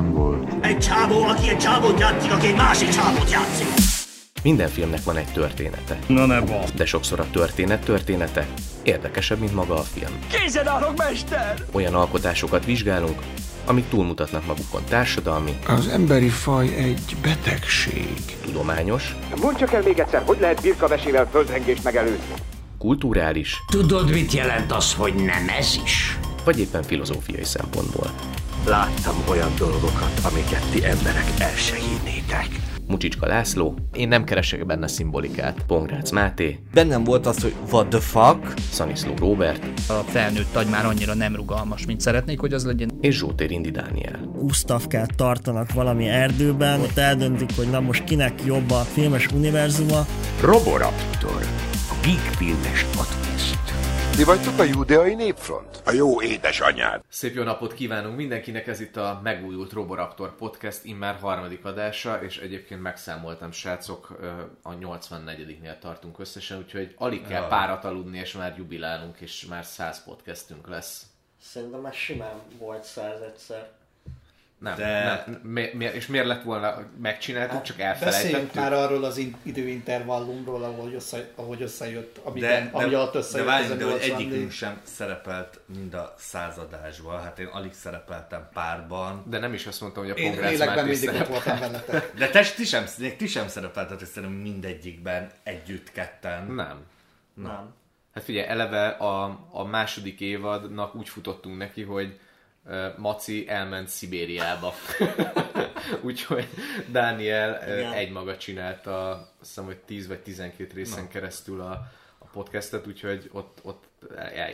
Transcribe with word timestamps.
nem 0.00 0.12
volt. 0.12 0.52
Egy 0.60 0.78
csávó, 0.78 1.22
aki 1.22 1.48
egy 1.48 1.58
csávót 1.58 1.98
játszik, 2.00 2.32
aki 2.32 2.46
egy 2.46 2.54
másik 2.56 2.88
csávót 2.88 3.30
játszik. 3.30 3.66
Minden 4.42 4.68
filmnek 4.68 5.04
van 5.04 5.16
egy 5.16 5.32
története. 5.32 5.98
Na 6.06 6.26
ne 6.26 6.40
basz. 6.40 6.70
De 6.74 6.84
sokszor 6.86 7.20
a 7.20 7.26
történet 7.32 7.84
története 7.84 8.46
érdekesebb, 8.82 9.38
mint 9.38 9.54
maga 9.54 9.74
a 9.74 9.82
film. 9.82 10.12
Készen 10.28 10.68
állok, 10.68 10.96
mester! 10.96 11.64
Olyan 11.72 11.94
alkotásokat 11.94 12.64
vizsgálunk, 12.64 13.18
amik 13.66 13.88
túlmutatnak 13.88 14.46
magukon 14.46 14.82
társadalmi, 14.88 15.58
Az 15.66 15.88
emberi 15.88 16.28
faj 16.28 16.74
egy 16.74 17.16
betegség. 17.22 18.14
tudományos, 18.44 19.16
Mondd 19.40 19.56
csak 19.56 19.72
el 19.72 19.82
még 19.82 19.98
egyszer, 19.98 20.22
hogy 20.26 20.38
lehet 20.40 20.60
birkavesével 20.62 21.28
földrengést 21.30 21.84
megelőzni? 21.84 22.34
kulturális 22.78 23.56
Tudod, 23.70 24.10
mit 24.10 24.32
jelent 24.32 24.72
az, 24.72 24.94
hogy 24.94 25.14
nem 25.14 25.48
ez 25.58 25.78
is? 25.84 26.18
vagy 26.44 26.60
éppen 26.60 26.82
filozófiai 26.82 27.44
szempontból. 27.44 28.10
Láttam 28.66 29.14
olyan 29.28 29.50
dolgokat, 29.58 30.20
amiket 30.30 30.70
ti 30.70 30.84
emberek 30.84 31.26
el 31.38 31.54
se 31.56 31.76
hinnétek. 31.76 32.48
Mucsicska 32.86 33.26
László, 33.26 33.74
én 33.92 34.08
nem 34.08 34.24
keresek 34.24 34.66
benne 34.66 34.86
szimbolikát. 34.88 35.64
Pongrácz 35.66 36.10
Máté, 36.10 36.58
Bennem 36.74 37.04
volt 37.04 37.26
az, 37.26 37.42
hogy 37.42 37.54
what 37.70 37.88
the 37.88 38.00
fuck, 38.00 38.54
Szaniszló 38.70 39.14
Róbert 39.18 39.64
A 39.88 39.92
felnőtt 39.92 40.56
agy 40.56 40.66
már 40.66 40.84
annyira 40.86 41.14
nem 41.14 41.36
rugalmas, 41.36 41.86
mint 41.86 42.00
szeretnék, 42.00 42.40
hogy 42.40 42.52
az 42.52 42.64
legyen. 42.64 42.90
és 43.00 43.16
Zsótér 43.16 43.50
Indi 43.50 43.70
Dániel. 43.70 44.18
Gustavkát 44.34 45.14
tartanak 45.16 45.72
valami 45.72 46.08
erdőben, 46.08 46.80
ott 46.80 46.98
eldöntik, 46.98 47.50
hogy 47.56 47.70
na 47.70 47.80
most 47.80 48.04
kinek 48.04 48.44
jobb 48.44 48.70
a 48.70 48.80
filmes 48.80 49.26
univerzuma. 49.26 50.06
Roboraptor. 50.40 51.46
A 51.90 51.94
Geek 52.02 52.34
Filmes 52.36 52.84
Podcast. 52.84 53.29
Ti 54.16 54.24
vagytok 54.24 54.58
a 54.58 54.62
judeai 54.62 55.14
népfront? 55.14 55.82
A 55.84 55.92
jó 55.92 56.22
édesanyád. 56.22 57.02
Szép 57.08 57.34
jó 57.34 57.42
napot 57.42 57.74
kívánunk 57.74 58.16
mindenkinek, 58.16 58.66
ez 58.66 58.80
itt 58.80 58.96
a 58.96 59.20
megújult 59.22 59.72
Roboraptor 59.72 60.36
Podcast 60.36 60.84
immár 60.84 61.18
harmadik 61.20 61.64
adása, 61.64 62.22
és 62.22 62.38
egyébként 62.38 62.82
megszámoltam, 62.82 63.52
srácok, 63.52 64.18
a 64.62 64.74
84-nél 64.74 65.78
tartunk 65.78 66.18
összesen, 66.18 66.58
úgyhogy 66.58 66.94
alig 66.98 67.26
kell 67.26 67.48
párat 67.48 67.84
aludni, 67.84 68.18
és 68.18 68.32
már 68.32 68.54
jubilálunk, 68.58 69.20
és 69.20 69.46
már 69.46 69.64
100 69.64 70.04
podcastünk 70.04 70.68
lesz. 70.68 71.02
Szerintem 71.42 71.80
már 71.80 71.94
simán 71.94 72.40
volt 72.58 72.84
száz 72.84 73.20
egyszer. 73.20 73.70
Nem, 74.60 74.76
De- 74.76 75.02
nem 75.26 75.40
mi, 75.42 75.68
mi, 75.72 75.84
és 75.84 76.06
miért 76.06 76.26
lett 76.26 76.42
volna, 76.42 76.82
megcsináltuk, 77.02 77.62
csak 77.62 77.76
Beszéljünk 77.76 78.02
elfelejtettük. 78.02 78.54
már 78.54 78.72
arról 78.72 79.04
az 79.04 79.16
in- 79.16 79.36
időintervallumról, 79.42 80.62
ahogy, 80.62 80.94
össze, 80.94 81.28
ahogy 81.34 81.62
összejött, 81.62 82.18
amiben, 82.22 82.64
de, 82.64 82.78
ami 82.78 82.94
alatt 82.94 83.12
de, 83.12 83.18
de 83.18 83.18
összejött 83.18 83.46
várjunk, 83.46 83.72
ez 83.72 83.78
de 83.78 83.84
a 83.84 83.90
hogy 83.90 83.98
84. 84.00 84.26
egyikünk 84.26 84.50
sem 84.50 84.80
szerepelt 84.82 85.60
mind 85.66 85.94
a 85.94 86.14
századásban. 86.18 87.22
Hát 87.22 87.38
én 87.38 87.46
alig 87.46 87.72
szerepeltem 87.72 88.48
párban. 88.52 89.24
De 89.26 89.38
nem 89.38 89.52
is 89.54 89.66
azt 89.66 89.80
mondtam, 89.80 90.02
hogy 90.02 90.12
a 90.12 90.14
Én 90.14 90.30
Pongrácz 90.30 90.50
lélekben 90.52 90.84
Máté 90.86 90.90
mindig 91.00 91.20
ott 91.20 91.26
voltam 91.28 91.58
veletek. 91.58 92.12
De 92.16 92.28
te, 92.28 92.42
ti 92.56 92.64
sem, 92.64 92.84
ti 93.16 93.26
sem 93.26 93.48
szerepeltetek 93.48 94.06
szerintem 94.06 94.38
mindegyikben 94.38 95.30
együtt 95.42 95.92
ketten. 95.92 96.46
Nem. 96.46 96.78
Nem. 97.34 97.74
Hát 98.14 98.24
figyelj, 98.24 98.48
eleve 98.48 98.88
a, 98.88 99.38
a 99.50 99.64
második 99.64 100.20
évadnak 100.20 100.94
úgy 100.94 101.08
futottunk 101.08 101.56
neki, 101.56 101.82
hogy 101.82 102.18
Maci 102.96 103.48
elment 103.48 103.88
Szibériába. 103.88 104.74
Úgyhogy 106.02 106.48
Dániel 106.86 107.62
Igen. 107.62 107.92
egymaga 107.92 108.36
csinálta, 108.36 109.10
azt 109.10 109.28
hiszem, 109.38 109.64
hogy 109.64 109.76
10 109.76 110.06
vagy 110.06 110.20
12 110.20 110.74
részen 110.74 111.08
keresztül 111.08 111.60
a, 111.60 111.70
a 112.18 112.26
podcastet, 112.32 112.86
úgyhogy 112.86 113.30
ott, 113.32 113.58
ott 113.62 113.84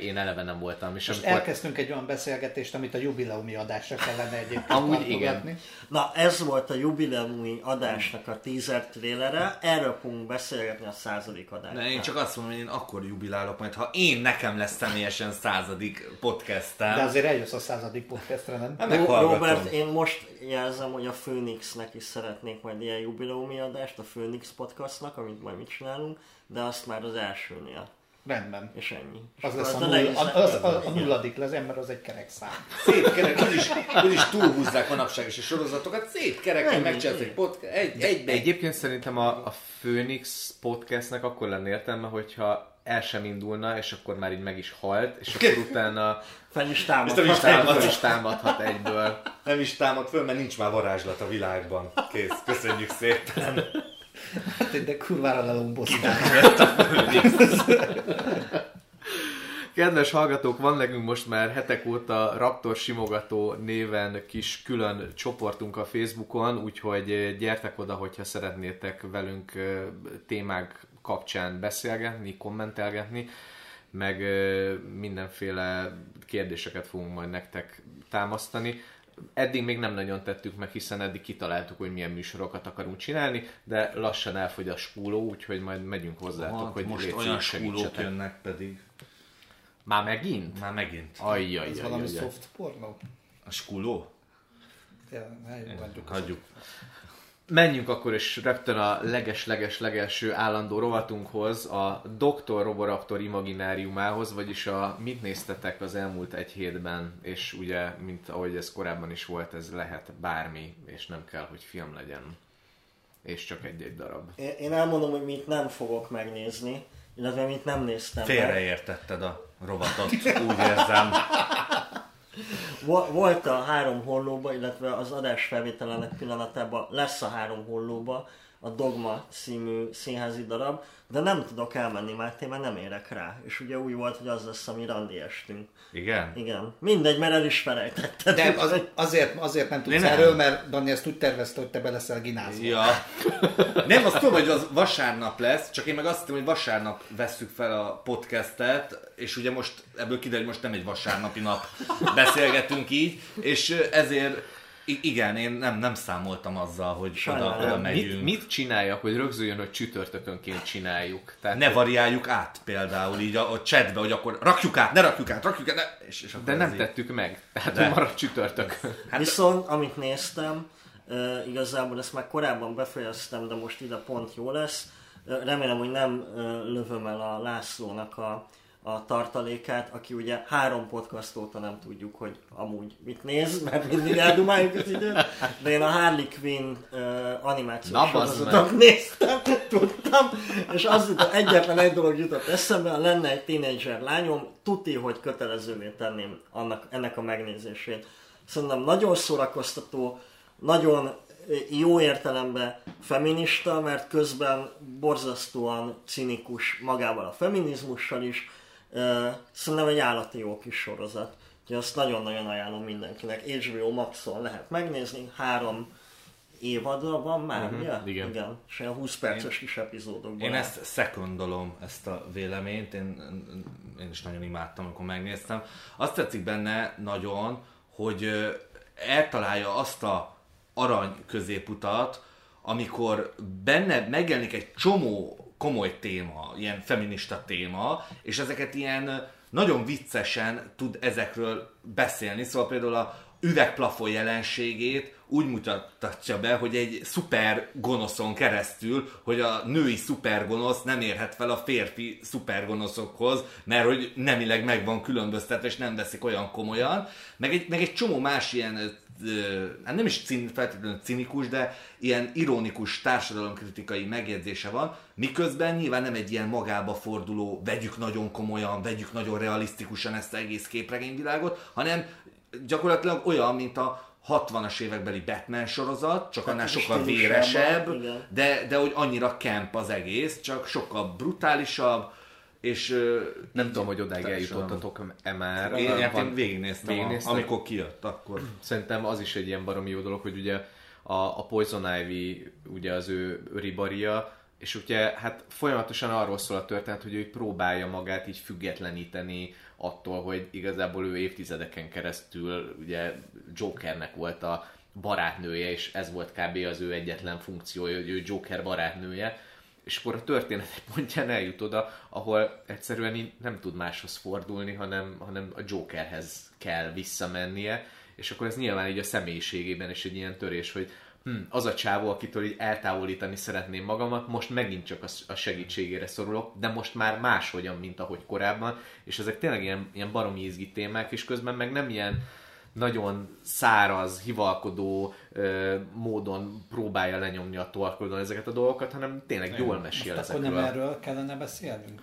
én 0.00 0.16
eleve 0.16 0.42
nem 0.42 0.58
voltam. 0.58 0.96
És 0.96 1.06
Most 1.06 1.22
amikor- 1.22 1.38
elkezdtünk 1.38 1.78
egy 1.78 1.90
olyan 1.90 2.06
beszélgetést, 2.06 2.74
amit 2.74 2.94
a 2.94 2.98
jubileumi 2.98 3.54
adásra 3.54 3.96
kellene 3.96 4.36
egyébként 4.36 4.70
Amúgy 4.70 5.08
igen. 5.10 5.58
Na 5.88 6.10
ez 6.14 6.44
volt 6.44 6.70
a 6.70 6.74
jubileumi 6.74 7.60
adásnak 7.62 8.28
a 8.28 8.40
teaser 8.40 8.86
trélere, 8.86 9.58
erről 9.62 9.98
fogunk 10.00 10.26
beszélgetni 10.26 10.86
a 10.86 10.92
századik 10.92 11.52
adásban. 11.52 11.82
Én 11.84 12.00
csak 12.00 12.16
azt 12.16 12.36
mondom, 12.36 12.54
hogy 12.54 12.62
én 12.64 12.68
akkor 12.70 13.04
jubilálok 13.04 13.58
majd, 13.58 13.74
ha 13.74 13.90
én 13.92 14.20
nekem 14.20 14.58
lesz 14.58 14.76
személyesen 14.76 15.32
századik 15.32 16.10
podcastem. 16.20 16.94
De 16.94 17.02
azért 17.02 17.24
eljössz 17.26 17.52
a 17.52 17.58
századik 17.58 18.06
podcastra, 18.06 18.56
nem? 18.56 18.74
Hát 18.78 18.88
Ro- 18.88 18.98
meghallgatom. 18.98 19.32
Robert, 19.32 19.72
én 19.72 19.86
most 19.86 20.26
jelzem, 20.48 20.92
hogy 20.92 21.06
a 21.06 21.12
Phoenixnek 21.22 21.94
is 21.94 22.04
szeretnék 22.04 22.62
majd 22.62 22.80
ilyen 22.82 22.98
jubileumi 22.98 23.60
adást, 23.60 23.98
a 23.98 24.02
Phoenix 24.02 24.52
podcastnak, 24.56 25.16
amit 25.16 25.42
majd 25.42 25.56
mit 25.56 25.68
csinálunk, 25.68 26.18
de 26.46 26.60
azt 26.60 26.86
már 26.86 27.04
az 27.04 27.14
elsőnél. 27.14 27.88
Rendben. 28.26 28.70
És 28.74 28.90
ennyi. 28.90 29.20
És 29.36 29.42
Az 29.42 29.54
lesz 29.54 29.66
a, 29.66 29.70
azt 29.70 29.78
null, 29.80 29.88
ne 29.88 30.02
is- 30.02 30.16
a, 30.16 30.34
az, 30.42 30.54
a, 30.54 30.82
a 30.86 30.90
nulladik 30.90 31.36
lesz, 31.36 31.50
mert 31.50 31.76
az 31.76 31.90
egy 31.90 32.00
kerek 32.00 32.28
szám. 32.30 32.50
Szép 32.84 33.14
kerek, 33.14 33.42
úgyis, 33.42 33.70
úgyis 34.04 34.24
túlhúzzák 34.28 34.88
manapság 34.88 35.26
is 35.26 35.38
a 35.38 35.42
sorozatokat, 35.42 36.08
szép 36.08 36.40
kereken 36.40 36.72
Ennyi, 36.72 36.82
megcsinálsz 36.82 37.20
egy 37.20 37.32
podcast, 37.32 37.72
egy, 37.72 38.02
egybe 38.02 38.32
egy 38.32 38.38
Egyébként 38.38 38.72
szerintem 38.74 39.18
a, 39.18 39.28
a 39.28 39.52
Phoenix 39.80 40.54
podcastnek 40.60 41.24
akkor 41.24 41.48
lenne 41.48 41.68
értelme, 41.68 42.08
hogyha 42.08 42.74
el 42.84 43.00
sem 43.00 43.24
indulna, 43.24 43.76
és 43.76 43.92
akkor 43.92 44.18
már 44.18 44.32
így 44.32 44.42
meg 44.42 44.58
is 44.58 44.74
halt, 44.80 45.16
és 45.20 45.34
akkor 45.34 45.58
utána 45.70 46.22
Fel 46.50 46.70
is 46.70 46.84
nem 46.86 47.04
is 47.04 47.08
támad. 47.08 47.14
támad. 47.14 47.40
támad, 47.66 47.84
is 47.84 47.96
támadhat 47.96 48.60
egyből. 48.60 49.18
nem 49.44 49.60
is 49.60 49.74
támad 49.76 50.08
föl, 50.08 50.24
mert 50.24 50.38
nincs 50.38 50.58
már 50.58 50.70
varázslat 50.70 51.20
a 51.20 51.28
világban. 51.28 51.92
Kész, 52.12 52.42
köszönjük 52.44 52.90
szépen. 52.90 53.64
Hát 54.58 54.84
de 54.84 54.96
kurvára. 54.96 55.72
Kedves 59.74 60.10
hallgatók, 60.10 60.58
van 60.58 60.76
nekünk 60.76 61.04
most 61.04 61.28
már 61.28 61.50
hetek 61.50 61.86
óta 61.86 62.34
Raptor 62.38 62.76
Simogató 62.76 63.52
néven 63.52 64.22
kis 64.26 64.62
külön 64.62 65.12
csoportunk 65.14 65.76
a 65.76 65.84
Facebookon, 65.84 66.58
úgyhogy 66.58 67.36
gyertek 67.38 67.78
oda, 67.78 67.94
hogyha 67.94 68.24
szeretnétek 68.24 69.04
velünk 69.10 69.52
témák 70.26 70.86
kapcsán 71.02 71.60
beszélgetni, 71.60 72.36
kommentelgetni, 72.36 73.28
meg 73.90 74.22
mindenféle 74.98 75.96
kérdéseket 76.26 76.86
fogunk 76.86 77.14
majd 77.14 77.30
nektek 77.30 77.82
támasztani. 78.10 78.80
Eddig 79.34 79.62
még 79.64 79.78
nem 79.78 79.94
nagyon 79.94 80.22
tettük 80.22 80.56
meg, 80.56 80.70
hiszen 80.70 81.00
eddig 81.00 81.20
kitaláltuk, 81.20 81.78
hogy 81.78 81.92
milyen 81.92 82.10
műsorokat 82.10 82.66
akarunk 82.66 82.96
csinálni, 82.96 83.48
de 83.64 83.90
lassan 83.94 84.36
elfogy 84.36 84.68
a 84.68 84.76
spúló, 84.76 85.28
úgyhogy 85.28 85.60
majd 85.60 85.84
megyünk 85.84 86.18
hozzátok, 86.18 86.64
Hát, 86.64 86.72
hogy 86.72 86.86
most 86.86 87.04
légy 87.04 87.14
olyan 87.14 87.40
segítsetek. 87.40 88.04
jönnek 88.04 88.40
pedig. 88.40 88.80
Már 89.82 90.04
megint? 90.04 90.60
Már 90.60 90.72
megint. 90.72 91.16
Ajjaj, 91.20 91.68
Ez 91.68 91.80
valami 91.82 92.02
jaj, 92.02 92.12
jaj. 92.14 92.22
soft 92.24 92.48
pornó? 92.56 92.96
A 93.44 93.50
skuló? 93.50 94.12
Ja, 95.12 95.36
hagyjuk. 95.78 96.08
Hagyjuk. 96.08 96.40
Menjünk 97.48 97.88
akkor 97.88 98.14
is 98.14 98.36
rögtön 98.36 98.76
a 98.76 99.00
leges-leges-legelső 99.02 100.32
állandó 100.32 100.78
rovatunkhoz, 100.78 101.66
a 101.66 102.02
Dr. 102.18 102.62
Roboraptor 102.62 103.20
imagináriumához, 103.20 104.34
vagyis 104.34 104.66
a 104.66 104.96
mit 105.00 105.22
néztetek 105.22 105.80
az 105.80 105.94
elmúlt 105.94 106.34
egy 106.34 106.50
hétben, 106.50 107.20
és 107.22 107.52
ugye, 107.52 107.88
mint 108.04 108.28
ahogy 108.28 108.56
ez 108.56 108.72
korábban 108.72 109.10
is 109.10 109.24
volt, 109.24 109.54
ez 109.54 109.72
lehet 109.72 110.12
bármi, 110.20 110.76
és 110.86 111.06
nem 111.06 111.24
kell, 111.30 111.46
hogy 111.50 111.62
film 111.62 111.94
legyen. 111.94 112.36
És 113.22 113.44
csak 113.44 113.64
egy-egy 113.64 113.96
darab. 113.96 114.30
Én 114.58 114.72
elmondom, 114.72 115.10
hogy 115.10 115.24
mit 115.24 115.46
nem 115.46 115.68
fogok 115.68 116.10
megnézni, 116.10 116.84
illetve 117.14 117.46
mit 117.46 117.64
nem 117.64 117.84
néztem. 117.84 118.24
Félreértetted 118.24 119.22
a 119.22 119.50
rovatot, 119.64 120.12
úgy 120.48 120.58
érzem. 120.58 121.10
Vo- 122.84 123.10
Volt 123.10 123.46
a 123.46 123.62
három 123.62 124.04
hollóba, 124.04 124.54
illetve 124.54 124.94
az 124.94 125.12
adás 125.12 125.44
felvételenek 125.44 126.10
pillanatában 126.18 126.86
lesz 126.90 127.22
a 127.22 127.28
három 127.28 127.64
hollóba 127.64 128.28
a 128.66 128.68
Dogma 128.68 129.24
című 129.30 129.88
színházi 129.92 130.46
darab, 130.46 130.80
de 131.10 131.20
nem 131.20 131.44
tudok 131.48 131.74
elmenni 131.74 132.12
mert 132.12 132.48
nem 132.48 132.76
érek 132.76 133.08
rá. 133.08 133.36
És 133.44 133.60
ugye 133.60 133.78
úgy 133.78 133.94
volt, 133.94 134.16
hogy 134.16 134.28
az 134.28 134.44
lesz, 134.44 134.68
ami 134.68 134.86
randi 134.86 135.18
estünk. 135.18 135.68
Igen? 135.92 136.32
Igen. 136.34 136.74
Mindegy, 136.78 137.18
mert 137.18 137.32
el 137.32 137.44
is 137.44 137.60
felejtetted. 137.60 138.34
De 138.34 138.54
az, 138.58 138.80
azért, 138.94 139.38
azért 139.38 139.70
nem 139.70 139.82
tudsz 139.82 139.94
Én 139.94 140.00
nem. 140.00 140.12
erről, 140.12 140.34
mert 140.34 140.70
Dani 140.70 140.90
ezt 140.90 141.06
úgy 141.06 141.18
tervezte, 141.18 141.60
hogy 141.60 141.70
te 141.70 141.80
be 141.80 141.90
leszel 141.90 142.20
ginázva. 142.20 142.64
Ja. 142.64 142.84
Nem, 143.86 144.04
azt 144.04 144.18
tudom, 144.18 144.32
hogy 144.32 144.48
az 144.48 144.66
vasárnap 144.70 145.38
lesz, 145.38 145.70
csak 145.70 145.86
én 145.86 145.94
meg 145.94 146.06
azt 146.06 146.18
hittem, 146.18 146.34
hogy 146.34 146.44
vasárnap 146.44 147.02
vesszük 147.16 147.50
fel 147.50 147.80
a 147.80 148.00
podcastet, 148.04 149.10
és 149.16 149.36
ugye 149.36 149.50
most 149.50 149.72
ebből 149.96 150.18
kiderül, 150.18 150.44
hogy 150.44 150.54
most 150.54 150.62
nem 150.62 150.72
egy 150.72 150.84
vasárnapi 150.84 151.40
nap 151.40 151.66
beszélgetünk 152.14 152.90
így, 152.90 153.20
és 153.40 153.70
ezért 153.92 154.42
i- 154.86 154.98
igen, 155.02 155.36
én 155.36 155.52
nem, 155.52 155.78
nem 155.78 155.94
számoltam 155.94 156.56
azzal, 156.56 156.94
hogy 156.94 157.08
oda, 157.10 157.18
Sajnálom. 157.18 157.56
oda 157.58 157.74
Mit, 157.74 157.82
megyünk. 157.82 158.22
mit 158.22 158.46
csináljak, 158.48 159.00
hogy 159.00 159.16
rögzüljön, 159.16 159.56
hogy 159.56 159.70
csütörtökönként 159.70 160.64
csináljuk? 160.64 161.32
Tehát, 161.40 161.58
Ne 161.58 161.70
variáljuk 161.72 162.28
át 162.28 162.60
például 162.64 163.18
így 163.18 163.36
a, 163.36 163.52
a 163.52 163.62
chatbe, 163.62 164.00
hogy 164.00 164.12
akkor 164.12 164.38
rakjuk 164.42 164.76
át, 164.76 164.92
ne 164.92 165.00
rakjuk 165.00 165.30
át, 165.30 165.44
rakjuk 165.44 165.68
át, 165.70 165.74
ne, 165.76 166.06
és, 166.06 166.22
és 166.22 166.32
akkor 166.34 166.44
de 166.44 166.54
nem 166.54 166.70
így- 166.70 166.76
tettük 166.76 167.08
meg. 167.14 167.40
Tehát 167.52 167.72
De. 167.74 167.88
marad 167.88 168.14
csütörtökön. 168.14 168.94
Hát- 169.10 169.18
Viszont, 169.20 169.66
amit 169.68 169.96
néztem, 169.96 170.66
uh, 171.08 171.48
igazából 171.48 171.98
ezt 171.98 172.12
már 172.12 172.26
korábban 172.28 172.74
befejeztem, 172.74 173.48
de 173.48 173.54
most 173.54 173.80
ide 173.80 173.96
pont 173.96 174.34
jó 174.34 174.50
lesz. 174.50 174.88
Uh, 175.26 175.44
remélem, 175.44 175.78
hogy 175.78 175.90
nem 175.90 176.18
uh, 176.34 176.36
lövöm 176.64 177.06
el 177.06 177.20
a 177.20 177.38
Lászlónak 177.42 178.18
a, 178.18 178.48
a 178.88 179.04
tartalékát, 179.06 179.94
aki 179.94 180.14
ugye 180.14 180.42
három 180.48 180.88
podcast 180.88 181.36
óta 181.36 181.58
nem 181.58 181.78
tudjuk, 181.84 182.16
hogy 182.16 182.38
amúgy 182.54 182.96
mit 183.04 183.24
néz, 183.24 183.62
mert 183.62 183.92
mindig 183.92 184.16
eldumáljuk 184.16 184.74
az 184.74 184.88
időt, 184.88 185.26
de 185.62 185.70
én 185.70 185.82
a 185.82 185.86
Harley 185.86 186.28
Quinn 186.40 186.76
uh, 186.92 187.00
animációs 187.42 188.10
sorozatot 188.10 188.70
néztem, 188.70 189.38
tudtam, 189.68 190.26
és 190.72 190.84
az 190.84 191.08
jutott, 191.08 191.32
egyetlen 191.32 191.78
egy 191.78 191.92
dolog 191.92 192.18
jutott 192.18 192.46
eszembe, 192.46 192.90
ha 192.90 192.98
lenne 192.98 193.30
egy 193.30 193.44
tínédzser 193.44 194.00
lányom, 194.00 194.46
tuti, 194.62 194.94
hogy 194.94 195.20
kötelezővé 195.20 195.94
tenném 195.98 196.40
annak, 196.50 196.86
ennek 196.90 197.16
a 197.16 197.22
megnézését. 197.22 198.06
Szerintem 198.48 198.80
nagyon 198.80 199.14
szórakoztató, 199.14 200.18
nagyon 200.58 201.14
jó 201.70 202.00
értelemben 202.00 202.76
feminista, 203.00 203.80
mert 203.80 204.08
közben 204.08 204.70
borzasztóan 205.00 205.94
cinikus 206.04 206.78
magával 206.82 207.24
a 207.24 207.32
feminizmussal 207.32 208.22
is. 208.22 208.50
Szerintem 209.52 209.88
egy 209.88 209.98
állati 209.98 210.38
jó 210.38 210.58
kis 210.58 210.76
sorozat. 210.76 211.36
Úgyhogy 211.62 211.76
azt 211.76 211.96
nagyon-nagyon 211.96 212.46
ajánlom 212.46 212.82
mindenkinek. 212.82 213.42
HBO 213.46 213.90
Maxon 213.90 214.42
lehet 214.42 214.70
megnézni, 214.70 215.30
három 215.36 215.92
évadra 216.60 217.22
van 217.22 217.40
már, 217.40 217.70
Mhm, 217.70 217.80
ugye? 217.80 217.98
igen. 218.04 218.28
igen. 218.28 218.58
És 218.68 218.78
ilyen 218.80 218.92
20 218.92 219.16
perces 219.18 219.58
kis 219.58 219.76
epizódokban. 219.76 220.40
Én 220.40 220.52
áll. 220.52 220.58
ezt 220.58 220.84
szekundolom, 220.84 221.76
ezt 221.82 222.06
a 222.06 222.26
véleményt, 222.32 222.94
én, 222.94 223.22
én 224.00 224.08
is 224.10 224.22
nagyon 224.22 224.42
imádtam, 224.42 224.84
amikor 224.84 225.04
megnéztem. 225.04 225.62
Azt 225.96 226.14
tetszik 226.14 226.44
benne 226.44 226.94
nagyon, 227.02 227.62
hogy 227.90 228.30
eltalálja 228.94 229.74
azt 229.74 230.02
a 230.02 230.36
arany 230.74 231.14
középutat, 231.26 232.24
amikor 232.62 233.34
benne 233.64 234.08
megjelenik 234.08 234.52
egy 234.52 234.72
csomó 234.74 235.38
komoly 235.58 235.98
téma, 236.00 236.54
ilyen 236.56 236.80
feminista 236.80 237.44
téma, 237.46 238.06
és 238.22 238.38
ezeket 238.38 238.74
ilyen 238.74 239.28
nagyon 239.50 239.84
viccesen 239.84 240.72
tud 240.76 240.98
ezekről 241.00 241.76
beszélni. 241.82 242.44
Szóval 242.44 242.68
például 242.68 242.94
a 242.94 243.18
üvegplafon 243.40 244.10
jelenségét 244.10 245.15
úgy 245.28 245.46
mutatja 245.46 246.40
be, 246.40 246.54
hogy 246.54 246.76
egy 246.76 247.00
szuper 247.04 247.68
gonoszon 247.72 248.34
keresztül, 248.34 249.08
hogy 249.22 249.40
a 249.40 249.62
női 249.64 249.96
szupergonosz 249.96 250.82
nem 250.82 251.00
érhet 251.00 251.34
fel 251.34 251.50
a 251.50 251.56
férfi 251.56 252.18
szupergonoszokhoz, 252.22 253.44
mert 253.64 253.86
hogy 253.86 254.12
nemileg 254.14 254.64
meg 254.64 254.84
van 254.84 255.02
különböztetve, 255.02 255.66
és 255.66 255.76
nem 255.76 255.96
veszik 255.96 256.24
olyan 256.24 256.50
komolyan. 256.50 257.08
Meg 257.36 257.52
egy, 257.52 257.68
meg 257.68 257.80
egy 257.80 257.94
csomó 257.94 258.18
más 258.18 258.52
ilyen 258.52 259.04
hát 259.84 259.94
nem 259.94 260.06
is 260.06 260.22
cin, 260.24 260.50
feltétlenül 260.54 261.00
cinikus, 261.02 261.48
de 261.48 261.76
ilyen 261.98 262.30
ironikus 262.34 263.00
társadalomkritikai 263.00 264.04
megjegyzése 264.04 264.70
van, 264.70 264.96
miközben 265.14 265.76
nyilván 265.76 266.02
nem 266.02 266.14
egy 266.14 266.32
ilyen 266.32 266.48
magába 266.48 266.94
forduló, 266.94 267.62
vegyük 267.64 267.98
nagyon 267.98 268.30
komolyan, 268.30 268.82
vegyük 268.82 269.12
nagyon 269.12 269.38
realisztikusan 269.38 270.14
ezt 270.14 270.32
az 270.32 270.38
egész 270.38 270.66
képregényvilágot, 270.66 271.70
hanem 271.74 272.04
gyakorlatilag 272.66 273.26
olyan, 273.26 273.54
mint 273.54 273.76
a 273.76 274.15
60-as 274.28 274.80
évekbeli 274.80 275.20
Batman 275.20 275.66
sorozat, 275.66 276.32
csak 276.32 276.46
annál 276.46 276.66
sokkal 276.66 277.04
véresebb, 277.04 277.94
igen. 277.94 278.26
de, 278.28 278.66
de 278.68 278.76
hogy 278.76 278.92
annyira 278.94 279.36
camp 279.36 279.74
az 279.74 279.90
egész, 279.90 280.40
csak 280.40 280.66
sokkal 280.66 281.14
brutálisabb, 281.16 282.12
és 282.60 282.88
Nem 283.52 283.66
tudom, 283.66 283.86
hogy 283.86 284.00
odáig 284.00 284.24
eljutottatok-e 284.24 285.32
már. 285.32 285.72
Én, 285.72 285.90
én, 285.90 286.10
Van- 286.12 286.26
én 286.26 286.34
végignéztem, 286.34 286.94
Végignézted? 286.94 287.32
a, 287.32 287.34
amikor 287.36 287.62
kijött, 287.62 288.04
akkor. 288.04 288.40
Szerintem 288.60 289.06
az 289.06 289.20
is 289.20 289.36
egy 289.36 289.46
ilyen 289.46 289.64
baromi 289.64 289.90
jó 289.90 290.00
dolog, 290.00 290.20
hogy 290.20 290.38
ugye 290.38 290.64
a, 291.02 291.14
a 291.14 291.46
Poison 291.48 291.98
Ivy 292.00 292.52
ugye 292.68 292.92
az 292.92 293.08
ő 293.08 293.42
ribaria, 293.54 294.36
és 294.58 294.74
ugye 294.74 294.98
hát 295.16 295.44
folyamatosan 295.48 296.10
arról 296.10 296.38
szól 296.38 296.56
a 296.56 296.64
történet, 296.64 297.02
hogy 297.02 297.14
ő 297.14 297.30
próbálja 297.30 297.86
magát 297.86 298.26
így 298.26 298.38
függetleníteni 298.38 299.54
attól, 299.76 300.22
hogy 300.22 300.48
igazából 300.50 301.06
ő 301.06 301.18
évtizedeken 301.18 301.88
keresztül 301.88 302.76
ugye 302.80 303.14
Jokernek 303.54 304.14
volt 304.14 304.42
a 304.42 304.70
barátnője, 305.00 305.70
és 305.70 305.92
ez 305.92 306.12
volt 306.12 306.32
kb. 306.32 306.56
az 306.56 306.80
ő 306.80 306.92
egyetlen 306.92 307.38
funkciója, 307.38 307.96
hogy 307.96 308.08
ő 308.08 308.22
Joker 308.24 308.62
barátnője, 308.62 309.40
és 309.84 309.96
akkor 309.96 310.14
a 310.14 310.24
történet 310.24 310.66
egy 310.74 310.94
pontján 310.94 311.30
eljut 311.30 311.60
oda, 311.60 311.92
ahol 312.08 312.62
egyszerűen 312.66 313.32
nem 313.42 313.60
tud 313.60 313.74
máshoz 313.74 314.16
fordulni, 314.16 314.72
hanem, 314.72 315.16
hanem 315.18 315.52
a 315.56 315.60
Jokerhez 315.66 316.52
kell 316.58 316.92
visszamennie, 316.92 317.86
és 318.14 318.30
akkor 318.30 318.46
ez 318.46 318.56
nyilván 318.56 318.88
így 318.88 318.98
a 318.98 319.02
személyiségében 319.02 319.90
is 319.90 320.04
egy 320.04 320.16
ilyen 320.16 320.36
törés, 320.36 320.72
hogy 320.72 320.90
hm, 321.26 321.36
az 321.48 321.64
a 321.64 321.74
csávó, 321.74 322.10
akitől 322.10 322.44
így 322.44 322.54
eltávolítani 322.58 323.36
szeretném 323.36 323.84
magamat, 323.84 324.28
most 324.28 324.50
megint 324.50 324.84
csak 324.84 325.04
a 325.26 325.34
segítségére 325.34 326.06
szorulok, 326.06 326.52
de 326.58 326.68
most 326.68 326.94
már 326.94 327.20
máshogyan, 327.20 327.76
mint 327.76 328.00
ahogy 328.00 328.26
korábban, 328.26 328.78
és 329.04 329.18
ezek 329.18 329.38
tényleg 329.38 329.62
ilyen, 329.62 329.88
ilyen 329.92 330.12
baromi 330.12 330.44
izgi 330.44 330.72
témák, 330.72 331.12
és 331.12 331.24
közben 331.24 331.54
meg 331.54 331.72
nem 331.72 331.90
ilyen 331.90 332.22
nagyon 332.72 333.38
száraz, 333.42 334.20
hivalkodó 334.20 335.14
ö, 335.32 335.76
módon 335.92 336.64
próbálja 336.68 337.18
lenyomni 337.18 337.56
a 337.56 337.70
torkodon 337.70 338.18
ezeket 338.18 338.46
a 338.46 338.52
dolgokat, 338.52 338.92
hanem 338.92 339.22
tényleg 339.26 339.58
jól 339.58 339.78
mesél 339.78 340.14
Most 340.14 340.28
akkor 340.28 340.40
nem 340.40 340.56
ezekről. 340.56 340.82
erről 340.82 341.00
kellene 341.00 341.36
beszélnünk? 341.36 342.00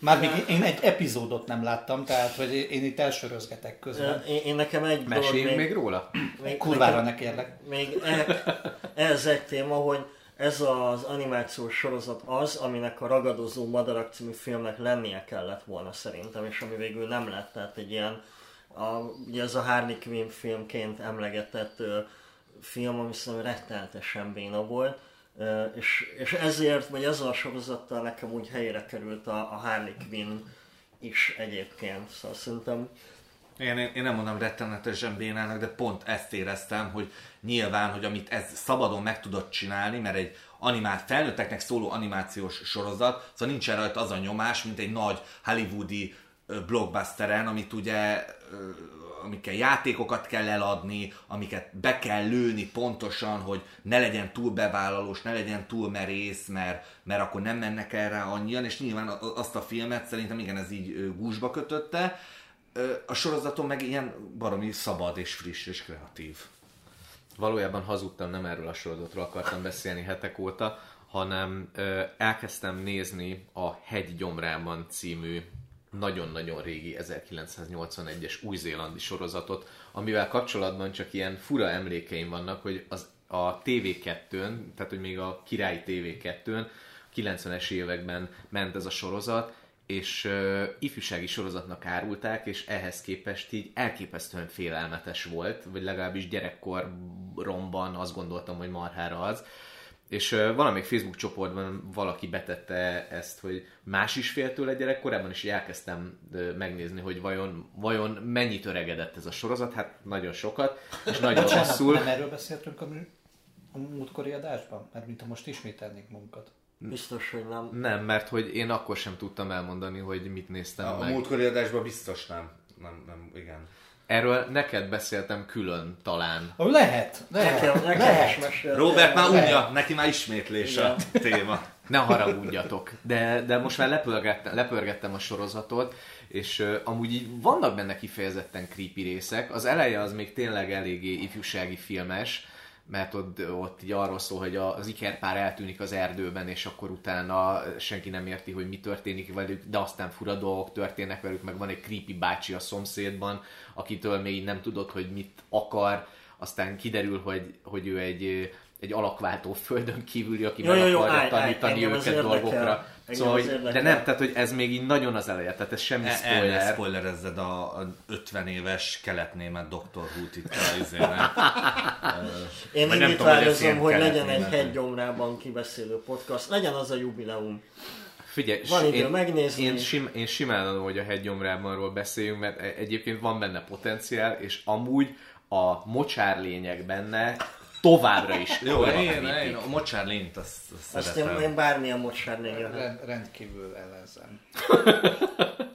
Már 0.00 0.20
még 0.20 0.30
én 0.48 0.62
egy 0.62 0.78
epizódot 0.82 1.46
nem 1.46 1.62
láttam, 1.64 2.04
tehát 2.04 2.34
hogy 2.34 2.54
én 2.54 2.84
itt 2.84 2.98
elsörözgetek 2.98 3.78
közben. 3.78 4.24
Én, 4.28 4.40
én 4.44 4.54
nekem 4.54 4.84
egy 4.84 5.04
dolog 5.04 5.08
Meséljünk 5.08 5.56
még 5.56 5.72
róla? 5.72 6.10
még, 6.42 6.56
Kurvára 6.56 7.02
nekem- 7.02 7.04
ne 7.04 7.14
kérlek. 7.14 7.52
Még 7.68 8.00
e, 8.04 8.42
ez 8.94 9.26
egy 9.26 9.42
téma, 9.42 9.74
hogy 9.74 10.04
ez 10.36 10.60
az 10.60 11.02
animációs 11.02 11.74
sorozat 11.76 12.22
az, 12.24 12.56
aminek 12.56 13.00
a 13.00 13.06
Ragadozó 13.06 13.66
Madarak 13.68 14.12
című 14.12 14.32
filmnek 14.32 14.78
lennie 14.78 15.24
kellett 15.24 15.62
volna 15.64 15.92
szerintem, 15.92 16.44
és 16.44 16.60
ami 16.60 16.76
végül 16.76 17.06
nem 17.08 17.28
lett, 17.28 17.52
tehát 17.52 17.76
egy 17.76 17.90
ilyen, 17.90 18.22
a, 18.74 18.84
ugye 19.28 19.42
ez 19.42 19.54
a 19.54 19.60
Harley 19.62 19.98
Quinn 19.98 20.28
filmként 20.28 21.00
emlegetett 21.00 21.80
ö, 21.80 21.98
film, 22.62 22.98
ami 22.98 23.12
szerintem 23.12 23.52
rettenetesen 23.52 24.32
béna 24.32 24.66
volt, 24.66 24.98
és, 25.74 26.14
és 26.18 26.32
ezért, 26.32 26.88
vagy 26.88 27.04
ezzel 27.04 27.28
a 27.28 27.32
sorozattal 27.32 28.02
nekem 28.02 28.32
úgy 28.32 28.48
helyére 28.48 28.86
került 28.86 29.26
a, 29.26 29.52
a 29.52 29.56
Harley 29.56 29.94
Quinn 30.08 30.44
is 31.00 31.34
egyébként, 31.38 32.10
szóval 32.10 32.36
szerintem 32.36 32.88
Én, 33.58 33.78
én, 33.78 34.02
nem 34.02 34.14
mondom 34.14 34.38
rettenetesen 34.38 35.16
bénának, 35.16 35.58
de 35.58 35.66
pont 35.66 36.02
ezt 36.06 36.32
éreztem, 36.32 36.90
hogy 36.90 37.12
nyilván, 37.40 37.92
hogy 37.92 38.04
amit 38.04 38.28
ez 38.28 38.44
szabadon 38.54 39.02
meg 39.02 39.20
tudott 39.20 39.50
csinálni, 39.50 39.98
mert 39.98 40.16
egy 40.16 40.36
animált, 40.58 41.02
felnőtteknek 41.06 41.60
szóló 41.60 41.90
animációs 41.90 42.54
sorozat, 42.54 43.30
szóval 43.34 43.54
nincsen 43.54 43.76
rajta 43.76 44.00
az 44.00 44.10
a 44.10 44.18
nyomás, 44.18 44.62
mint 44.62 44.78
egy 44.78 44.92
nagy 44.92 45.20
hollywoodi 45.44 46.14
blockbusteren, 46.66 47.46
amit 47.46 47.72
ugye 47.72 48.24
amikkel 49.22 49.54
játékokat 49.54 50.26
kell 50.26 50.48
eladni, 50.48 51.12
amiket 51.26 51.76
be 51.76 51.98
kell 51.98 52.28
lőni 52.28 52.66
pontosan, 52.66 53.40
hogy 53.40 53.62
ne 53.82 53.98
legyen 53.98 54.32
túl 54.32 54.50
bevállalós, 54.50 55.22
ne 55.22 55.32
legyen 55.32 55.66
túl 55.66 55.90
merész, 55.90 56.46
mert, 56.46 56.86
mert 57.02 57.20
akkor 57.20 57.40
nem 57.42 57.56
mennek 57.56 57.92
el 57.92 58.10
rá 58.10 58.24
annyian, 58.24 58.64
és 58.64 58.80
nyilván 58.80 59.08
azt 59.34 59.56
a 59.56 59.62
filmet 59.62 60.06
szerintem 60.06 60.38
igen, 60.38 60.56
ez 60.56 60.70
így 60.70 61.14
gúzsba 61.16 61.50
kötötte. 61.50 62.20
A 63.06 63.14
sorozaton 63.14 63.66
meg 63.66 63.82
ilyen 63.82 64.14
baromi 64.38 64.72
szabad 64.72 65.18
és 65.18 65.34
friss 65.34 65.66
és 65.66 65.82
kreatív. 65.82 66.38
Valójában 67.36 67.82
hazudtam, 67.82 68.30
nem 68.30 68.44
erről 68.44 68.68
a 68.68 68.72
sorozatról 68.72 69.24
akartam 69.24 69.62
beszélni 69.62 70.02
hetek 70.02 70.38
óta, 70.38 70.78
hanem 71.08 71.68
ö, 71.74 72.02
elkezdtem 72.16 72.78
nézni 72.78 73.48
a 73.52 73.74
Hegy 73.84 74.16
gyomrában 74.16 74.86
című 74.88 75.42
nagyon-nagyon 75.90 76.62
régi 76.62 76.96
1981-es 76.98 78.42
új-zélandi 78.42 78.98
sorozatot, 78.98 79.70
amivel 79.92 80.28
kapcsolatban 80.28 80.92
csak 80.92 81.12
ilyen 81.12 81.36
fura 81.36 81.68
emlékeim 81.68 82.28
vannak, 82.28 82.62
hogy 82.62 82.84
az 82.88 83.08
a 83.26 83.62
TV2-n, 83.62 84.54
tehát 84.74 84.88
hogy 84.88 85.00
még 85.00 85.18
a 85.18 85.42
királyi 85.46 85.82
TV2-n 85.86 86.66
90-es 87.16 87.70
években 87.70 88.28
ment 88.48 88.76
ez 88.76 88.86
a 88.86 88.90
sorozat, 88.90 89.56
és 89.86 90.24
uh, 90.24 90.64
ifjúsági 90.78 91.26
sorozatnak 91.26 91.86
árulták, 91.86 92.46
és 92.46 92.66
ehhez 92.66 93.00
képest 93.00 93.52
így 93.52 93.70
elképesztően 93.74 94.46
félelmetes 94.46 95.24
volt, 95.24 95.64
vagy 95.64 95.82
legalábbis 95.82 96.28
gyerekkoromban 96.28 97.94
azt 97.94 98.14
gondoltam, 98.14 98.56
hogy 98.56 98.70
marhára 98.70 99.20
az. 99.20 99.44
És 100.08 100.30
valamelyik 100.30 100.84
Facebook 100.86 101.16
csoportban 101.16 101.90
valaki 101.94 102.26
betette 102.26 103.08
ezt, 103.10 103.40
hogy 103.40 103.66
más 103.82 104.16
is 104.16 104.30
fél 104.30 104.52
tőle 104.52 104.74
gyerekkorában, 104.74 105.30
és 105.30 105.42
így 105.42 105.50
elkezdtem 105.50 106.18
megnézni, 106.58 107.00
hogy 107.00 107.20
vajon, 107.20 107.70
vajon 107.74 108.10
mennyit 108.10 108.64
öregedett 108.66 109.16
ez 109.16 109.26
a 109.26 109.30
sorozat, 109.30 109.72
hát 109.72 110.04
nagyon 110.04 110.32
sokat, 110.32 110.78
és 111.06 111.18
nagyon 111.18 111.42
Bocsánat, 111.42 111.66
rosszul. 111.66 111.92
nem 111.94 112.06
erről 112.06 112.28
beszéltünk 112.28 112.80
a, 112.80 112.86
mű- 112.86 113.08
a 113.72 113.78
múltkori 113.78 114.32
adásban? 114.32 114.88
Mert 114.92 115.06
mint 115.06 115.20
ha 115.20 115.26
most 115.26 115.46
ismételnék 115.46 116.08
munkat. 116.08 116.50
biztos, 116.78 117.30
hogy 117.30 117.48
nem. 117.48 117.68
Nem, 117.72 118.04
mert 118.04 118.28
hogy 118.28 118.54
én 118.56 118.70
akkor 118.70 118.96
sem 118.96 119.16
tudtam 119.16 119.50
elmondani, 119.50 119.98
hogy 119.98 120.32
mit 120.32 120.48
néztem 120.48 120.86
A, 120.86 120.94
a 120.94 120.98
meg. 120.98 121.12
múltkori 121.12 121.44
adásban 121.44 121.82
biztos 121.82 122.26
nem. 122.26 122.50
Nem, 122.82 123.02
nem, 123.06 123.30
igen. 123.34 123.66
Erről 124.08 124.46
neked 124.52 124.88
beszéltem 124.88 125.46
külön 125.46 125.96
talán. 126.02 126.54
Ó, 126.58 126.66
lehet, 126.66 127.24
lehet, 127.32 127.60
Nekem, 127.60 127.82
nekem 127.84 128.00
is 128.00 128.06
lehet. 128.06 128.40
mesél. 128.40 128.74
Robert 128.74 129.14
már 129.14 129.28
lehet. 129.30 129.44
unja, 129.44 129.70
neki 129.72 129.94
már 129.94 130.08
ismétlés 130.08 130.76
a 130.76 130.96
téma. 131.12 131.62
Ne 131.86 131.98
haragudjatok. 131.98 132.90
De, 133.02 133.42
de 133.46 133.58
most 133.58 133.78
már 133.78 133.88
lepörgettem, 133.88 134.54
lepörgettem 134.54 135.14
a 135.14 135.18
sorozatot, 135.18 135.94
és 136.28 136.58
uh, 136.58 136.74
amúgy 136.84 137.12
így 137.12 137.40
vannak 137.40 137.74
benne 137.76 137.96
kifejezetten 137.96 138.68
creepy 138.68 139.02
részek. 139.02 139.54
Az 139.54 139.64
eleje 139.64 140.00
az 140.00 140.12
még 140.12 140.32
tényleg 140.32 140.72
eléggé 140.72 141.12
ifjúsági 141.12 141.76
filmes, 141.76 142.46
mert 142.90 143.14
ott, 143.14 143.50
ott 143.50 143.82
így 143.82 143.92
arról 143.92 144.18
szól, 144.18 144.38
hogy 144.38 144.56
az 144.56 144.86
ikerpár 144.86 145.36
eltűnik 145.36 145.80
az 145.80 145.92
erdőben, 145.92 146.48
és 146.48 146.66
akkor 146.66 146.90
utána 146.90 147.62
senki 147.78 148.10
nem 148.10 148.26
érti, 148.26 148.52
hogy 148.52 148.68
mi 148.68 148.80
történik 148.80 149.34
velük, 149.34 149.62
de 149.66 149.78
aztán 149.78 150.10
fura 150.10 150.34
dolgok 150.34 150.72
történnek 150.72 151.20
velük, 151.20 151.42
meg 151.42 151.58
van 151.58 151.68
egy 151.68 151.80
creepy 151.80 152.14
bácsi 152.14 152.54
a 152.54 152.58
szomszédban, 152.58 153.42
akitől 153.74 154.18
még 154.18 154.44
nem 154.44 154.60
tudod, 154.60 154.90
hogy 154.90 155.12
mit 155.12 155.42
akar, 155.48 156.06
aztán 156.36 156.76
kiderül, 156.76 157.20
hogy, 157.20 157.54
hogy 157.62 157.86
ő 157.86 157.98
egy, 157.98 158.52
egy 158.80 158.92
alakváltó 158.92 159.52
földön 159.52 160.04
kívüli, 160.04 160.44
aki 160.44 160.62
Jó, 160.62 160.68
meg 160.70 160.78
jó, 160.78 160.86
jó, 160.86 161.00
akarja 161.00 161.18
állj, 161.18 161.28
tanítani 161.28 161.84
állj, 161.84 161.92
őket 161.92 162.06
érdekel. 162.06 162.22
dolgokra. 162.22 162.58
Engem 162.60 162.97
Szóval, 163.10 163.32
hogy, 163.32 163.62
de 163.62 163.82
nem, 163.82 164.02
tehát 164.04 164.18
hogy 164.18 164.32
ez 164.34 164.52
még 164.52 164.72
így 164.72 164.86
nagyon 164.86 165.14
az 165.14 165.28
eleje, 165.28 165.54
tehát 165.54 165.72
ez 165.72 165.80
semmi 165.80 166.06
El, 166.06 166.10
el 166.10 166.18
ne 166.18 166.36
spoiler. 166.36 166.72
spoilerezzed 166.72 167.38
a, 167.38 167.78
a 167.78 167.94
50 168.08 168.46
éves 168.46 169.00
keletnémet 169.02 169.68
Dr. 169.68 170.02
Who-t 170.16 170.36
itt 170.36 170.50
a 170.50 170.80
izének. 170.80 171.30
Én 172.72 172.88
nem 172.88 173.16
tudom, 173.16 173.78
hogy 173.78 173.98
legyen 173.98 174.28
egy 174.28 174.44
hegygyomrában 174.50 175.38
kibeszélő 175.38 176.02
podcast, 176.06 176.48
legyen 176.48 176.72
az 176.72 176.90
a 176.90 176.96
jubileum. 176.96 177.62
Figyelj, 178.24 178.60
Van 178.68 178.84
idő 178.84 178.96
én, 178.96 179.06
megnézni. 179.06 179.62
Én, 179.62 179.78
sim, 179.78 180.10
én 180.14 180.26
simán 180.26 180.66
adom, 180.66 180.82
hogy 180.82 180.98
a 180.98 181.02
hegygyomrábanról 181.02 181.90
beszéljünk, 181.90 182.40
mert 182.40 182.60
e- 182.60 182.74
egyébként 182.78 183.20
van 183.20 183.38
benne 183.38 183.64
potenciál, 183.68 184.36
és 184.40 184.60
amúgy 184.64 185.16
a 185.48 185.86
mocsárlények 185.88 186.86
benne 186.86 187.36
továbbra 187.80 188.36
is 188.36 188.60
Jó, 188.62 188.84
én, 188.84 189.26
én 189.26 189.54
a 189.54 189.66
mocsár 189.66 190.06
lényt 190.06 190.36
azt, 190.36 190.56
azt 190.76 190.94
Azt 190.94 191.16
én, 191.16 191.24
szeretem. 191.24 191.42
én 191.42 191.54
bármilyen 191.54 191.98
mocsárnél 191.98 192.58
jöhet. 192.58 192.74
Rend, 192.74 193.00
rendkívül 193.04 193.76
ellenzem. 193.76 194.40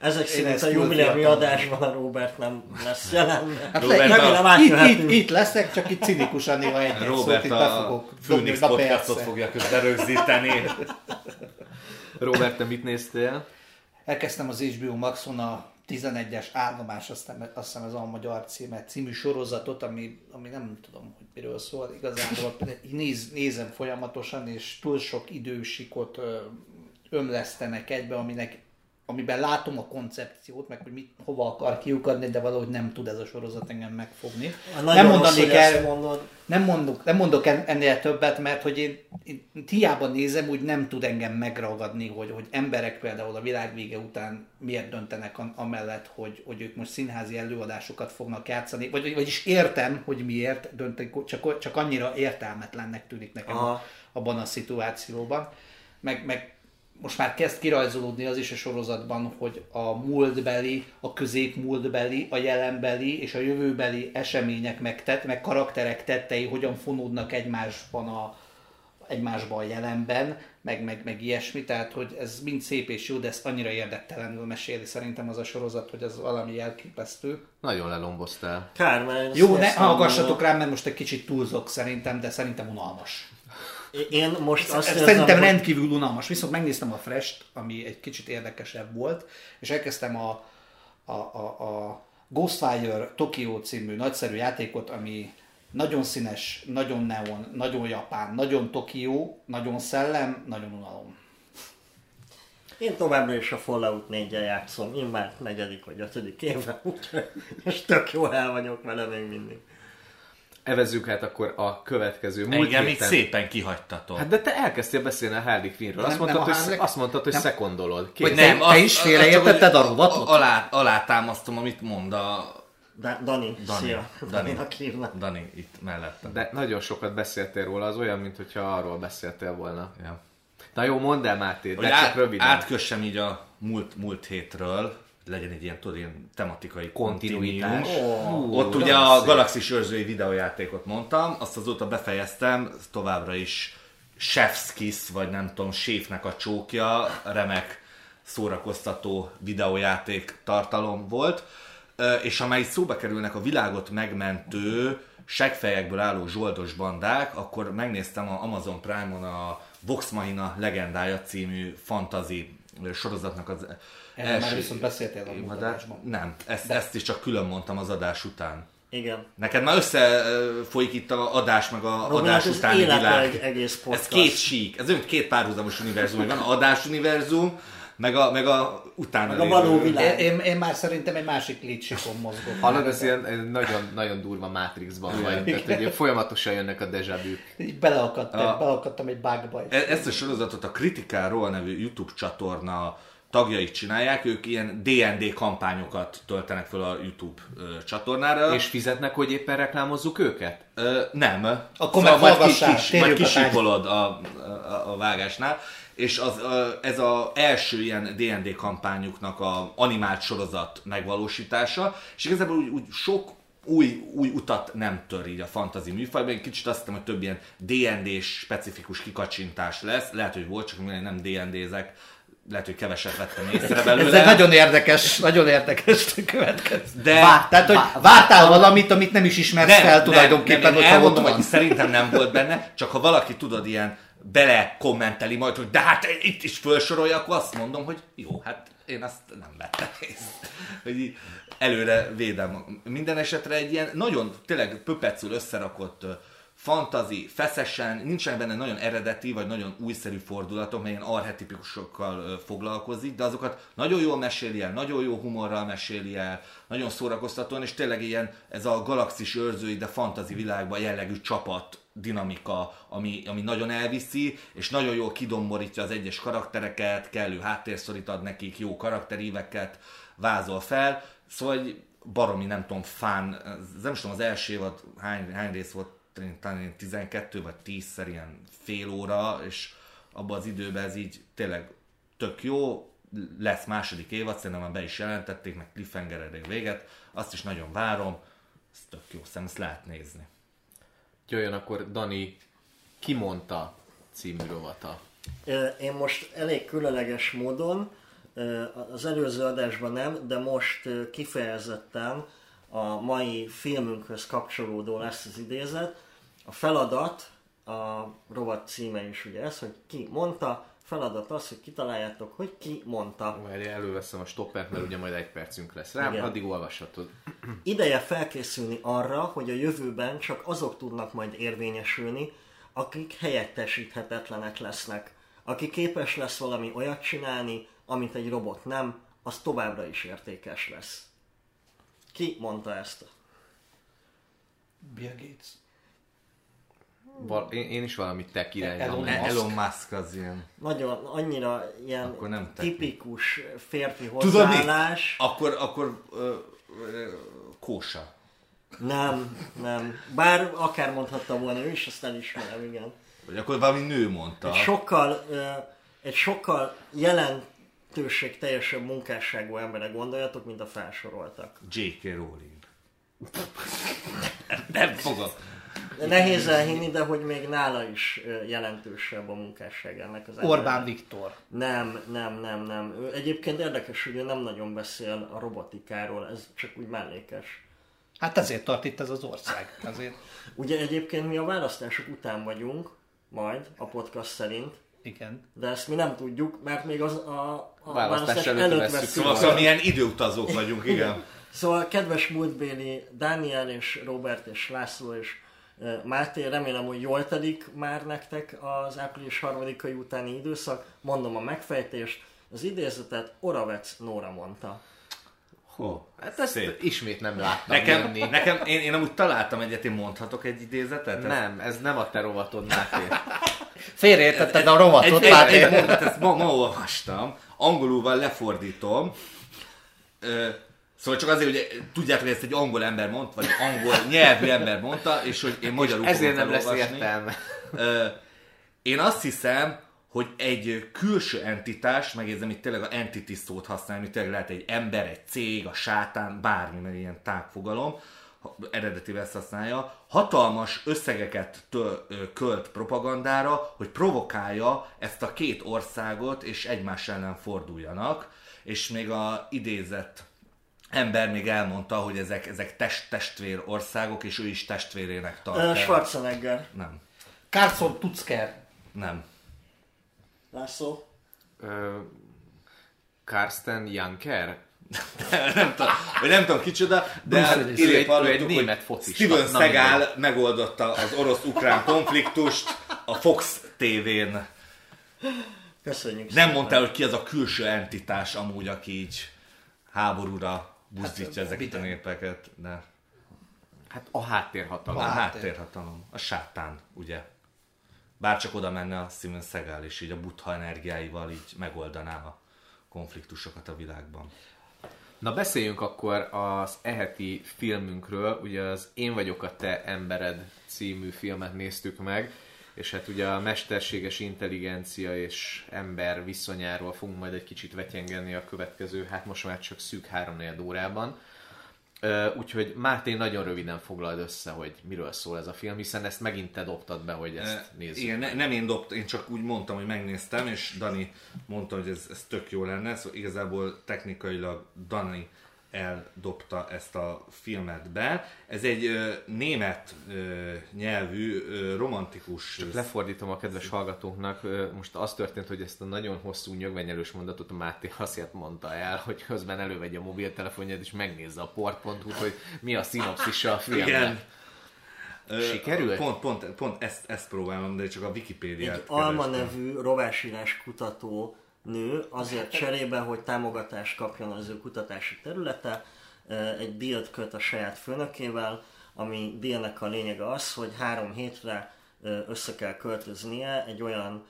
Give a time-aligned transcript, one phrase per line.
[0.00, 3.58] Ezek szerint a jubileumi adásban a Robert nem lesz jelen.
[3.72, 5.10] Hát Robert, le, remélem itt, átjöhetünk.
[5.10, 8.68] itt, itt leszek, csak itt cinikusan néha egy szót Robert itt be a fogok na
[8.68, 10.50] podcastot fogja közben rögzíteni.
[12.18, 13.46] Robert, te mit néztél?
[14.04, 19.12] Elkezdtem az HBO Maxon a 11-es állomás, aztán azt hiszem ez a magyar címe, című
[19.12, 22.56] sorozatot, ami, ami nem tudom, hogy miről szól igazából.
[22.90, 26.20] Néz, nézem folyamatosan, és túl sok idősikot
[27.10, 28.58] ömlesztenek egybe, aminek
[29.08, 33.18] amiben látom a koncepciót, meg hogy mit, hova akar kiukadni, de valahogy nem tud ez
[33.18, 34.54] a sorozat engem megfogni.
[34.84, 36.28] Nem rossz, mondanék hogy el, mondod.
[36.46, 40.88] nem mondok, nem mondok en- ennél többet, mert hogy én, én hiába nézem, úgy nem
[40.88, 46.42] tud engem megragadni, hogy, hogy emberek például a világ vége után miért döntenek amellett, hogy,
[46.46, 51.76] hogy ők most színházi előadásokat fognak játszani, vagy, vagyis értem, hogy miért döntenek, csak, csak
[51.76, 53.82] annyira értelmetlennek tűnik nekem Aha.
[54.12, 55.48] abban a szituációban.
[56.00, 56.55] Meg, meg
[57.00, 63.20] most már kezd kirajzolódni az is a sorozatban, hogy a múltbeli, a középmúltbeli, a jelenbeli
[63.20, 68.36] és a jövőbeli események meg, tett, meg karakterek tettei hogyan fonódnak egymásban a,
[69.08, 73.28] egymásban a jelenben, meg, meg, meg ilyesmi, tehát hogy ez mind szép és jó, de
[73.28, 77.44] ezt annyira érdektelenül meséli szerintem az a sorozat, hogy ez valami elképesztő.
[77.60, 78.70] Nagyon lelomboztál.
[78.74, 83.30] Kár, mert Jó, ne hallgassatok rám, mert most egy kicsit túlzok szerintem, de szerintem unalmas.
[84.10, 86.28] Én most azt Ez érzem, Szerintem rendkívül unalmas.
[86.28, 89.26] Viszont megnéztem a Fresh-t, ami egy kicsit érdekesebb volt,
[89.60, 90.44] és elkezdtem a,
[91.04, 95.32] a, a, a Ghostfire Tokyo című nagyszerű játékot, ami
[95.70, 101.16] nagyon színes, nagyon neon, nagyon japán, nagyon Tokió, nagyon szellem, nagyon unalom.
[102.78, 107.30] Én továbbra is a Fallout 4 játszom, én már negyedik vagy ötödik éve, úgyhogy
[107.64, 109.58] és tök jó el vagyok vele még mindig.
[110.66, 112.46] Evezzük hát akkor a következő.
[112.46, 114.16] Múlt így héten- szépen kihagytatok.
[114.18, 116.04] Hát de te elkezdtél beszélni a Harley Quinnről.
[116.04, 117.40] Azt Nem- nem mondtad, a hogy, azt mondtad, hogy nem.
[117.40, 118.02] szekondolod.
[118.02, 118.36] Vagy Kész.
[118.38, 120.28] nem, te is félreértetted a rovatot?
[120.28, 122.54] Alá, alátámasztom, amit mond a
[123.00, 123.86] Da- Dani, Dani.
[123.86, 124.08] szia.
[124.30, 124.56] Dani.
[124.76, 125.16] Hívnak.
[125.16, 126.32] Dani itt mellettem.
[126.32, 129.92] De nagyon sokat beszéltél róla, az olyan, mintha arról beszéltél volna.
[130.02, 130.20] Ja.
[130.74, 132.46] Na jó, mondd el Máté, de Hogy csak át, röviden.
[132.46, 134.96] átkössem így a múlt, múlt hétről,
[135.26, 137.88] legyen egy ilyen, tudod, ilyen tematikai Kontinuitás.
[137.88, 139.24] Ó, Ott ugye a.
[139.24, 143.78] Galaxis őrzői videójátékot mondtam, azt azóta befejeztem, továbbra is
[144.20, 147.80] Chef's Kiss, vagy nem tudom, séfnek a csókja, remek
[148.22, 151.44] szórakoztató videójáték tartalom volt,
[152.22, 158.80] és amely szóba kerülnek a világot megmentő seggfejekből álló zsoldos bandák, akkor megnéztem a Amazon
[158.80, 162.58] Prime-on a Vox Machina legendája című fantazi
[162.94, 163.66] sorozatnak az
[164.16, 165.98] Erről már viszont beszéltél a mutatásban.
[166.04, 168.66] Nem, ezt, ezt is csak külön mondtam az adás után.
[168.90, 169.26] Igen.
[169.34, 173.24] Neked már összefolyik itt a adás meg a Robi, adás hát ez utáni világ.
[173.34, 174.08] egy egész Ez podcast.
[174.08, 177.58] két sík, ez olyan két párhuzamos univerzum, van a adás univerzum,
[177.96, 180.20] meg a, meg a utána Meg a való világ.
[180.20, 182.54] Én, én, én már szerintem egy másik létsikon mozgok.
[182.60, 186.86] Hallod, ez ilyen eh, nagyon, nagyon durva Matrixban vagy, tehát hogy ilyen folyamatosan jönnek a
[186.86, 189.62] deja vu Így beleakadtam, A- beleakadtam egy bugba.
[189.68, 192.98] E- Ezt a sorozatot a Kritikáról nevű YouTube csatorna
[193.36, 198.54] tagjai csinálják, ők ilyen D&D kampányokat töltenek fel a YouTube ö, csatornára.
[198.54, 200.60] És fizetnek, hogy éppen reklámozzuk őket?
[200.74, 201.60] Ö, nem.
[201.76, 204.20] Akkor meg majd, hallgassál, kis, térjünk majd a a,
[204.68, 205.58] a, a vágásnál.
[205.94, 212.56] És az, ö, ez az első ilyen D&D kampányuknak a animált sorozat megvalósítása, és igazából
[212.56, 213.30] úgy, úgy sok
[213.64, 216.32] új, új utat nem tör így a fantasy műfajban.
[216.32, 220.10] Én kicsit azt hittem, hogy több ilyen D&D-s specifikus kikacsintás lesz.
[220.12, 221.94] Lehet, hogy volt, csak nem D&D-zek.
[222.50, 224.18] Lehet, hogy keveset vettem észre Ez belőle.
[224.20, 226.82] egy nagyon érdekes, nagyon érdekes következő.
[227.02, 230.90] De- Vár, tehát, hogy vá- vártál valamit, amit nem is ismersz fel tulajdonképpen, nem, hogyha
[230.90, 231.32] elmondom, ott van.
[231.36, 233.96] hogy szerintem nem volt benne, csak ha valaki tudod ilyen
[234.32, 238.66] bele kommenteli majd, hogy de hát itt is felsorolja, akkor azt mondom, hogy jó, hát
[238.86, 240.48] én azt nem vettem észre.
[240.82, 241.16] Hogy
[241.58, 242.80] előre védem.
[242.84, 246.10] Minden esetre egy ilyen nagyon tényleg pöpecül összerakott ö,
[246.56, 253.24] fantazi, feszesen, nincsenek benne nagyon eredeti, vagy nagyon újszerű fordulatok, mert ilyen arhetipikusokkal foglalkozik, de
[253.24, 258.30] azokat nagyon jól meséli el, nagyon jó humorral meséli el, nagyon szórakoztatóan, és tényleg ilyen
[258.48, 264.70] ez a galaxis őrzői, de fantazi világban jellegű csapat dinamika, ami, ami nagyon elviszi, és
[264.70, 269.78] nagyon jól kidomborítja az egyes karaktereket, kellő háttérszorít ad nekik, jó karakteríveket
[270.16, 271.66] vázol fel, szóval
[272.12, 273.28] baromi, nem tudom, fán,
[273.82, 275.95] nem is tudom, az első évad hány, hány rész volt,
[276.40, 279.74] talán ilyen 12 vagy 10 ilyen fél óra, és
[280.12, 281.70] abban az időben ez így tényleg
[282.16, 282.90] tök jó,
[283.38, 288.16] lesz második évad, szerintem már be is jelentették, meg cliffhanger véget, azt is nagyon várom,
[288.72, 290.26] ez tök jó, szerintem ezt lehet nézni.
[291.28, 292.36] Jöjjön akkor Dani
[292.98, 293.78] kimondta
[294.12, 295.00] című rovata.
[295.80, 297.90] Én most elég különleges módon,
[298.92, 302.24] az előző adásban nem, de most kifejezetten
[302.68, 306.04] a mai filmünkhöz kapcsolódó lesz az idézet.
[306.48, 307.30] A feladat,
[307.64, 312.82] a rovat címe is ugye ez, hogy ki mondta, feladat az, hogy kitaláljátok, hogy ki
[312.84, 313.40] mondta.
[313.42, 316.24] Várj, előveszem a stoppert, mert ugye majd egy percünk lesz rá, Igen.
[316.24, 317.10] addig olvashatod.
[317.62, 322.32] Ideje felkészülni arra, hogy a jövőben csak azok tudnak majd érvényesülni,
[322.72, 325.14] akik helyettesíthetetlenek lesznek.
[325.42, 331.06] Aki képes lesz valami olyat csinálni, amit egy robot nem, az továbbra is értékes lesz.
[332.12, 333.04] Ki mondta ezt?
[334.94, 335.46] Bill Gates.
[337.18, 339.06] Val- én, én is valamit tech irányba Elon.
[339.06, 340.44] Elon Musk az ilyen.
[340.54, 345.16] Nagyon, annyira ilyen Akkor nem tipikus férfi Tudod hozzáállás.
[345.18, 346.34] Akkor, akkor ö,
[346.92, 347.08] ö,
[347.60, 348.14] kósa.
[348.78, 349.94] Nem, nem.
[350.14, 352.92] Bár akár mondhatta volna ő is, azt elismerem, igen.
[353.26, 354.48] Vagy akkor valami nő mondta.
[354.48, 355.44] Egy sokkal, ö,
[356.02, 361.60] egy sokkal jelentőség teljesebb munkásságú emberre gondoljatok, mint a felsoroltak.
[361.70, 362.02] J.K.
[362.04, 362.54] Rowling.
[364.72, 365.26] nem fogom.
[365.26, 365.45] De
[366.08, 370.84] nehéz elhinni, de hogy még nála is jelentősebb a munkásság ennek az Orbán embernek.
[370.84, 371.34] Viktor.
[371.48, 372.94] Nem, nem, nem, nem.
[373.00, 377.64] Ő egyébként érdekes, hogy ő nem nagyon beszél a robotikáról, ez csak úgy mellékes.
[378.18, 379.78] Hát ezért tart itt ez az ország.
[379.84, 380.14] Ezért,
[380.54, 382.90] Ugye egyébként mi a választások után vagyunk,
[383.28, 385.48] majd a podcast szerint, igen.
[385.52, 389.10] de ezt mi nem tudjuk, mert még az a, a Választás választás előtt előtt veszünk.
[389.10, 391.24] Szóval, szóval milyen időutazók vagyunk, igen.
[391.50, 395.28] Szóval kedves múltbéli Dániel és Robert és László és
[396.04, 400.84] Máté, remélem, hogy jól telik már nektek az április harmadikai utáni időszak.
[401.00, 402.22] Mondom a megfejtést.
[402.52, 404.80] Az idézetet Oravec Nóra mondta.
[405.66, 406.82] Hó, Hát ezt Szép.
[406.82, 408.18] ismét nem láttam Nekem, jönni.
[408.30, 411.22] nekem én, én amúgy találtam egyet, én mondhatok egy idézetet?
[411.22, 413.02] Nem, ez nem a te rovatod, Máté.
[413.94, 419.12] Félreértetted a rovatot, Egy, már egy, egy mondat, ezt ma, ma olvastam, angolulval lefordítom.
[420.20, 420.48] Ö,
[420.98, 424.80] szóval csak azért, hogy tudjátok, hogy ezt egy angol ember mondta, vagy angol nyelvű ember
[424.80, 426.94] mondta, és hogy én magyarul Ezért fogom nem lesz felolvasni.
[426.96, 427.36] értelme.
[428.82, 429.78] Én azt hiszem,
[430.08, 435.06] hogy egy külső entitás, megjegyzem, itt tényleg a entity szót használni, tényleg lehet egy ember,
[435.06, 437.94] egy cég, a sátán, bármi, mert ilyen tágfogalom,
[438.70, 441.92] eredetivel ezt használja, hatalmas összegeket ö,
[442.32, 448.28] költ propagandára, hogy provokálja ezt a két országot, és egymás ellen forduljanak,
[448.62, 450.24] és még a idézett
[450.96, 455.74] ember még elmondta, hogy ezek, ezek test, testvér országok, és ő is testvérének tartja.
[455.74, 456.66] Schwarzenegger.
[456.72, 457.00] Nem,
[457.50, 458.54] Carson Tucker.
[458.92, 459.24] nem.
[460.52, 461.08] László?
[461.60, 461.98] Ö,
[463.24, 464.58] Karsten Janker?
[465.54, 469.24] nem tudom, vagy nem tudom kicsoda, de Bruce hát ő hallottuk, hogy német focista.
[469.24, 474.46] Steven Seagal megoldotta az orosz-ukrán konfliktust a Fox TV-n.
[475.82, 479.30] Köszönjük Nem mondta, hogy ki az a külső entitás amúgy, aki így
[479.92, 482.82] háborúra buzdítja Hát, ezeket a népeket, de
[483.88, 485.00] Hát a háttérhatalom.
[485.00, 485.40] a háttér.
[485.42, 487.24] háttérhatalom, a sátán, ugye?
[488.18, 492.38] Bár csak oda menne a Steven Seagal, és így a buddha energiáival így megoldaná a
[492.88, 494.30] konfliktusokat a világban.
[495.18, 501.54] Na beszéljünk akkor az eheti filmünkről, ugye az Én vagyok a te embered című filmet
[501.54, 502.32] néztük meg,
[502.76, 508.44] és hát ugye a mesterséges intelligencia és ember viszonyáról fogunk majd egy kicsit vetyengeni a
[508.44, 511.18] következő, hát most már csak szűk 3 órában.
[512.36, 516.52] Úgyhogy Máté nagyon röviden foglald össze, hogy miről szól ez a film, hiszen ezt megint
[516.52, 518.02] te dobtad be, hogy ezt nézzük.
[518.02, 521.12] Igen, ne, nem én dobtam, én csak úgy mondtam, hogy megnéztem, és Dani
[521.46, 525.28] mondta, hogy ez, ez tök jó lenne, szóval igazából technikailag Dani
[525.76, 528.28] eldobta ezt a filmet be.
[528.46, 532.56] Ez egy ö, német ö, nyelvű ö, romantikus...
[532.56, 537.10] Csak lefordítom a kedves hallgatóknak, ö, most az történt, hogy ezt a nagyon hosszú nyögvenyelős
[537.10, 542.12] mondatot a Máté azért mondta el, hogy közben elővegye a mobiltelefonját és megnézze a port.hu-t,
[542.12, 543.88] hogy mi a szinopszisa a filmnek.
[543.88, 544.20] Igen.
[545.40, 545.96] Sikerült?
[545.96, 551.36] Pont, pont, pont ezt, ezt próbálom, de csak a Wikipédiát Egy Alma nevű rovásírás kutató
[551.66, 555.84] nő azért cserébe, hogy támogatást kapjon az ő kutatási területe,
[556.58, 558.62] egy díjat köt a saját főnökével,
[558.94, 564.26] ami díjnak a lényege az, hogy három hétre össze kell költöznie egy olyan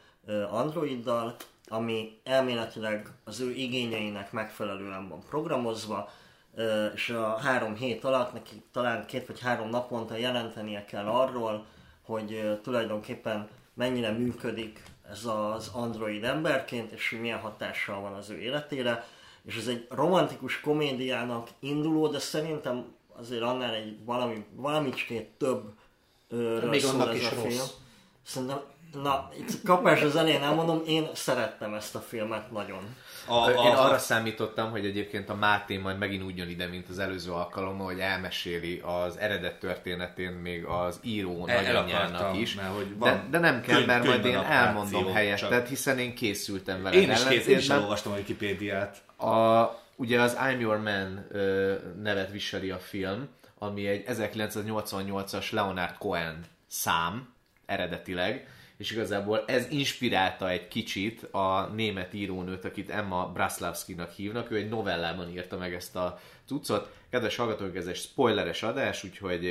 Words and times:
androiddal, 0.50 1.36
ami 1.68 2.20
elméletileg 2.24 3.08
az 3.24 3.40
ő 3.40 3.50
igényeinek 3.50 4.32
megfelelően 4.32 5.08
van 5.08 5.22
programozva, 5.28 6.10
és 6.94 7.08
a 7.08 7.36
három 7.36 7.74
hét 7.74 8.04
alatt 8.04 8.32
neki 8.32 8.62
talán 8.72 9.06
két 9.06 9.26
vagy 9.26 9.40
három 9.40 9.68
naponta 9.68 10.16
jelentenie 10.16 10.84
kell 10.84 11.06
arról, 11.06 11.66
hogy 12.02 12.58
tulajdonképpen 12.62 13.48
mennyire 13.74 14.10
működik 14.10 14.82
ez 15.10 15.24
az 15.24 15.70
android 15.72 16.24
emberként, 16.24 16.92
és 16.92 17.10
hogy 17.10 17.20
milyen 17.20 17.38
hatással 17.38 18.00
van 18.00 18.12
az 18.12 18.30
ő 18.30 18.38
életére. 18.38 19.06
És 19.44 19.56
ez 19.56 19.66
egy 19.66 19.86
romantikus 19.90 20.60
komédiának 20.60 21.48
induló, 21.58 22.08
de 22.08 22.18
szerintem 22.18 22.94
azért 23.16 23.42
annál 23.42 23.74
egy 23.74 24.04
valami, 24.04 24.44
valamicskét 24.54 25.28
több 25.38 25.72
ö, 26.28 26.66
Még 26.68 26.84
annak 26.84 27.08
ez 27.08 27.14
is 27.14 27.26
a 27.30 27.34
rossz. 27.34 27.44
film. 27.44 27.64
Szerintem, 28.22 28.60
na, 28.92 29.30
itt 29.38 29.62
kapás 29.64 30.02
az 30.02 30.16
elején 30.16 30.42
elmondom, 30.42 30.82
én 30.86 31.08
szerettem 31.14 31.74
ezt 31.74 31.94
a 31.94 32.00
filmet 32.00 32.50
nagyon. 32.50 32.96
A, 33.26 33.32
A, 33.34 33.44
a, 33.44 33.50
Én 33.50 33.56
a, 33.72 33.84
arra 33.84 33.98
számítottam, 33.98 34.70
hogy 34.70 34.84
egyébként 34.86 35.28
a 35.28 35.34
Máté 35.34 35.76
majd 35.76 35.98
megint 35.98 36.22
úgy 36.22 36.36
jön 36.36 36.48
ide, 36.48 36.66
mint 36.66 36.88
az 36.88 36.98
előző 36.98 37.30
alkalommal, 37.32 37.86
hogy 37.86 37.98
elmeséli 37.98 38.82
az 38.84 39.16
eredet 39.18 39.58
történetén 39.58 40.30
még 40.32 40.64
az 40.64 41.00
író 41.02 41.46
El- 41.46 41.62
nagyanyjának 41.62 42.36
is. 42.36 42.54
mert 42.54 42.74
hogy 42.74 42.88
de, 42.88 42.94
van 42.98 43.26
de 43.30 43.38
nem 43.38 43.60
kell, 43.60 43.74
könyv- 43.74 43.86
mert 43.86 44.04
majd 44.04 44.24
én 44.24 44.36
elmondom 44.36 45.12
helyetted, 45.12 45.50
csak- 45.50 45.68
hiszen 45.68 45.98
én 45.98 46.14
készültem 46.14 46.82
vele. 46.82 46.96
én 46.96 47.10
is, 47.10 47.24
kész, 47.24 47.46
én 47.46 47.58
is 47.58 47.68
elolvastam 47.68 48.12
a 48.12 48.16
Wikipédiát. 48.16 48.96
A, 49.16 49.64
ugye 49.96 50.20
az 50.20 50.36
I'm 50.40 50.60
Your 50.60 50.76
Man 50.80 51.26
ö, 51.30 51.74
nevet 52.02 52.30
viseli 52.30 52.70
a 52.70 52.78
film, 52.78 53.28
ami 53.58 53.86
egy 53.86 54.04
1988-as 54.08 55.50
Leonard 55.52 55.96
Cohen 55.98 56.44
szám, 56.66 57.28
eredetileg, 57.66 58.48
és 58.76 58.90
igazából 58.90 59.44
ez 59.46 59.70
inspirálta 59.70 60.50
egy 60.50 60.68
kicsit 60.68 61.22
a 61.22 61.70
német 61.74 62.14
írónőt, 62.14 62.64
akit 62.64 62.90
Emma 62.90 63.30
Braslavskinak 63.32 64.10
hívnak, 64.10 64.50
ő 64.50 64.56
egy 64.56 64.68
novellában 64.68 65.30
írta 65.30 65.56
meg 65.56 65.74
ezt 65.74 65.96
a 65.96 66.20
cuccot. 66.46 66.94
Kedves 67.10 67.36
hallgatók, 67.36 67.76
ez 67.76 67.86
egy 67.86 67.96
spoileres 67.96 68.62
adás, 68.62 69.04
úgyhogy 69.04 69.46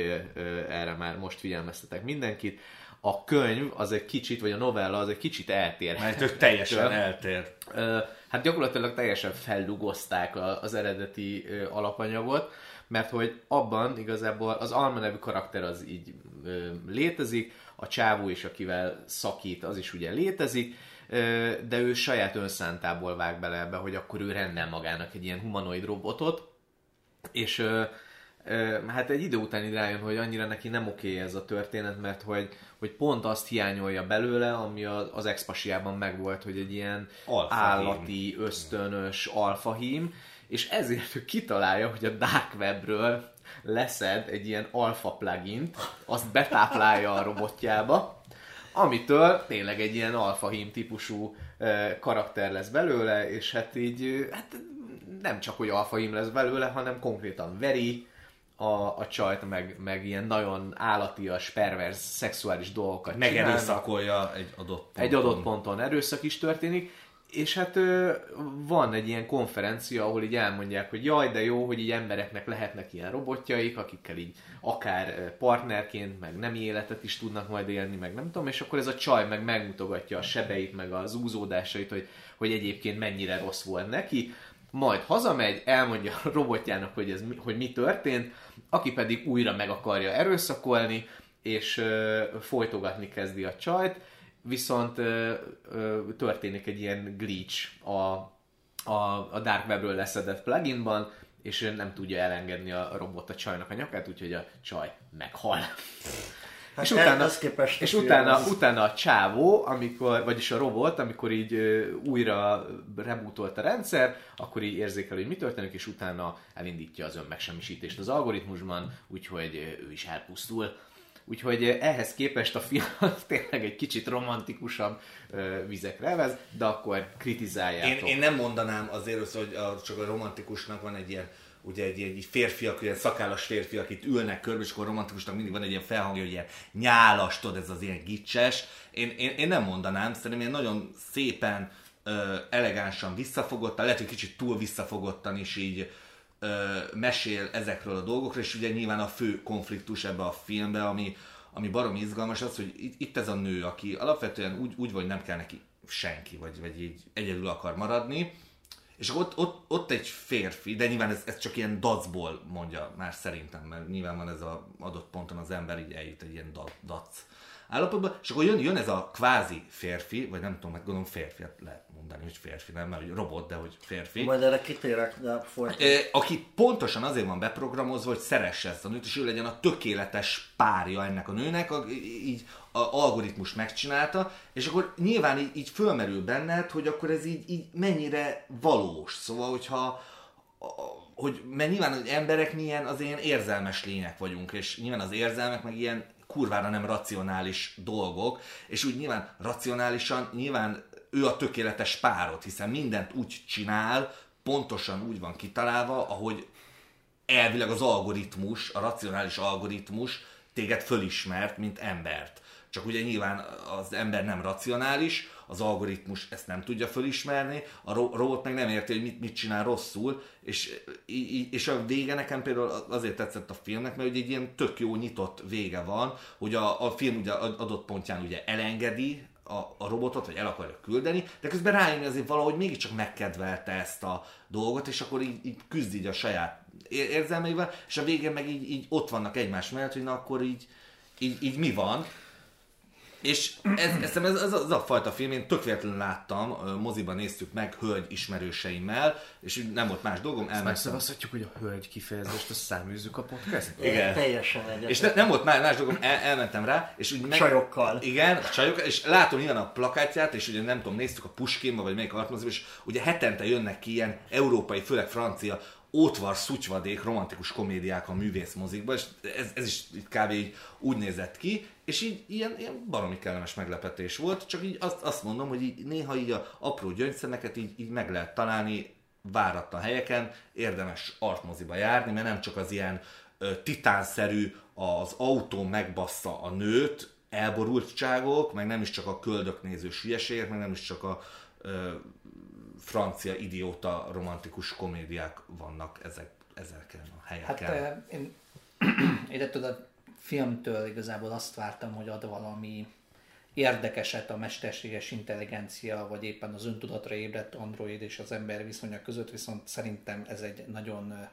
erre 0.68 0.94
már 0.94 1.18
most 1.18 1.38
figyelmeztetek 1.38 2.04
mindenkit. 2.04 2.60
A 3.00 3.24
könyv 3.24 3.72
az 3.76 3.92
egy 3.92 4.04
kicsit, 4.04 4.40
vagy 4.40 4.52
a 4.52 4.56
novella 4.56 4.98
az 4.98 5.08
egy 5.08 5.18
kicsit 5.18 5.50
eltér. 5.50 5.98
Mert 5.98 6.20
ők 6.20 6.36
teljesen 6.36 6.90
eltér. 6.90 7.54
Hát 8.28 8.42
gyakorlatilag 8.42 8.94
teljesen 8.94 9.32
fellugozták 9.32 10.36
az 10.62 10.74
eredeti 10.74 11.46
alapanyagot, 11.70 12.52
mert 12.88 13.10
hogy 13.10 13.40
abban 13.48 13.98
igazából 13.98 14.52
az 14.52 14.72
Alma 14.72 14.98
nevű 14.98 15.16
karakter 15.16 15.62
az 15.62 15.84
így 15.88 16.14
ö, 16.44 16.70
létezik, 16.88 17.52
a 17.76 17.86
csávó 17.86 18.28
is, 18.28 18.44
akivel 18.44 19.04
szakít, 19.06 19.64
az 19.64 19.76
is 19.76 19.92
ugye 19.94 20.10
létezik, 20.10 20.74
de 21.68 21.78
ő 21.78 21.94
saját 21.94 22.36
önszántából 22.36 23.16
vág 23.16 23.40
bele 23.40 23.60
ebbe, 23.60 23.76
hogy 23.76 23.94
akkor 23.94 24.20
ő 24.20 24.32
rendel 24.32 24.68
magának 24.68 25.14
egy 25.14 25.24
ilyen 25.24 25.40
humanoid 25.40 25.84
robotot, 25.84 26.52
és 27.32 27.66
hát 28.86 29.10
egy 29.10 29.22
idő 29.22 29.36
után 29.36 29.64
így 29.64 29.72
rájön, 29.72 30.00
hogy 30.00 30.16
annyira 30.16 30.46
neki 30.46 30.68
nem 30.68 30.88
oké 30.88 31.20
ez 31.20 31.34
a 31.34 31.44
történet, 31.44 32.00
mert 32.00 32.22
hogy, 32.22 32.48
hogy 32.78 32.90
pont 32.90 33.24
azt 33.24 33.48
hiányolja 33.48 34.06
belőle, 34.06 34.54
ami 34.54 34.84
az 34.84 35.26
expasiában 35.26 35.98
megvolt, 35.98 36.42
hogy 36.42 36.58
egy 36.58 36.72
ilyen 36.72 37.08
Alfahím. 37.24 37.64
állati, 37.64 38.36
ösztönös 38.38 39.26
alfahím, 39.26 40.14
és 40.46 40.68
ezért 40.68 41.14
ő 41.16 41.24
kitalálja, 41.24 41.88
hogy 41.88 42.04
a 42.04 42.10
Dark 42.10 42.54
Webről 42.58 43.34
leszed 43.62 44.28
egy 44.28 44.46
ilyen 44.46 44.68
alfa 44.70 45.10
plugint, 45.10 45.76
azt 46.04 46.32
betáplálja 46.32 47.12
a 47.12 47.22
robotjába, 47.22 48.20
amitől 48.72 49.44
tényleg 49.46 49.80
egy 49.80 49.94
ilyen 49.94 50.14
alfahím 50.14 50.70
típusú 50.70 51.36
ö, 51.58 51.88
karakter 52.00 52.52
lesz 52.52 52.68
belőle, 52.68 53.30
és 53.30 53.52
hát 53.52 53.76
így, 53.76 54.28
hát 54.30 54.56
nem 55.22 55.40
csak, 55.40 55.56
hogy 55.56 55.68
alfahím 55.68 56.14
lesz 56.14 56.28
belőle, 56.28 56.66
hanem 56.66 57.00
konkrétan 57.00 57.58
veri 57.58 58.06
a, 58.56 58.98
a 58.98 59.06
csajt, 59.08 59.48
meg, 59.48 59.76
meg 59.78 60.06
ilyen 60.06 60.24
nagyon 60.24 60.74
állatias, 60.76 61.50
perverz, 61.50 61.98
szexuális 61.98 62.72
dolgokat 62.72 63.14
csinálnak 63.14 63.34
Megerőszakolja 63.34 64.34
egy 64.34 64.48
adott 64.56 64.82
ponton. 64.82 65.04
egy 65.04 65.14
adott 65.14 65.42
ponton. 65.42 65.80
Erőszak 65.80 66.22
is 66.22 66.38
történik, 66.38 66.92
és 67.30 67.54
hát 67.54 67.78
van 68.66 68.92
egy 68.92 69.08
ilyen 69.08 69.26
konferencia, 69.26 70.04
ahol 70.04 70.22
így 70.22 70.34
elmondják, 70.34 70.90
hogy 70.90 71.04
jaj, 71.04 71.28
de 71.28 71.44
jó, 71.44 71.66
hogy 71.66 71.78
így 71.78 71.90
embereknek 71.90 72.46
lehetnek 72.46 72.92
ilyen 72.92 73.10
robotjaik, 73.10 73.78
akikkel 73.78 74.16
így 74.16 74.34
akár 74.60 75.36
partnerként, 75.36 76.20
meg 76.20 76.36
nem 76.36 76.54
életet 76.54 77.04
is 77.04 77.18
tudnak 77.18 77.48
majd 77.48 77.68
élni, 77.68 77.96
meg 77.96 78.14
nem 78.14 78.30
tudom, 78.30 78.46
és 78.46 78.60
akkor 78.60 78.78
ez 78.78 78.86
a 78.86 78.94
csaj 78.94 79.26
meg 79.28 79.44
megmutogatja 79.44 80.18
a 80.18 80.22
sebeit, 80.22 80.76
meg 80.76 80.92
az 80.92 81.14
úzódásait, 81.14 81.90
hogy, 81.90 82.08
hogy 82.36 82.52
egyébként 82.52 82.98
mennyire 82.98 83.38
rossz 83.38 83.64
volt 83.64 83.90
neki, 83.90 84.34
majd 84.70 85.00
hazamegy, 85.00 85.62
elmondja 85.64 86.12
a 86.24 86.30
robotjának, 86.32 86.94
hogy, 86.94 87.10
ez, 87.10 87.24
hogy 87.36 87.56
mi 87.56 87.72
történt, 87.72 88.34
aki 88.70 88.92
pedig 88.92 89.26
újra 89.26 89.56
meg 89.56 89.70
akarja 89.70 90.10
erőszakolni, 90.10 91.08
és 91.42 91.84
folytogatni 92.40 93.08
kezdi 93.08 93.44
a 93.44 93.56
csajt, 93.56 94.00
viszont 94.46 94.98
ö, 94.98 95.32
ö, 95.70 96.00
történik 96.18 96.66
egy 96.66 96.80
ilyen 96.80 97.14
glitch 97.18 97.86
a, 97.88 97.92
a, 98.92 99.28
a 99.32 99.40
Dark 99.42 99.68
Webről 99.68 99.94
leszedett 99.94 100.42
pluginban, 100.42 101.12
és 101.42 101.72
nem 101.76 101.94
tudja 101.94 102.18
elengedni 102.18 102.72
a 102.72 102.90
robot 102.98 103.30
a 103.30 103.34
csajnak 103.34 103.70
a 103.70 103.74
nyakát, 103.74 104.08
úgyhogy 104.08 104.32
a 104.32 104.44
csaj 104.62 104.92
meghal. 105.18 105.58
Hát 106.76 106.84
és 106.84 106.90
utána, 106.90 107.28
képest 107.40 107.82
és 107.82 107.94
utána, 107.94 108.34
az- 108.34 108.50
utána 108.50 108.82
a 108.82 108.94
csávó, 108.94 109.66
amikor, 109.66 110.24
vagyis 110.24 110.50
a 110.50 110.58
robot, 110.58 110.98
amikor 110.98 111.30
így 111.30 111.52
ö, 111.54 111.92
újra 111.92 112.66
rebootolt 112.96 113.58
a 113.58 113.60
rendszer, 113.62 114.16
akkor 114.36 114.62
így 114.62 114.74
érzékel, 114.76 115.16
hogy 115.16 115.26
mi 115.26 115.36
történik, 115.36 115.72
és 115.72 115.86
utána 115.86 116.38
elindítja 116.54 117.06
az 117.06 117.16
önmegsemmisítést 117.16 117.98
az 117.98 118.08
algoritmusban, 118.08 118.92
úgyhogy 119.08 119.54
ő 119.88 119.92
is 119.92 120.04
elpusztul. 120.04 120.76
Úgyhogy 121.28 121.64
ehhez 121.64 122.14
képest 122.14 122.54
a 122.54 122.60
film 122.60 122.84
tényleg 123.26 123.64
egy 123.64 123.76
kicsit 123.76 124.06
romantikusabb 124.06 125.00
vizekre 125.66 126.14
vez, 126.14 126.36
de 126.58 126.64
akkor 126.64 126.96
Én, 126.96 127.06
kritizáljátok. 127.18 128.08
én 128.08 128.18
nem 128.18 128.34
mondanám 128.34 128.88
azért, 128.90 129.32
hogy 129.32 129.54
a, 129.54 129.82
csak 129.82 129.98
a 129.98 130.04
romantikusnak 130.04 130.82
van 130.82 130.94
egy 130.94 131.10
ilyen 131.10 131.28
ugye 131.66 131.84
egy, 131.84 132.00
egy 132.00 132.28
férfiak, 132.30 132.82
ilyen 132.82 132.94
szakállas 132.94 133.44
férfiak 133.44 133.90
itt 133.90 134.04
ülnek 134.04 134.40
körbe, 134.40 134.62
és 134.62 134.70
akkor 134.70 134.86
romantikusnak 134.86 135.34
mindig 135.34 135.52
van 135.52 135.62
egy 135.62 135.70
ilyen 135.70 135.82
felhangja, 135.82 136.22
hogy 136.22 136.30
ilyen 136.30 136.46
nyálas, 136.72 137.40
tudod, 137.40 137.56
ez 137.56 137.70
az 137.70 137.82
ilyen 137.82 138.04
gicses. 138.04 138.64
Én, 138.90 139.14
én, 139.18 139.30
én 139.30 139.48
nem 139.48 139.62
mondanám, 139.62 140.12
szerintem 140.12 140.40
ilyen 140.40 140.52
nagyon 140.52 140.90
szépen, 141.12 141.70
ö, 142.02 142.36
elegánsan 142.50 143.14
visszafogottan, 143.14 143.84
lehet, 143.84 144.00
hogy 144.00 144.08
kicsit 144.08 144.36
túl 144.36 144.58
visszafogottan 144.58 145.38
is 145.38 145.56
így 145.56 145.90
ö, 146.38 146.78
mesél 146.94 147.48
ezekről 147.52 147.96
a 147.96 148.02
dolgokról, 148.02 148.42
és 148.42 148.54
ugye 148.54 148.68
nyilván 148.68 149.00
a 149.00 149.06
fő 149.06 149.42
konfliktus 149.42 150.04
ebbe 150.04 150.22
a 150.22 150.32
filmbe, 150.32 150.88
ami, 150.88 151.16
ami 151.52 151.68
baromi 151.68 152.00
izgalmas 152.00 152.42
az, 152.42 152.56
hogy 152.56 152.72
itt, 152.76 152.94
itt 153.00 153.16
ez 153.16 153.28
a 153.28 153.34
nő, 153.34 153.64
aki 153.64 153.94
alapvetően 153.94 154.58
úgy, 154.58 154.74
úgy 154.76 154.92
vagy 154.92 155.06
nem 155.06 155.22
kell 155.22 155.36
neki 155.36 155.60
senki, 155.86 156.36
vagy, 156.36 156.60
vagy 156.60 156.80
így 156.80 157.02
egyedül 157.12 157.48
akar 157.48 157.76
maradni, 157.76 158.32
és 158.96 159.14
ott, 159.14 159.36
ott, 159.36 159.64
ott 159.68 159.90
egy 159.90 160.06
férfi, 160.06 160.74
de 160.74 160.86
nyilván 160.86 161.10
ez, 161.10 161.22
ez 161.26 161.38
csak 161.38 161.56
ilyen 161.56 161.80
dacból 161.80 162.42
mondja 162.48 162.94
már 162.96 163.14
szerintem, 163.14 163.62
mert 163.62 163.88
nyilván 163.88 164.16
van 164.16 164.28
ez 164.28 164.40
a 164.40 164.68
adott 164.78 165.10
ponton 165.10 165.36
az 165.36 165.50
ember 165.50 165.78
így 165.78 165.92
eljut 165.92 166.22
egy 166.22 166.32
ilyen 166.32 166.52
da- 166.52 166.72
dac 166.86 167.24
állapotba, 167.68 168.18
és 168.22 168.30
akkor 168.30 168.44
jön, 168.44 168.58
jön 168.58 168.76
ez 168.76 168.88
a 168.88 169.10
kvázi 169.14 169.62
férfi, 169.68 170.26
vagy 170.26 170.40
nem 170.40 170.54
tudom, 170.54 170.70
meg 170.70 170.80
gondolom 170.84 171.04
férfi, 171.04 171.42
hát 171.42 171.54
lehet 171.60 171.84
mondani, 171.94 172.22
hogy 172.22 172.36
férfi, 172.36 172.72
nem, 172.72 172.88
mert 172.88 173.02
hogy 173.02 173.12
robot, 173.14 173.48
de 173.48 173.54
hogy 173.54 173.76
férfi. 173.80 174.22
Majd 174.22 174.42
erre 174.42 174.60
kitérek, 174.60 175.20
de 175.20 175.40
folyton. 175.40 175.86
Ö, 175.86 175.96
aki 176.12 176.46
pontosan 176.54 177.02
azért 177.02 177.26
van 177.26 177.38
beprogramozva, 177.38 178.10
hogy 178.10 178.18
szeresse 178.20 178.68
ezt 178.70 178.84
a 178.84 178.88
nőt, 178.88 179.04
és 179.04 179.16
ő 179.16 179.24
legyen 179.24 179.46
a 179.46 179.60
tökéletes 179.60 180.52
párja 180.56 181.04
ennek 181.04 181.28
a 181.28 181.32
nőnek, 181.32 181.70
a, 181.70 181.84
így 182.24 182.46
a 182.72 182.78
algoritmus 182.78 183.54
megcsinálta, 183.54 184.32
és 184.52 184.66
akkor 184.66 184.92
nyilván 184.96 185.38
így, 185.38 185.50
így 185.56 185.68
fölmerül 185.68 186.24
benned, 186.24 186.70
hogy 186.70 186.86
akkor 186.86 187.10
ez 187.10 187.24
így, 187.24 187.50
így 187.50 187.64
mennyire 187.72 188.46
valós. 188.60 189.14
Szóval, 189.14 189.50
hogyha 189.50 190.02
a, 190.58 190.66
a- 190.66 191.04
hogy 191.14 191.42
mert 191.50 191.70
nyilván 191.70 191.92
az 191.92 192.06
emberek 192.08 192.52
milyen 192.54 192.86
az 192.86 193.00
ilyen 193.00 193.18
érzelmes 193.18 193.84
lények 193.84 194.18
vagyunk, 194.18 194.52
és 194.52 194.78
nyilván 194.78 195.00
az 195.00 195.12
érzelmek 195.12 195.62
meg 195.62 195.76
ilyen 195.76 196.04
kurvára 196.26 196.68
nem 196.68 196.86
racionális 196.86 197.74
dolgok, 197.76 198.40
és 198.66 198.84
úgy 198.84 198.96
nyilván 198.96 199.34
racionálisan, 199.38 200.28
nyilván 200.32 200.84
ő 201.10 201.26
a 201.26 201.36
tökéletes 201.36 201.96
párod, 201.96 202.42
hiszen 202.42 202.70
mindent 202.70 203.14
úgy 203.14 203.42
csinál, 203.48 204.14
pontosan 204.42 205.02
úgy 205.02 205.20
van 205.20 205.36
kitalálva, 205.36 206.08
ahogy 206.08 206.46
elvileg 207.26 207.70
az 207.70 207.82
algoritmus, 207.82 208.70
a 208.70 208.80
racionális 208.80 209.36
algoritmus 209.36 210.20
téged 210.52 210.82
fölismert, 210.82 211.56
mint 211.56 211.78
embert. 211.78 212.42
Csak 212.70 212.86
ugye 212.86 213.00
nyilván 213.00 213.38
az 213.78 213.92
ember 213.92 214.24
nem 214.24 214.42
racionális, 214.42 215.28
az 215.46 215.60
algoritmus 215.60 216.28
ezt 216.30 216.46
nem 216.46 216.62
tudja 216.62 216.86
fölismerni, 216.86 217.62
a 217.84 217.92
ro- 217.92 218.14
robot 218.14 218.44
meg 218.44 218.54
nem 218.54 218.68
érti, 218.68 218.92
hogy 218.92 219.02
mit, 219.02 219.20
mit 219.20 219.34
csinál 219.34 219.64
rosszul, 219.64 220.22
és, 220.42 220.80
és 221.50 221.68
a 221.68 221.86
vége 221.86 222.14
nekem 222.14 222.42
például 222.42 222.86
azért 222.88 223.16
tetszett 223.16 223.50
a 223.50 223.54
filmnek, 223.54 223.96
mert 223.96 224.08
ugye 224.10 224.20
egy 224.20 224.28
ilyen 224.28 224.54
tök 224.56 224.78
jó 224.78 224.96
nyitott 224.96 225.42
vége 225.48 225.82
van, 225.82 226.14
hogy 226.38 226.54
a, 226.54 226.86
a 226.86 226.90
film 226.90 227.16
ugye 227.16 227.32
adott 227.32 227.84
pontján 227.84 228.24
ugye 228.24 228.44
elengedi 228.44 229.26
a, 229.48 229.74
a 229.78 229.88
robotot, 229.88 230.26
vagy 230.26 230.36
el 230.36 230.46
akarja 230.46 230.80
küldeni, 230.80 231.24
de 231.40 231.48
közben 231.48 231.72
rájön, 231.72 232.04
azért 232.04 232.28
valahogy 232.28 232.56
mégiscsak 232.56 232.94
megkedvelte 232.96 233.72
ezt 233.72 234.02
a 234.02 234.24
dolgot, 234.48 234.86
és 234.86 235.00
akkor 235.00 235.22
így, 235.22 235.46
így 235.46 235.56
küzd 235.68 235.94
így 235.94 236.06
a 236.06 236.12
saját 236.12 236.64
ér- 236.88 237.10
érzelmeivel, 237.10 237.70
és 237.86 237.96
a 237.96 238.04
végén 238.04 238.32
meg 238.32 238.48
így, 238.48 238.70
így 238.70 238.86
ott 238.88 239.08
vannak 239.08 239.36
egymás 239.36 239.70
mellett, 239.70 239.92
hogy 239.92 240.02
na 240.02 240.12
akkor 240.12 240.42
így, 240.42 240.68
így, 241.18 241.42
így 241.42 241.58
mi 241.58 241.72
van. 241.72 242.06
És 243.26 243.52
ez, 243.76 243.90
ez, 244.02 244.16
ez, 244.16 244.42
ez, 244.42 244.52
az 244.52 244.70
a 244.70 244.80
fajta 244.80 245.10
film, 245.12 245.32
én 245.32 245.46
tök 245.46 245.64
véletlenül 245.64 245.98
láttam, 245.98 246.56
moziban 246.80 247.16
néztük 247.16 247.52
meg 247.52 247.74
hölgy 247.80 248.04
ismerőseimmel, 248.08 249.22
és 249.40 249.68
nem 249.74 249.88
volt 249.88 250.02
más 250.02 250.20
dolgom, 250.20 250.42
elmentem. 250.42 250.64
Megszavazhatjuk, 250.64 251.30
hogy 251.30 251.48
a 251.54 251.58
hölgy 251.58 251.88
kifejezést 251.88 252.50
azt 252.50 252.60
száműzzük 252.60 253.16
a 253.18 253.22
podcastba? 253.22 253.84
Igen. 253.84 254.14
Teljesen 254.14 254.68
egyet. 254.68 254.90
És 254.90 255.00
ne, 255.00 255.12
nem 255.14 255.28
volt 255.28 255.44
más, 255.44 255.60
más 255.60 255.76
dolgom, 255.76 255.96
el, 256.00 256.18
elmentem 256.18 256.64
rá, 256.64 256.94
és 256.96 257.12
úgy 257.12 257.20
meg... 257.20 257.38
Csajokkal. 257.38 257.98
Igen, 258.02 258.40
csajokkal, 258.54 258.84
és 258.84 259.04
látom 259.04 259.40
ilyen 259.40 259.56
a 259.56 259.70
plakátját, 259.72 260.34
és 260.34 260.48
ugye 260.48 260.62
nem 260.62 260.82
tudom, 260.82 260.96
néztük 260.96 261.24
a 261.24 261.28
Puskinba, 261.28 261.82
vagy 261.82 261.94
melyik 261.94 262.14
artmoziba, 262.14 262.50
és 262.50 262.64
ugye 262.84 263.02
hetente 263.02 263.46
jönnek 263.46 263.78
ki 263.78 263.92
ilyen 263.92 264.18
európai, 264.30 264.80
főleg 264.80 265.08
francia, 265.08 265.60
ótvar, 265.92 266.36
szutyvadék, 266.36 267.02
romantikus 267.02 267.52
komédiák 267.52 268.08
a 268.08 268.14
művészmozikba, 268.14 268.94
és 268.94 269.02
ez, 269.36 269.50
ez 269.54 269.66
is 269.66 269.84
kb. 270.08 270.30
így 270.30 270.54
úgy 270.78 270.96
nézett 270.96 271.36
ki, 271.36 271.66
és 271.86 272.00
így 272.02 272.24
ilyen, 272.26 272.54
ilyen 272.58 272.84
baromi 272.90 273.18
kellemes 273.18 273.54
meglepetés 273.54 274.16
volt, 274.16 274.46
csak 274.46 274.64
így 274.64 274.76
azt, 274.80 275.02
azt 275.02 275.22
mondom, 275.22 275.48
hogy 275.48 275.62
így 275.62 275.84
néha 275.84 276.16
így 276.16 276.30
a 276.30 276.50
apró 276.58 276.90
gyöngyszemeket 276.90 277.56
így, 277.56 277.80
így 277.80 277.88
meg 277.88 278.10
lehet 278.10 278.34
találni 278.34 278.94
váratlan 279.32 279.80
helyeken, 279.80 280.30
érdemes 280.52 281.16
artmoziba 281.18 281.74
járni, 281.74 282.12
mert 282.12 282.26
nem 282.26 282.40
csak 282.40 282.56
az 282.56 282.70
ilyen 282.70 283.00
ö, 283.38 283.62
titánszerű 283.62 284.54
az 284.74 285.14
autó 285.16 285.62
megbassza 285.62 286.42
a 286.42 286.50
nőt, 286.50 287.14
elborultságok, 287.30 288.52
meg 288.52 288.66
nem 288.66 288.80
is 288.80 288.90
csak 288.90 289.06
a 289.06 289.18
köldöknézős 289.18 290.02
hülyeségek, 290.02 290.48
meg 290.48 290.58
nem 290.58 290.72
is 290.72 290.80
csak 290.82 291.02
a 291.02 291.20
ö, 291.60 291.92
francia 292.80 293.34
idióta 293.34 294.08
romantikus 294.12 294.76
komédiák 294.76 295.38
vannak 295.46 295.98
ezek, 296.02 296.30
ezeken 296.54 297.00
a 297.18 297.26
Hát 297.26 297.58
helyeken. 297.58 298.04
eh, 298.08 298.18
én, 298.18 298.34
ettől 299.40 299.64
a 299.64 299.88
filmtől 300.26 300.86
igazából 300.86 301.30
azt 301.30 301.54
vártam, 301.54 301.94
hogy 301.94 302.08
ad 302.08 302.28
valami 302.28 302.86
érdekeset 303.54 304.30
a 304.30 304.36
mesterséges 304.36 305.10
intelligencia, 305.10 306.06
vagy 306.08 306.24
éppen 306.24 306.54
az 306.54 306.66
öntudatra 306.66 307.14
ébredt 307.14 307.54
android 307.54 308.02
és 308.02 308.18
az 308.18 308.32
ember 308.32 308.64
viszonya 308.64 309.02
között, 309.02 309.30
viszont 309.30 309.68
szerintem 309.68 310.24
ez 310.28 310.40
egy 310.40 310.66
nagyon 310.66 311.28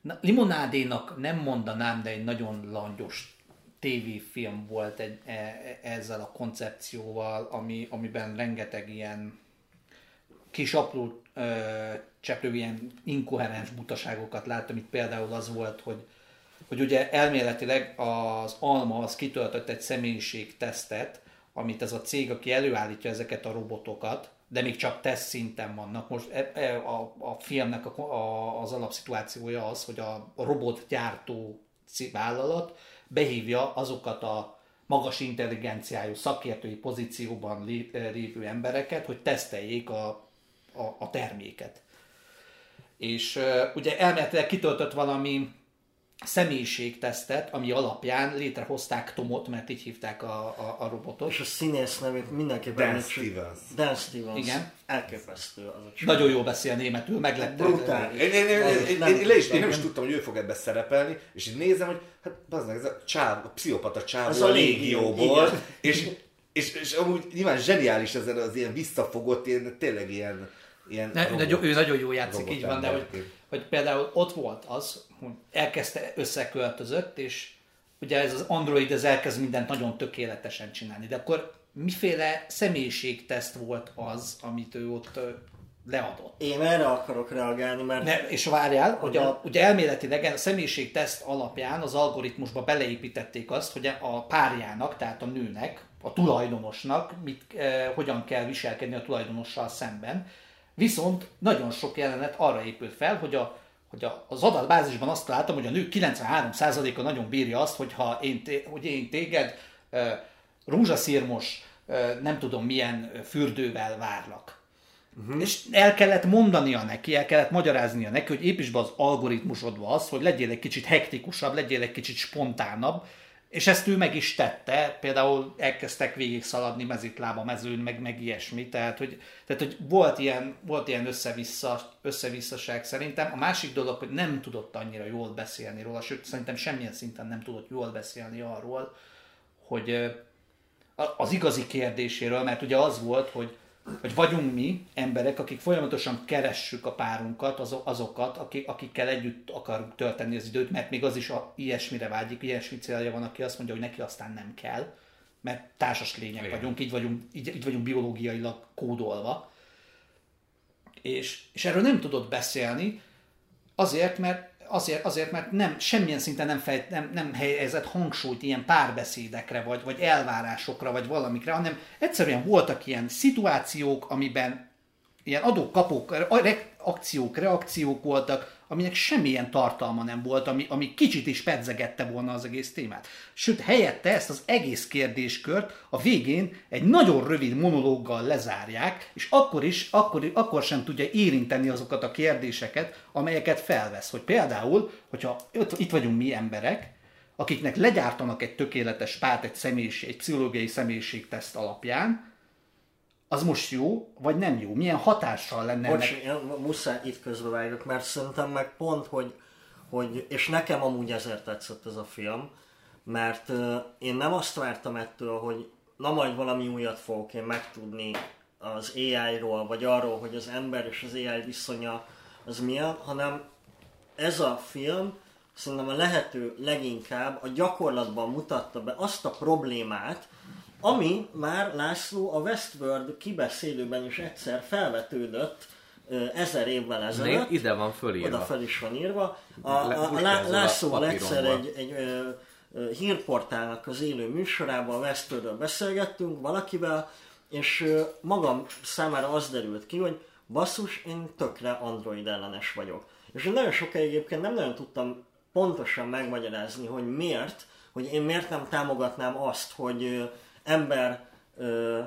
na, 0.00 0.18
limonádénak 0.20 1.18
nem 1.18 1.38
mondanám, 1.38 2.02
de 2.02 2.10
egy 2.10 2.24
nagyon 2.24 2.70
langyos 2.70 3.36
tévéfilm 3.78 4.66
volt 4.66 5.00
egy, 5.00 5.18
e, 5.24 5.32
e, 5.32 5.78
ezzel 5.82 6.20
a 6.20 6.32
koncepcióval, 6.32 7.48
ami, 7.50 7.86
amiben 7.90 8.36
rengeteg 8.36 8.94
ilyen 8.94 9.38
kis 10.50 10.74
apró 10.74 11.22
ö, 11.34 11.92
cseprő 12.20 12.54
ilyen 12.54 12.92
inkoherens 13.04 13.70
butaságokat 13.70 14.46
láttam, 14.46 14.76
itt 14.76 14.88
például 14.88 15.32
az 15.32 15.54
volt, 15.54 15.80
hogy, 15.80 16.06
hogy 16.70 16.80
ugye 16.80 17.10
elméletileg 17.10 17.94
az 17.96 18.56
Alma 18.60 18.98
az 18.98 19.16
kitöltött 19.16 19.68
egy 19.68 19.80
személyiségtesztet, 19.80 21.22
amit 21.52 21.82
ez 21.82 21.92
a 21.92 22.00
cég, 22.00 22.30
aki 22.30 22.52
előállítja 22.52 23.10
ezeket 23.10 23.46
a 23.46 23.52
robotokat, 23.52 24.30
de 24.48 24.62
még 24.62 24.76
csak 24.76 25.00
teszt 25.00 25.28
szinten 25.28 25.74
vannak. 25.74 26.08
Most 26.08 26.30
e, 26.30 26.50
e, 26.54 26.76
a, 26.76 27.14
a 27.18 27.36
filmnek 27.40 27.98
a, 27.98 28.12
a, 28.12 28.60
az 28.60 28.72
alapszituációja 28.72 29.66
az, 29.66 29.84
hogy 29.84 30.00
a, 30.00 30.32
robotgyártó 30.36 31.60
vállalat 32.12 32.78
behívja 33.08 33.74
azokat 33.74 34.22
a 34.22 34.60
magas 34.86 35.20
intelligenciájú 35.20 36.14
szakértői 36.14 36.74
pozícióban 36.74 37.68
eh, 37.92 38.12
lévő 38.12 38.46
embereket, 38.46 39.06
hogy 39.06 39.22
teszteljék 39.22 39.90
a, 39.90 40.06
a, 40.74 40.82
a 40.98 41.10
terméket. 41.10 41.82
És 42.96 43.40
ugye 43.74 43.98
elméletileg 43.98 44.46
kitöltött 44.46 44.92
valami 44.92 45.58
személyiségtesztet, 46.26 47.54
ami 47.54 47.70
alapján 47.70 48.36
létrehozták 48.36 49.14
Tomot, 49.14 49.48
mert 49.48 49.70
így 49.70 49.80
hívták 49.80 50.22
a, 50.22 50.54
a, 50.58 50.76
a 50.78 50.88
robotot. 50.88 51.30
És 51.30 51.40
a 51.40 51.44
színész 51.44 51.98
nevét 51.98 52.30
mindenképpen... 52.30 52.92
Dan. 52.92 53.00
Stevens. 53.02 53.58
Dan 53.74 53.94
Stevens. 53.94 54.46
Igen. 54.46 54.72
Elképesztő 54.86 55.62
az 55.62 55.84
a 55.86 55.92
csaj. 55.96 56.14
Nagyon 56.14 56.30
jól 56.30 56.42
beszél 56.42 56.76
németül, 56.76 57.18
meglepte. 57.18 57.64
Brutális. 57.64 58.20
Én, 58.20 58.32
én, 58.32 58.46
én, 58.46 58.62
én, 58.62 58.86
én, 58.86 58.98
Nem 58.98 59.14
én, 59.14 59.26
le 59.26 59.36
is, 59.36 59.48
én 59.48 59.60
nem 59.60 59.60
tudtam. 59.60 59.68
is 59.68 59.76
tudtam, 59.76 60.04
hogy 60.04 60.12
ő 60.12 60.18
fog 60.18 60.36
ebbe 60.36 60.54
szerepelni, 60.54 61.18
és 61.34 61.46
így 61.46 61.56
nézem, 61.56 61.86
hogy 61.86 62.00
hát 62.24 62.32
bazd 62.48 62.66
meg, 62.66 62.76
ez 62.76 62.84
a, 62.84 62.98
csáv, 63.06 63.44
a 63.44 63.48
pszichopata 63.48 63.98
Ez 63.98 64.04
csávó 64.04 64.42
a 64.42 64.48
a 64.48 64.50
légió, 64.50 65.00
légióból, 65.00 65.62
és, 65.80 66.10
és, 66.52 66.74
és 66.74 66.92
amúgy 66.92 67.24
nyilván 67.32 67.58
zseniális 67.58 68.14
ez 68.14 68.26
az 68.26 68.56
ilyen 68.56 68.72
visszafogott, 68.72 69.46
ilyen, 69.46 69.76
tényleg 69.78 70.10
ilyen, 70.10 70.50
ilyen 70.90 71.10
Ne, 71.14 71.22
robot- 71.22 71.38
nagyon, 71.38 71.64
ő 71.64 71.72
nagyon 71.72 71.98
jó 71.98 72.12
játszik, 72.12 72.50
így 72.50 72.66
van, 72.66 72.80
de 72.80 72.88
hogy, 72.88 73.06
hogy 73.48 73.68
például 73.68 74.10
ott 74.14 74.32
volt 74.32 74.64
az, 74.66 75.04
hogy 75.18 75.28
elkezdte 75.52 76.12
összeköltözött, 76.16 77.18
és 77.18 77.50
ugye 78.00 78.20
ez 78.20 78.34
az 78.34 78.44
Android 78.48 78.92
ez 78.92 79.04
elkezd 79.04 79.40
mindent 79.40 79.68
nagyon 79.68 79.96
tökéletesen 79.96 80.72
csinálni, 80.72 81.06
de 81.06 81.16
akkor 81.16 81.52
miféle 81.72 82.44
személyiségteszt 82.48 83.54
volt 83.54 83.92
az, 83.94 84.36
amit 84.42 84.74
ő 84.74 84.90
ott 84.90 85.20
leadott? 85.90 86.42
Én 86.42 86.60
erre 86.60 86.86
akarok 86.86 87.30
reagálni, 87.32 87.82
mert 87.82 88.04
Ne, 88.04 88.28
és 88.28 88.44
várjál, 88.44 88.96
hogy 88.96 89.16
a, 89.16 89.40
ugye 89.44 89.64
elméletileg 89.64 90.24
a 90.24 90.36
személyiségteszt 90.36 91.22
alapján 91.22 91.80
az 91.80 91.94
algoritmusba 91.94 92.62
beleépítették 92.62 93.50
azt, 93.50 93.72
hogy 93.72 93.86
a 94.00 94.24
párjának, 94.24 94.96
tehát 94.96 95.22
a 95.22 95.26
nőnek, 95.26 95.84
a 96.02 96.12
tulajdonosnak 96.12 97.12
mit, 97.24 97.42
eh, 97.56 97.90
hogyan 97.94 98.24
kell 98.24 98.44
viselkedni 98.44 98.94
a 98.94 99.02
tulajdonossal 99.02 99.68
szemben. 99.68 100.26
Viszont 100.80 101.26
nagyon 101.38 101.70
sok 101.70 101.96
jelenet 101.96 102.34
arra 102.36 102.64
épült 102.64 102.94
fel, 102.94 103.16
hogy, 103.16 103.34
a, 103.34 103.58
hogy 103.88 104.04
a, 104.04 104.24
az 104.28 104.42
adatbázisban 104.42 105.08
azt 105.08 105.28
láttam, 105.28 105.54
hogy 105.54 105.66
a 105.66 105.70
nők 105.70 105.92
93%-a 105.94 107.02
nagyon 107.02 107.28
bírja 107.28 107.60
azt, 107.60 107.76
hogyha 107.76 108.18
én, 108.22 108.42
té, 108.42 108.66
hogy 108.70 108.84
én 108.84 109.10
téged 109.10 109.58
eh, 109.90 110.18
rózsaszírmos, 110.66 111.62
eh, 111.86 112.16
nem 112.22 112.38
tudom 112.38 112.64
milyen 112.64 113.10
fürdővel 113.24 113.98
várlak. 113.98 114.60
Uh-huh. 115.26 115.40
És 115.40 115.64
el 115.70 115.94
kellett 115.94 116.24
mondania 116.24 116.82
neki, 116.82 117.16
el 117.16 117.26
kellett 117.26 117.50
magyaráznia 117.50 118.10
neki, 118.10 118.34
hogy 118.36 118.44
építs 118.44 118.72
be 118.72 118.78
az 118.78 118.92
algoritmusodba 118.96 119.88
az, 119.88 120.08
hogy 120.08 120.22
legyél 120.22 120.50
egy 120.50 120.58
kicsit 120.58 120.84
hektikusabb, 120.84 121.54
legyél 121.54 121.82
egy 121.82 121.92
kicsit 121.92 122.16
spontánabb, 122.16 123.04
és 123.50 123.66
ezt 123.66 123.86
ő 123.86 123.96
meg 123.96 124.14
is 124.14 124.34
tette, 124.34 124.98
például 125.00 125.54
elkezdtek 125.58 126.14
végig 126.14 126.44
szaladni 126.44 126.84
mezitlába 126.84 127.44
mezőn, 127.44 127.78
meg, 127.78 128.00
meg 128.00 128.22
ilyesmi, 128.22 128.68
tehát 128.68 128.98
hogy, 128.98 129.20
tehát, 129.46 129.62
hogy 129.62 129.76
volt 129.88 130.18
ilyen, 130.18 130.56
volt 130.60 130.88
ilyen 130.88 131.06
össze-vissza, 131.06 131.92
összevisszaság 132.02 132.84
szerintem. 132.84 133.32
A 133.32 133.36
másik 133.36 133.72
dolog, 133.72 133.98
hogy 133.98 134.10
nem 134.10 134.40
tudott 134.40 134.76
annyira 134.76 135.04
jól 135.04 135.28
beszélni 135.28 135.82
róla, 135.82 136.00
sőt 136.00 136.24
szerintem 136.24 136.56
semmilyen 136.56 136.92
szinten 136.92 137.26
nem 137.26 137.42
tudott 137.42 137.70
jól 137.70 137.90
beszélni 137.90 138.40
arról, 138.40 138.96
hogy 139.66 140.14
az 141.16 141.32
igazi 141.32 141.66
kérdéséről, 141.66 142.42
mert 142.42 142.62
ugye 142.62 142.76
az 142.76 143.02
volt, 143.02 143.28
hogy, 143.28 143.56
hogy 144.00 144.14
vagyunk 144.14 144.54
mi 144.54 144.86
emberek, 144.94 145.38
akik 145.38 145.60
folyamatosan 145.60 146.24
keressük 146.24 146.86
a 146.86 146.94
párunkat, 146.94 147.58
azo- 147.58 147.86
azokat, 147.86 148.36
akik, 148.36 148.68
akikkel 148.68 149.08
együtt 149.08 149.50
akarunk 149.50 149.94
tölteni 149.94 150.36
az 150.36 150.46
időt, 150.46 150.70
mert 150.70 150.90
még 150.90 151.04
az 151.04 151.16
is 151.16 151.30
a, 151.30 151.52
ilyesmire 151.56 152.08
vágyik, 152.08 152.42
ilyesmi 152.42 152.78
célja 152.78 153.10
van, 153.10 153.22
aki 153.22 153.42
azt 153.42 153.56
mondja, 153.56 153.74
hogy 153.74 153.84
neki 153.84 154.00
aztán 154.00 154.32
nem 154.32 154.54
kell, 154.54 154.94
mert 155.40 155.70
társas 155.76 156.18
lények 156.18 156.50
vagyunk, 156.50 156.80
így 156.80 156.90
vagyunk, 156.90 157.22
így, 157.32 157.48
így 157.48 157.64
vagyunk 157.64 157.82
biológiailag 157.82 158.66
kódolva. 158.74 159.52
És, 161.02 161.42
és 161.52 161.64
erről 161.64 161.82
nem 161.82 162.00
tudott 162.00 162.28
beszélni, 162.28 163.02
azért, 163.74 164.18
mert 164.18 164.49
azért, 164.70 165.04
azért, 165.04 165.30
mert 165.30 165.50
nem, 165.50 165.78
semmilyen 165.78 166.18
szinten 166.18 166.46
nem, 166.46 166.58
fej, 166.58 166.86
nem, 166.90 167.10
nem 167.14 167.34
helyezett 167.34 167.84
hangsúlyt 167.86 168.42
ilyen 168.42 168.64
párbeszédekre, 168.64 169.62
vagy, 169.62 169.84
vagy 169.84 170.00
elvárásokra, 170.00 170.92
vagy 170.92 171.06
valamikre, 171.06 171.52
hanem 171.52 171.78
egyszerűen 171.98 172.44
voltak 172.44 172.86
ilyen 172.86 173.08
szituációk, 173.08 174.10
amiben 174.10 174.70
ilyen 175.22 175.42
adókapók, 175.42 176.16
re- 176.42 176.68
akciók, 176.76 177.36
reakciók 177.36 178.02
voltak, 178.02 178.58
aminek 178.70 178.94
semmilyen 178.94 179.50
tartalma 179.50 180.02
nem 180.02 180.22
volt, 180.22 180.48
ami, 180.48 180.66
ami 180.68 180.94
kicsit 180.94 181.26
is 181.26 181.42
pedzegette 181.42 182.04
volna 182.04 182.32
az 182.32 182.44
egész 182.44 182.72
témát. 182.72 183.06
Sőt, 183.32 183.60
helyette 183.60 184.14
ezt 184.14 184.30
az 184.30 184.42
egész 184.44 184.88
kérdéskört 184.88 185.86
a 185.88 186.02
végén 186.02 186.56
egy 186.68 186.82
nagyon 186.82 187.26
rövid 187.26 187.56
monológgal 187.56 188.22
lezárják, 188.22 189.10
és 189.14 189.26
akkor 189.30 189.64
is, 189.64 189.88
akkor, 189.90 190.30
akkor 190.34 190.62
sem 190.62 190.84
tudja 190.84 191.04
érinteni 191.12 191.68
azokat 191.68 192.02
a 192.02 192.10
kérdéseket, 192.10 193.04
amelyeket 193.12 193.60
felvesz. 193.60 194.10
Hogy 194.10 194.20
például, 194.20 194.90
hogyha 195.08 195.36
itt, 195.76 195.90
vagyunk 195.90 196.16
mi 196.16 196.34
emberek, 196.34 196.92
akiknek 197.36 197.76
legyártanak 197.76 198.42
egy 198.42 198.54
tökéletes 198.54 199.16
párt 199.16 199.44
egy, 199.44 199.54
személyiség, 199.54 200.08
egy 200.08 200.16
pszichológiai 200.16 200.66
személyiségteszt 200.66 201.56
alapján, 201.56 202.29
az 203.32 203.42
most 203.42 203.70
jó, 203.70 204.12
vagy 204.18 204.36
nem 204.36 204.58
jó? 204.58 204.74
Milyen 204.74 204.96
hatással 204.96 205.64
lenne 205.64 205.88
Bocs, 205.88 206.10
ennek? 206.10 206.22
én 206.22 206.34
muszáj 206.58 207.00
itt 207.04 207.22
közbevágok, 207.22 207.84
mert 207.84 208.04
szerintem 208.04 208.50
meg 208.50 208.76
pont, 208.76 209.06
hogy, 209.06 209.34
hogy, 209.90 210.26
és 210.28 210.48
nekem 210.48 210.82
amúgy 210.82 211.12
ezért 211.12 211.44
tetszett 211.44 211.86
ez 211.86 211.96
a 211.96 212.04
film, 212.04 212.50
mert 213.04 213.48
uh, 213.48 213.76
én 213.98 214.14
nem 214.14 214.32
azt 214.32 214.54
vártam 214.54 214.96
ettől, 214.96 215.38
hogy 215.38 215.70
na 215.96 216.12
majd 216.12 216.36
valami 216.36 216.68
újat 216.68 216.98
fogok 216.98 217.34
én 217.34 217.42
megtudni 217.42 218.10
az 218.58 218.92
AI-ról, 218.94 219.66
vagy 219.66 219.84
arról, 219.84 220.18
hogy 220.18 220.34
az 220.34 220.48
ember 220.48 220.86
és 220.86 221.02
az 221.06 221.14
AI 221.14 221.40
viszonya 221.44 222.06
az 222.44 222.60
milyen, 222.60 222.92
hanem 222.92 223.42
ez 224.14 224.40
a 224.40 224.56
film 224.56 225.18
szerintem 225.54 225.88
a 225.88 225.96
lehető 225.96 226.54
leginkább 226.58 227.42
a 227.42 227.48
gyakorlatban 227.48 228.30
mutatta 228.30 228.82
be 228.82 228.94
azt 228.96 229.24
a 229.24 229.30
problémát, 229.30 230.28
ami 230.80 231.28
már 231.32 231.74
László 231.74 232.34
a 232.34 232.40
Westworld 232.40 233.16
kibeszélőben 233.16 234.04
is 234.04 234.18
egyszer 234.18 234.64
felvetődött 234.68 235.66
ezer 236.34 236.68
évvel 236.68 237.02
ezelőtt. 237.02 237.50
Ide 237.50 237.72
van 237.72 237.92
fölírva. 237.92 238.26
Oda 238.26 238.44
fel 238.44 238.62
is 238.62 238.78
van 238.78 238.94
írva. 238.94 239.38
A, 239.60 239.70
a, 239.70 240.12
a 240.12 240.20
Lászlóval 240.48 241.06
egyszer 241.06 241.44
egy, 241.44 241.74
egy 241.76 241.92
ö, 241.92 242.28
ö, 242.72 242.90
hírportálnak 242.90 243.86
az 243.86 244.00
élő 244.00 244.28
műsorában 244.28 244.94
a 244.94 244.98
Westworldről 244.98 245.56
beszélgettünk 245.56 246.40
valakivel, 246.40 247.10
és 247.50 247.80
ö, 247.80 248.02
magam 248.20 248.66
számára 248.82 249.28
az 249.28 249.50
derült 249.50 249.86
ki, 249.86 249.98
hogy 249.98 250.20
basszus, 250.46 251.04
én 251.06 251.28
tökre 251.36 251.70
Android 251.70 252.26
ellenes 252.26 252.72
vagyok. 252.72 253.04
És 253.32 253.44
én 253.44 253.52
nagyon 253.52 253.72
sokáig 253.72 254.08
egyébként 254.08 254.42
nem 254.42 254.54
nagyon 254.54 254.74
tudtam 254.74 255.24
pontosan 255.52 256.08
megmagyarázni, 256.08 256.86
hogy 256.86 257.14
miért, 257.16 257.66
hogy 257.92 258.12
én 258.12 258.22
miért 258.22 258.50
nem 258.50 258.66
támogatnám 258.68 259.42
azt, 259.42 259.72
hogy 259.72 260.30
ember 260.70 261.28
ö, 261.56 261.98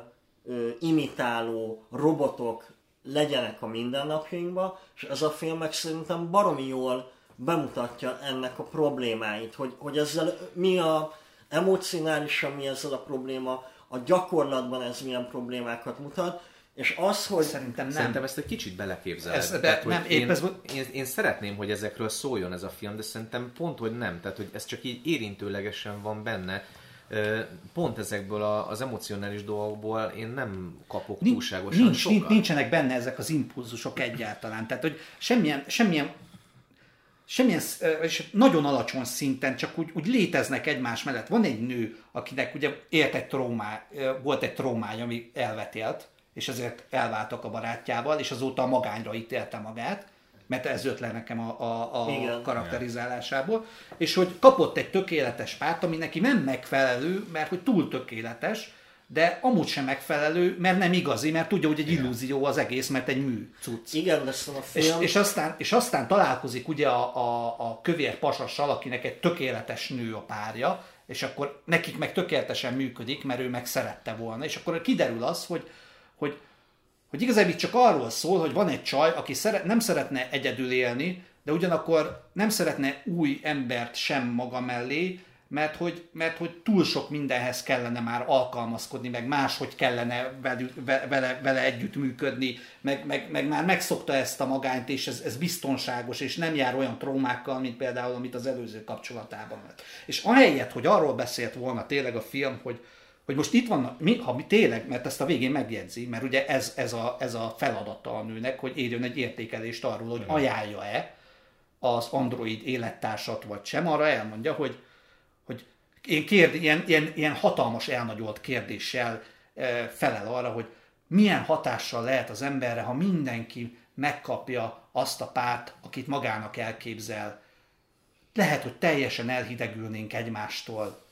ö, 0.46 0.70
imitáló 0.80 1.86
robotok 1.92 2.66
legyenek 3.04 3.62
a 3.62 3.68
mindennapjainkban, 3.68 4.78
és 4.96 5.04
ez 5.04 5.22
a 5.22 5.30
film 5.30 5.58
meg 5.58 5.74
szerintem 5.74 6.32
baromi 6.32 6.68
jól 6.68 7.12
bemutatja 7.36 8.20
ennek 8.22 8.60
a 8.60 8.64
problémáit, 8.64 9.56
hogy, 9.56 9.74
hogy 9.78 9.98
ezzel 9.98 10.38
mi 10.54 10.80
a 10.80 11.14
emocionálisan 11.50 12.52
mi 12.52 12.68
ezzel 12.68 12.94
a 12.94 13.04
probléma, 13.04 13.64
a 13.88 13.98
gyakorlatban 14.06 14.82
ez 14.82 15.02
milyen 15.02 15.28
problémákat 15.28 16.00
mutat, 16.00 16.42
és 16.76 16.96
az, 17.00 17.28
hogy... 17.28 17.44
Szerintem 17.44 17.86
nem. 17.86 17.96
Szerintem 17.96 18.24
ezt 18.24 18.38
egy 18.38 18.46
kicsit 18.46 18.76
beleképzeled. 18.76 19.38
Ez- 19.38 19.52
de 19.52 19.60
Tehát, 19.60 19.86
nem, 19.86 20.04
épp 20.04 20.10
én, 20.10 20.30
ez 20.30 20.44
én, 20.74 20.86
én, 20.94 21.06
szeretném, 21.06 21.56
hogy 21.56 21.72
ezekről 21.72 22.10
szóljon 22.10 22.54
ez 22.54 22.64
a 22.64 22.70
film, 22.70 22.96
de 22.96 23.02
szerintem 23.02 23.52
pont, 23.58 23.80
hogy 23.80 23.98
nem. 23.98 24.22
Tehát, 24.22 24.38
hogy 24.38 24.50
ez 24.54 24.66
csak 24.66 24.84
így 24.84 25.08
érintőlegesen 25.08 26.02
van 26.02 26.24
benne. 26.24 26.66
Pont 27.74 27.98
ezekből 27.98 28.42
a, 28.42 28.70
az 28.70 28.82
emocionális 28.82 29.44
dolgokból 29.44 30.02
én 30.02 30.28
nem 30.28 30.78
kapok 30.88 31.20
Nincs, 31.22 31.34
túlságosan 31.34 31.84
nincs, 31.84 31.98
sokat. 31.98 32.18
nincs, 32.18 32.30
nincsenek 32.30 32.70
benne 32.70 32.94
ezek 32.94 33.18
az 33.18 33.30
impulzusok 33.30 34.00
egyáltalán. 34.00 34.68
Tehát, 34.68 34.84
hogy 34.84 35.00
semmilyen, 35.18 35.64
semmilyen 35.68 36.12
semmilyen, 37.26 37.62
és 38.02 38.30
nagyon 38.32 38.66
alacsony 38.66 39.04
szinten 39.04 39.56
csak 39.56 39.78
úgy, 39.78 39.90
úgy 39.94 40.08
léteznek 40.08 40.68
egymás 40.68 41.04
mellett. 41.04 41.28
Van 41.28 41.44
egy 41.44 41.66
nő, 41.66 41.98
akinek 42.12 42.56
ugye 42.56 42.76
élt 42.90 43.16
egy 43.16 43.28
traumá, 43.28 43.86
ö, 43.96 44.12
volt 44.24 44.44
egy 44.44 44.54
traumája, 44.54 45.04
ami 45.04 45.32
elvetélt, 45.34 46.08
és 46.34 46.48
ezért 46.48 46.84
elváltak 46.90 47.44
a 47.44 47.50
barátjával, 47.50 48.20
és 48.20 48.32
azóta 48.32 48.62
a 48.62 48.68
magányra 48.68 49.14
ítélte 49.14 49.58
magát, 49.58 50.08
mert 50.54 50.66
ez 50.66 50.86
jött 50.86 51.00
le 51.00 51.12
nekem 51.12 51.40
a, 51.40 51.62
a, 51.62 52.04
a 52.04 52.10
Igen. 52.12 52.42
karakterizálásából, 52.42 53.66
és 53.98 54.14
hogy 54.14 54.40
kapott 54.40 54.78
egy 54.78 54.90
tökéletes 54.90 55.54
párt, 55.54 55.84
ami 55.84 55.98
neki 55.98 56.20
nem 56.20 56.38
megfelelő, 56.38 57.26
mert 57.32 57.50
hogy 57.50 57.64
túl 57.64 57.88
tökéletes, 57.88 58.74
de 59.08 59.40
amúgy 59.42 59.68
sem 59.68 59.86
megfelelő, 59.86 60.56
mert 60.60 60.78
nem 60.78 60.94
igazi, 60.94 61.32
mert 61.32 61.50
tudja, 61.50 61.68
hogy 61.68 61.80
egy 61.80 61.92
illúzió 61.92 62.46
az 62.46 62.58
egész, 62.58 62.88
mert 62.88 63.08
egy 63.08 63.26
mű 63.26 63.54
cucc. 63.62 63.94
Igen, 63.94 64.26
de 64.26 64.32
szerintem 64.32 64.70
a 64.74 64.78
És, 64.78 64.86
film... 64.86 65.02
és, 65.02 65.16
aztán, 65.16 65.56
és 65.58 65.72
aztán 65.72 66.08
találkozik 66.08 66.68
ugye 66.68 66.88
a, 66.88 67.16
a, 67.16 67.56
a 67.60 67.80
kövér 67.82 68.20
pasassal, 68.20 68.70
akinek 68.70 69.06
egy 69.06 69.20
tökéletes 69.20 69.90
nő 69.90 70.14
a 70.14 70.22
párja, 70.22 70.84
és 71.06 71.24
akkor 71.24 71.62
nekik 71.66 71.98
meg 71.98 72.14
tökéletesen 72.14 72.74
működik, 72.74 73.24
mert 73.24 73.40
ő 73.40 73.50
meg 73.50 73.66
szerette 73.66 74.14
volna, 74.14 74.44
és 74.44 74.56
akkor 74.56 74.82
kiderül 74.82 75.24
az, 75.24 75.46
hogy, 75.46 75.70
hogy, 76.16 76.38
hogy 77.14 77.22
igazából 77.22 77.52
itt 77.52 77.58
csak 77.58 77.74
arról 77.74 78.10
szól, 78.10 78.40
hogy 78.40 78.54
van 78.54 78.70
egy 78.70 78.84
csaj, 78.84 79.10
aki 79.16 79.34
szeret, 79.34 79.64
nem 79.64 79.80
szeretne 79.80 80.28
egyedül 80.32 80.72
élni, 80.72 81.24
de 81.44 81.52
ugyanakkor 81.52 82.30
nem 82.34 82.50
szeretne 82.50 83.02
új 83.06 83.40
embert 83.44 83.96
sem 83.96 84.28
maga 84.28 84.60
mellé, 84.62 85.20
mert 85.48 85.76
hogy, 85.76 86.10
mert 86.12 86.38
hogy 86.38 86.62
túl 86.64 86.84
sok 86.84 87.10
mindenhez 87.10 87.64
kellene 87.64 88.00
már 88.00 88.24
alkalmazkodni, 88.28 89.10
meg 89.10 89.28
máshogy 89.28 89.76
kellene 89.76 90.32
velük, 90.42 90.72
ve- 90.86 91.10
vele, 91.10 91.40
vele 91.44 91.64
együtt 91.64 91.96
működni, 91.96 92.56
meg, 92.82 93.06
meg, 93.06 93.32
meg 93.32 93.48
már 93.48 93.66
megszokta 93.66 94.14
ezt 94.14 94.42
a 94.42 94.46
magányt, 94.46 94.90
és 94.90 95.08
ez, 95.08 95.22
ez 95.26 95.38
biztonságos, 95.38 96.20
és 96.20 96.36
nem 96.36 96.56
jár 96.56 96.76
olyan 96.76 96.98
traumákkal, 96.98 97.60
mint 97.60 97.78
például, 97.78 98.16
amit 98.16 98.36
az 98.36 98.46
előző 98.46 98.84
kapcsolatában 98.84 99.60
lett. 99.68 99.82
És 100.06 100.24
ahelyett, 100.24 100.72
hogy 100.72 100.86
arról 100.86 101.14
beszélt 101.14 101.54
volna 101.54 101.86
tényleg 101.86 102.16
a 102.16 102.22
film, 102.22 102.60
hogy, 102.64 102.80
hogy 103.26 103.36
most 103.36 103.54
itt 103.54 103.68
vannak, 103.68 104.00
mi, 104.00 104.18
ha 104.18 104.34
mi 104.34 104.46
tényleg, 104.46 104.88
mert 104.88 105.06
ezt 105.06 105.22
a 105.22 105.26
végén 105.26 105.52
megjegyzi, 105.52 106.06
mert 106.06 106.24
ugye 106.24 106.48
ez, 106.48 106.74
ez, 106.76 106.94
a, 106.94 107.16
ez 107.20 107.34
a 107.34 107.56
feladata 107.58 108.18
a 108.18 108.24
nőnek, 108.24 108.60
hogy 108.60 108.78
érjön 108.78 109.04
egy 109.04 109.18
értékelést 109.18 109.84
arról, 109.84 110.10
hogy 110.10 110.24
ajánlja-e 110.28 111.16
az 111.80 112.08
android 112.12 112.68
élettársat 112.68 113.44
vagy 113.44 113.66
sem, 113.66 113.88
arra 113.88 114.08
elmondja, 114.08 114.54
hogy, 114.54 114.84
hogy 115.46 115.66
én 116.08 116.26
kérd, 116.26 116.56
ilyen, 116.56 116.84
ilyen, 116.88 117.12
ilyen 117.16 117.34
hatalmas 117.34 117.88
elnagyolt 117.88 118.42
kérdéssel 118.42 119.24
e, 119.56 119.88
felel 119.88 120.34
arra, 120.34 120.52
hogy 120.52 120.66
milyen 121.08 121.44
hatással 121.44 122.04
lehet 122.04 122.30
az 122.30 122.42
emberre, 122.42 122.82
ha 122.82 122.94
mindenki 122.94 123.78
megkapja 123.94 124.88
azt 124.92 125.22
a 125.22 125.28
párt, 125.28 125.74
akit 125.82 126.08
magának 126.08 126.58
elképzel. 126.58 127.42
Lehet, 128.34 128.64
hogy 128.64 128.76
teljesen 128.78 129.30
elhidegülnénk 129.30 130.14
egymástól, 130.14 131.06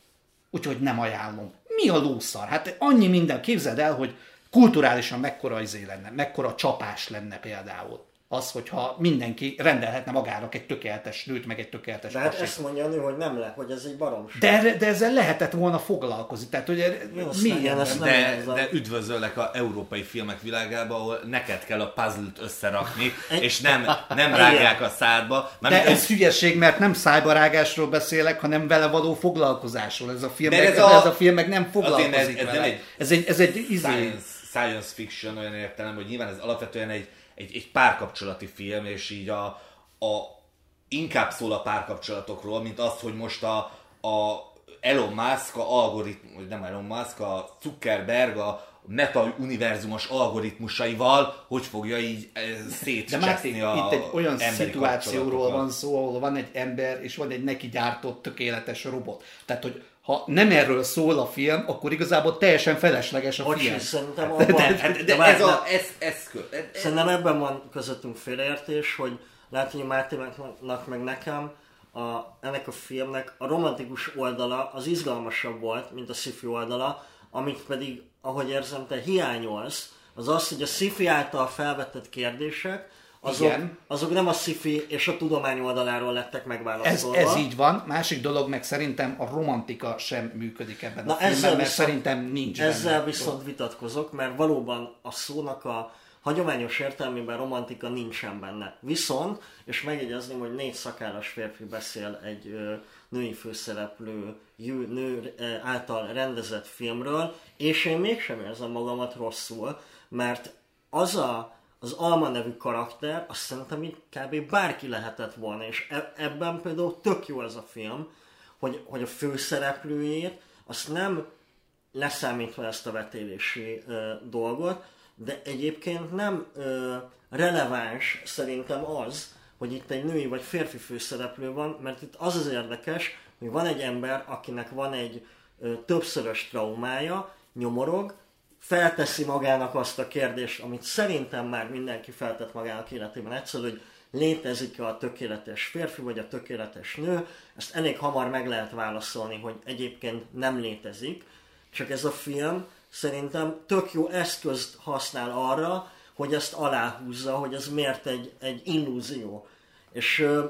úgyhogy 0.49 0.79
nem 0.79 0.99
ajánlom. 0.99 1.53
Mi 1.81 1.89
a 1.89 1.97
lószar? 1.97 2.47
Hát 2.47 2.75
annyi 2.79 3.07
minden, 3.07 3.41
képzeld 3.41 3.79
el, 3.79 3.93
hogy 3.93 4.15
kulturálisan 4.51 5.19
mekkora 5.19 5.61
izé 5.61 5.85
lenne, 5.85 6.09
mekkora 6.09 6.55
csapás 6.55 7.09
lenne 7.09 7.39
például. 7.39 8.10
Az, 8.33 8.51
hogyha 8.51 8.95
mindenki 8.99 9.55
rendelhetne 9.57 10.11
magának 10.11 10.55
egy 10.55 10.65
tökéletes 10.65 11.25
nőt, 11.25 11.45
meg 11.45 11.59
egy 11.59 11.69
tökéletes 11.69 12.13
De 12.13 12.19
hát 12.19 12.39
ezt 12.41 12.59
mondja 12.59 12.85
a 12.85 12.87
nő, 12.87 12.97
hogy 12.97 13.17
nem 13.17 13.39
le, 13.39 13.53
hogy 13.55 13.71
ez 13.71 13.83
egy 13.85 13.97
baromság. 13.97 14.37
De, 14.39 14.75
de 14.79 14.87
ezzel 14.87 15.13
lehetett 15.13 15.51
volna 15.51 15.79
foglalkozni. 15.79 16.47
Tehát, 16.49 16.67
hogy 16.67 16.97
milyen 17.41 17.79
ezt 17.79 17.99
nem 17.99 18.07
De, 18.09 18.35
érzem. 18.37 18.55
de 18.55 18.67
üdvözöllek 18.71 19.37
a 19.37 19.51
európai 19.53 20.01
filmek 20.03 20.41
világába, 20.41 20.95
ahol 20.95 21.19
neked 21.29 21.65
kell 21.65 21.79
a 21.81 21.87
puzzle-t 21.93 22.39
összerakni, 22.41 23.13
és 23.41 23.59
nem, 23.59 23.85
nem 24.15 24.35
rágják 24.35 24.81
a 24.81 24.89
szádba. 24.89 25.51
De 25.59 25.69
Mármint 25.69 25.85
ez 25.97 26.07
hülyeség, 26.07 26.57
mert 26.57 26.79
nem 26.79 26.93
szájbarágásról 26.93 27.87
beszélek, 27.87 28.39
hanem 28.39 28.67
vele 28.67 28.87
való 28.87 29.13
foglalkozásról. 29.13 30.11
Ez 30.11 30.23
a 30.23 30.29
film, 30.29 30.49
De 30.49 30.57
meg, 30.57 30.65
ez 30.65 30.73
ez, 30.77 30.83
a- 30.83 30.95
ez 30.99 31.05
a 31.05 31.11
film 31.11 31.33
meg 31.33 31.47
nem 31.47 31.69
foglalkozik 31.71 32.15
ez- 32.15 32.27
ez 32.27 32.35
vele. 32.35 32.51
nem 32.51 32.63
egy- 32.63 32.79
ez 32.97 33.11
egy, 33.11 33.25
ez 33.27 33.39
egy 33.39 33.55
izé, 33.69 33.77
science, 33.91 34.25
science 34.49 34.89
fiction 34.93 35.37
olyan 35.37 35.53
értelem, 35.55 35.95
hogy 35.95 36.05
nyilván 36.05 36.27
ez 36.27 36.39
alapvetően 36.39 36.89
egy, 36.89 37.07
egy, 37.35 37.55
egy 37.55 37.71
párkapcsolati 37.71 38.45
film, 38.45 38.85
és 38.85 39.09
így 39.09 39.29
a, 39.29 39.45
a 39.99 40.39
inkább 40.87 41.31
szól 41.31 41.51
a 41.51 41.61
párkapcsolatokról, 41.61 42.61
mint 42.61 42.79
az, 42.79 42.99
hogy 42.99 43.15
most 43.15 43.43
a, 43.43 43.57
a 44.01 44.49
Elon 44.79 45.13
Musk, 45.13 45.55
a 45.55 45.71
algoritmus, 45.71 46.33
vagy 46.35 46.47
nem 46.47 46.63
Elon 46.63 46.83
Musk, 46.83 47.19
a 47.19 47.57
Zuckerberg, 47.61 48.37
a 48.37 48.69
meta 48.87 49.35
univerzumos 49.37 50.05
algoritmusaival, 50.05 51.45
hogy 51.47 51.65
fogja 51.65 51.97
így 51.97 52.29
eh, 52.33 52.43
de 52.43 53.17
már 53.17 53.37
szétcseszni 53.37 53.49
itt 53.49 53.91
egy 53.91 54.05
olyan 54.13 54.37
szituációról 54.37 55.51
van 55.51 55.69
szó, 55.69 55.97
ahol 55.97 56.19
van 56.19 56.35
egy 56.35 56.49
ember, 56.53 57.03
és 57.03 57.15
van 57.15 57.29
egy 57.29 57.43
neki 57.43 57.69
gyártott 57.69 58.21
tökéletes 58.21 58.83
robot. 58.83 59.23
Tehát, 59.45 59.63
hogy 59.63 59.83
ha 60.01 60.23
nem 60.25 60.51
erről 60.51 60.83
szól 60.83 61.19
a 61.19 61.25
film, 61.25 61.63
akkor 61.67 61.91
igazából 61.91 62.37
teljesen 62.37 62.75
felesleges 62.77 63.39
a 63.39 63.43
Bocsi, 63.43 63.67
film. 63.67 63.79
szerintem 63.79 64.27
de- 64.37 64.43
abban... 64.43 64.77
Hát, 64.77 65.03
de 65.03 65.15
várj, 65.15 65.35
ez, 65.35 65.41
a, 65.41 65.63
ez, 65.67 65.85
ez, 65.99 66.29
ez, 66.51 66.81
Szerintem 66.81 67.07
ebben 67.07 67.39
van 67.39 67.69
közöttünk 67.71 68.15
félreértés, 68.15 68.95
hogy 68.95 69.19
lehet, 69.49 69.71
hogy 69.71 69.83
Máténak 69.83 70.87
meg 70.87 71.03
nekem 71.03 71.51
a, 71.93 72.37
ennek 72.41 72.67
a 72.67 72.71
filmnek 72.71 73.33
a 73.37 73.47
romantikus 73.47 74.11
oldala 74.15 74.71
az 74.73 74.87
izgalmasabb 74.87 75.59
volt, 75.59 75.91
mint 75.91 76.09
a 76.09 76.13
sci 76.13 76.33
oldala, 76.45 77.05
amit 77.31 77.59
pedig, 77.59 78.01
ahogy 78.21 78.49
érzem, 78.49 78.87
te 78.87 79.01
hiányolsz, 79.01 79.91
az 80.15 80.27
az, 80.27 80.49
hogy 80.49 80.61
a 80.61 80.65
sci 80.65 81.07
által 81.07 81.47
felvetett 81.47 82.09
kérdések, 82.09 82.89
azok, 83.23 83.47
Igen. 83.47 83.77
azok 83.87 84.11
nem 84.13 84.27
a 84.27 84.33
sci 84.33 84.85
és 84.87 85.07
a 85.07 85.17
tudomány 85.17 85.59
oldaláról 85.59 86.13
lettek 86.13 86.41
Ez, 86.41 86.47
megválaszolva. 86.47 87.17
ez 87.17 87.35
így 87.35 87.55
van. 87.55 87.83
Másik 87.87 88.21
dolog 88.21 88.49
meg 88.49 88.63
szerintem 88.63 89.15
a 89.17 89.25
romantika 89.25 89.95
sem 89.97 90.31
működik 90.35 90.81
ebben 90.81 91.05
Na 91.05 91.13
a 91.13 91.15
filmben, 91.15 91.41
mert 91.41 91.55
viszont, 91.57 91.67
szerintem 91.87 92.25
nincs 92.31 92.61
Ezzel 92.61 92.91
benne. 92.93 93.03
viszont 93.05 93.43
vitatkozok, 93.43 94.11
mert 94.11 94.37
valóban 94.37 94.95
a 95.01 95.11
szónak 95.11 95.65
a 95.65 95.93
hagyományos 96.21 96.79
értelmében 96.79 97.37
romantika 97.37 97.89
nincsen 97.89 98.39
benne. 98.39 98.77
Viszont, 98.79 99.41
és 99.65 99.81
megjegyezném, 99.83 100.39
hogy 100.39 100.55
négy 100.55 100.73
szakállas 100.73 101.27
férfi 101.27 101.63
beszél 101.63 102.19
egy 102.23 102.47
ö, 102.47 102.73
női 103.09 103.33
főszereplő 103.33 104.35
jő, 104.55 104.87
nő 104.87 105.33
ö, 105.37 105.43
által 105.63 106.07
rendezett 106.13 106.67
filmről, 106.67 107.35
és 107.57 107.85
én 107.85 107.97
mégsem 107.97 108.39
érzem 108.39 108.71
magamat 108.71 109.15
rosszul, 109.15 109.79
mert 110.09 110.53
az 110.89 111.15
a, 111.15 111.55
az 111.83 111.91
Alma 111.91 112.29
nevű 112.29 112.51
karakter, 112.57 113.25
azt 113.27 113.39
szerintem 113.39 113.83
így 113.83 113.95
kb. 114.09 114.49
bárki 114.49 114.87
lehetett 114.87 115.33
volna, 115.33 115.67
és 115.67 115.87
e- 115.89 116.13
ebben 116.15 116.61
például 116.61 116.99
tök 117.01 117.27
jó 117.27 117.41
ez 117.41 117.55
a 117.55 117.65
film, 117.71 118.07
hogy, 118.59 118.83
hogy 118.85 119.01
a 119.01 119.07
főszereplőjét 119.07 120.41
azt 120.65 120.91
nem 120.91 121.25
leszámítva 121.91 122.65
ezt 122.65 122.87
a 122.87 122.91
vetélési 122.91 123.81
ö, 123.87 124.13
dolgot, 124.29 124.83
de 125.15 125.41
egyébként 125.43 126.11
nem 126.11 126.45
ö, 126.55 126.95
releváns 127.29 128.21
szerintem 128.25 128.85
az, 128.85 129.35
hogy 129.57 129.73
itt 129.73 129.91
egy 129.91 130.03
női 130.03 130.25
vagy 130.25 130.41
férfi 130.41 130.77
főszereplő 130.77 131.51
van, 131.51 131.77
mert 131.81 132.01
itt 132.01 132.15
az 132.17 132.35
az 132.35 132.47
érdekes, 132.47 133.17
hogy 133.39 133.49
van 133.51 133.65
egy 133.65 133.79
ember, 133.79 134.23
akinek 134.27 134.69
van 134.69 134.93
egy 134.93 135.25
ö, 135.59 135.73
többszörös 135.85 136.47
traumája, 136.47 137.35
nyomorog, 137.53 138.15
felteszi 138.61 139.25
magának 139.25 139.75
azt 139.75 139.99
a 139.99 140.07
kérdést, 140.07 140.61
amit 140.61 140.83
szerintem 140.83 141.47
már 141.47 141.69
mindenki 141.69 142.11
feltett 142.11 142.53
magának 142.53 142.91
életében 142.91 143.33
egyszer, 143.33 143.61
hogy 143.61 143.81
létezik-e 144.11 144.85
a 144.85 144.97
tökéletes 144.97 145.63
férfi 145.63 146.01
vagy 146.01 146.19
a 146.19 146.27
tökéletes 146.27 146.95
nő, 146.95 147.27
ezt 147.57 147.75
elég 147.75 147.97
hamar 147.97 148.29
meg 148.29 148.47
lehet 148.47 148.71
válaszolni, 148.71 149.39
hogy 149.39 149.55
egyébként 149.65 150.33
nem 150.33 150.59
létezik, 150.59 151.23
csak 151.71 151.89
ez 151.89 152.05
a 152.05 152.11
film 152.11 152.65
szerintem 152.89 153.55
tök 153.67 153.93
jó 153.93 154.09
eszközt 154.09 154.75
használ 154.79 155.31
arra, 155.31 155.91
hogy 156.13 156.33
ezt 156.33 156.53
aláhúzza, 156.53 157.35
hogy 157.35 157.53
ez 157.53 157.67
miért 157.67 158.05
egy, 158.05 158.33
egy 158.39 158.61
illúzió. 158.63 159.47
És 159.91 160.19
ö, 160.19 160.45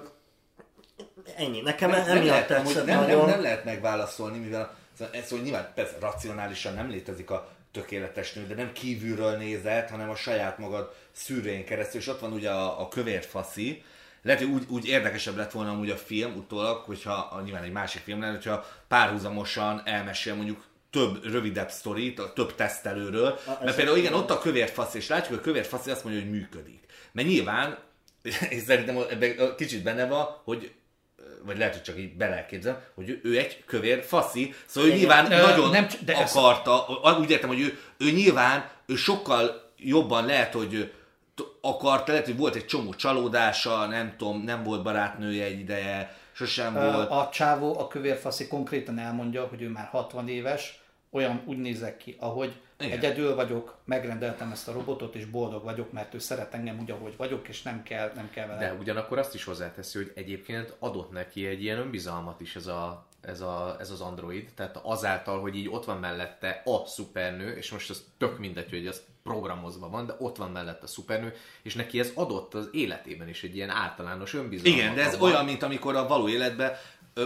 ennyi. 1.35 1.61
Nekem 1.61 1.89
nem, 1.89 2.05
nem, 2.05 2.17
emiatt 2.17 2.27
lehet, 2.27 2.51
amúgy 2.51 2.65
tetszett 2.65 2.85
nem, 2.85 2.99
nem, 2.99 3.09
nagyon. 3.09 3.29
nem 3.29 3.41
lehet 3.41 3.65
megválaszolni, 3.65 4.37
mivel 4.39 4.77
szóval 4.97 5.13
ez, 5.13 5.29
hogy 5.29 5.41
nyilván 5.41 5.71
persze 5.75 5.97
racionálisan 5.99 6.73
nem 6.73 6.89
létezik 6.89 7.29
a 7.29 7.51
tökéletes 7.71 8.33
nő, 8.33 8.47
de 8.47 8.55
nem 8.55 8.71
kívülről 8.73 9.37
nézett, 9.37 9.89
hanem 9.89 10.09
a 10.09 10.15
saját 10.15 10.57
magad 10.57 10.95
szűrőjén 11.11 11.65
keresztül, 11.65 11.99
és 11.99 12.07
ott 12.07 12.19
van 12.19 12.33
ugye 12.33 12.49
a, 12.49 12.81
a 12.81 12.87
kövér 12.87 13.23
faszi, 13.23 13.83
lehet, 14.21 14.41
hogy 14.41 14.49
úgy, 14.49 14.63
úgy 14.67 14.87
érdekesebb 14.87 15.35
lett 15.35 15.51
volna 15.51 15.71
amúgy 15.71 15.89
a 15.89 15.97
film 15.97 16.35
utólag, 16.35 16.77
hogyha 16.77 17.13
a, 17.13 17.41
nyilván 17.41 17.63
egy 17.63 17.71
másik 17.71 18.01
film 18.01 18.19
lenne, 18.19 18.33
hogyha 18.33 18.65
párhuzamosan 18.87 19.81
elmesél 19.85 20.35
mondjuk 20.35 20.63
több 20.89 21.25
rövidebb 21.25 21.69
sztorit, 21.69 22.19
a 22.19 22.33
több 22.33 22.55
tesztelőről, 22.55 23.39
mert 23.45 23.63
ez 23.63 23.75
például 23.75 23.97
igen, 23.97 24.13
ott 24.13 24.29
a 24.29 24.39
kövér 24.39 24.69
fasz, 24.69 24.93
és 24.93 25.07
látjuk, 25.07 25.29
hogy 25.29 25.37
a 25.37 25.41
kövér 25.41 25.65
fasz 25.65 25.87
azt 25.87 26.03
mondja, 26.03 26.21
hogy 26.21 26.31
működik. 26.31 26.85
Mert 27.11 27.27
nyilván, 27.27 27.77
és 28.49 28.61
szerintem 28.61 28.97
ebben 29.09 29.55
kicsit 29.55 29.83
benne 29.83 30.07
van, 30.07 30.25
hogy 30.43 30.71
vagy 31.45 31.57
lehet, 31.57 31.73
hogy 31.73 31.81
csak 31.83 31.97
így 31.99 32.13
belelképzelem, 32.17 32.79
hogy 32.95 33.19
ő, 33.23 33.37
egy 33.37 33.63
kövér 33.65 34.03
faszi, 34.03 34.53
szóval 34.65 34.89
ő 34.89 34.93
Igen. 34.93 34.99
nyilván 34.99 35.31
Ö, 35.31 35.41
nagyon 35.49 35.69
nem 35.69 35.87
de 36.05 36.15
ez- 36.15 36.35
akarta, 36.35 36.85
úgy 37.19 37.29
értem, 37.29 37.49
hogy 37.49 37.59
ő, 37.61 37.79
ő 37.97 38.11
nyilván, 38.11 38.69
ő 38.85 38.95
sokkal 38.95 39.71
jobban 39.77 40.25
lehet, 40.25 40.53
hogy 40.53 40.91
akarta, 41.61 42.11
lehet, 42.11 42.25
hogy 42.27 42.37
volt 42.37 42.55
egy 42.55 42.65
csomó 42.65 42.93
csalódása, 42.93 43.85
nem 43.85 44.13
tudom, 44.17 44.43
nem 44.43 44.63
volt 44.63 44.83
barátnője 44.83 45.45
egy 45.45 45.59
ideje, 45.59 46.15
sosem 46.31 46.75
Ö, 46.75 46.91
volt. 46.91 47.09
A 47.09 47.29
csávó, 47.33 47.79
a 47.79 47.87
kövérfaszi 47.87 48.47
konkrétan 48.47 48.99
elmondja, 48.99 49.47
hogy 49.47 49.61
ő 49.61 49.69
már 49.69 49.87
60 49.91 50.27
éves, 50.29 50.79
olyan 51.11 51.41
úgy 51.45 51.57
nézek 51.57 51.97
ki, 51.97 52.15
ahogy 52.19 52.53
Igen. 52.83 52.97
egyedül 52.97 53.35
vagyok, 53.35 53.77
megrendeltem 53.85 54.51
ezt 54.51 54.67
a 54.67 54.71
robotot, 54.71 55.15
és 55.15 55.25
boldog 55.25 55.63
vagyok, 55.63 55.91
mert 55.91 56.13
ő 56.13 56.19
szeret 56.19 56.53
engem 56.53 56.79
úgy, 56.79 56.91
ahogy 56.91 57.13
vagyok, 57.17 57.47
és 57.47 57.61
nem 57.61 57.83
kell, 57.83 58.11
nem 58.15 58.29
kell 58.29 58.47
vele. 58.47 58.59
De 58.59 58.73
ugyanakkor 58.73 59.17
azt 59.17 59.33
is 59.33 59.43
hozzáteszi, 59.43 59.97
hogy 59.97 60.11
egyébként 60.15 60.75
adott 60.79 61.11
neki 61.11 61.45
egy 61.45 61.63
ilyen 61.63 61.77
önbizalmat 61.77 62.41
is 62.41 62.55
ez, 62.55 62.67
a, 62.67 63.05
ez, 63.21 63.41
a, 63.41 63.75
ez 63.79 63.89
az 63.89 64.01
android. 64.01 64.49
Tehát 64.55 64.79
azáltal, 64.83 65.41
hogy 65.41 65.55
így 65.55 65.69
ott 65.69 65.85
van 65.85 65.97
mellette 65.97 66.61
a 66.65 66.85
szupernő, 66.85 67.55
és 67.55 67.71
most 67.71 67.89
az 67.89 68.03
tök 68.17 68.39
mindegy, 68.39 68.69
hogy 68.69 68.87
az 68.87 69.01
programozva 69.23 69.89
van, 69.89 70.05
de 70.05 70.15
ott 70.19 70.37
van 70.37 70.51
mellette 70.51 70.83
a 70.83 70.87
szupernő, 70.87 71.35
és 71.61 71.75
neki 71.75 71.99
ez 71.99 72.11
adott 72.15 72.53
az 72.53 72.69
életében 72.71 73.27
is 73.29 73.43
egy 73.43 73.55
ilyen 73.55 73.69
általános 73.69 74.33
önbizalmat. 74.33 74.79
Igen, 74.79 74.95
de 74.95 75.01
ez 75.01 75.13
abban. 75.13 75.31
olyan, 75.31 75.45
mint 75.45 75.63
amikor 75.63 75.95
a 75.95 76.07
való 76.07 76.29
életben 76.29 76.71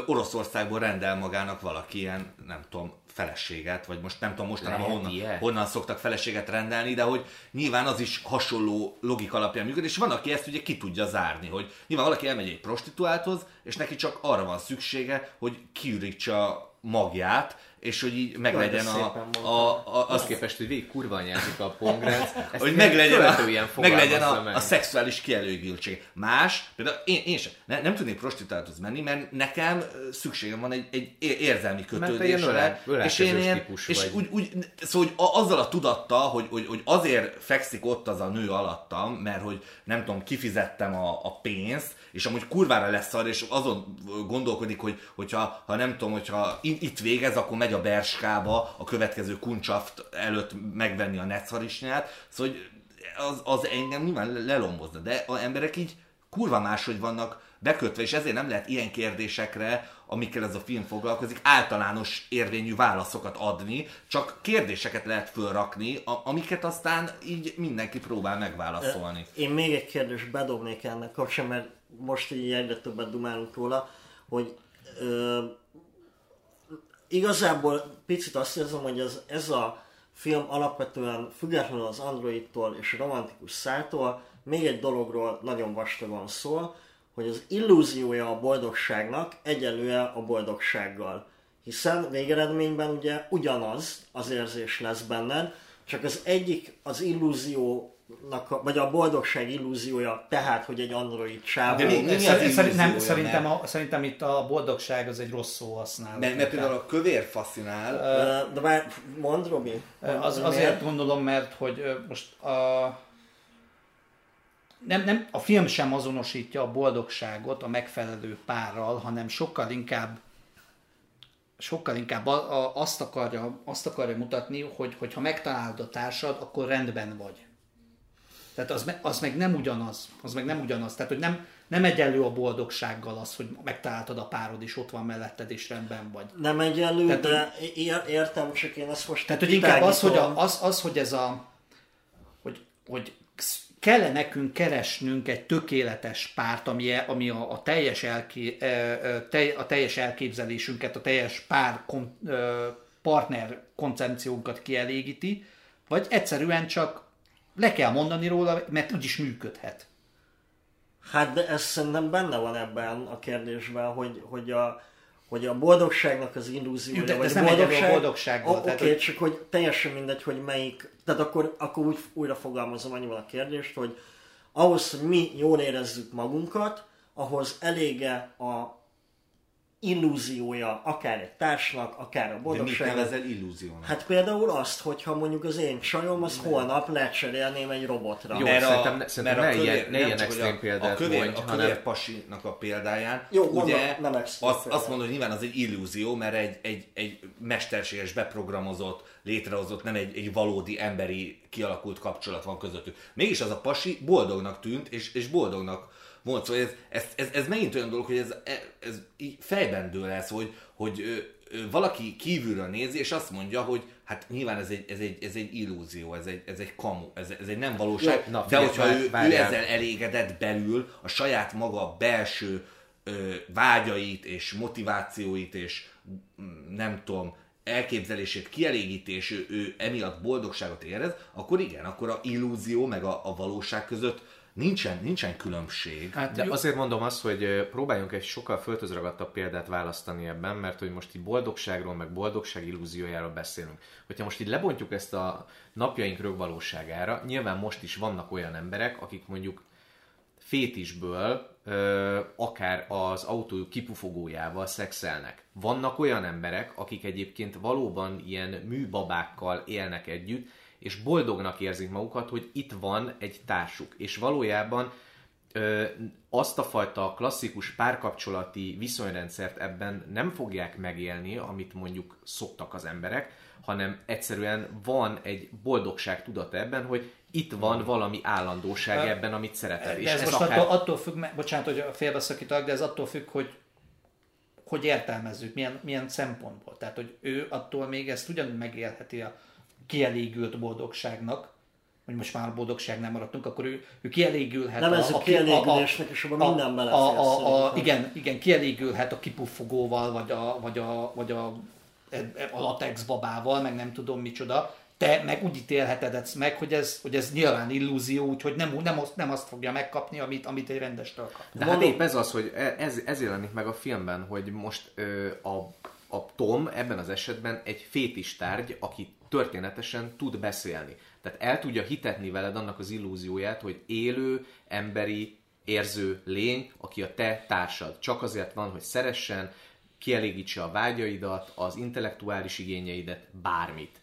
Oroszországból 0.06 0.80
rendel 0.80 1.16
magának 1.16 1.62
valaki 1.62 2.00
ilyen, 2.00 2.34
nem 2.48 2.62
tudom, 2.70 2.94
feleséget, 3.16 3.86
vagy 3.86 4.02
most 4.02 4.20
nem 4.20 4.30
tudom 4.30 4.48
mostanában 4.48 4.82
Lehet 4.86 4.96
honnan, 4.98 5.16
ilyen? 5.16 5.38
honnan 5.38 5.66
szoktak 5.66 5.98
feleséget 5.98 6.50
rendelni, 6.50 6.94
de 6.94 7.04
hogy 7.04 7.26
nyilván 7.52 7.86
az 7.86 8.00
is 8.00 8.22
hasonló 8.24 8.98
logika 9.02 9.38
alapján 9.38 9.66
működik, 9.66 9.90
és 9.90 9.98
van, 9.98 10.12
aki 10.12 10.34
ezt 10.34 10.48
ugye 10.48 10.62
ki 10.62 10.78
tudja 10.78 11.06
zárni, 11.06 11.48
hogy 11.48 11.74
nyilván 11.88 12.08
valaki 12.08 12.28
elmegy 12.28 12.50
egy 12.50 12.60
prostituálthoz, 12.60 13.46
és 13.64 13.76
neki 13.76 13.96
csak 13.96 14.18
arra 14.22 14.46
van 14.46 14.60
szüksége, 14.60 15.36
hogy 15.40 15.58
kiürítsa 15.74 16.70
magját, 16.86 17.58
és 17.80 18.02
hogy 18.02 18.18
így 18.18 18.38
meglegyen 18.38 18.86
a, 18.86 19.28
a, 19.44 19.48
a, 19.48 19.84
a, 19.86 20.10
Azt 20.10 20.28
képest, 20.28 20.58
hogy 20.58 20.68
végig 20.68 20.88
kurva 20.88 21.16
anyázik 21.16 21.60
a 21.60 21.70
pongrác, 21.70 22.32
hogy 22.52 22.62
ilyen 22.62 22.76
meglegyen, 22.76 23.22
a, 23.22 23.36
követően 23.36 23.70
meglegyen 23.78 24.22
a, 24.22 24.42
meg. 24.42 24.56
a 24.56 24.60
szexuális 24.60 25.22
kielőgültség. 25.22 26.04
Más, 26.14 26.64
például 26.76 26.98
én, 27.06 27.22
én 27.26 27.38
sem, 27.38 27.52
ne, 27.66 27.82
nem 27.82 27.96
tudnék 27.96 28.20
prostituálthoz 28.20 28.80
menni, 28.80 29.02
mert 29.02 29.32
nekem 29.32 29.84
szükségem 30.12 30.60
van 30.60 30.72
egy, 30.72 30.88
egy 30.92 31.16
érzelmi 31.20 31.86
ilyen 31.90 32.02
kötődésre. 32.02 32.82
ölel- 32.86 33.06
és 33.06 33.20
én 33.20 33.38
ilyen, 33.38 33.58
típus 33.58 33.88
és 33.88 33.98
vagy. 33.98 34.12
úgy, 34.14 34.28
úgy, 34.32 34.50
szóval 34.82 35.08
hogy 35.08 35.26
a, 35.26 35.40
azzal 35.40 35.60
a 35.60 35.68
tudattal, 35.68 36.30
hogy, 36.30 36.48
hogy, 36.50 36.66
hogy 36.68 36.82
azért 36.84 37.44
fekszik 37.44 37.86
ott 37.86 38.08
az 38.08 38.22
a 38.22 38.28
nő 38.28 38.50
alattam, 38.50 39.14
mert 39.14 39.42
hogy 39.42 39.64
nem 39.84 40.06
tudom, 40.06 40.24
kifizettem 40.24 40.96
a, 40.96 41.20
a 41.24 41.40
pénzt, 41.42 41.96
és 42.16 42.26
amúgy 42.26 42.48
kurvára 42.48 42.90
lesz 42.90 43.14
arra, 43.14 43.28
és 43.28 43.46
azon 43.50 43.96
gondolkodik, 44.28 44.80
hogy 44.80 45.00
hogyha 45.16 45.64
ha 45.66 45.76
nem 45.76 45.98
tudom, 45.98 46.14
hogyha 46.14 46.60
itt 46.62 47.00
végez, 47.00 47.38
akkor 47.38 47.58
megy 47.58 47.74
a 47.74 47.82
Berskába 47.82 48.76
a 48.78 48.84
következő 48.84 49.40
kuncsaft 49.40 50.06
előtt 50.12 50.52
megvenni 50.74 51.18
a 51.18 51.24
netszharisnyát, 51.24 52.26
szóval 52.30 52.54
hogy 52.54 52.70
az, 53.18 53.42
az 53.44 53.68
engem 53.68 54.04
nyilván 54.04 54.44
lelombozna, 54.46 55.00
de 55.00 55.24
az 55.28 55.40
emberek 55.40 55.76
így 55.76 55.96
kurva 56.30 56.60
máshogy 56.60 57.00
vannak 57.00 57.42
bekötve, 57.60 58.02
és 58.02 58.14
ezért 58.14 58.36
nem 58.36 58.50
lehet 58.50 58.68
ilyen 58.68 58.92
kérdésekre, 58.92 59.92
amikkel 60.08 60.44
ez 60.44 60.56
a 60.56 60.60
film 60.60 60.84
foglalkozik, 60.84 61.40
általános 61.44 62.26
érvényű 62.30 62.76
válaszokat 62.76 63.38
adni, 63.38 63.88
csak 64.08 64.40
kérdéseket 64.42 65.06
lehet 65.06 65.30
fölrakni, 65.30 66.02
amiket 66.24 66.64
aztán 66.64 67.10
így 67.26 67.54
mindenki 67.58 68.00
próbál 68.00 68.38
megválaszolni. 68.38 69.26
Én 69.36 69.50
még 69.50 69.74
egy 69.74 69.86
kérdést 69.86 70.32
bedobnék 70.32 70.84
ennek 70.84 71.12
kapcsán, 71.12 71.46
mert 71.46 71.70
most 71.98 72.32
így 72.32 72.52
egyre 72.52 72.76
többet 72.76 73.10
dumálunk 73.10 73.56
róla, 73.56 73.90
hogy 74.30 74.58
ö, 75.00 75.44
igazából 77.08 78.02
picit 78.06 78.36
azt 78.36 78.58
érzem, 78.58 78.82
hogy 78.82 79.00
ez, 79.00 79.22
ez 79.28 79.50
a 79.50 79.84
film 80.14 80.46
alapvetően 80.48 81.32
függetlenül 81.38 81.86
az 81.86 82.00
androidtól 82.00 82.78
és 82.80 82.96
romantikus 82.98 83.52
szájtól 83.52 84.22
még 84.44 84.66
egy 84.66 84.80
dologról 84.80 85.40
nagyon 85.42 85.74
vastagon 85.74 86.28
szól, 86.28 86.76
hogy 87.16 87.28
az 87.28 87.44
illúziója 87.48 88.30
a 88.30 88.40
boldogságnak 88.40 89.36
egyenlően 89.44 90.06
a 90.06 90.22
boldogsággal. 90.22 91.28
Hiszen 91.64 92.10
végeredményben 92.12 92.90
ugye 92.90 93.26
ugyanaz 93.30 94.06
az 94.12 94.30
érzés 94.30 94.80
lesz 94.80 95.02
benned, 95.02 95.54
csak 95.86 96.04
az 96.04 96.20
egyik 96.24 96.78
az 96.84 97.02
illúziónak, 97.02 98.52
a, 98.52 98.62
vagy 98.64 98.78
a 98.78 98.90
boldogság 98.90 99.50
illúziója, 99.52 100.26
tehát, 100.30 100.66
hogy 100.66 100.80
egy 100.80 100.94
android 100.94 101.44
csávó. 101.44 101.78
De 101.78 101.86
mi- 101.86 102.02
mi- 102.02 102.20
Szer- 102.20 102.42
az 102.42 102.52
szerint- 102.54 102.76
nem, 102.76 103.00
szerintem, 103.00 103.46
a, 103.46 103.62
szerintem 103.66 104.04
itt 104.04 104.22
a 104.22 104.46
boldogság 104.48 105.08
az 105.08 105.20
egy 105.20 105.30
rossz 105.30 105.52
szó 105.56 105.74
használat. 105.76 106.20
Mert, 106.20 106.36
mert 106.36 106.50
például 106.50 106.74
a 106.74 106.86
kövér 106.86 107.24
faszinál, 107.24 107.94
Ö, 107.94 108.54
De 108.54 108.60
már 108.62 108.88
mondd, 109.20 109.50
Robi. 109.50 109.82
mondd, 110.02 110.16
Az, 110.22 110.38
azért 110.38 110.64
miért? 110.64 110.84
gondolom, 110.84 111.24
mert 111.24 111.54
hogy 111.54 111.84
most 112.08 112.40
a, 112.42 112.50
nem, 114.88 115.04
nem, 115.04 115.28
a 115.32 115.40
film 115.40 115.68
sem 115.68 115.94
azonosítja 115.94 116.62
a 116.62 116.72
boldogságot 116.72 117.64
a 117.64 117.68
megfelelő 117.68 118.38
párral, 118.46 118.98
hanem 118.98 119.28
sokkal 119.28 119.72
inkább 119.72 120.20
sokkal 121.58 121.96
inkább 121.96 122.26
a, 122.28 122.64
a, 122.64 122.76
azt, 122.76 123.02
akarja, 123.02 123.60
azt 123.66 123.88
akarja 123.88 124.18
mutatni, 124.18 124.62
hogy, 124.62 124.96
hogy 124.98 125.14
ha 125.14 125.20
megtalálod 125.20 125.80
a 125.80 125.90
társad, 125.90 126.38
akkor 126.40 126.68
rendben 126.68 127.18
vagy. 127.18 127.46
Tehát 128.54 128.72
az, 128.72 128.92
az 129.02 129.20
meg 129.20 129.38
nem 129.38 129.54
ugyanaz. 129.54 130.10
Az 130.22 130.34
meg 130.34 130.46
nem 130.46 130.60
ugyanaz. 130.60 130.96
Tehát, 130.96 131.12
hogy 131.12 131.20
nem, 131.20 131.46
nem 131.68 131.84
egyenlő 131.84 132.24
a 132.24 132.32
boldogsággal 132.32 133.18
az, 133.18 133.36
hogy 133.36 133.58
megtaláltad 133.64 134.18
a 134.18 134.28
párod, 134.28 134.62
és 134.62 134.78
ott 134.78 134.90
van 134.90 135.06
melletted, 135.06 135.52
és 135.52 135.70
rendben 135.70 136.12
vagy. 136.12 136.26
Nem 136.42 136.60
egyenlő, 136.60 137.06
Tehát, 137.06 137.22
de 137.22 137.54
ér, 137.76 138.04
értem, 138.08 138.54
csak 138.54 138.76
én 138.76 138.90
ezt 138.90 139.08
most 139.08 139.28
Tehát, 139.28 139.42
hogy 139.42 139.54
inkább 139.54 139.82
az, 139.82 140.00
hogy, 140.00 140.16
a, 140.16 140.38
az, 140.38 140.60
az, 140.62 140.82
hogy 140.82 140.98
ez 140.98 141.14
a 141.14 141.46
hogy 142.88 143.14
kell 143.86 144.12
nekünk 144.12 144.54
keresnünk 144.54 145.28
egy 145.28 145.46
tökéletes 145.46 146.28
párt, 146.28 146.68
ami, 146.68 146.98
ami 147.08 147.30
a, 147.30 147.52
a, 147.52 147.62
teljes 147.62 148.04
elké, 148.04 148.58
a 149.58 149.66
teljes 149.66 149.98
elképzelésünket, 149.98 150.96
a 150.96 151.02
teljes 151.02 151.40
pár 151.40 151.84
kon, 151.86 152.18
partner 153.02 153.64
koncepciónkat 153.76 154.62
kielégíti, 154.62 155.46
vagy 155.88 156.08
egyszerűen 156.10 156.68
csak 156.68 157.04
le 157.56 157.74
kell 157.74 157.92
mondani 157.92 158.28
róla, 158.28 158.64
mert 158.70 158.92
úgyis 158.92 159.18
működhet. 159.18 159.88
Hát 161.12 161.34
de 161.34 161.48
ez 161.48 161.62
szerintem 161.62 162.12
benne 162.12 162.38
van 162.38 162.56
ebben 162.56 163.02
a 163.02 163.20
kérdésben, 163.20 163.94
hogy, 163.94 164.22
hogy 164.24 164.52
a, 164.52 164.82
hogy 165.30 165.46
a 165.46 165.58
boldogságnak 165.58 166.36
az 166.36 166.48
illúziója, 166.48 167.04
de, 167.04 167.16
vagy 167.16 167.26
ez 167.26 167.36
a 167.36 167.44
boldogság, 167.44 167.92
boldogság 167.92 168.48
Oké, 168.48 168.72
okay, 168.72 168.88
hogy... 168.88 168.98
csak 168.98 169.18
hogy 169.18 169.34
teljesen 169.34 169.92
mindegy, 169.92 170.24
hogy 170.24 170.44
melyik, 170.44 170.90
tehát 171.06 171.22
akkor, 171.22 171.56
akkor 171.58 171.86
úgy 171.86 171.98
újra 172.14 172.36
fogalmazom 172.36 172.94
annyival 172.94 173.18
a 173.18 173.26
kérdést, 173.26 173.76
hogy 173.76 173.98
ahhoz, 174.52 174.92
hogy 174.92 175.08
mi 175.08 175.32
jól 175.38 175.60
érezzük 175.60 176.12
magunkat, 176.12 176.84
ahhoz 177.14 177.58
elége 177.60 178.14
a 178.38 178.84
illúziója 179.86 180.82
akár 180.84 181.20
egy 181.20 181.32
társnak, 181.32 181.96
akár 181.98 182.34
a 182.34 182.42
boldogság. 182.42 182.88
De 182.88 182.94
mit 182.94 182.96
nevezel 182.96 183.30
illúziónak? 183.30 183.86
Hát 183.86 184.06
például 184.06 184.50
azt, 184.50 184.82
hogyha 184.82 185.16
mondjuk 185.16 185.44
az 185.44 185.58
én 185.58 185.80
csajom, 185.80 186.24
az 186.24 186.40
holnap 186.44 186.90
lecserélném 186.90 187.70
egy 187.70 187.86
robotra. 187.86 188.38
Jó, 188.40 188.46
mert 188.46 188.64
a, 188.64 188.68
szerintem, 188.68 189.08
szerintem 189.08 189.40
mert 189.40 189.56
ne, 189.56 189.60
kövér, 189.60 189.74
ilyen, 189.74 189.92
ne 189.92 189.98
ilyen 189.98 190.20
extrém 190.20 190.60
példát 190.60 190.94
a 190.94 190.96
kövér, 190.96 191.24
mondj, 191.24 191.40
a 191.40 191.46
kövér 191.46 191.60
hanem... 191.60 191.84
pasinak 191.84 192.46
a 192.46 192.54
példáján, 192.54 193.28
Jó, 193.32 193.44
ugye 193.44 193.76
mondom, 193.76 193.80
nem 194.00 194.24
azt, 194.40 194.44
azt 194.68 194.88
mondod, 194.88 195.08
hogy 195.08 195.16
nyilván 195.16 195.32
az 195.32 195.44
egy 195.44 195.58
illúzió, 195.58 196.16
mert 196.16 196.36
egy, 196.36 196.58
egy, 196.62 196.88
egy 196.94 197.20
mesterséges, 197.40 198.14
beprogramozott, 198.14 199.04
létrehozott, 199.24 199.84
nem 199.84 199.96
egy, 199.96 200.18
egy 200.18 200.34
valódi 200.34 200.82
emberi 200.82 201.42
kialakult 201.50 202.00
kapcsolat 202.00 202.44
van 202.44 202.60
közöttük. 202.60 202.96
Mégis 203.14 203.42
az 203.42 203.50
a 203.50 203.62
pasi 203.62 204.00
boldognak 204.06 204.60
tűnt, 204.60 204.88
és, 204.88 205.14
és 205.14 205.28
boldognak 205.28 205.88
volt. 206.26 206.46
Szóval 206.46 206.62
ez, 206.62 206.70
ez, 206.90 207.06
ez, 207.16 207.30
ez 207.34 207.48
megint 207.48 207.76
olyan 207.76 207.90
dolog, 207.90 208.06
hogy 208.06 208.18
ez, 208.18 208.36
ez 208.80 209.02
így 209.18 209.38
fejben 209.40 209.92
dől 209.92 210.08
lesz, 210.08 210.30
hogy, 210.30 210.54
hogy 210.74 211.02
ö, 211.02 211.16
ö, 211.58 211.70
valaki 211.70 212.16
kívülről 212.16 212.68
nézi, 212.68 213.00
és 213.00 213.12
azt 213.12 213.32
mondja, 213.32 213.62
hogy 213.62 213.84
hát 214.04 214.26
nyilván 214.30 214.58
ez 214.58 214.70
egy, 214.70 214.86
ez 214.92 215.00
egy, 215.00 215.24
ez 215.24 215.36
egy 215.36 215.56
illúzió, 215.56 216.14
ez 216.14 216.26
egy, 216.26 216.44
ez 216.46 216.60
egy 216.60 216.76
kamu, 216.76 217.06
ez, 217.14 217.30
ez 217.42 217.48
egy 217.48 217.58
nem 217.58 217.78
valóság, 217.78 218.24
Jó, 218.26 218.32
na, 218.32 218.46
de 218.50 218.58
hogyha 218.58 218.94
ő, 218.94 219.04
ő 219.04 219.36
ezzel 219.36 219.64
elégedett 219.64 220.40
belül, 220.40 220.90
a 221.02 221.08
saját 221.08 221.54
maga 221.54 221.96
belső 222.00 222.66
ö, 223.04 223.34
vágyait 223.54 224.26
és 224.26 224.54
motivációit 224.54 225.56
és 225.56 225.86
mm, 226.42 226.76
nem 226.76 227.02
tudom, 227.06 227.36
elképzelését 227.64 228.50
kielégíti, 228.50 229.16
és 229.16 229.32
ő, 229.32 229.46
ő 229.50 229.76
emiatt 229.78 230.22
boldogságot 230.22 230.84
érez, 230.84 231.12
akkor 231.34 231.60
igen, 231.60 231.86
akkor 231.86 232.10
a 232.10 232.20
illúzió 232.24 232.86
meg 232.86 233.04
a, 233.04 233.22
a 233.24 233.36
valóság 233.36 233.86
között 233.86 234.22
nincsen, 234.56 235.00
nincsen 235.02 235.38
különbség. 235.38 236.14
Hát, 236.14 236.36
De 236.36 236.44
jó. 236.46 236.52
azért 236.52 236.76
mondom 236.76 237.04
azt, 237.04 237.22
hogy 237.22 237.68
próbáljunk 237.72 238.12
egy 238.12 238.24
sokkal 238.24 238.58
föltözragadtabb 238.58 239.32
példát 239.32 239.68
választani 239.68 240.28
ebben, 240.28 240.56
mert 240.56 240.80
hogy 240.80 240.92
most 240.92 241.16
így 241.16 241.24
boldogságról, 241.24 241.96
meg 241.96 242.14
boldogság 242.14 242.68
illúziójáról 242.68 243.30
beszélünk. 243.30 243.80
Hogyha 244.06 244.24
most 244.24 244.40
így 244.40 244.48
lebontjuk 244.48 244.92
ezt 244.92 245.14
a 245.14 245.46
napjaink 245.74 246.20
rögvalóságára, 246.20 247.24
nyilván 247.26 247.58
most 247.58 247.84
is 247.84 247.96
vannak 247.96 248.32
olyan 248.32 248.56
emberek, 248.56 249.02
akik 249.02 249.28
mondjuk 249.28 249.62
fétisből 250.38 251.54
akár 252.36 252.86
az 252.90 253.24
autójuk 253.24 253.70
kipufogójával 253.70 254.66
szexelnek. 254.66 255.44
Vannak 255.54 256.00
olyan 256.00 256.26
emberek, 256.26 256.72
akik 256.76 257.04
egyébként 257.04 257.58
valóban 257.62 258.24
ilyen 258.26 258.50
műbabákkal 258.50 259.64
élnek 259.66 260.08
együtt, 260.08 260.48
és 260.86 260.96
boldognak 260.96 261.60
érzik 261.60 261.90
magukat, 261.90 262.30
hogy 262.30 262.50
itt 262.54 262.72
van 262.80 263.16
egy 263.20 263.42
társuk. 263.46 263.94
És 263.98 264.18
valójában 264.18 264.92
ö, 265.52 265.84
azt 266.30 266.60
a 266.60 266.64
fajta 266.64 267.14
klasszikus 267.18 267.72
párkapcsolati 267.72 268.76
viszonyrendszert 268.80 269.58
ebben 269.58 270.06
nem 270.14 270.32
fogják 270.32 270.78
megélni, 270.78 271.38
amit 271.38 271.74
mondjuk 271.74 272.18
szoktak 272.24 272.74
az 272.74 272.86
emberek, 272.86 273.32
hanem 273.62 274.00
egyszerűen 274.06 274.82
van 274.84 275.20
egy 275.24 275.50
boldogság 275.64 276.24
tudata 276.24 276.58
ebben, 276.58 276.86
hogy 276.86 277.12
itt 277.32 277.52
van 277.52 277.84
valami 277.84 278.20
állandóság 278.24 279.08
ebben, 279.08 279.34
amit 279.34 279.56
szereted. 279.56 280.00
És 280.00 280.12
ez, 280.12 280.22
ez 280.22 280.32
most 280.32 280.42
akár... 280.42 280.60
attól, 280.60 280.72
attól 280.72 280.98
függ, 280.98 281.26
bocsánat, 281.36 281.66
hogy 281.66 281.84
félbeszakítok, 281.94 282.66
de 282.66 282.72
ez 282.72 282.82
attól 282.82 283.06
függ, 283.06 283.30
hogy 283.30 283.50
hogy 284.66 284.86
értelmezzük, 284.86 285.54
milyen, 285.54 285.80
milyen 285.84 286.10
szempontból. 286.10 286.78
Tehát, 286.78 286.96
hogy 286.96 287.18
ő 287.22 287.48
attól 287.50 287.88
még 287.88 288.10
ezt 288.10 288.30
ugyanúgy 288.30 288.58
megélheti 288.58 289.22
a 289.22 289.36
kielégült 289.88 290.60
boldogságnak, 290.60 291.54
hogy 292.06 292.16
most 292.16 292.34
már 292.34 292.48
a 292.48 292.54
boldogság 292.54 293.00
nem 293.00 293.12
maradtunk, 293.12 293.46
akkor 293.46 293.66
ő, 293.66 293.86
ő 294.02 294.10
kielégülhet. 294.10 294.80
Nem 294.80 294.94
ez 294.94 295.12
a, 295.12 295.16
a 295.16 295.20
kielégülésnek, 295.20 296.10
és 296.10 296.24
abban 296.24 296.48
minden 296.50 296.76
belefér. 296.76 297.00
A, 297.00 297.20
a, 297.20 297.66
a, 297.66 297.74
igen, 297.76 298.12
igen, 298.14 298.40
kielégülhet 298.40 299.14
a 299.14 299.20
kipuffogóval, 299.20 300.12
vagy 300.12 300.32
a, 300.32 300.60
vagy 300.62 300.78
a, 300.78 301.12
vagy 301.16 301.32
a, 301.32 301.46
a 302.52 302.60
latex 302.60 303.04
babával, 303.04 303.62
meg 303.62 303.76
nem 303.76 303.94
tudom 303.94 304.20
micsoda. 304.20 304.76
Te 304.98 305.22
meg 305.26 305.44
úgy 305.44 305.56
ítélheted 305.56 306.16
ezt 306.16 306.36
meg, 306.36 306.58
hogy 306.58 306.74
ez, 306.74 307.02
hogy 307.02 307.16
ez 307.16 307.34
nyilván 307.34 307.70
illúzió, 307.70 308.26
úgyhogy 308.26 308.56
nem, 308.56 308.78
nem, 308.84 309.00
azt, 309.00 309.16
nem 309.16 309.32
azt 309.32 309.48
fogja 309.48 309.72
megkapni, 309.72 310.20
amit, 310.20 310.46
amit 310.46 310.70
egy 310.70 310.78
rendestől 310.78 311.26
kap. 311.26 311.46
De 311.52 311.66
hát 311.66 311.82
épp 311.82 312.02
ez 312.02 312.16
az, 312.16 312.32
hogy 312.32 312.52
e- 312.56 312.76
ez, 312.78 313.00
ez 313.06 313.22
jelenik 313.22 313.52
meg 313.52 313.68
a 313.68 313.74
filmben, 313.74 314.26
hogy 314.30 314.52
most 314.52 314.92
ö, 314.96 315.28
a, 315.42 315.56
a 316.16 316.26
Tom 316.36 316.70
ebben 316.76 316.98
az 316.98 317.10
esetben 317.10 317.62
egy 317.64 317.88
fétis 317.90 318.36
tárgy, 318.36 318.78
aki 318.80 319.16
történetesen 319.36 320.16
tud 320.18 320.40
beszélni. 320.40 320.96
Tehát 321.22 321.42
el 321.42 321.60
tudja 321.60 321.84
hitetni 321.84 322.30
veled 322.30 322.56
annak 322.56 322.80
az 322.80 322.90
illúzióját, 322.90 323.62
hogy 323.62 323.82
élő, 323.86 324.46
emberi, 324.68 325.38
érző 325.64 326.22
lény, 326.26 326.72
aki 326.78 327.02
a 327.02 327.14
te 327.14 327.46
társad. 327.48 328.00
Csak 328.00 328.22
azért 328.22 328.54
van, 328.54 328.70
hogy 328.70 328.82
szeressen, 328.82 329.52
kielégítse 329.98 330.64
a 330.64 330.72
vágyaidat, 330.72 331.52
az 331.56 331.76
intellektuális 331.76 332.60
igényeidet, 332.60 333.28
bármit. 333.42 334.00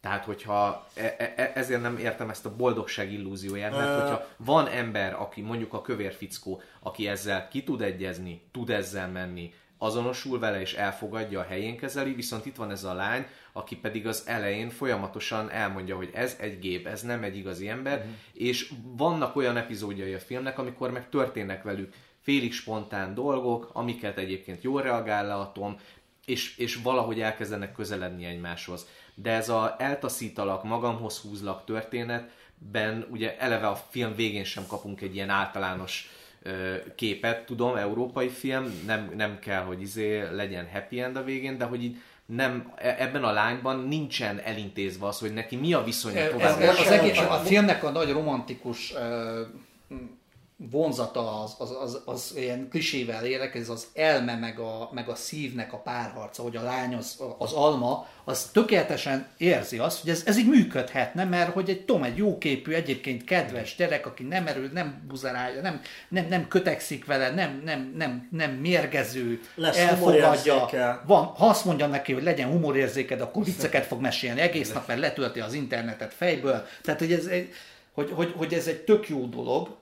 Tehát, 0.00 0.24
hogyha 0.24 0.86
e, 0.94 1.14
e, 1.18 1.32
e, 1.36 1.52
ezért 1.54 1.80
nem 1.82 1.98
értem 1.98 2.30
ezt 2.30 2.46
a 2.46 2.56
boldogság 2.56 3.12
illúzióját, 3.12 3.72
mert 3.72 4.00
hogyha 4.00 4.28
van 4.36 4.66
ember, 4.66 5.14
aki 5.14 5.40
mondjuk 5.40 5.72
a 5.72 5.82
kövér 5.82 6.12
fickó, 6.12 6.62
aki 6.80 7.08
ezzel 7.08 7.48
ki 7.48 7.62
tud 7.62 7.82
egyezni, 7.82 8.42
tud 8.52 8.70
ezzel 8.70 9.08
menni, 9.08 9.52
azonosul 9.78 10.38
vele 10.38 10.60
és 10.60 10.74
elfogadja, 10.74 11.40
a 11.40 11.46
helyén 11.48 11.76
kezeli, 11.76 12.12
viszont 12.12 12.46
itt 12.46 12.56
van 12.56 12.70
ez 12.70 12.84
a 12.84 12.94
lány, 12.94 13.26
aki 13.52 13.76
pedig 13.76 14.06
az 14.06 14.22
elején 14.26 14.70
folyamatosan 14.70 15.50
elmondja, 15.50 15.96
hogy 15.96 16.10
ez 16.14 16.36
egy 16.40 16.58
gép, 16.58 16.86
ez 16.86 17.02
nem 17.02 17.22
egy 17.22 17.36
igazi 17.36 17.68
ember, 17.68 17.98
uh-huh. 17.98 18.14
és 18.32 18.72
vannak 18.96 19.36
olyan 19.36 19.56
epizódjai 19.56 20.14
a 20.14 20.18
filmnek, 20.18 20.58
amikor 20.58 20.90
meg 20.90 21.08
történnek 21.08 21.62
velük 21.62 21.94
félig 22.20 22.52
spontán 22.52 23.14
dolgok, 23.14 23.70
amiket 23.72 24.18
egyébként 24.18 24.62
jól 24.62 24.82
reagál 24.82 25.26
le 25.26 25.34
a 25.34 25.52
Tom, 25.52 25.76
és, 26.24 26.56
és 26.56 26.74
valahogy 26.74 27.20
elkezdenek 27.20 27.72
közeledni 27.72 28.24
egymáshoz. 28.24 28.86
De 29.14 29.30
ez 29.30 29.48
a 29.48 29.76
eltaszítalak, 29.78 30.64
magamhoz 30.64 31.18
húzlak 31.18 31.64
történetben, 31.64 33.06
ugye 33.10 33.38
eleve 33.38 33.66
a 33.66 33.74
film 33.74 34.14
végén 34.14 34.44
sem 34.44 34.66
kapunk 34.66 35.00
egy 35.00 35.14
ilyen 35.14 35.30
általános 35.30 36.10
képet, 36.94 37.46
tudom, 37.46 37.76
európai 37.76 38.28
film, 38.28 38.82
nem, 38.86 39.12
nem 39.16 39.38
kell, 39.38 39.62
hogy 39.62 39.80
izé 39.80 40.22
legyen 40.32 40.68
happy 40.72 41.00
end 41.00 41.16
a 41.16 41.24
végén, 41.24 41.58
de 41.58 41.64
hogy 41.64 41.82
így 41.82 41.96
nem, 42.26 42.72
e, 42.76 42.96
ebben 42.98 43.24
a 43.24 43.32
lányban 43.32 43.80
nincsen 43.80 44.38
elintézve 44.38 45.06
az, 45.06 45.18
hogy 45.18 45.32
neki 45.32 45.56
mi 45.56 45.72
a 45.72 45.84
viszonya 45.84 46.28
tovább. 46.28 46.60
Ez, 46.60 46.78
az 46.78 46.90
egész, 46.90 47.18
a 47.18 47.42
filmnek 47.44 47.84
a 47.84 47.90
nagy 47.90 48.12
romantikus 48.12 48.94
vonzata 50.58 51.42
az, 51.42 51.54
az, 51.58 51.70
az, 51.80 52.02
az 52.04 52.34
ilyen 52.36 52.68
klisével 52.70 53.24
élek, 53.24 53.54
ez 53.54 53.68
az 53.68 53.86
elme 53.94 54.36
meg 54.36 54.58
a, 54.58 54.90
meg 54.92 55.08
a 55.08 55.14
szívnek 55.14 55.72
a 55.72 55.76
párharca, 55.76 56.42
hogy 56.42 56.56
a 56.56 56.62
lány 56.62 56.94
az, 56.94 57.20
az 57.38 57.52
alma, 57.52 58.06
az 58.24 58.50
tökéletesen 58.52 59.26
érzi 59.36 59.78
azt, 59.78 60.00
hogy 60.00 60.10
ez, 60.10 60.22
ez 60.26 60.38
így 60.38 60.48
működhetne, 60.48 61.24
mert 61.24 61.52
hogy 61.52 61.70
egy 61.70 61.84
Tom 61.84 62.02
egy 62.02 62.16
jóképű, 62.16 62.72
egyébként 62.72 63.24
kedves 63.24 63.74
gyerek, 63.76 64.06
aki 64.06 64.22
nem 64.22 64.46
erő, 64.46 64.70
nem 64.72 65.04
buzerálja, 65.08 65.60
nem, 65.60 65.80
nem, 66.08 66.26
nem 66.28 66.48
kötekszik 66.48 67.04
vele, 67.04 67.30
nem, 67.30 67.62
nem, 67.64 67.94
nem, 67.96 68.28
nem 68.30 68.50
mérgező, 68.50 69.40
Lesz 69.54 69.78
elfogadja. 69.78 71.02
Van, 71.06 71.24
ha 71.24 71.46
azt 71.46 71.64
mondja 71.64 71.86
neki, 71.86 72.12
hogy 72.12 72.22
legyen 72.22 72.50
humorérzéked, 72.50 73.20
akkor 73.20 73.44
vicceket 73.44 73.86
fog 73.86 74.00
mesélni 74.00 74.40
egész 74.40 74.72
nap, 74.72 74.86
mert 74.86 75.00
letölti 75.00 75.40
az 75.40 75.52
internetet 75.52 76.14
fejből. 76.14 76.66
Tehát, 76.82 77.00
hogy 77.00 77.12
ez, 77.12 77.28
hogy, 77.92 78.10
hogy, 78.10 78.32
hogy 78.36 78.54
ez 78.54 78.66
egy 78.66 78.80
tök 78.80 79.08
jó 79.08 79.26
dolog, 79.26 79.76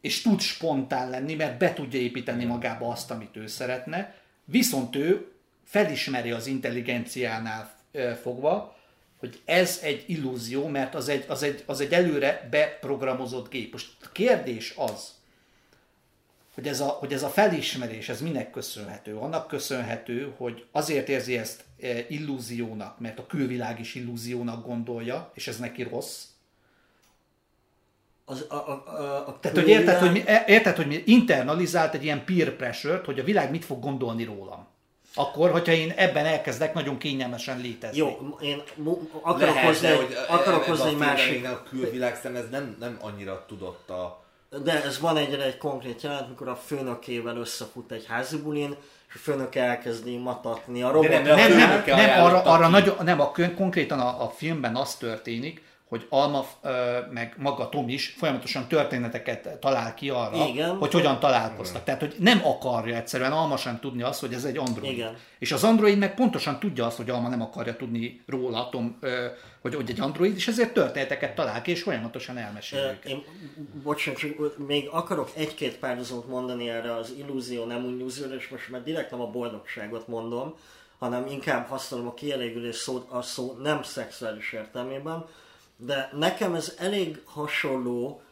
és 0.00 0.22
tud 0.22 0.40
spontán 0.40 1.10
lenni, 1.10 1.34
mert 1.34 1.58
be 1.58 1.72
tudja 1.72 2.00
építeni 2.00 2.44
magába 2.44 2.88
azt, 2.88 3.10
amit 3.10 3.36
ő 3.36 3.46
szeretne, 3.46 4.14
viszont 4.44 4.96
ő 4.96 5.32
felismeri 5.64 6.30
az 6.30 6.46
intelligenciánál 6.46 7.76
fogva, 8.22 8.76
hogy 9.18 9.40
ez 9.44 9.80
egy 9.82 10.04
illúzió, 10.06 10.66
mert 10.66 10.94
az 10.94 11.08
egy, 11.08 11.24
az 11.28 11.42
egy, 11.42 11.62
az 11.66 11.80
egy 11.80 11.92
előre 11.92 12.48
beprogramozott 12.50 13.50
gép. 13.50 13.72
Most 13.72 13.96
a 14.02 14.08
kérdés 14.12 14.74
az, 14.76 15.16
hogy 16.54 16.68
ez, 16.68 16.80
a, 16.80 16.86
hogy 16.86 17.12
ez 17.12 17.22
a 17.22 17.28
felismerés, 17.28 18.08
ez 18.08 18.20
minek 18.20 18.50
köszönhető? 18.50 19.16
Annak 19.16 19.48
köszönhető, 19.48 20.34
hogy 20.36 20.64
azért 20.72 21.08
érzi 21.08 21.36
ezt 21.36 21.64
illúziónak, 22.08 22.98
mert 23.00 23.18
a 23.18 23.26
külvilág 23.26 23.80
is 23.80 23.94
illúziónak 23.94 24.66
gondolja, 24.66 25.30
és 25.34 25.48
ez 25.48 25.58
neki 25.58 25.82
rossz, 25.82 26.24
az, 28.28 28.44
a, 28.48 28.54
a, 28.54 28.82
a, 28.86 29.28
a 29.28 29.38
Tehát, 29.40 29.56
hogy 29.56 29.68
érted, 29.68 29.98
hogy, 29.98 30.12
mi, 30.12 30.22
e- 30.26 30.44
érted, 30.46 30.76
hogy 30.76 30.86
mi 30.86 31.02
internalizált 31.06 31.94
egy 31.94 32.04
ilyen 32.04 32.24
peer 32.24 32.50
pressure 32.50 33.00
hogy 33.04 33.18
a 33.18 33.24
világ 33.24 33.50
mit 33.50 33.64
fog 33.64 33.80
gondolni 33.80 34.24
rólam. 34.24 34.66
Akkor, 35.14 35.50
hogyha 35.50 35.72
én 35.72 35.90
ebben 35.96 36.26
elkezdek 36.26 36.74
nagyon 36.74 36.98
kényelmesen 36.98 37.60
létezni. 37.60 37.98
Jó, 37.98 38.36
én 38.40 38.62
akarok 39.22 39.54
Lehet, 39.54 39.64
hozni, 39.64 39.88
hogy 39.88 40.16
akarok 40.28 40.62
ebben 40.62 40.68
hozni 40.68 40.84
a 40.84 40.88
egy 40.88 40.96
másik... 40.96 41.44
A 41.46 41.62
külvilág 41.68 42.16
szem 42.16 42.36
ez 42.36 42.44
nem, 42.50 42.76
nem 42.80 42.98
annyira 43.00 43.44
tudott 43.48 43.90
a... 43.90 44.24
De 44.62 44.82
ez 44.82 45.00
van 45.00 45.16
egyre 45.16 45.42
egy 45.42 45.58
konkrét 45.58 46.02
jelenet, 46.02 46.28
mikor 46.28 46.48
a 46.48 46.56
főnökével 46.56 47.36
összefut 47.36 47.92
egy 47.92 48.06
házi 48.06 48.36
bulin, 48.36 48.76
és 49.08 49.14
a 49.14 49.18
főnök 49.18 49.54
elkezdi 49.54 50.16
matatni 50.16 50.82
a 50.82 50.90
robot. 50.90 51.10
nem, 51.10 51.22
de 51.22 51.32
a 51.32 51.36
nem, 51.36 51.50
nem, 51.50 51.68
főnöke 51.68 51.94
nem, 51.94 52.24
arra, 52.24 52.42
arra 52.42 52.68
nagyon, 52.68 52.96
nem, 53.04 53.20
a, 53.20 53.32
konkrétan 53.56 54.00
a, 54.00 54.22
a 54.22 54.28
filmben 54.36 54.76
az 54.76 54.94
történik, 54.94 55.62
hogy 55.88 56.06
Alma, 56.08 56.46
meg 57.10 57.34
maga 57.38 57.68
Tom 57.68 57.88
is 57.88 58.14
folyamatosan 58.18 58.68
történeteket 58.68 59.58
talál 59.60 59.94
ki 59.94 60.10
arra, 60.10 60.46
Igen. 60.46 60.76
hogy 60.76 60.92
hogyan 60.92 61.20
találkoztak. 61.20 61.84
Tehát, 61.84 62.00
hogy 62.00 62.14
nem 62.18 62.40
akarja 62.44 62.96
egyszerűen 62.96 63.32
Alma 63.32 63.56
sem 63.56 63.78
tudni 63.80 64.02
azt, 64.02 64.20
hogy 64.20 64.32
ez 64.32 64.44
egy 64.44 64.56
android. 64.56 64.92
Igen. 64.92 65.16
És 65.38 65.52
az 65.52 65.64
android 65.64 65.98
meg 65.98 66.14
pontosan 66.14 66.58
tudja 66.58 66.86
azt, 66.86 66.96
hogy 66.96 67.10
Alma 67.10 67.28
nem 67.28 67.42
akarja 67.42 67.76
tudni 67.76 68.22
róla, 68.26 68.68
Tom, 68.68 68.98
hogy, 69.60 69.74
hogy 69.74 69.90
egy 69.90 70.00
android, 70.00 70.36
és 70.36 70.48
ezért 70.48 70.72
történeteket 70.72 71.34
talál 71.34 71.62
ki, 71.62 71.70
és 71.70 71.82
folyamatosan 71.82 72.36
elmesél 72.36 72.98
Ö. 73.04 73.08
Én, 73.08 73.24
bocsánat, 73.82 74.20
csak 74.20 74.66
még 74.66 74.88
akarok 74.90 75.30
egy-két 75.34 75.76
párhuzamot 75.76 76.28
mondani 76.28 76.68
erre 76.68 76.94
az 76.94 77.14
illúzió, 77.18 77.64
nem 77.64 77.84
illúzióra, 77.84 78.34
és 78.34 78.48
most 78.48 78.70
már 78.70 78.82
direkt 78.82 79.10
nem 79.10 79.20
a 79.20 79.30
boldogságot 79.30 80.08
mondom, 80.08 80.54
hanem 80.98 81.26
inkább 81.26 81.68
használom 81.68 82.06
a 82.06 82.14
kielégülés 82.14 82.76
szót, 82.76 83.10
a 83.10 83.22
szó 83.22 83.56
nem 83.62 83.82
szexuális 83.82 84.52
értelmében, 84.52 85.24
de 85.78 86.10
nekem 86.12 86.54
ez 86.54 86.74
elég 86.78 87.22
hasonló 87.24 88.22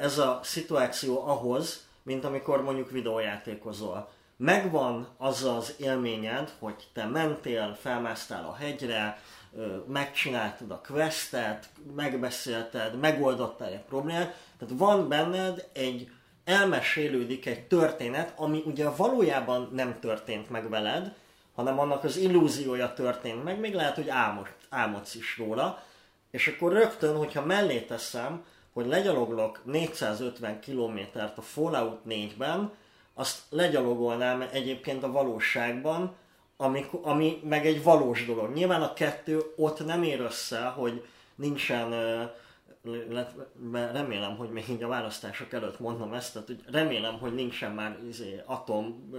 ez 0.00 0.18
a 0.18 0.40
szituáció 0.42 1.26
ahhoz, 1.26 1.86
mint 2.02 2.24
amikor 2.24 2.62
mondjuk 2.62 2.90
videójátékozol. 2.90 4.08
Megvan 4.36 5.08
az 5.16 5.44
az 5.44 5.74
élményed, 5.78 6.52
hogy 6.58 6.74
te 6.92 7.04
mentél, 7.04 7.76
felmásztál 7.80 8.44
a 8.44 8.54
hegyre, 8.54 9.22
megcsináltad 9.86 10.70
a 10.70 10.80
questet, 10.86 11.68
megbeszélted, 11.96 12.98
megoldottál 12.98 13.72
egy 13.72 13.84
problémát, 13.88 14.36
tehát 14.58 14.74
van 14.76 15.08
benned 15.08 15.68
egy, 15.72 16.10
elmesélődik 16.44 17.46
egy 17.46 17.66
történet, 17.66 18.32
ami 18.36 18.62
ugye 18.66 18.90
valójában 18.90 19.70
nem 19.72 20.00
történt 20.00 20.50
meg 20.50 20.68
veled, 20.68 21.14
hanem 21.54 21.78
annak 21.78 22.04
az 22.04 22.16
illúziója 22.16 22.92
történt 22.92 23.44
meg, 23.44 23.60
még 23.60 23.74
lehet, 23.74 23.94
hogy 23.94 24.08
álmod, 24.08 24.46
álmodsz 24.68 25.14
is 25.14 25.38
róla, 25.38 25.82
és 26.30 26.48
akkor 26.48 26.72
rögtön, 26.72 27.16
hogyha 27.16 27.44
mellé 27.44 27.80
teszem, 27.80 28.44
hogy 28.72 28.86
legyaloglok 28.86 29.60
450 29.64 30.60
kilométert 30.60 31.38
a 31.38 31.42
Fallout 31.42 32.00
4-ben, 32.08 32.72
azt 33.14 33.42
legyalogolnám 33.50 34.48
egyébként 34.52 35.02
a 35.02 35.12
valóságban, 35.12 36.16
ami, 36.56 36.84
ami 37.02 37.40
meg 37.44 37.66
egy 37.66 37.82
valós 37.82 38.26
dolog. 38.26 38.52
Nyilván 38.52 38.82
a 38.82 38.92
kettő 38.92 39.42
ott 39.56 39.84
nem 39.84 40.02
ér 40.02 40.20
össze, 40.20 40.60
hogy 40.60 41.04
nincsen, 41.34 41.90
remélem, 43.92 44.36
hogy 44.36 44.50
még 44.50 44.68
így 44.68 44.82
a 44.82 44.88
választások 44.88 45.52
előtt 45.52 45.78
mondom 45.78 46.12
ezt, 46.12 46.32
tehát 46.32 46.48
hogy 46.48 46.60
remélem, 46.72 47.18
hogy 47.18 47.34
nincsen 47.34 47.72
már 47.72 47.98
izé, 48.08 48.42
atom 48.46 49.10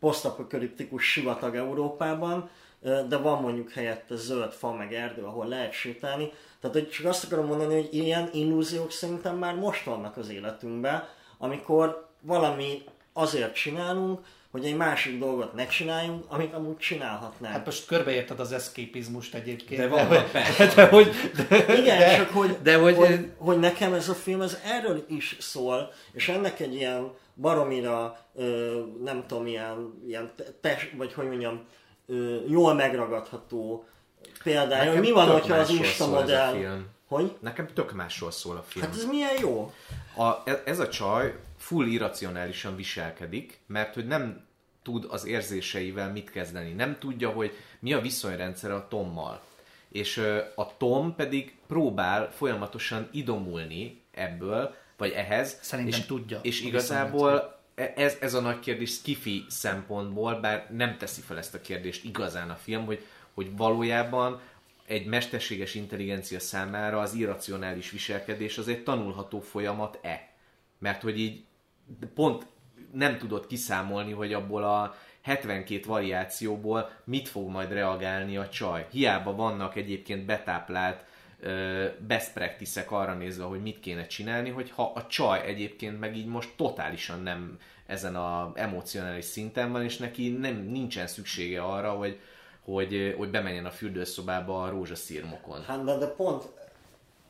posztapokaliptikus 0.00 1.10
sivatag 1.10 1.56
Európában, 1.56 2.50
de 2.80 3.16
van 3.16 3.40
mondjuk 3.40 3.70
helyette 3.70 4.16
zöld 4.16 4.52
fa 4.52 4.72
meg 4.72 4.94
erdő, 4.94 5.22
ahol 5.22 5.46
lehet 5.46 5.72
sétálni. 5.72 6.32
Tehát 6.60 6.76
hogy 6.76 6.88
csak 6.88 7.06
azt 7.06 7.24
akarom 7.24 7.46
mondani, 7.46 7.74
hogy 7.74 7.88
ilyen 7.94 8.30
illúziók 8.32 8.92
szerintem 8.92 9.36
már 9.36 9.54
most 9.54 9.84
vannak 9.84 10.16
az 10.16 10.28
életünkben, 10.28 11.08
amikor 11.38 12.08
valami 12.20 12.82
azért 13.12 13.54
csinálunk, 13.54 14.20
hogy 14.50 14.64
egy 14.64 14.76
másik 14.76 15.18
dolgot 15.18 15.54
ne 15.54 15.66
csináljunk, 15.66 16.24
amit 16.28 16.54
amúgy 16.54 16.76
csinálhatnánk. 16.76 17.54
Hát 17.54 17.64
most 17.64 17.86
körbeérted 17.86 18.40
az 18.40 18.52
eszképizmust 18.52 19.34
egyébként. 19.34 19.80
De 19.80 19.88
van, 19.88 20.06
hogy, 20.06 20.30
persze. 20.30 20.74
de, 20.74 20.86
hogy, 20.86 21.10
de, 21.48 21.78
Igen, 21.78 21.98
de, 21.98 22.16
csak 22.16 22.30
hogy, 22.30 22.56
de 22.62 22.76
hogy, 22.76 22.96
hogy, 22.96 23.30
hogy 23.38 23.58
nekem 23.58 23.92
ez 23.92 24.08
a 24.08 24.14
film 24.14 24.40
ez 24.40 24.58
erről 24.64 25.04
is 25.08 25.36
szól, 25.40 25.92
és 26.12 26.28
ennek 26.28 26.60
egy 26.60 26.74
ilyen 26.74 27.10
baromira, 27.34 28.18
ö, 28.34 28.80
nem 29.04 29.24
tudom, 29.26 29.46
ilyen, 29.46 30.02
ilyen 30.06 30.32
tes, 30.60 30.94
vagy 30.96 31.12
hogy 31.12 31.26
mondjam, 31.26 31.66
jól 32.48 32.74
megragadható 32.74 33.84
példája, 34.42 34.92
hogy 34.92 35.00
Nekem 35.00 35.00
mi 35.00 35.10
van, 35.10 35.30
hogyha 35.30 35.54
az 35.54 35.70
Insta 35.70 36.06
modell... 36.06 36.84
Hogy? 37.06 37.36
Nekem 37.40 37.68
tök 37.74 37.92
másról 37.92 38.30
szól 38.30 38.56
a 38.56 38.62
film. 38.62 38.84
Hát 38.84 38.94
ez 38.94 39.04
milyen 39.04 39.38
jó. 39.40 39.72
A, 40.16 40.50
ez 40.64 40.78
a 40.78 40.88
csaj 40.88 41.38
full 41.56 41.86
irracionálisan 41.86 42.76
viselkedik, 42.76 43.60
mert 43.66 43.94
hogy 43.94 44.06
nem 44.06 44.44
tud 44.82 45.06
az 45.10 45.26
érzéseivel 45.26 46.12
mit 46.12 46.30
kezdeni. 46.30 46.72
Nem 46.72 46.98
tudja, 46.98 47.30
hogy 47.30 47.52
mi 47.78 47.92
a 47.92 48.00
viszonyrendszere 48.00 48.74
a 48.74 48.88
Tommal. 48.88 49.42
És 49.88 50.16
a 50.54 50.76
Tom 50.76 51.14
pedig 51.14 51.56
próbál 51.66 52.30
folyamatosan 52.30 53.08
idomulni 53.12 54.02
ebből, 54.10 54.74
vagy 54.96 55.10
ehhez. 55.10 55.58
Szerintem 55.60 56.00
és, 56.00 56.06
tudja 56.06 56.38
És 56.42 56.60
igazából 56.62 57.55
ez, 57.76 58.16
ez 58.20 58.34
a 58.34 58.40
nagy 58.40 58.60
kérdés 58.60 58.90
skifi 58.90 59.44
szempontból, 59.48 60.40
bár 60.40 60.66
nem 60.70 60.96
teszi 60.98 61.20
fel 61.20 61.38
ezt 61.38 61.54
a 61.54 61.60
kérdést 61.60 62.04
igazán 62.04 62.50
a 62.50 62.54
film, 62.54 62.84
hogy, 62.84 63.04
hogy 63.34 63.56
valójában 63.56 64.40
egy 64.86 65.06
mesterséges 65.06 65.74
intelligencia 65.74 66.40
számára 66.40 67.00
az 67.00 67.14
irracionális 67.14 67.90
viselkedés 67.90 68.58
az 68.58 68.68
egy 68.68 68.82
tanulható 68.82 69.40
folyamat-e. 69.40 70.28
Mert 70.78 71.02
hogy 71.02 71.18
így 71.18 71.44
pont 72.14 72.46
nem 72.92 73.18
tudod 73.18 73.46
kiszámolni, 73.46 74.12
hogy 74.12 74.32
abból 74.32 74.64
a 74.64 74.96
72 75.20 75.82
variációból 75.86 76.90
mit 77.04 77.28
fog 77.28 77.48
majd 77.48 77.72
reagálni 77.72 78.36
a 78.36 78.48
csaj. 78.48 78.86
Hiába 78.90 79.34
vannak 79.34 79.76
egyébként 79.76 80.24
betáplált 80.24 81.04
best 82.06 82.32
practice-ek 82.32 82.90
arra 82.90 83.14
nézve, 83.14 83.44
hogy 83.44 83.62
mit 83.62 83.80
kéne 83.80 84.06
csinálni, 84.06 84.50
hogy 84.50 84.70
ha 84.70 84.92
a 84.94 85.06
csaj 85.06 85.40
egyébként 85.46 86.00
meg 86.00 86.16
így 86.16 86.26
most 86.26 86.50
totálisan 86.56 87.22
nem 87.22 87.58
ezen 87.86 88.16
a 88.16 88.52
emocionális 88.54 89.24
szinten 89.24 89.72
van, 89.72 89.82
és 89.82 89.96
neki 89.96 90.30
nem, 90.30 90.56
nincsen 90.56 91.06
szüksége 91.06 91.62
arra, 91.62 91.90
hogy, 91.90 92.20
hogy, 92.64 93.14
hogy 93.16 93.30
bemenjen 93.30 93.66
a 93.66 93.70
fürdőszobába 93.70 94.62
a 94.62 94.70
rózsaszírmokon. 94.70 95.62
Hát 95.62 95.84
de, 95.84 95.98
de 95.98 96.06
pont 96.06 96.44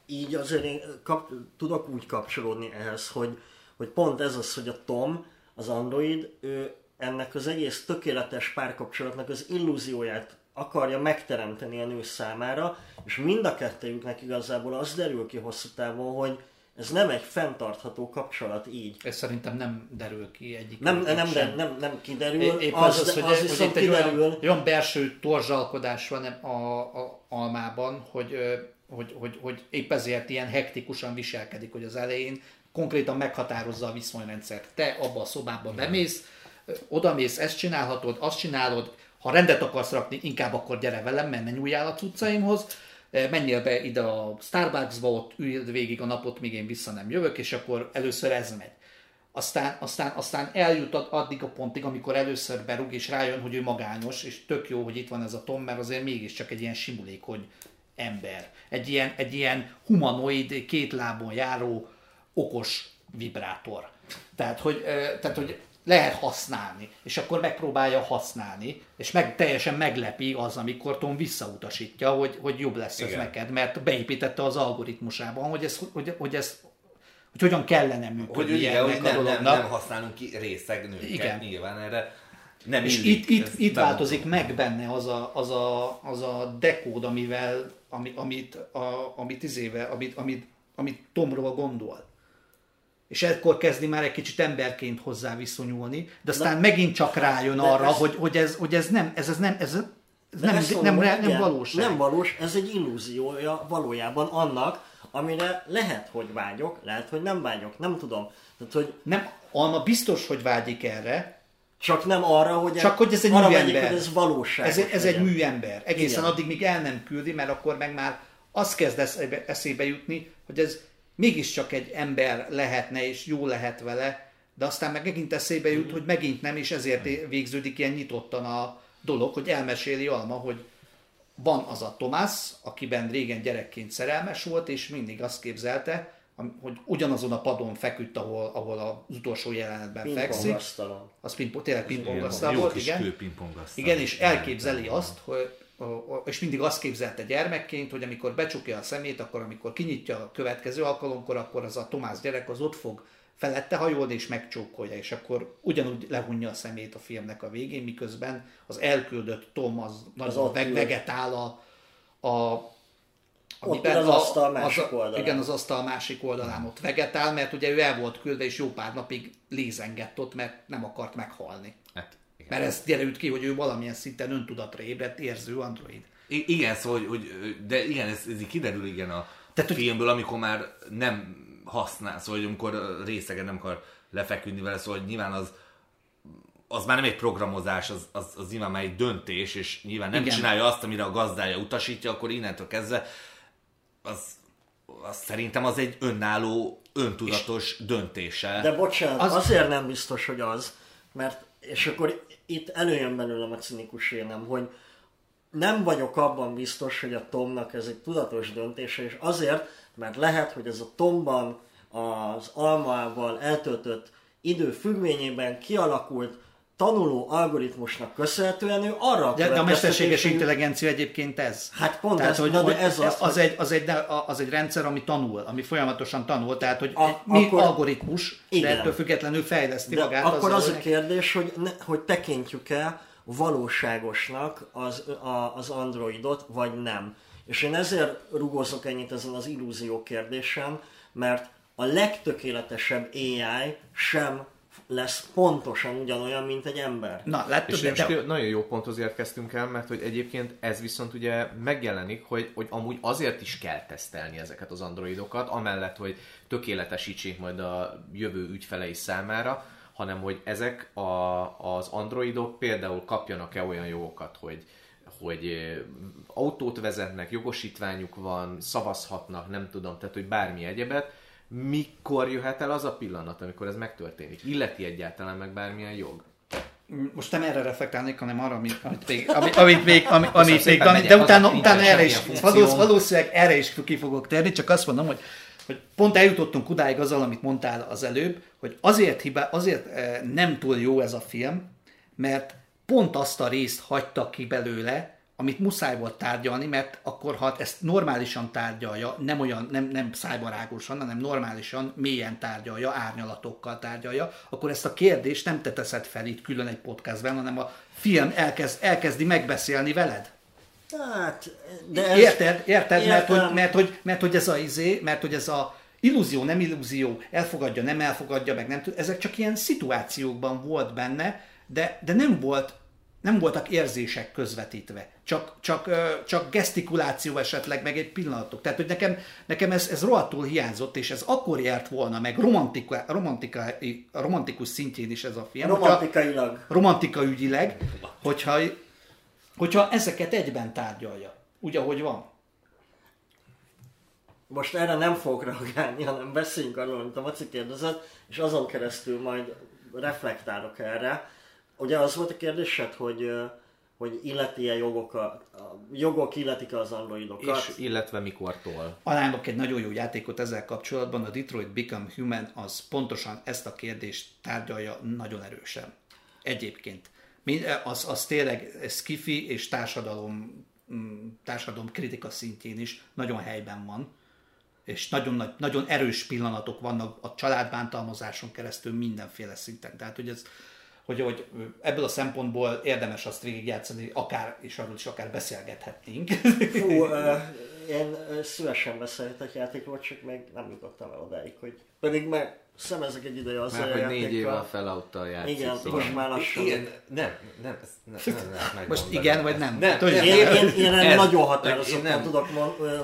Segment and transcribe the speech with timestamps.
[0.06, 3.38] így azért én kap, tudok úgy kapcsolódni ehhez, hogy,
[3.76, 9.28] hogy pont ez az, hogy a Tom, az android, ő ennek az egész tökéletes párkapcsolatnak
[9.28, 15.36] az illúzióját akarja megteremteni a nő számára, és mind a kettőjüknek igazából az derül ki
[15.36, 16.38] hosszú távon, hogy
[16.78, 18.96] ez nem egy fenntartható kapcsolat így.
[19.04, 20.80] Ez szerintem nem derül ki egyik.
[20.80, 23.76] Nem, nem, nem, nem, nem kiderül, É- Épp az, az, az, hogy, az hogy viszont
[23.76, 28.36] egy kiderül, olyan, olyan belső torzsalkodás van a, a almában, hogy,
[28.88, 32.42] hogy, hogy, hogy épp ezért ilyen hektikusan viselkedik, hogy az elején
[32.72, 34.68] konkrétan meghatározza a viszonyrendszert.
[34.74, 36.30] Te abba a szobába bemész,
[36.88, 38.94] odamész, ezt csinálhatod, azt csinálod,
[39.26, 42.66] ha rendet akarsz rakni, inkább akkor gyere velem, mert ne nyúljál a cuccaimhoz,
[43.10, 47.10] Ö, menjél be ide a Starbucksba, ott üljed végig a napot, míg én vissza nem
[47.10, 48.70] jövök, és akkor először ez megy.
[49.32, 53.62] Aztán, aztán, aztán eljut ad- addig a pontig, amikor először berúg, és rájön, hogy ő
[53.62, 56.74] magányos, és tök jó, hogy itt van ez a Tom, mert azért mégiscsak egy ilyen
[56.74, 57.46] simulékony
[57.96, 58.50] ember.
[58.68, 61.88] Egy ilyen, egy ilyen humanoid, két lábon járó,
[62.34, 63.88] okos vibrátor.
[64.36, 70.32] Tehát, hogy, ö, tehát, hogy lehet használni, és akkor megpróbálja használni, és meg, teljesen meglepi
[70.32, 73.18] az, amikor Tom visszautasítja, hogy, hogy jobb lesz ez Igen.
[73.18, 76.60] neked, mert beépítette az algoritmusában, hogy ez, hogy, hogy ez
[77.30, 81.38] hogy hogyan kellene működni Hogy igen, hogy nem, nem, nem használunk ki részeg nőket, Igen.
[81.38, 82.14] nyilván erre
[82.64, 83.18] nem És illik.
[83.18, 87.72] itt, itt, itt nem- változik meg benne az a, az a, az a dekód, amivel,
[87.88, 92.04] ami, amit, a, amit izével, amit, amit amit Tomról gondol.
[93.08, 97.58] És ekkor kezdi már egy kicsit emberként hozzá viszonyulni, de aztán De- megint csak rájön
[97.58, 99.74] arra, ez- hogy, hogy, ez, hogy ez nem, ez, ez nem, ez,
[100.32, 101.80] ez nem, ezt nem, nem, nem igen, valóság.
[101.88, 107.78] Nem valós, ez egy illúziója valójában annak, amire lehet, hogy vágyok, lehet, hogy nem vágyok,
[107.78, 108.30] nem tudom.
[108.58, 111.40] Tehát, hogy nem, Alma biztos, hogy vágyik erre,
[111.78, 113.72] csak nem arra, hogy, Csak hogy ez egy arra műember.
[113.72, 114.66] vágyik, hogy ez valóság.
[114.66, 115.82] Ez, ez egy műember.
[115.84, 116.30] Egészen Igen.
[116.32, 118.18] addig, míg el nem küldi, mert akkor meg már
[118.52, 120.78] az kezd eszébe, eszébe jutni, hogy ez
[121.16, 126.04] mégiscsak egy ember lehetne, és jó lehet vele, de aztán meg megint eszébe jut, hogy
[126.04, 130.64] megint nem, és ezért végződik ilyen nyitottan a dolog, hogy elmeséli Alma, hogy
[131.34, 136.14] van az a Tomás, akiben régen gyerekként szerelmes volt, és mindig azt képzelte,
[136.60, 140.56] hogy ugyanazon a padon feküdt, ahol, ahol az utolsó jelenetben fekszik.
[141.20, 143.02] Az pingpong, tényleg pingpongasztal volt, igen.
[143.02, 143.84] kőpingpongasztal.
[143.84, 145.54] Igen, és elképzeli azt, hogy
[146.24, 150.82] és mindig azt képzelte gyermekként, hogy amikor becsukja a szemét, akkor amikor kinyitja a következő
[150.82, 153.04] alkalomkor, akkor az a Tomás gyerek az ott fog
[153.36, 158.48] felette hajolni és megcsókolja, és akkor ugyanúgy lehunja a szemét a filmnek a végén, miközben
[158.66, 160.06] az elküldött Tom az
[160.52, 160.74] veg- ül.
[160.74, 161.62] vegetál a,
[162.28, 162.74] a
[163.66, 165.20] ül az asztal másik az, oldalán.
[165.20, 168.72] Igen, az asztal másik oldalán ott vegetál, mert ugye ő el volt küldve, és jó
[168.72, 171.74] pár napig lézengett ott, mert nem akart meghalni.
[172.46, 172.58] Igen.
[172.58, 176.02] Mert ez derült ki, hogy ő valamilyen szinten öntudatra ébredt, érző android.
[176.28, 180.08] I- igen, szóval, hogy, hogy de igen, ez, ez így kiderül igen a Tehát, filmből,
[180.08, 185.32] amikor már nem használ, szóval, hogy amikor részegen nem akar lefeküdni vele, szóval hogy nyilván
[185.32, 185.52] az
[186.68, 190.22] az már nem egy programozás, az, az, az nyilván már egy döntés, és nyilván nem
[190.22, 190.34] Igen.
[190.34, 193.06] Csinálja azt, amire a gazdája utasítja, akkor innentől kezdve
[194.02, 194.20] az,
[195.02, 198.60] az szerintem az egy önálló, öntudatos döntése.
[198.62, 199.44] De bocsánat, Az- az...
[199.44, 200.72] azért nem biztos, hogy az,
[201.12, 204.68] mert, és akkor itt előjön belőlem a cinikus énem, hogy
[205.50, 210.52] nem vagyok abban biztos, hogy a Tomnak ez egy tudatos döntése, és azért, mert lehet,
[210.52, 211.58] hogy ez a Tomban
[211.90, 214.10] az almával eltöltött
[214.40, 216.38] idő függvényében kialakult
[216.76, 221.70] tanuló algoritmusnak köszönhetően ő arra De, de a mesterséges jut- intelligencia egyébként ez.
[221.72, 223.90] Hát pont tehát, ez, hogy, na de ez az, az, egy, az, egy,
[224.26, 228.30] az egy rendszer, ami tanul, ami folyamatosan tanul, tehát hogy A- a, mi akkor- algoritmus,
[228.50, 228.78] de Igen.
[228.78, 230.24] ettől függetlenül fejleszti De magát.
[230.24, 236.82] akkor az a hogy- kérdés, hogy, ne, hogy tekintjük-e valóságosnak az, a, az androidot, vagy
[236.82, 237.14] nem.
[237.46, 240.80] És én ezért rugózok ennyit ezen az illúzió kérdésen,
[241.12, 244.44] mert a legtökéletesebb AI sem
[244.86, 247.22] lesz pontosan ugyanolyan, mint egy ember.
[247.24, 250.80] Na, látod, És de, most de, nagyon jó ponthoz érkeztünk el, mert hogy egyébként ez
[250.80, 256.16] viszont ugye megjelenik, hogy, hogy amúgy azért is kell tesztelni ezeket az androidokat, amellett, hogy
[256.48, 261.00] tökéletesítsék majd a jövő ügyfelei számára, hanem hogy ezek a,
[261.76, 264.64] az androidok például kapjanak-e olyan jogokat, hogy,
[265.18, 265.78] hogy eh,
[266.26, 271.12] autót vezetnek, jogosítványuk van, szavazhatnak, nem tudom, tehát hogy bármi egyebet,
[271.48, 274.44] mikor jöhet el az a pillanat, amikor ez megtörténik?
[274.44, 276.22] Illeti egyáltalán meg bármilyen jog?
[277.14, 280.78] most nem erre reflektálnék, hanem arra, amit, amit még, amit, amit még, ami, amit még
[281.06, 282.18] de utána, utána erre is,
[282.76, 285.20] valószínűleg erre is ki fogok térni, csak azt mondom, hogy,
[285.66, 290.58] hogy pont eljutottunk odáig azzal, amit mondtál az előbb, hogy azért, hibá, azért eh, nem
[290.58, 291.70] túl jó ez a film,
[292.16, 292.54] mert
[292.86, 297.82] pont azt a részt hagyta ki belőle, amit muszáj volt tárgyalni, mert akkor, ha ezt
[297.82, 304.84] normálisan tárgyalja, nem olyan, nem, nem szájbarágosan, hanem normálisan, mélyen tárgyalja, árnyalatokkal tárgyalja, akkor ezt
[304.84, 309.24] a kérdést nem te teszed fel itt külön egy podcastben, hanem a film elkezd, elkezdi
[309.24, 310.30] megbeszélni veled.
[311.12, 311.50] Hát,
[311.86, 312.62] de ez, Érted?
[312.66, 313.06] Érted?
[313.06, 316.60] Mert hogy, mert, hogy, mert hogy ez a izé, mert hogy ez a illúzió, nem
[316.60, 322.12] illúzió, elfogadja, nem elfogadja, meg nem tud, ezek csak ilyen szituációkban volt benne, de, de
[322.12, 322.74] nem volt
[323.26, 325.90] nem voltak érzések közvetítve, csak, csak,
[326.26, 328.60] csak gesztikuláció esetleg, meg egy pillanatok.
[328.60, 333.04] Tehát, hogy nekem, nekem ez, ez rohadtul hiányzott, és ez akkor járt volna meg romantika,
[333.08, 333.64] romantika,
[334.12, 335.68] romantikus szintjén is ez a film.
[335.68, 336.64] hogyha- romantikailag.
[336.68, 337.76] romantika ügyileg,
[338.22, 338.58] hogyha,
[339.56, 342.24] hogyha ezeket egyben tárgyalja, úgy, ahogy van.
[344.46, 349.20] Most erre nem fogok reagálni, hanem beszéljünk arról, amit a Maci kérdezett, és azon keresztül
[349.20, 349.54] majd
[349.92, 351.34] reflektálok erre.
[351.76, 353.30] Ugye az volt a kérdésed, hogy,
[353.96, 357.56] hogy illeti-e jogok, a, a jogok illetik-e az androidokat?
[357.68, 358.98] És illetve mikortól?
[359.02, 363.74] Ajánlok egy nagyon jó játékot ezzel kapcsolatban, a Detroit Become Human az pontosan ezt a
[363.74, 365.92] kérdést tárgyalja nagyon erősen.
[366.42, 367.10] Egyébként.
[367.84, 374.14] Az, az tényleg skifi és társadalom, mm, társadalom kritika szintjén is nagyon helyben van
[374.86, 379.96] és nagyon, nagy, nagyon erős pillanatok vannak a családbántalmazáson keresztül mindenféle szinten.
[379.96, 380.44] Tehát, hogy, ez,
[381.06, 381.44] hogy, hogy
[381.80, 386.30] ebből a szempontból érdemes azt végigjátszani, akár, és arról is akár beszélgethetnénk.
[386.72, 387.04] Fú,
[387.98, 393.36] én szívesen beszélhetek játékról, csak még nem jutottam el odáig, hogy pedig meg szemezek egy
[393.36, 395.58] ideje az Már hogy négy éve a Fallout-tal játszik.
[395.58, 396.00] Igen, szóval.
[396.00, 396.64] most már lassan.
[396.64, 397.30] Igen, nem,
[397.62, 399.78] nem, nem, nem, nem, nem Most igen, vagy nem?
[399.78, 402.22] Nem, hogy nem, Én, én, én Ez- nagyon határozottan nem.
[402.22, 402.48] tudok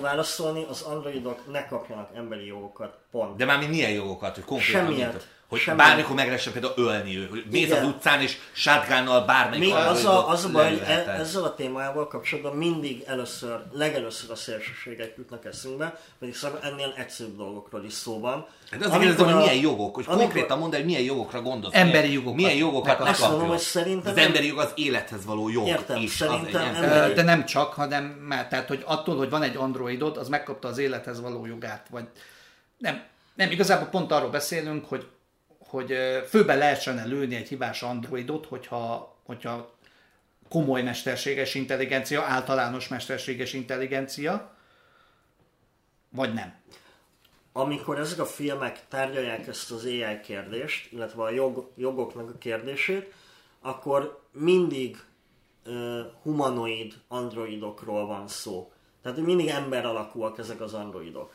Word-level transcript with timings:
válaszolni, 0.00 0.66
az 0.68 0.82
androidok 0.82 1.52
ne 1.52 1.66
kapjanak 1.66 2.10
emberi 2.14 2.46
jogokat, 2.46 2.98
pont. 3.10 3.36
De 3.36 3.44
már 3.44 3.58
mi 3.58 3.66
milyen 3.66 3.90
jogokat, 3.90 4.34
hogy 4.34 4.44
konkrétan 4.44 4.84
Semmiet. 4.86 5.28
Hogy 5.52 5.60
Semmiet. 5.60 5.86
bármikor 5.86 6.14
meg 6.14 6.26
lehessen 6.26 6.52
például 6.52 6.72
ölni 6.76 7.16
ő, 7.16 7.26
hogy 7.30 7.44
mész 7.50 7.64
Igen. 7.66 7.82
az 7.84 7.88
utcán 7.88 8.20
és 8.20 8.36
shotgunnal 8.52 9.24
bármelyik 9.24 9.64
Mi, 9.64 9.72
az, 9.72 10.04
a, 10.04 10.28
az 10.28 10.44
a 10.44 10.50
baj, 10.50 10.68
hogy 10.68 10.82
e, 10.86 11.14
ezzel 11.18 11.42
a 11.44 11.54
témával 11.54 12.08
kapcsolatban 12.08 12.56
mindig 12.56 13.02
először, 13.06 13.62
legelőször 13.72 14.30
a 14.30 14.34
szélsőségek 14.34 15.14
jutnak 15.16 15.44
eszünkbe, 15.44 16.00
pedig 16.18 16.34
szerintem 16.36 16.72
ennél 16.72 16.94
egyszerűbb 16.96 17.36
dolgokról 17.36 17.84
is 17.84 17.92
szó 17.92 18.20
van. 18.20 18.46
De 18.70 18.76
azért 18.84 19.00
kérdezem, 19.00 19.24
hogy 19.26 19.34
milyen 19.34 19.54
jogok, 19.60 19.94
hogy 19.94 20.04
amikor- 20.06 20.22
konkrétan 20.24 20.58
mondd 20.58 20.74
hogy 20.74 20.84
milyen 20.84 21.02
jogokra 21.02 21.42
gondolsz. 21.42 21.74
Emberi 21.74 22.12
jogokat. 22.12 22.34
Milyen 22.36 22.56
jogokat 22.56 23.00
azt 23.00 23.28
mondom, 23.28 23.48
hogy 23.48 23.58
szerintem 23.58 24.12
Az 24.12 24.18
emberi 24.18 24.46
jog 24.46 24.58
az 24.58 24.72
élethez 24.74 25.24
való 25.24 25.48
jog 25.48 25.66
Értem, 25.66 25.96
is. 26.02 26.10
szerintem 26.10 26.68
az 26.70 26.76
egy 26.76 26.82
emberi- 26.84 27.12
De 27.14 27.22
nem 27.22 27.44
csak, 27.44 27.72
hanem 27.72 28.04
már, 28.04 28.48
tehát, 28.48 28.68
hogy 28.68 28.82
attól, 28.86 29.16
hogy 29.16 29.30
van 29.30 29.42
egy 29.42 29.56
androidod, 29.56 30.16
az 30.16 30.28
megkapta 30.28 30.68
az 30.68 30.78
élethez 30.78 31.20
való 31.20 31.46
jogát, 31.46 31.86
vagy 31.90 32.04
nem, 32.78 33.02
nem, 33.34 33.50
igazából 33.50 33.86
pont 33.88 34.12
arról 34.12 34.30
beszélünk, 34.30 34.84
hogy, 34.88 35.06
hogy 35.72 35.92
ö, 35.92 36.18
főbe 36.28 36.54
lehessen 36.54 37.08
lőni 37.08 37.34
egy 37.34 37.48
hibás 37.48 37.82
androidot, 37.82 38.46
hogyha, 38.46 39.16
hogyha 39.24 39.74
komoly 40.48 40.82
mesterséges 40.82 41.54
intelligencia, 41.54 42.22
általános 42.22 42.88
mesterséges 42.88 43.52
intelligencia, 43.52 44.56
vagy 46.10 46.34
nem. 46.34 46.54
amikor 47.52 47.98
ezek 47.98 48.18
a 48.18 48.24
filmek 48.24 48.88
tárgyalják 48.88 49.46
ezt 49.46 49.70
az 49.70 49.84
AI 49.84 50.20
kérdést, 50.22 50.92
illetve 50.92 51.22
a 51.22 51.30
jog, 51.30 51.70
jogoknak 51.76 52.28
a 52.28 52.38
kérdését, 52.38 53.12
akkor 53.60 54.22
mindig 54.32 54.96
uh, 55.66 56.00
humanoid 56.22 56.94
androidokról 57.08 58.06
van 58.06 58.28
szó. 58.28 58.72
Tehát 59.02 59.18
mindig 59.18 59.48
ember 59.48 59.86
alakúak 59.86 60.38
ezek 60.38 60.60
az 60.60 60.74
androidok. 60.74 61.34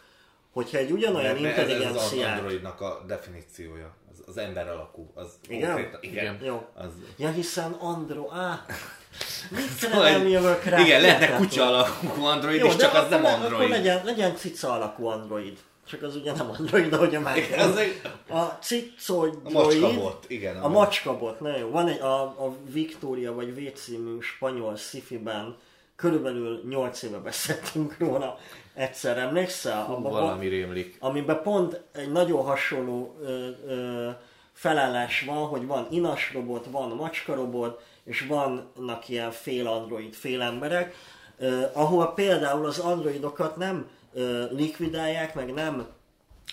Hogyha 0.57 0.77
egy 0.77 0.91
ugyanolyan 0.91 1.35
Mert- 1.35 1.41
mert 1.41 1.57
ez 1.57 1.63
az 1.63 1.69
intelligenciát... 1.71 2.37
androidnak 2.37 2.81
a 2.81 3.03
definíciója. 3.07 3.95
Az, 4.11 4.23
az 4.27 4.37
ember 4.37 4.69
alakú. 4.69 5.11
Az 5.15 5.27
Igen? 5.47 5.97
igen. 6.01 6.39
Jó. 6.43 6.65
Az, 6.75 6.89
Ja, 7.17 7.29
hiszen 7.29 7.71
andro... 7.71 8.29
Á, 8.31 8.65
mit 9.51 9.69
Szóval, 9.79 10.09
nem 10.11 10.27
jövök 10.27 10.63
rá? 10.63 10.79
igen, 10.79 11.01
lehetne 11.01 11.35
kutya 11.37 11.65
alakú 11.67 12.23
android, 12.23 12.59
Jó, 12.59 12.65
és 12.67 12.75
de 12.75 12.83
csak 12.83 12.93
az 12.93 13.09
nem 13.09 13.25
android. 13.25 13.53
Akkor 13.53 13.67
legyen, 13.69 14.01
legyen 14.05 14.35
cica 14.35 14.71
alakú 14.71 15.05
android. 15.05 15.57
Csak 15.87 16.01
az 16.01 16.15
ugye 16.15 16.33
nem 16.33 16.49
android, 16.49 16.93
ahogy 16.93 17.15
a 17.15 17.19
másik. 17.19 17.45
Igen, 17.45 17.59
az 17.69 17.77
egy- 17.77 18.01
A 18.29 18.41
cicoid... 18.61 19.33
A 19.43 19.49
macskabot, 19.49 20.25
igen, 20.27 20.57
A 20.57 20.65
a- 20.65 20.69
macskabot, 20.69 21.39
na 21.39 21.57
jó. 21.57 21.69
Van 21.69 21.87
egy, 21.87 21.99
a, 21.99 22.21
a 22.21 22.55
Victoria 22.71 23.33
vagy 23.33 23.53
V 23.53 23.73
című 23.79 24.19
spanyol 24.19 24.75
sci-fiben 24.75 25.55
körülbelül 25.95 26.61
8 26.69 27.01
éve 27.03 27.17
beszéltünk 27.17 27.95
róla. 27.99 28.39
Egyszer 28.77 29.17
emlékszel? 29.17 29.83
Hú, 29.83 29.93
Abba- 29.93 30.09
valami 30.09 30.47
rémlik. 30.47 30.97
amiben 30.99 31.41
pont 31.41 31.81
egy 31.91 32.11
nagyon 32.11 32.43
hasonló 32.43 33.15
ö, 33.21 33.49
ö, 33.67 34.09
felállás 34.53 35.21
van, 35.21 35.47
hogy 35.47 35.65
van 35.65 35.87
inas 35.89 36.33
robot, 36.33 36.65
van 36.71 36.89
macska 36.89 37.33
robot, 37.35 37.81
és 38.03 38.25
vannak 38.27 39.09
ilyen 39.09 39.31
fél 39.31 39.67
android, 39.67 40.13
fél 40.13 40.41
emberek, 40.41 40.95
ö, 41.37 41.61
ahol 41.73 42.13
például 42.13 42.65
az 42.65 42.79
androidokat 42.79 43.55
nem 43.55 43.89
ö, 44.13 44.45
likvidálják, 44.51 45.35
meg 45.35 45.53
nem 45.53 45.87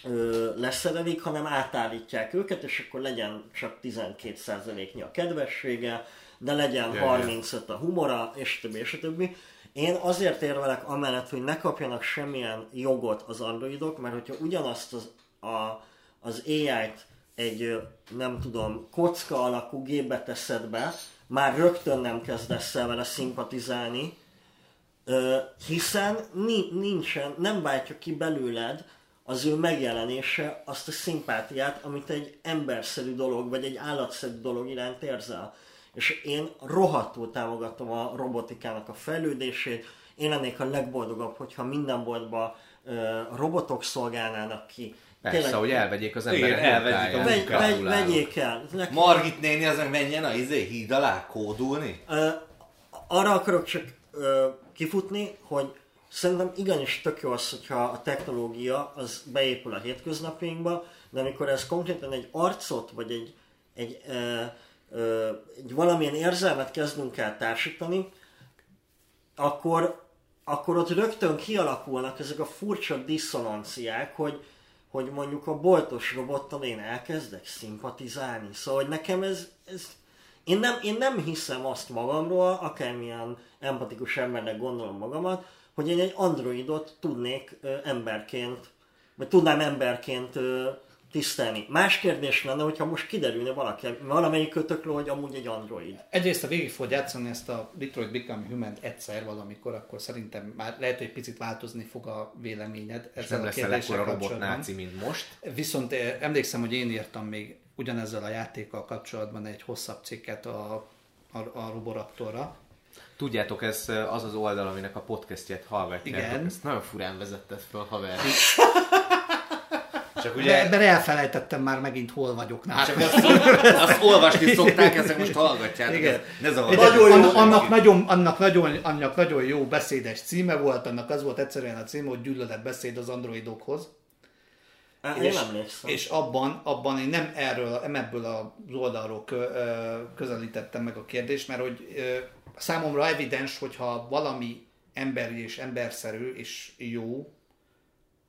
ö, 0.04 0.50
leszerelik, 0.56 1.22
hanem 1.22 1.46
átállítják 1.46 2.34
őket, 2.34 2.62
és 2.62 2.84
akkor 2.88 3.00
legyen 3.00 3.42
csak 3.54 3.76
12%-nyi 3.82 5.02
a 5.02 5.10
kedvessége, 5.10 6.06
de 6.38 6.52
legyen 6.52 6.94
ja. 6.94 7.06
35 7.06 7.70
a 7.70 7.76
humora, 7.76 8.32
és 8.36 8.60
többi, 8.60 8.78
és 8.78 8.98
többi. 9.00 9.36
Én 9.74 9.94
azért 9.94 10.42
érvelek 10.42 10.88
amellett, 10.88 11.28
hogy 11.28 11.44
ne 11.44 11.58
kapjanak 11.58 12.02
semmilyen 12.02 12.68
jogot 12.72 13.22
az 13.22 13.40
androidok, 13.40 13.98
mert 13.98 14.14
hogyha 14.14 14.34
ugyanazt 14.40 14.92
az, 14.92 15.10
a, 15.50 15.82
az 16.20 16.42
AI-t 16.46 17.06
egy, 17.34 17.80
nem 18.16 18.40
tudom, 18.40 18.88
kocka 18.90 19.42
alakú 19.42 19.82
gépbe 19.82 20.22
teszed 20.22 20.66
be, 20.66 20.94
már 21.26 21.56
rögtön 21.56 21.98
nem 21.98 22.22
kezdesz 22.22 22.74
el 22.74 22.86
vele 22.86 23.04
szimpatizálni, 23.04 24.16
hiszen 25.66 26.18
ni- 26.32 26.70
nincsen, 26.72 27.34
nem 27.38 27.62
váltja 27.62 27.98
ki 27.98 28.14
belőled 28.14 28.84
az 29.22 29.44
ő 29.44 29.54
megjelenése 29.54 30.62
azt 30.64 30.88
a 30.88 30.92
szimpátiát, 30.92 31.84
amit 31.84 32.10
egy 32.10 32.38
emberszerű 32.42 33.14
dolog, 33.14 33.48
vagy 33.48 33.64
egy 33.64 33.76
állatszerű 33.76 34.40
dolog 34.40 34.68
iránt 34.68 35.02
érzel. 35.02 35.54
És 35.94 36.10
én 36.24 36.48
rohadtul 36.60 37.30
támogatom 37.30 37.90
a 37.90 38.12
robotikának 38.16 38.88
a 38.88 38.94
fejlődését. 38.94 39.84
Én 40.14 40.28
lennék 40.28 40.60
a 40.60 40.64
legboldogabb, 40.64 41.36
hogyha 41.36 41.64
minden 41.64 42.04
boltba 42.04 42.56
robotok 43.36 43.84
szolgálnának 43.84 44.66
ki. 44.66 44.94
Persze, 45.22 45.56
hogy 45.56 45.70
elvegyék 45.70 46.16
az 46.16 46.26
emberek 46.26 46.58
Igen, 46.58 46.72
elvegyék 46.72 47.14
a 47.14 47.22
munkáját. 47.22 47.60
Vegy, 47.60 47.82
vegy, 47.82 47.82
vegyék 47.82 48.36
el. 48.36 48.64
Nek- 48.72 48.90
Margit 48.90 49.40
néni 49.40 49.64
az 49.64 49.76
meg 49.76 49.90
menjen 49.90 50.24
a 50.24 50.34
izé 50.34 50.64
híd 50.64 50.90
alá 50.90 51.26
kódulni? 51.26 52.04
Arra 53.08 53.32
akarok 53.32 53.64
csak 53.64 53.82
kifutni, 54.72 55.36
hogy 55.42 55.72
szerintem 56.08 56.52
igenis 56.56 57.00
tök 57.00 57.20
jó 57.20 57.30
az, 57.32 57.50
hogyha 57.50 57.82
a 57.82 58.02
technológia 58.02 58.92
az 58.96 59.22
beépül 59.32 59.74
a 59.74 59.78
hétköznapjainkba, 59.78 60.84
de 61.10 61.20
amikor 61.20 61.48
ez 61.48 61.66
konkrétan 61.66 62.12
egy 62.12 62.28
arcot, 62.30 62.90
vagy 62.90 63.10
egy, 63.10 63.34
egy, 63.74 64.00
ö, 64.08 64.42
valamilyen 65.72 66.14
érzelmet 66.14 66.70
kezdünk 66.70 67.16
el 67.16 67.36
társítani, 67.36 68.08
akkor, 69.36 70.04
akkor 70.44 70.76
ott 70.76 70.90
rögtön 70.90 71.36
kialakulnak 71.36 72.18
ezek 72.18 72.38
a 72.38 72.44
furcsa 72.44 72.96
diszonanciák, 72.96 74.16
hogy, 74.16 74.44
hogy 74.90 75.10
mondjuk 75.10 75.46
a 75.46 75.60
boltos 75.60 76.14
robottal 76.14 76.62
én 76.62 76.78
elkezdek 76.78 77.46
szimpatizálni. 77.46 78.48
Szóval 78.52 78.80
hogy 78.80 78.90
nekem 78.90 79.22
ez, 79.22 79.48
ez 79.64 79.86
én, 80.44 80.58
nem, 80.58 80.78
én 80.82 80.96
nem 80.98 81.18
hiszem 81.18 81.66
azt 81.66 81.88
magamról, 81.88 82.58
akármilyen 82.60 83.36
empatikus 83.60 84.16
embernek 84.16 84.58
gondolom 84.58 84.98
magamat, 84.98 85.46
hogy 85.74 85.88
én 85.88 86.00
egy 86.00 86.12
androidot 86.16 86.96
tudnék 87.00 87.58
emberként, 87.84 88.70
vagy 89.14 89.28
tudnám 89.28 89.60
emberként 89.60 90.38
tisztelni. 91.14 91.66
Más 91.68 91.98
kérdés 91.98 92.44
lenne, 92.44 92.62
hogyha 92.62 92.84
most 92.84 93.06
kiderülne 93.06 93.50
valaki, 93.50 93.86
valamelyik 94.02 94.48
kötökről, 94.48 94.94
hogy 94.94 95.08
amúgy 95.08 95.34
egy 95.34 95.46
android. 95.46 96.04
Egyrészt, 96.10 96.40
ha 96.40 96.48
végig 96.48 96.70
fogod 96.70 96.90
játszani 96.90 97.28
ezt 97.28 97.48
a 97.48 97.70
Detroit 97.74 98.12
Become 98.12 98.46
Human 98.48 98.76
egyszer 98.80 99.24
valamikor, 99.24 99.74
akkor 99.74 100.00
szerintem 100.00 100.52
már 100.56 100.76
lehet, 100.80 100.98
hogy 100.98 101.12
picit 101.12 101.38
változni 101.38 101.84
fog 101.84 102.06
a 102.06 102.32
véleményed 102.40 103.10
És 103.14 103.22
ezzel 103.22 103.38
nem 103.38 103.46
a 103.46 103.50
kérdéssel 103.50 103.78
ekkora 103.78 104.04
kapcsolatban. 104.04 104.28
robotnáci, 104.28 104.72
mint 104.72 105.04
most. 105.04 105.38
Viszont 105.54 105.92
eh, 105.92 106.16
emlékszem, 106.20 106.60
hogy 106.60 106.72
én 106.72 106.90
írtam 106.90 107.26
még 107.26 107.56
ugyanezzel 107.74 108.24
a 108.24 108.28
játékkal 108.28 108.84
kapcsolatban 108.84 109.46
egy 109.46 109.62
hosszabb 109.62 110.04
cikket 110.04 110.46
a, 110.46 110.74
a, 111.32 111.38
a 111.38 111.70
Roboraptorra. 111.72 112.56
Tudjátok, 113.16 113.62
ez 113.62 113.88
az 114.10 114.24
az 114.24 114.34
oldal, 114.34 114.66
aminek 114.68 114.96
a 114.96 115.00
podcastjét 115.00 115.64
hallgatjátok. 115.64 116.32
Igen. 116.32 116.46
Ezt 116.46 116.62
nagyon 116.62 116.80
furán 116.80 117.18
vezetted 117.18 117.60
föl, 117.70 117.84
haver. 117.84 118.18
Csak 120.24 120.34
De 120.34 120.40
ugye, 120.40 120.64
ebben 120.64 120.80
elfelejtettem 120.80 121.62
már 121.62 121.80
megint, 121.80 122.10
hol 122.10 122.34
vagyok. 122.34 122.64
Na. 122.66 122.84
csak 122.86 122.96
azt, 122.96 123.24
azt 123.76 124.02
olvasni 124.02 124.54
szokták, 124.54 124.94
ezek 124.96 125.18
most. 125.18 125.32
Igen. 125.94 126.14
Ez- 126.42 126.54
Ne. 126.54 126.74
Nagyon 126.76 127.08
jó. 127.08 127.14
annak, 127.14 127.34
annak, 127.34 127.68
nagyon, 127.68 128.04
annak, 128.08 128.38
nagyon, 128.38 128.76
annak 128.82 129.16
nagyon 129.16 129.44
jó 129.44 129.64
beszédes 129.64 130.20
címe 130.20 130.56
volt, 130.56 130.86
annak 130.86 131.10
az 131.10 131.22
volt 131.22 131.38
egyszerűen 131.38 131.76
a 131.76 131.82
címe, 131.84 132.08
hogy 132.08 132.20
gyűlölet 132.20 132.62
beszéd 132.62 132.96
az 132.96 133.08
androidokhoz. 133.08 133.88
Á, 135.00 135.14
Én 135.16 135.22
és, 135.22 135.34
és 135.90 136.06
abban, 136.06 136.60
abban 136.64 136.98
én 136.98 137.08
nem 137.08 137.32
erről, 137.34 137.78
nem 137.82 137.94
ebből 137.94 138.24
az 138.24 138.74
oldalról 138.74 139.24
kö, 139.24 139.36
ö, 139.36 139.96
közelítettem 140.16 140.82
meg 140.82 140.96
a 140.96 141.04
kérdést, 141.04 141.48
mert 141.48 141.60
hogy 141.60 141.94
ö, 141.96 142.00
számomra 142.56 143.06
evidens, 143.08 143.58
hogyha 143.58 144.06
valami 144.10 144.66
emberi 144.94 145.42
és 145.42 145.58
emberszerű 145.58 146.32
és 146.36 146.70
jó, 146.76 147.32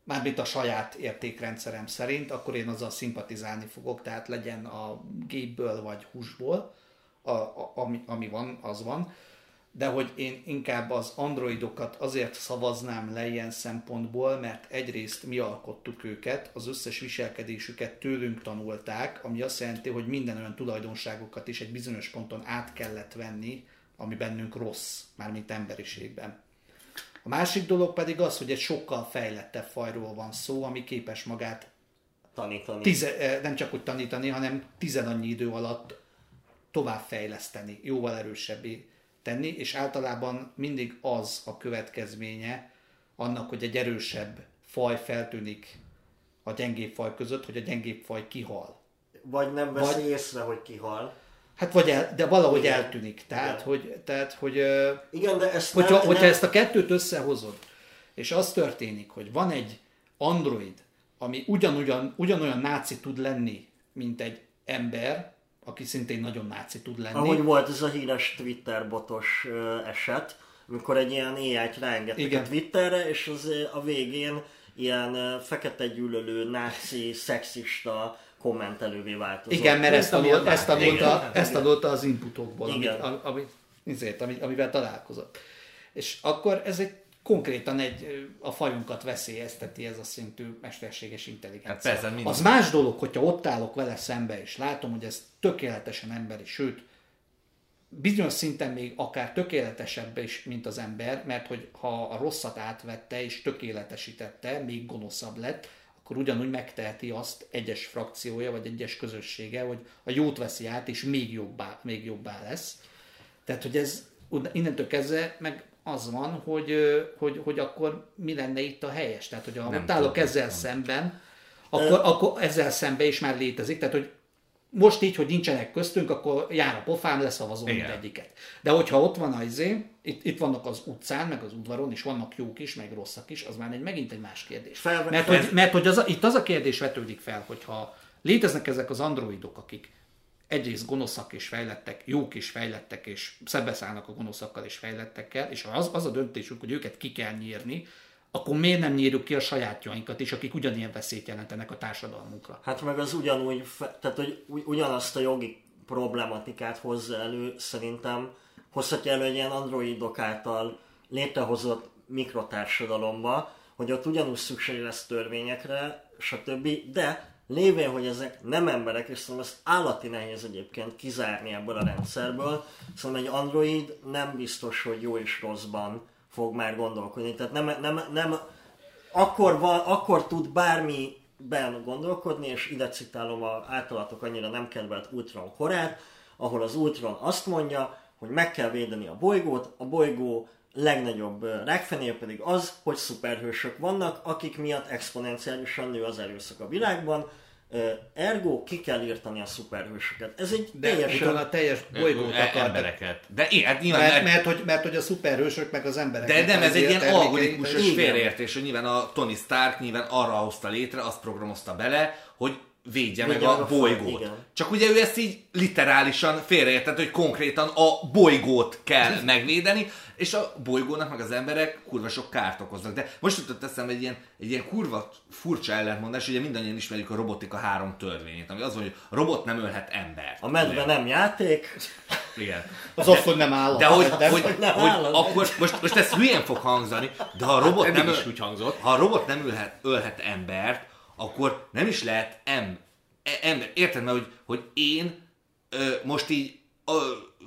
mármint 0.06 0.40
a 0.40 0.46
saját 0.46 0.94
értékrendszerem 0.96 1.88
szerint, 1.88 2.32
akkor 2.32 2.56
én 2.56 2.68
azzal 2.68 2.90
szimpatizálni 2.90 3.66
fogok, 3.66 4.02
tehát 4.02 4.28
legyen 4.28 4.66
a 4.66 5.02
gépből 5.28 5.82
vagy 5.82 6.04
húsból, 6.04 6.74
a, 7.22 7.32
a, 7.32 7.72
ami, 7.76 8.04
ami 8.06 8.28
van, 8.28 8.60
az 8.62 8.84
van. 8.84 9.14
De 9.72 9.88
hogy 9.88 10.12
én 10.16 10.44
inkább 10.46 10.92
az 10.92 11.14
androidokat 11.16 11.96
azért 11.96 12.34
szavaznám 12.34 13.14
le 13.14 13.28
ilyen 13.28 13.52
szempontból, 13.52 14.40
mert 14.40 14.72
egyrészt 14.72 15.24
mi 15.24 15.40
alkottuk 15.40 16.04
őket, 16.04 16.50
az 16.54 16.68
összes 16.68 17.00
viselkedésüket 17.00 18.00
tőlünk 18.00 18.42
tanulták, 18.42 19.24
ami 19.24 19.42
azt 19.42 19.60
jelenti, 19.60 19.90
hogy 19.90 20.08
minden 20.08 20.38
olyan 20.38 20.56
tulajdonságokat 20.56 21.48
is 21.48 21.62
egy 21.62 21.72
bizonyos 21.72 22.10
ponton 22.10 22.42
át 22.46 22.74
kellett 22.74 23.14
venni, 23.14 23.68
ami 23.98 24.16
bennünk 24.16 24.56
rossz, 24.56 25.04
mármint 25.16 25.52
emberiségben. 25.52 26.44
A 27.28 27.30
másik 27.30 27.66
dolog 27.68 27.94
pedig 27.94 28.20
az, 28.22 28.38
hogy 28.38 28.52
egy 28.52 28.60
sokkal 28.60 29.04
fejlettebb 29.04 29.64
fajról 29.64 30.14
van 30.14 30.32
szó, 30.32 30.64
ami 30.64 30.84
képes 30.84 31.24
magát 31.24 31.70
Tanítani. 32.34 32.82
tize, 32.82 33.18
eh, 33.18 33.42
nem 33.42 33.56
csak 33.56 33.74
úgy 33.74 33.84
tanítani, 33.84 34.30
hanem 34.30 34.64
tizenannyi 34.78 35.28
idő 35.28 35.50
alatt 35.50 36.02
továbbfejleszteni, 36.72 37.80
jóval 37.84 38.18
erősebbé 38.18 38.90
tenni, 39.22 39.48
és 39.48 39.76
általában 39.76 40.52
mindig 40.56 40.98
az 41.02 41.42
a 41.46 41.58
következménye 41.58 42.72
annak, 43.16 43.50
hogy 43.50 43.64
egy 43.64 43.78
erősebb 43.78 44.46
faj 44.66 44.98
feltűnik 44.98 45.80
a 46.44 46.52
gyengébb 46.52 46.94
faj 46.94 47.16
között, 47.16 47.46
hogy 47.46 47.58
a 47.58 47.62
gyengébb 47.62 48.04
faj 48.04 48.28
kihal. 48.28 48.82
Vagy 49.22 49.54
nem 49.54 49.74
veszi 49.74 49.94
Vagy- 50.02 50.10
észre, 50.10 50.42
hogy 50.42 50.62
kihal. 50.62 51.14
Hát 51.56 51.74
vagy 51.74 51.90
el, 51.90 52.14
de 52.16 52.26
valahogy 52.26 52.60
Igen. 52.60 52.74
eltűnik. 52.74 53.24
Tehát, 53.28 53.54
Igen. 53.54 53.64
hogy, 53.68 53.96
tehát, 54.04 54.34
hogy 54.34 54.56
Igen, 55.10 55.38
de 55.38 55.52
ezt 55.52 55.74
hogyha, 55.74 55.98
nem, 55.98 56.06
hogyha 56.06 56.22
nem, 56.22 56.32
ezt 56.32 56.44
a 56.44 56.50
kettőt 56.50 56.90
összehozod, 56.90 57.58
és 58.14 58.32
az 58.32 58.52
történik, 58.54 59.10
hogy 59.10 59.32
van 59.32 59.52
egy 59.52 59.80
android, 60.18 60.74
ami 61.18 61.44
ugyanolyan, 61.48 62.14
ugyanolyan 62.18 62.60
náci 62.60 63.00
tud 63.00 63.18
lenni, 63.18 63.68
mint 63.94 64.22
egy 64.22 64.42
ember, 64.66 65.34
aki 65.66 65.84
szintén 65.84 66.20
nagyon 66.20 66.46
náci 66.46 66.82
tud 66.82 67.00
lenni. 67.00 67.18
Ahogy 67.18 67.44
volt 67.44 67.70
ez 67.70 67.82
a 67.82 67.88
híres 67.88 68.36
Twitter 68.38 68.90
botos 68.90 69.48
eset, 69.88 70.38
amikor 70.70 70.98
egy 70.98 71.12
ilyen 71.12 71.34
AI-t 71.34 71.78
ráengedtek 71.80 72.26
Igen. 72.26 72.44
a 72.44 72.48
Twitterre, 72.48 73.10
és 73.10 73.28
az 73.28 73.52
a 73.74 73.82
végén 73.82 74.42
ilyen 74.76 75.42
fekete 75.42 75.88
gyűlölő, 75.88 76.50
náci, 76.50 77.14
szexista 77.14 78.20
kommentelővé 78.46 79.14
változott. 79.14 79.60
Igen, 79.60 79.80
mert 79.80 79.94
ezt, 79.94 80.10
tanul, 80.10 80.30
tanulták. 80.30 80.54
ezt, 80.54 80.66
tanulta, 80.66 81.18
Igen. 81.18 81.32
ezt 81.34 81.52
tanulta 81.54 81.90
az 81.90 82.04
inputokból, 82.04 82.70
amit, 82.70 82.84
Igen. 82.84 83.00
ami, 83.00 83.18
ami, 83.24 83.46
azért, 83.94 84.22
ami, 84.22 84.38
amivel 84.42 84.70
találkozott. 84.70 85.38
És 85.94 86.18
akkor 86.22 86.62
ez 86.66 86.80
egy 86.80 86.94
konkrétan 87.24 87.80
egy, 87.80 88.30
a 88.40 88.52
fajunkat 88.52 89.04
veszélyezteti 89.04 89.86
ez 89.86 89.98
a 90.00 90.04
szintű 90.04 90.58
mesterséges 90.62 91.28
intelligencia. 91.28 91.92
Hát 91.92 92.02
persze, 92.02 92.30
az 92.30 92.42
más 92.42 92.70
dolog, 92.70 93.00
hogyha 93.00 93.22
ott 93.22 93.48
állok 93.48 93.76
vele 93.76 93.96
szembe, 93.96 94.42
és 94.42 94.58
látom, 94.58 94.92
hogy 94.92 95.04
ez 95.04 95.24
tökéletesen 95.40 96.12
emberi, 96.12 96.46
sőt, 96.46 96.82
bizonyos 97.90 98.34
szinten 98.34 98.72
még 98.72 98.94
akár 98.96 99.34
tökéletesebb 99.34 100.18
is, 100.18 100.44
mint 100.44 100.66
az 100.66 100.78
ember, 100.78 101.24
mert 101.26 101.48
hogy 101.48 101.68
ha 101.72 102.08
a 102.08 102.18
rosszat 102.18 102.58
átvette 102.58 103.24
és 103.24 103.42
tökéletesítette, 103.42 104.60
még 104.60 104.86
gonoszabb 104.86 105.38
lett, 105.38 105.70
akkor 106.06 106.18
ugyanúgy 106.18 106.50
megteheti 106.50 107.10
azt 107.10 107.48
egyes 107.52 107.86
frakciója, 107.86 108.52
vagy 108.52 108.66
egyes 108.66 108.98
közössége, 108.98 109.62
hogy 109.62 109.78
a 110.04 110.12
jót 110.12 110.38
veszi 110.38 110.68
át, 110.68 110.88
és 110.88 111.04
még 111.04 111.34
jobbá, 111.34 111.80
még 111.84 112.06
jobbá 112.06 112.42
lesz. 112.44 112.78
Tehát, 113.46 113.64
hogy 113.64 113.78
ez 113.78 114.08
innentől 114.52 114.88
kezdve 114.88 115.36
meg 115.40 115.64
az 115.84 116.12
van, 116.12 116.32
hogy, 116.32 116.76
hogy, 117.18 117.42
hogy 117.44 117.60
akkor 117.60 118.12
mi 118.16 118.34
lenne 118.34 118.62
itt 118.62 118.84
a 118.84 118.90
helyes. 118.90 119.28
Tehát, 119.28 119.46
hogy 119.46 119.58
ha 119.58 119.70
Nem 119.70 119.84
állok 119.88 120.18
ezzel 120.18 120.50
szemben, 120.50 121.22
akkor, 121.70 122.00
akkor 122.04 122.44
ezzel 122.44 122.72
szembe 122.72 123.06
is 123.06 123.20
már 123.20 123.38
létezik. 123.38 123.80
Tehát, 123.80 123.94
hogy 123.94 124.10
most 124.78 125.02
így, 125.02 125.16
hogy 125.16 125.28
nincsenek 125.28 125.72
köztünk, 125.72 126.10
akkor 126.10 126.48
jár 126.50 126.76
a 126.76 126.82
pofám, 126.84 127.22
leszavazom 127.22 127.68
Igen. 127.68 127.80
mindegyiket. 127.80 128.30
De 128.62 128.72
hogyha 128.72 129.02
ott 129.02 129.16
van 129.16 129.34
az 129.34 129.44
izé, 129.44 129.86
itt, 130.02 130.26
itt 130.26 130.38
vannak 130.38 130.66
az 130.66 130.82
utcán, 130.86 131.28
meg 131.28 131.44
az 131.44 131.54
udvaron, 131.54 131.92
és 131.92 132.02
vannak 132.02 132.36
jók 132.36 132.60
is, 132.60 132.76
meg 132.76 132.94
rosszak 132.94 133.30
is, 133.30 133.44
az 133.44 133.56
már 133.56 133.74
egy 133.74 133.82
megint 133.82 134.12
egy 134.12 134.20
más 134.20 134.44
kérdés. 134.44 134.80
Fel- 134.80 135.10
mert, 135.10 135.28
hogy, 135.28 135.50
mert 135.52 135.72
hogy 135.72 135.88
az, 135.88 136.04
itt 136.08 136.24
az 136.24 136.34
a 136.34 136.44
kérdés 136.44 136.80
vetődik 136.80 137.20
fel, 137.20 137.44
hogyha 137.48 137.98
léteznek 138.22 138.68
ezek 138.68 138.90
az 138.90 139.00
androidok, 139.00 139.58
akik 139.58 139.92
egyrészt 140.48 140.86
gonoszak 140.86 141.34
és 141.34 141.48
fejlettek, 141.48 142.02
jók 142.06 142.36
és 142.36 142.50
fejlettek, 142.50 143.06
és 143.06 143.34
szembeszállnak 143.46 144.08
a 144.08 144.14
gonoszakkal 144.14 144.64
és 144.64 144.76
fejlettekkel, 144.76 145.52
és 145.52 145.62
ha 145.62 145.78
az, 145.78 145.90
az 145.94 146.06
a 146.06 146.12
döntésük, 146.12 146.60
hogy 146.60 146.72
őket 146.72 146.98
ki 146.98 147.12
kell 147.12 147.34
nyírni, 147.34 147.88
akkor 148.36 148.58
miért 148.58 148.80
nem 148.80 148.94
nyírjuk 148.94 149.24
ki 149.24 149.36
a 149.36 149.40
sajátjainkat 149.40 150.20
is, 150.20 150.32
akik 150.32 150.54
ugyanilyen 150.54 150.92
veszélyt 150.92 151.28
jelentenek 151.28 151.72
a 151.72 151.78
társadalmunkra? 151.78 152.60
Hát 152.64 152.82
meg 152.82 153.00
az 153.00 153.14
ugyanúgy, 153.14 153.68
tehát 154.02 154.18
hogy 154.18 154.44
ugy- 154.48 154.66
ugyanazt 154.66 155.16
a 155.16 155.20
jogi 155.20 155.64
problematikát 155.86 156.78
hozza 156.78 157.18
elő, 157.18 157.54
szerintem 157.58 158.30
hozhatja 158.72 159.12
elő 159.12 159.24
egy 159.24 159.34
ilyen 159.34 159.52
androidok 159.52 160.20
által 160.20 160.80
létrehozott 161.10 161.90
mikrotársadalomba, 162.06 163.54
hogy 163.76 163.92
ott 163.92 164.06
ugyanúgy 164.06 164.38
szükség 164.38 164.82
lesz 164.82 165.06
törvényekre, 165.06 166.10
stb. 166.18 166.68
De 166.92 167.34
lévén, 167.48 167.90
hogy 167.90 168.06
ezek 168.06 168.44
nem 168.44 168.68
emberek, 168.68 169.08
és 169.08 169.20
szerintem 169.20 169.46
ezt 169.46 169.60
állati 169.64 170.08
nehéz 170.08 170.44
egyébként 170.44 170.96
kizárni 170.96 171.54
ebből 171.54 171.78
a 171.78 171.86
rendszerből, 171.86 172.64
szerintem 172.96 173.26
egy 173.26 173.32
android 173.40 173.98
nem 174.12 174.36
biztos, 174.38 174.82
hogy 174.82 175.02
jó 175.02 175.18
és 175.18 175.42
rosszban 175.42 176.02
fog 176.36 176.56
már 176.56 176.76
gondolkodni. 176.76 177.36
Tehát 177.36 177.52
nem, 177.52 177.72
nem, 177.82 178.02
nem 178.14 178.36
akkor, 179.12 179.60
van, 179.60 179.80
akkor 179.80 180.28
tud 180.28 180.50
bármiben 180.50 181.84
gondolkodni, 181.86 182.48
és 182.48 182.70
ide 182.70 182.90
citálom 182.90 183.44
a 183.44 183.66
általatok 183.70 184.22
annyira 184.22 184.50
nem 184.50 184.68
kedvelt 184.68 185.08
Ultron 185.12 185.56
korát, 185.58 186.00
ahol 186.38 186.62
az 186.62 186.76
Ultron 186.76 187.18
azt 187.20 187.46
mondja, 187.46 187.98
hogy 188.20 188.30
meg 188.30 188.52
kell 188.52 188.70
védeni 188.70 189.08
a 189.08 189.18
bolygót, 189.20 189.74
a 189.78 189.86
bolygó 189.86 190.48
legnagyobb 190.74 191.44
ö, 191.44 191.64
rákfenéje 191.64 192.18
pedig 192.18 192.42
az, 192.42 192.74
hogy 192.84 192.96
szuperhősök 192.96 193.78
vannak, 193.78 194.20
akik 194.24 194.58
miatt 194.58 194.88
exponenciálisan 194.88 195.90
nő 195.90 196.04
az 196.04 196.20
erőszak 196.20 196.60
a 196.60 196.68
világban, 196.68 197.30
ergo 198.14 198.64
ki 198.64 198.82
kell 198.82 199.02
írtani 199.02 199.42
a 199.42 199.46
szuperhősöket. 199.46 200.40
Ez 200.40 200.52
egy 200.52 200.70
De 200.74 200.90
teljesen... 200.90 201.36
a 201.36 201.50
teljes 201.50 201.80
bolygót 202.00 202.34
E- 202.34 202.42
akartak. 202.42 202.68
embereket. 202.68 203.20
De 203.36 203.48
hát 203.66 203.82
nyilván, 203.82 204.02
Mert, 204.02 204.24
mert, 204.24 204.24
mert, 204.24 204.46
hogy, 204.46 204.66
mert 204.66 204.84
hogy 204.84 204.96
a 204.96 205.02
szuperhősök 205.02 205.72
meg 205.72 205.86
az 205.86 205.98
emberek. 205.98 206.28
de 206.28 206.46
nem, 206.46 206.62
ez 206.62 206.76
egy 206.76 206.90
ilyen 206.90 207.14
algoritmusos 207.14 207.94
félreértés, 207.94 208.54
hogy 208.54 208.64
nyilván 208.64 208.86
a 208.86 209.12
Tony 209.14 209.36
Stark 209.36 209.80
nyilván 209.80 210.08
arra 210.10 210.32
hozta 210.32 210.68
létre, 210.70 211.02
azt 211.02 211.20
programozta 211.20 211.76
bele, 211.76 212.20
hogy 212.38 212.58
védje 212.92 213.26
meg 213.26 213.42
a 213.44 213.60
a 213.62 213.66
bolygót. 213.66 214.20
igen. 214.20 214.36
Csak 214.54 214.72
ugye 214.72 214.90
ő 214.90 215.00
ezt 215.02 215.18
így 215.18 215.40
literálisan 215.52 216.42
félreértett, 216.46 216.96
hogy 216.96 217.12
konkrétan 217.12 217.68
a 217.68 218.10
bolygót 218.12 218.80
kell 218.84 219.22
megvédeni, 219.26 219.92
és 220.16 220.34
a 220.34 220.54
bolygónak 220.64 221.10
meg 221.10 221.20
az 221.20 221.32
emberek 221.32 221.80
kurva 221.88 222.10
sok 222.10 222.30
kárt 222.30 222.62
okoznak. 222.62 222.94
De 222.94 223.12
most 223.20 223.38
jutott 223.38 223.64
eszembe 223.64 223.92
egy 223.94 224.02
ilyen, 224.02 224.18
egy 224.40 224.50
ilyen 224.52 224.68
kurva 224.68 225.12
furcsa 225.32 225.74
ellentmondás, 225.74 226.28
ugye 226.28 226.40
mindannyian 226.40 226.76
ismerjük 226.76 227.10
a 227.10 227.16
robotika 227.16 227.58
három 227.58 227.96
törvényét, 227.98 228.50
ami 228.50 228.62
az 228.62 228.74
hogy 228.76 228.96
a 229.10 229.16
robot 229.16 229.46
nem 229.46 229.60
ölhet 229.60 229.90
embert. 229.92 230.38
A 230.44 230.48
medve 230.48 230.86
nem 230.86 231.08
játék, 231.08 231.78
Igen. 232.38 232.64
Az 232.96 233.08
az, 233.08 233.24
hogy 233.24 233.36
nem 233.38 233.54
állat. 233.54 233.80
De 233.80 233.86
hogy, 233.86 234.14
Nem- 234.20 234.32
hogy, 234.32 234.56
nem 234.60 234.74
hogy 234.74 234.90
állat. 234.90 235.14
akkor, 235.14 235.48
most, 235.60 235.82
most 235.82 235.96
ez 235.96 236.10
hülyén 236.14 236.42
fog 236.42 236.58
hangzani, 236.58 237.12
de 237.38 237.46
ha 237.46 237.54
a 237.56 237.60
robot 237.60 237.92
nem, 237.92 238.10
is 238.10 238.26
úgy 238.26 238.40
hangzott. 238.40 238.80
ha 238.80 238.92
a 238.92 238.98
robot 238.98 239.28
nem 239.28 239.46
ölhet, 239.48 239.76
ölhet 239.82 240.20
embert, 240.20 240.86
akkor 241.16 241.68
nem 241.72 241.88
is 241.88 242.04
lehet 242.04 242.40
em, 242.44 242.78
e- 243.24 243.40
ember. 243.42 243.72
Érted, 243.74 244.04
mert 244.04 244.18
hogy, 244.18 244.28
hogy 244.46 244.64
én 244.74 245.24
ö, 245.70 245.90
most 246.04 246.30
így 246.30 246.60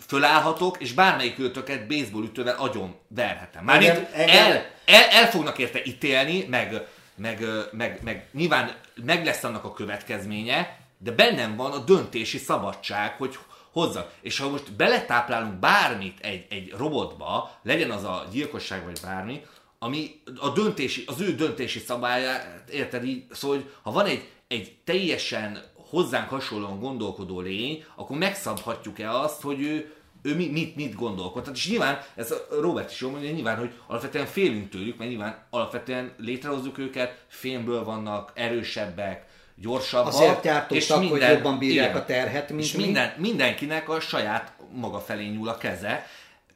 fölállhatok, 0.06 0.76
és 0.80 0.92
bármelyik 0.92 1.38
őtöket 1.38 1.86
baseball 1.86 2.22
ütővel 2.22 2.56
agyon 2.58 2.94
verhetem. 3.08 3.64
Mármint 3.64 3.90
Engem- 3.90 4.12
engem- 4.12 4.36
el, 4.36 4.66
el, 4.84 5.08
el 5.10 5.30
fognak 5.30 5.58
érte 5.58 5.80
ítélni, 5.84 6.46
meg, 6.48 6.86
meg, 7.14 7.44
meg, 7.72 8.00
meg 8.02 8.28
nyilván 8.32 8.74
meg 9.04 9.24
lesz 9.24 9.44
annak 9.44 9.64
a 9.64 9.72
következménye, 9.72 10.78
de 10.98 11.10
bennem 11.10 11.56
van 11.56 11.72
a 11.72 11.78
döntési 11.78 12.38
szabadság, 12.38 13.16
hogy 13.16 13.38
hozzak. 13.72 14.12
És 14.20 14.38
ha 14.38 14.48
most 14.48 14.72
beletáplálunk 14.72 15.54
bármit 15.54 16.20
egy, 16.20 16.46
egy 16.50 16.74
robotba, 16.76 17.58
legyen 17.62 17.90
az 17.90 18.04
a 18.04 18.26
gyilkosság 18.32 18.84
vagy 18.84 18.98
bármi, 19.02 19.42
ami 19.78 20.20
a 20.36 20.48
döntési, 20.48 21.04
az 21.06 21.20
ő 21.20 21.34
döntési 21.34 21.78
szabályát, 21.78 22.70
érted 22.70 23.04
így, 23.04 23.24
szóval, 23.30 23.56
hogy 23.56 23.70
ha 23.82 23.92
van 23.92 24.06
egy, 24.06 24.28
egy 24.48 24.76
teljesen 24.84 25.62
hozzánk 25.88 26.28
hasonlóan 26.28 26.80
gondolkodó 26.80 27.40
lény, 27.40 27.84
akkor 27.94 28.18
megszabhatjuk-e 28.18 29.10
azt, 29.10 29.42
hogy 29.42 29.60
ő, 29.60 29.92
ő 30.22 30.34
mi- 30.34 30.50
mit, 30.50 30.76
mit 30.76 30.94
gondolkodhat. 30.94 31.56
És 31.56 31.68
nyilván, 31.68 31.98
ez 32.14 32.34
Robert 32.60 32.90
is 32.90 33.00
jól 33.00 33.10
mondja, 33.10 33.30
nyilván, 33.30 33.58
hogy 33.58 33.70
alapvetően 33.86 34.26
félünk 34.26 34.68
tőlük, 34.68 34.98
mert 34.98 35.10
nyilván 35.10 35.46
alapvetően 35.50 36.12
létrehozzuk 36.18 36.78
őket, 36.78 37.24
fémből 37.28 37.84
vannak, 37.84 38.32
erősebbek, 38.34 39.26
gyorsabbak. 39.56 40.12
Azért 40.12 40.42
gyártottak, 40.42 41.04
hogy 41.08 41.20
jobban 41.20 41.58
bírják 41.58 41.96
a 41.96 42.04
terhet, 42.04 42.48
mint 42.50 42.62
és 42.62 42.72
mi. 42.72 42.82
minden, 42.82 43.12
mindenkinek 43.16 43.88
a 43.88 44.00
saját 44.00 44.52
maga 44.72 44.98
felé 44.98 45.26
nyúl 45.26 45.48
a 45.48 45.56
keze. 45.58 46.06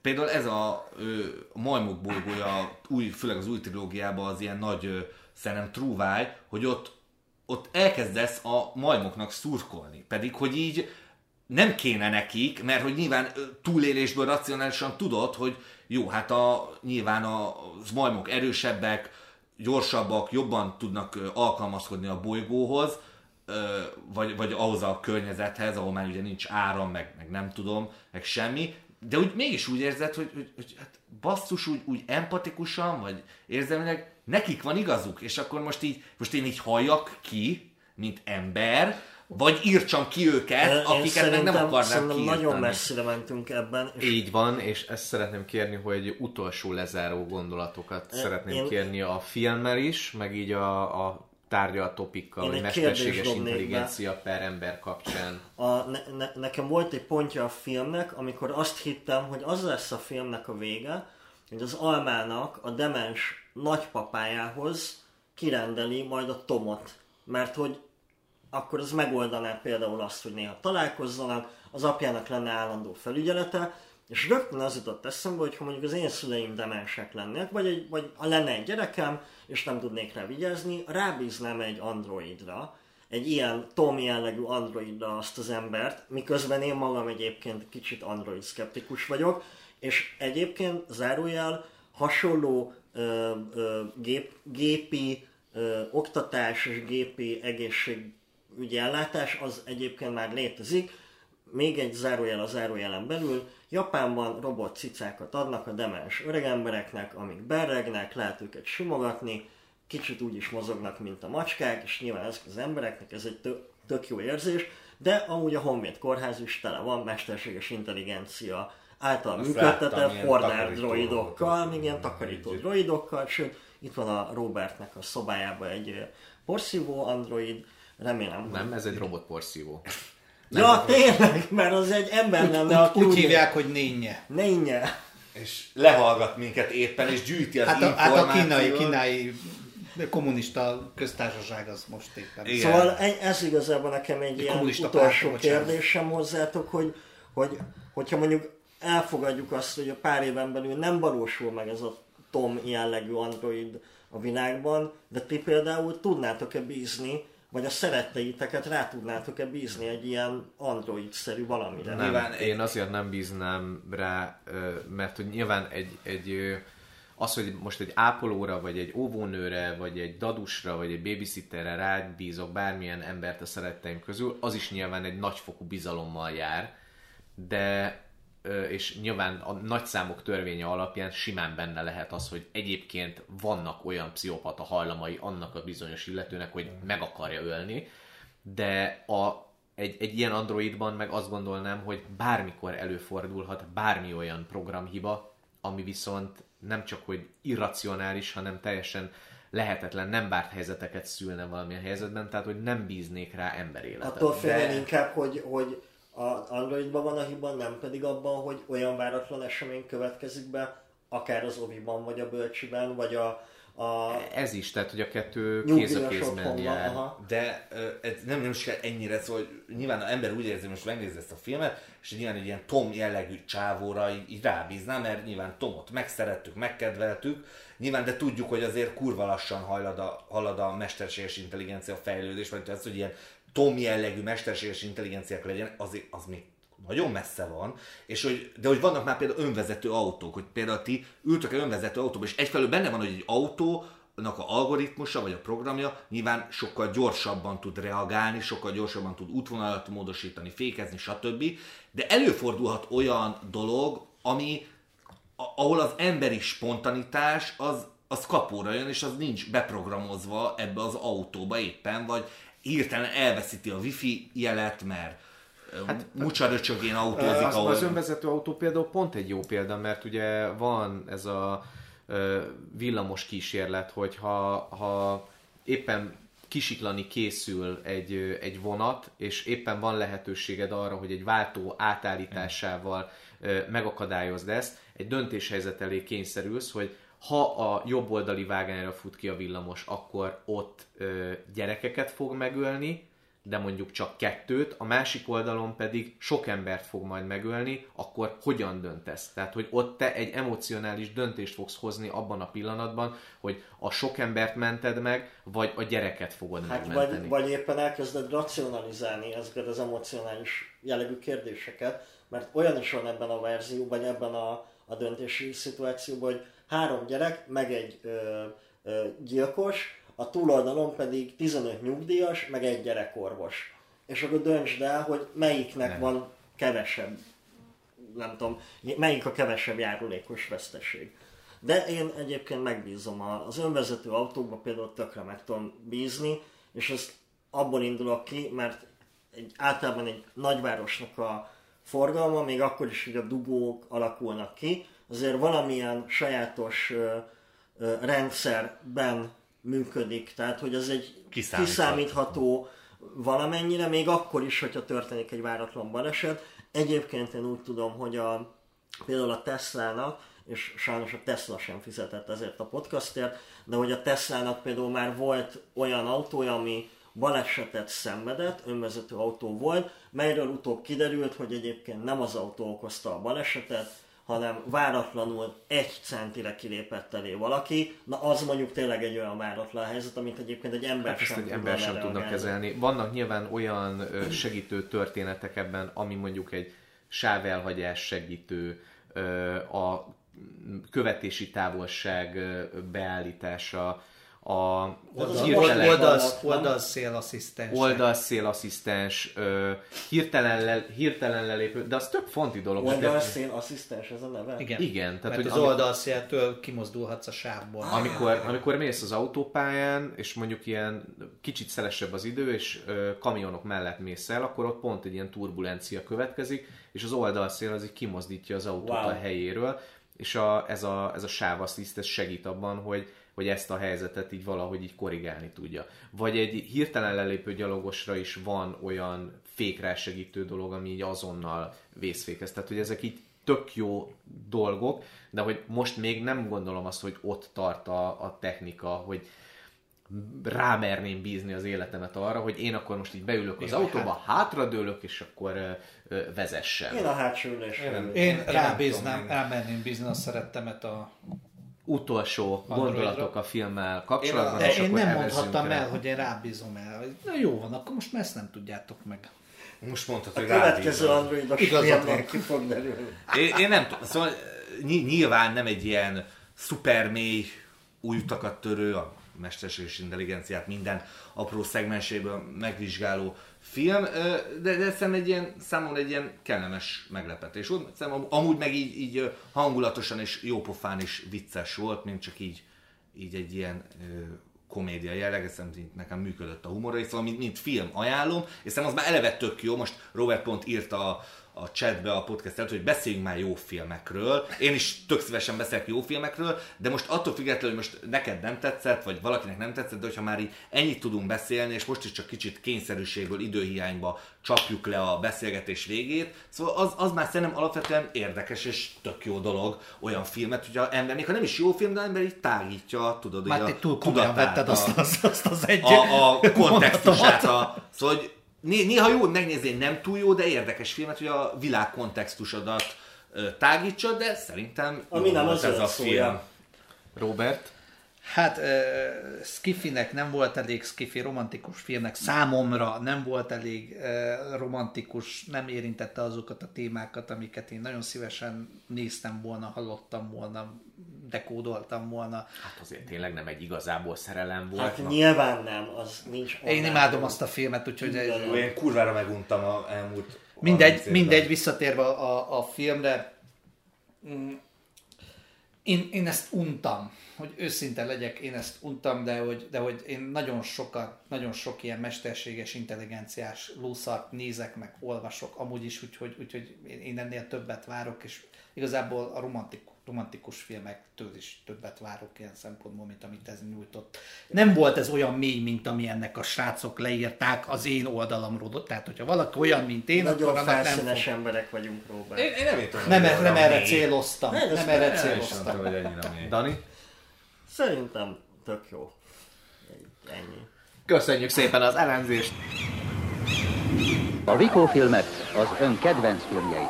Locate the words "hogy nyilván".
12.82-13.26, 165.16-165.66, 219.42-220.00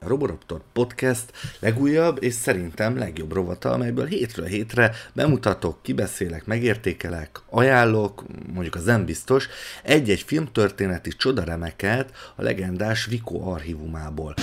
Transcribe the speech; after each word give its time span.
A 0.00 0.08
Roboraptor 0.08 0.60
Podcast 0.72 1.24
legújabb 1.60 2.22
és 2.22 2.34
szerintem 2.34 2.98
legjobb 2.98 3.32
rovata, 3.32 3.70
amelyből 3.70 4.06
hétről 4.06 4.46
hétre 4.46 4.92
bemutatok, 5.12 5.82
kibeszélek, 5.82 6.46
megértékelek, 6.46 7.40
ajánlok, 7.50 8.24
mondjuk 8.52 8.74
az 8.74 8.84
nem 8.84 9.04
biztos, 9.04 9.48
egy-egy 9.82 10.22
filmtörténeti 10.22 11.10
csodaremeket 11.10 12.10
a 12.36 12.42
legendás 12.42 13.04
Vico 13.04 13.50
archívumából. 13.50 14.34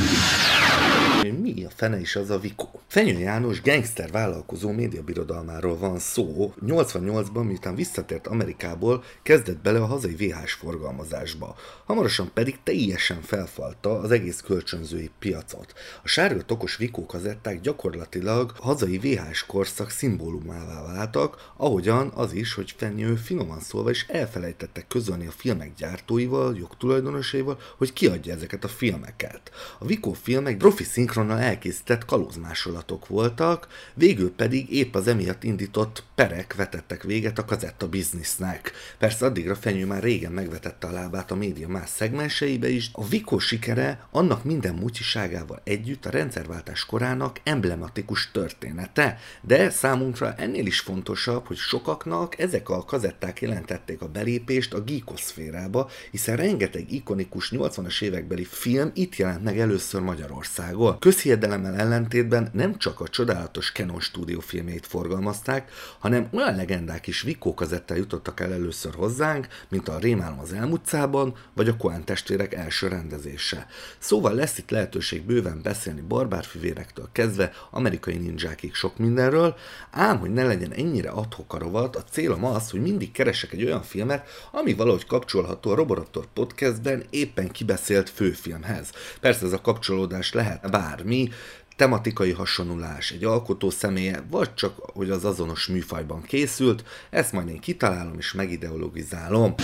Mi 1.32 1.66
a 1.66 1.70
fene 1.70 2.00
is 2.00 2.16
az 2.16 2.30
a 2.30 2.40
Vikó. 2.40 2.82
Fenyő 2.88 3.20
János 3.20 3.62
gangster 3.62 4.12
vállalkozó 4.12 4.72
médiabirodalmáról 4.72 5.78
van 5.78 6.00
szó. 6.00 6.54
88-ban, 6.66 7.46
miután 7.46 7.76
visszatért 7.76 8.28
Amerikából, 8.28 9.04
kezdett 9.24 9.62
bele 9.62 9.80
a 9.80 9.86
hazai 9.86 10.16
VH-s 10.16 10.54
forgalmazásba. 10.54 11.56
Hamarosan 11.86 12.32
pedig 12.34 12.58
teljesen 12.64 13.22
felfalta 13.22 14.00
az 14.00 14.12
egész 14.12 14.42
kölcsönzői 14.42 15.10
piacot. 15.20 15.74
A 16.04 16.08
sárga 16.08 16.42
tokos 16.42 16.76
Vikó 16.78 17.06
kazetták 17.06 17.62
gyakorlatilag 17.62 18.54
hazai 18.58 18.98
VH-s 18.98 19.46
korszak 19.46 19.90
szimbólumává 19.90 20.86
váltak, 20.86 21.52
ahogyan 21.58 22.12
az 22.16 22.34
is, 22.34 22.54
hogy 22.54 22.74
Fenyő 22.78 23.16
finoman 23.16 23.60
szólva 23.60 23.90
is 23.90 24.06
elfelejtette 24.08 24.86
közölni 24.88 25.28
a 25.28 25.32
filmek 25.32 25.74
gyártóival, 25.78 26.56
jogtulajdonosaival, 26.58 27.60
hogy 27.78 27.94
kiadja 27.94 28.34
ezeket 28.34 28.64
a 28.64 28.68
filmeket. 28.68 29.52
A 29.80 29.86
Vikó 29.86 30.14
filmek 30.14 30.58
profi 30.58 30.84
szinkronnal 31.14 31.44
elkészített 31.44 32.06
kalózmásolatok 32.06 33.08
voltak, 33.08 33.68
végül 33.94 34.32
pedig 34.32 34.74
épp 34.74 34.96
az 34.96 35.08
emiatt 35.08 35.44
indított 35.44 36.04
perek 36.16 36.56
vetettek 36.56 37.04
véget 37.04 37.40
a 37.40 37.46
kazetta 37.46 37.88
biznisznek. 37.88 38.72
Persze 38.98 39.26
addigra 39.26 39.56
Fenyő 39.56 39.86
már 39.86 40.04
régen 40.04 40.32
megvetette 40.32 40.88
a 40.88 40.92
lábát 40.92 41.32
a 41.32 41.36
média 41.36 41.68
más 41.68 41.90
szegmenseibe 41.90 42.70
is. 42.70 42.90
A 42.94 43.08
Vikó 43.08 43.40
sikere 43.40 44.08
annak 44.12 44.44
minden 44.44 44.74
mutyiságával 44.74 45.62
együtt 45.64 46.06
a 46.06 46.10
rendszerváltás 46.10 46.86
korának 46.86 47.40
emblematikus 47.44 48.32
története, 48.32 49.20
de 49.42 49.70
számunkra 49.70 50.34
ennél 50.38 50.66
is 50.66 50.80
fontosabb, 50.80 51.48
hogy 51.48 51.58
sokaknak 51.58 52.40
ezek 52.40 52.70
a 52.70 52.84
kazetták 52.84 53.42
jelentették 53.42 54.02
a 54.02 54.08
belépést 54.08 54.74
a 54.74 54.82
geekoszférába, 54.82 55.90
hiszen 56.12 56.36
rengeteg 56.36 56.92
ikonikus 56.92 57.52
80-as 57.56 58.02
évekbeli 58.02 58.44
film 58.44 58.92
itt 58.94 59.16
jelent 59.16 59.44
meg 59.44 59.60
először 59.60 60.02
Magyarországon. 60.02 61.00
Közhiedelemmel 61.04 61.76
ellentétben 61.76 62.50
nem 62.54 62.78
csak 62.78 63.00
a 63.00 63.08
csodálatos 63.08 63.72
Canon 63.72 64.00
stúdió 64.00 64.40
filmjeit 64.40 64.86
forgalmazták, 64.86 65.72
hanem 66.00 66.28
olyan 66.32 66.56
legendák 66.56 67.08
is 67.08 67.22
Vikó 67.22 67.54
kazettel 67.54 67.98
jutottak 67.98 68.40
el 68.40 68.54
először 68.54 68.94
hozzánk, 68.94 69.48
mint 69.70 69.90
a 69.90 69.98
Rémálom 69.98 70.40
az 70.40 70.54
elmutcában, 70.54 71.36
vagy 71.54 71.68
a 71.68 71.78
Coen 71.78 72.06
testvérek 72.06 72.54
első 72.54 72.88
rendezése. 72.88 73.68
Szóval 73.98 74.34
lesz 74.34 74.58
itt 74.58 74.70
lehetőség 74.70 75.26
bőven 75.26 75.62
beszélni 75.64 76.02
barbárfivérektől 76.02 77.10
kezdve 77.12 77.52
amerikai 77.72 78.18
ninjákig 78.18 78.74
sok 78.74 78.98
mindenről, 78.98 79.56
ám 79.92 80.20
hogy 80.20 80.34
ne 80.34 80.44
legyen 80.44 80.74
ennyire 80.74 81.10
adhok 81.10 81.54
a 81.54 81.58
rovat, 81.58 81.96
a 81.96 82.04
célom 82.04 82.46
az, 82.46 82.70
hogy 82.70 82.82
mindig 82.82 83.12
keresek 83.12 83.52
egy 83.52 83.64
olyan 83.64 83.84
filmet, 83.84 84.28
ami 84.52 84.74
valahogy 84.74 85.06
kapcsolható 85.06 85.72
a 85.72 85.76
Roborator 85.76 86.26
podcastben 86.34 87.04
éppen 87.10 87.52
kibeszélt 87.52 88.10
főfilmhez. 88.10 88.90
Persze 89.20 89.46
ez 89.46 89.54
a 89.54 89.62
kapcsolódás 89.62 90.34
lehet 90.34 90.70
bármi, 90.96 91.30
tematikai 91.76 92.32
hasonlulás, 92.32 93.12
egy 93.12 93.24
alkotó 93.24 93.70
személye, 93.70 94.24
vagy 94.30 94.54
csak, 94.54 94.76
hogy 94.78 95.10
az 95.10 95.26
azonos 95.26 95.68
műfajban 95.68 96.22
készült, 96.22 96.84
ezt 97.10 97.32
majd 97.32 97.48
én 97.48 97.60
kitalálom 97.60 98.18
és 98.18 98.34
megideologizálom. 98.34 99.56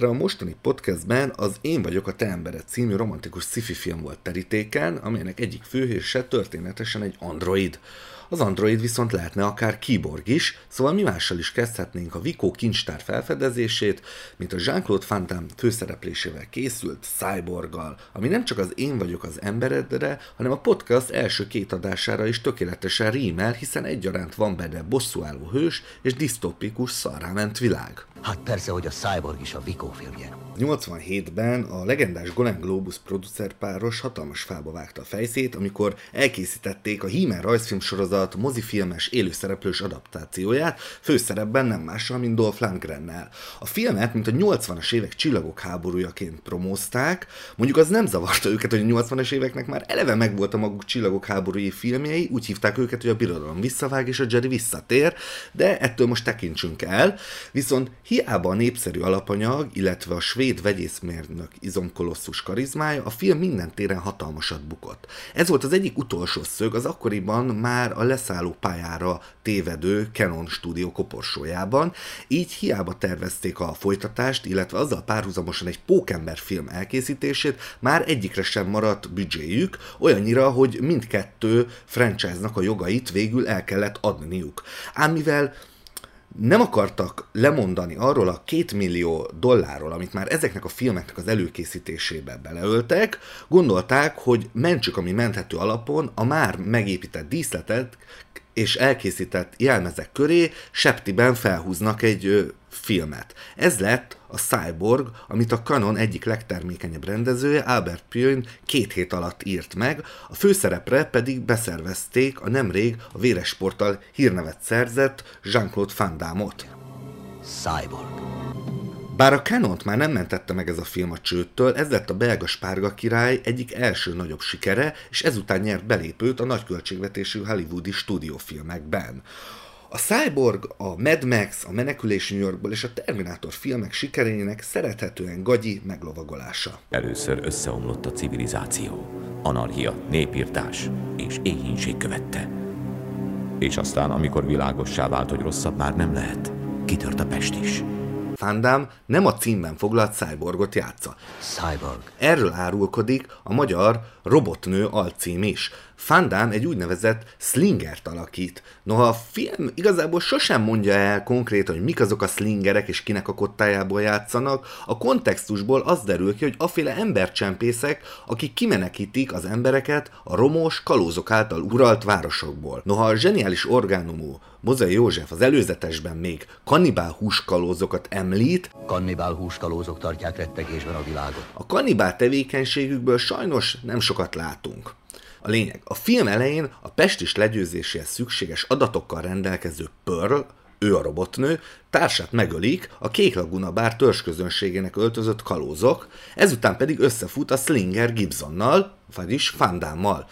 A 0.00 0.12
mostani 0.12 0.56
podcastben 0.62 1.32
az 1.36 1.56
Én 1.60 1.82
vagyok 1.82 2.06
a 2.06 2.16
te 2.16 2.26
embered 2.26 2.64
című 2.66 2.96
romantikus 2.96 3.44
sci-fi 3.44 3.72
film 3.72 4.00
volt 4.00 4.18
terítéken, 4.18 4.96
amelynek 4.96 5.40
egyik 5.40 5.62
főhőse 5.62 6.24
történetesen 6.24 7.02
egy 7.02 7.14
android. 7.18 7.78
Az 8.28 8.40
Android 8.40 8.80
viszont 8.80 9.12
lehetne 9.12 9.44
akár 9.44 9.78
keyboard 9.78 10.28
is, 10.28 10.58
szóval 10.68 10.92
mi 10.92 11.02
mással 11.02 11.38
is 11.38 11.52
kezdhetnénk 11.52 12.14
a 12.14 12.20
Vico 12.20 12.50
kincstár 12.50 13.00
felfedezését, 13.00 14.02
mint 14.36 14.52
a 14.52 14.56
Jean-Claude 14.60 15.06
Van 15.08 15.46
főszereplésével 15.56 16.48
készült 16.50 17.06
Cyborggal, 17.16 17.96
ami 18.12 18.28
nem 18.28 18.44
csak 18.44 18.58
az 18.58 18.72
Én 18.74 18.98
vagyok 18.98 19.22
az 19.22 19.42
emberedre, 19.42 20.20
hanem 20.36 20.52
a 20.52 20.60
podcast 20.60 21.10
első 21.10 21.46
két 21.46 21.72
adására 21.72 22.26
is 22.26 22.40
tökéletesen 22.40 23.10
rímel, 23.10 23.52
hiszen 23.52 23.84
egyaránt 23.84 24.34
van 24.34 24.56
benne 24.56 24.82
bosszúálló 24.82 25.48
hős 25.48 25.82
és 26.02 26.14
disztopikus 26.14 26.90
szarráment 26.90 27.58
világ. 27.58 28.04
Hát 28.22 28.38
persze, 28.38 28.72
hogy 28.72 28.86
a 28.86 28.90
Cyborg 28.90 29.40
is 29.40 29.54
a 29.54 29.62
Vico 29.64 29.90
filmje. 29.90 30.45
87-ben 30.58 31.62
a 31.62 31.84
legendás 31.84 32.34
Golden 32.34 32.60
Globus 32.60 32.98
producerpáros 32.98 34.00
hatalmas 34.00 34.42
fába 34.42 34.72
vágta 34.72 35.00
a 35.00 35.04
fejszét, 35.04 35.54
amikor 35.54 35.94
elkészítették 36.12 37.02
a 37.02 37.08
He-Man 37.08 37.40
rajzfilm 37.40 37.80
sorozat 37.80 38.36
mozifilmes 38.36 39.08
élőszereplős 39.08 39.80
adaptációját, 39.80 40.80
főszerepben 41.00 41.66
nem 41.66 41.80
mással, 41.80 42.18
mint 42.18 42.34
Dolph 42.34 42.60
Lundgrennel. 42.60 43.28
A 43.58 43.66
filmet, 43.66 44.14
mint 44.14 44.26
a 44.26 44.30
80-as 44.30 44.92
évek 44.92 45.14
csillagok 45.14 45.60
háborújaként 45.60 46.40
promózták, 46.40 47.26
mondjuk 47.56 47.78
az 47.78 47.88
nem 47.88 48.06
zavarta 48.06 48.48
őket, 48.48 48.70
hogy 48.70 48.80
a 48.80 49.02
80-as 49.02 49.32
éveknek 49.32 49.66
már 49.66 49.84
eleve 49.86 50.14
megvolt 50.14 50.54
a 50.54 50.58
maguk 50.58 50.84
csillagok 50.84 51.24
háborúi 51.24 51.70
filmjei, 51.70 52.28
úgy 52.32 52.46
hívták 52.46 52.78
őket, 52.78 53.00
hogy 53.00 53.10
a 53.10 53.16
birodalom 53.16 53.60
visszavág 53.60 54.08
és 54.08 54.20
a 54.20 54.24
Jedi 54.28 54.48
visszatér, 54.48 55.14
de 55.52 55.78
ettől 55.78 56.06
most 56.06 56.24
tekintsünk 56.24 56.82
el, 56.82 57.18
viszont 57.52 57.90
hiába 58.02 58.50
a 58.50 58.54
népszerű 58.54 59.00
alapanyag, 59.00 59.68
illetve 59.72 60.14
a 60.14 60.20
svéd 60.20 60.45
svéd 60.46 60.62
vegyészmérnök 60.62 61.48
izomkolosszus 61.60 62.42
karizmája 62.42 63.04
a 63.04 63.10
film 63.10 63.38
minden 63.38 63.74
téren 63.74 63.98
hatalmasat 63.98 64.66
bukott. 64.66 65.06
Ez 65.34 65.48
volt 65.48 65.64
az 65.64 65.72
egyik 65.72 65.98
utolsó 65.98 66.42
szög 66.42 66.74
az 66.74 66.84
akkoriban 66.84 67.44
már 67.44 67.92
a 67.98 68.02
leszálló 68.02 68.56
pályára 68.60 69.20
tévedő 69.42 70.08
Canon 70.12 70.46
stúdió 70.46 70.92
koporsójában, 70.92 71.92
így 72.28 72.52
hiába 72.52 72.98
tervezték 72.98 73.58
a 73.58 73.74
folytatást, 73.74 74.46
illetve 74.46 74.78
azzal 74.78 75.02
párhuzamosan 75.02 75.66
egy 75.66 75.80
pókember 75.86 76.38
film 76.38 76.68
elkészítését, 76.68 77.60
már 77.78 78.04
egyikre 78.06 78.42
sem 78.42 78.66
maradt 78.66 79.12
büdzséjük, 79.12 79.78
olyannyira, 79.98 80.50
hogy 80.50 80.78
mindkettő 80.80 81.66
franchise-nak 81.84 82.56
a 82.56 82.62
jogait 82.62 83.10
végül 83.10 83.48
el 83.48 83.64
kellett 83.64 83.98
adniuk. 84.00 84.62
Ám 84.94 85.12
mivel 85.12 85.54
nem 86.38 86.60
akartak 86.60 87.28
lemondani 87.32 87.94
arról 87.98 88.28
a 88.28 88.42
két 88.44 88.72
millió 88.72 89.30
dollárról, 89.40 89.92
amit 89.92 90.12
már 90.12 90.32
ezeknek 90.32 90.64
a 90.64 90.68
filmeknek 90.68 91.16
az 91.16 91.28
előkészítésébe 91.28 92.40
beleöltek, 92.42 93.18
gondolták, 93.48 94.18
hogy 94.18 94.48
mentsük, 94.52 94.96
ami 94.96 95.12
menthető 95.12 95.56
alapon 95.56 96.10
a 96.14 96.24
már 96.24 96.56
megépített 96.56 97.28
díszletet 97.28 97.98
és 98.52 98.76
elkészített 98.76 99.52
jelmezek 99.56 100.12
köré 100.12 100.50
septiben 100.70 101.34
felhúznak 101.34 102.02
egy 102.02 102.52
filmet. 102.76 103.34
Ez 103.56 103.78
lett 103.78 104.16
a 104.26 104.36
Cyborg, 104.36 105.08
amit 105.28 105.52
a 105.52 105.62
Canon 105.62 105.96
egyik 105.96 106.24
legtermékenyebb 106.24 107.04
rendezője, 107.04 107.60
Albert 107.60 108.04
Pyun 108.08 108.46
két 108.64 108.92
hét 108.92 109.12
alatt 109.12 109.44
írt 109.44 109.74
meg, 109.74 110.04
a 110.28 110.34
főszerepre 110.34 111.04
pedig 111.04 111.40
beszervezték 111.40 112.40
a 112.40 112.48
nemrég 112.48 112.96
a 113.12 113.18
véres 113.18 113.48
sporttal 113.48 114.02
hírnevet 114.12 114.58
szerzett 114.60 115.38
Jean-Claude 115.42 115.92
Van 115.96 116.16
Damme-ot. 116.16 116.66
Cyborg. 117.44 118.26
Bár 119.16 119.32
a 119.32 119.42
Canont 119.42 119.84
már 119.84 119.96
nem 119.96 120.12
mentette 120.12 120.52
meg 120.52 120.68
ez 120.68 120.78
a 120.78 120.84
film 120.84 121.10
a 121.10 121.18
csőttől, 121.18 121.74
ez 121.74 121.90
lett 121.90 122.10
a 122.10 122.16
belga 122.16 122.46
spárga 122.46 122.94
király 122.94 123.40
egyik 123.44 123.74
első 123.74 124.14
nagyobb 124.14 124.40
sikere, 124.40 124.94
és 125.10 125.22
ezután 125.22 125.60
nyert 125.60 125.86
belépőt 125.86 126.40
a 126.40 126.44
nagyköltségvetésű 126.44 127.44
hollywoodi 127.44 127.90
stúdiófilmekben. 127.90 129.22
A 129.88 129.98
Cyborg, 129.98 130.74
a 130.76 131.00
Mad 131.00 131.24
Max, 131.24 131.64
a 131.64 131.72
Menekülés 131.72 132.30
New 132.30 132.40
Yorkból 132.40 132.70
és 132.70 132.84
a 132.84 132.92
Terminátor 132.92 133.52
filmek 133.52 133.92
sikerének 133.92 134.62
szerethetően 134.62 135.42
gagyi 135.42 135.80
meglovagolása. 135.84 136.78
Először 136.90 137.40
összeomlott 137.42 138.06
a 138.06 138.12
civilizáció. 138.12 139.08
Anarchia, 139.42 139.94
népírtás 140.10 140.90
és 141.16 141.38
éhínség 141.42 141.96
követte. 141.96 142.48
És 143.58 143.76
aztán, 143.76 144.10
amikor 144.10 144.46
világossá 144.46 145.08
vált, 145.08 145.30
hogy 145.30 145.40
rosszabb 145.40 145.76
már 145.76 145.96
nem 145.96 146.12
lehet, 146.12 146.52
kitört 146.84 147.20
a 147.20 147.26
Pest 147.26 147.54
is. 147.54 147.82
Fandám 148.34 148.88
nem 149.06 149.26
a 149.26 149.34
címben 149.34 149.76
foglalt 149.76 150.14
cyborgot 150.14 150.74
játsza. 150.74 151.16
Cyborg. 151.40 152.00
Erről 152.18 152.52
árulkodik 152.52 153.26
a 153.42 153.52
magyar 153.52 154.00
Robotnő 154.22 154.86
alcím 154.86 155.42
is. 155.42 155.70
Fandám 155.96 156.50
egy 156.50 156.66
úgynevezett 156.66 157.22
slingert 157.38 158.08
alakít. 158.08 158.62
Noha 158.82 159.08
a 159.08 159.16
film 159.30 159.70
igazából 159.74 160.20
sosem 160.20 160.62
mondja 160.62 160.92
el 160.92 161.22
konkrétan, 161.22 161.74
hogy 161.74 161.84
mik 161.84 162.00
azok 162.00 162.22
a 162.22 162.26
slingerek 162.26 162.88
és 162.88 163.02
kinek 163.02 163.28
a 163.28 163.34
kottájából 163.34 164.02
játszanak, 164.02 164.66
a 164.86 164.98
kontextusból 164.98 165.80
az 165.80 166.00
derül 166.00 166.36
ki, 166.36 166.44
hogy 166.44 166.54
aféle 166.58 166.96
embercsempészek, 166.96 168.00
akik 168.26 168.52
kimenekítik 168.52 169.32
az 169.32 169.44
embereket 169.44 170.10
a 170.24 170.36
romos, 170.36 170.82
kalózok 170.82 171.30
által 171.30 171.60
uralt 171.60 172.04
városokból. 172.04 172.80
Noha 172.84 173.04
a 173.04 173.16
zseniális 173.16 173.70
orgánumú 173.70 174.38
Mozai 174.60 174.92
József 174.92 175.32
az 175.32 175.40
előzetesben 175.40 176.16
még 176.16 176.46
kannibál 176.64 177.10
húskalózokat 177.18 178.06
említ, 178.10 178.70
Kannibál 178.86 179.32
húskalózok 179.32 179.98
tartják 179.98 180.36
rettegésben 180.36 180.94
a 180.94 181.02
világot. 181.02 181.46
a 181.52 181.66
kannibál 181.66 182.16
tevékenységükből 182.16 183.18
sajnos 183.18 183.76
nem 183.82 184.00
sokat 184.00 184.34
látunk. 184.34 184.94
A 185.46 185.50
lényeg, 185.50 185.80
a 185.84 185.94
film 185.94 186.26
elején 186.26 186.72
a 186.82 186.88
pestis 186.88 187.34
legyőzéséhez 187.34 188.08
szükséges 188.08 188.62
adatokkal 188.62 189.20
rendelkező 189.22 189.88
Pearl, 190.04 190.40
ő 190.78 190.96
a 190.96 191.02
robotnő, 191.02 191.60
társát 191.90 192.32
megölik 192.32 192.90
a 192.98 193.10
Kék 193.10 193.34
Laguna 193.34 193.72
bár 193.72 193.96
törzsközönségének 193.96 194.96
öltözött 194.96 195.42
kalózok, 195.42 196.08
ezután 196.34 196.76
pedig 196.76 196.98
összefut 196.98 197.50
a 197.50 197.56
Slinger 197.56 198.12
Gibsonnal, 198.12 198.96
vagyis 199.14 199.48
Fandammal. 199.48 200.28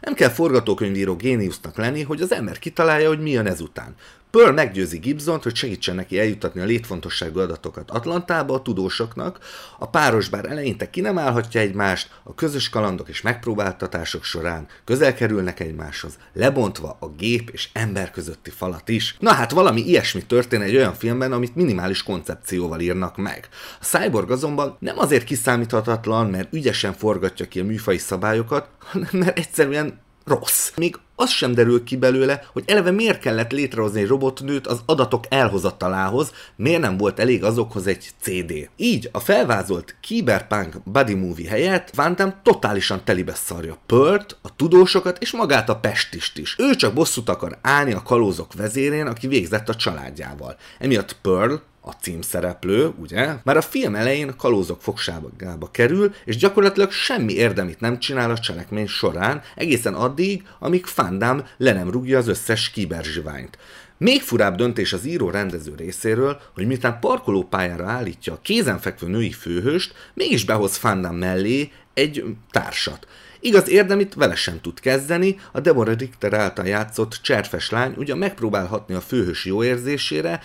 Nem 0.00 0.14
kell 0.14 0.30
forgatókönyvíró 0.30 1.16
géniusznak 1.16 1.76
lenni, 1.76 2.02
hogy 2.02 2.20
az 2.20 2.32
ember 2.32 2.58
kitalálja, 2.58 3.08
hogy 3.08 3.20
mi 3.20 3.30
jön 3.30 3.46
ezután. 3.46 3.94
Pearl 4.30 4.52
meggyőzi 4.52 4.98
Gibsont, 4.98 5.42
hogy 5.42 5.54
segítsen 5.54 5.94
neki 5.94 6.18
eljutatni 6.18 6.60
a 6.60 6.64
létfontosságú 6.64 7.38
adatokat 7.38 7.90
Atlantába 7.90 8.54
a 8.54 8.62
tudósoknak, 8.62 9.38
a 9.78 9.88
páros 9.88 10.28
bár 10.28 10.44
eleinte 10.44 10.90
ki 10.90 11.00
nem 11.00 11.18
állhatja 11.18 11.60
egymást, 11.60 12.10
a 12.22 12.34
közös 12.34 12.68
kalandok 12.68 13.08
és 13.08 13.20
megpróbáltatások 13.20 14.24
során 14.24 14.66
közel 14.84 15.14
kerülnek 15.14 15.60
egymáshoz, 15.60 16.18
lebontva 16.32 16.96
a 17.00 17.08
gép 17.08 17.50
és 17.50 17.68
ember 17.72 18.10
közötti 18.10 18.50
falat 18.50 18.88
is. 18.88 19.16
Na 19.18 19.32
hát 19.32 19.50
valami 19.50 19.80
ilyesmi 19.80 20.26
történ 20.26 20.60
egy 20.60 20.76
olyan 20.76 20.94
filmben, 20.94 21.32
amit 21.32 21.54
minimális 21.54 22.02
koncepcióval 22.02 22.80
írnak 22.80 23.16
meg. 23.16 23.48
A 23.80 23.84
Cyborg 23.84 24.30
azonban 24.30 24.76
nem 24.78 24.98
azért 24.98 25.24
kiszámíthatatlan, 25.24 26.26
mert 26.30 26.52
ügyesen 26.52 26.92
forgatja 26.92 27.48
ki 27.48 27.60
a 27.60 27.64
műfai 27.64 27.98
szabályokat, 27.98 28.68
hanem 28.78 29.08
mert 29.12 29.38
egyszerűen 29.38 30.06
rossz. 30.28 30.70
Még 30.76 30.98
az 31.16 31.30
sem 31.30 31.54
derül 31.54 31.84
ki 31.84 31.96
belőle, 31.96 32.44
hogy 32.52 32.64
eleve 32.66 32.90
miért 32.90 33.20
kellett 33.20 33.52
létrehozni 33.52 34.00
egy 34.00 34.06
robotnőt 34.06 34.66
az 34.66 34.80
adatok 34.86 35.24
elhozatalához, 35.28 36.32
miért 36.56 36.80
nem 36.80 36.96
volt 36.96 37.18
elég 37.18 37.44
azokhoz 37.44 37.86
egy 37.86 38.10
CD. 38.20 38.52
Így 38.76 39.08
a 39.12 39.20
felvázolt 39.20 39.96
Cyberpunk 40.02 40.82
Buddy 40.84 41.14
Movie 41.14 41.48
helyett 41.48 41.90
Damme 41.94 42.40
totálisan 42.42 43.04
telibe 43.04 43.34
szarja 43.34 43.78
Pört, 43.86 44.36
a 44.42 44.56
tudósokat 44.56 45.18
és 45.22 45.32
magát 45.32 45.68
a 45.68 45.76
Pestist 45.76 46.38
is. 46.38 46.56
Ő 46.58 46.74
csak 46.74 46.94
bosszút 46.94 47.28
akar 47.28 47.58
állni 47.62 47.92
a 47.92 48.02
kalózok 48.02 48.54
vezérén, 48.54 49.06
aki 49.06 49.26
végzett 49.26 49.68
a 49.68 49.74
családjával. 49.74 50.56
Emiatt 50.78 51.16
Pearl, 51.22 51.54
a 51.88 51.92
címszereplő, 52.00 52.92
ugye, 52.96 53.34
már 53.44 53.56
a 53.56 53.62
film 53.62 53.94
elején 53.94 54.36
kalózok 54.36 54.82
fogságába 54.82 55.70
kerül, 55.70 56.14
és 56.24 56.36
gyakorlatilag 56.36 56.90
semmi 56.90 57.32
érdemit 57.32 57.80
nem 57.80 57.98
csinál 57.98 58.30
a 58.30 58.38
cselekmény 58.38 58.86
során, 58.86 59.42
egészen 59.54 59.94
addig, 59.94 60.42
amíg 60.58 60.86
Fandám 60.86 61.44
le 61.56 61.72
nem 61.72 61.90
rúgja 61.90 62.18
az 62.18 62.28
összes 62.28 62.70
kiberzsiványt. 62.70 63.58
Még 63.98 64.22
furább 64.22 64.56
döntés 64.56 64.92
az 64.92 65.04
író 65.04 65.30
rendező 65.30 65.74
részéről, 65.76 66.40
hogy 66.54 66.66
miután 66.66 67.00
parkolópályára 67.00 67.86
állítja 67.86 68.32
a 68.32 68.40
kézenfekvő 68.42 69.06
női 69.06 69.32
főhőst, 69.32 69.94
mégis 70.14 70.44
behoz 70.44 70.76
Fandám 70.76 71.14
mellé 71.14 71.70
egy 71.94 72.24
társat. 72.50 73.06
Igaz 73.40 73.68
érdemit 73.68 74.14
vele 74.14 74.34
sem 74.34 74.60
tud 74.60 74.80
kezdeni, 74.80 75.38
a 75.52 75.60
Deborah 75.60 75.98
Richter 75.98 76.32
által 76.32 76.66
játszott 76.66 77.18
cserfes 77.22 77.70
lány 77.70 77.94
ugyan 77.96 78.18
megpróbálhatni 78.18 78.94
a 78.94 79.00
főhős 79.00 79.44
jó 79.44 79.64
érzésére, 79.64 80.40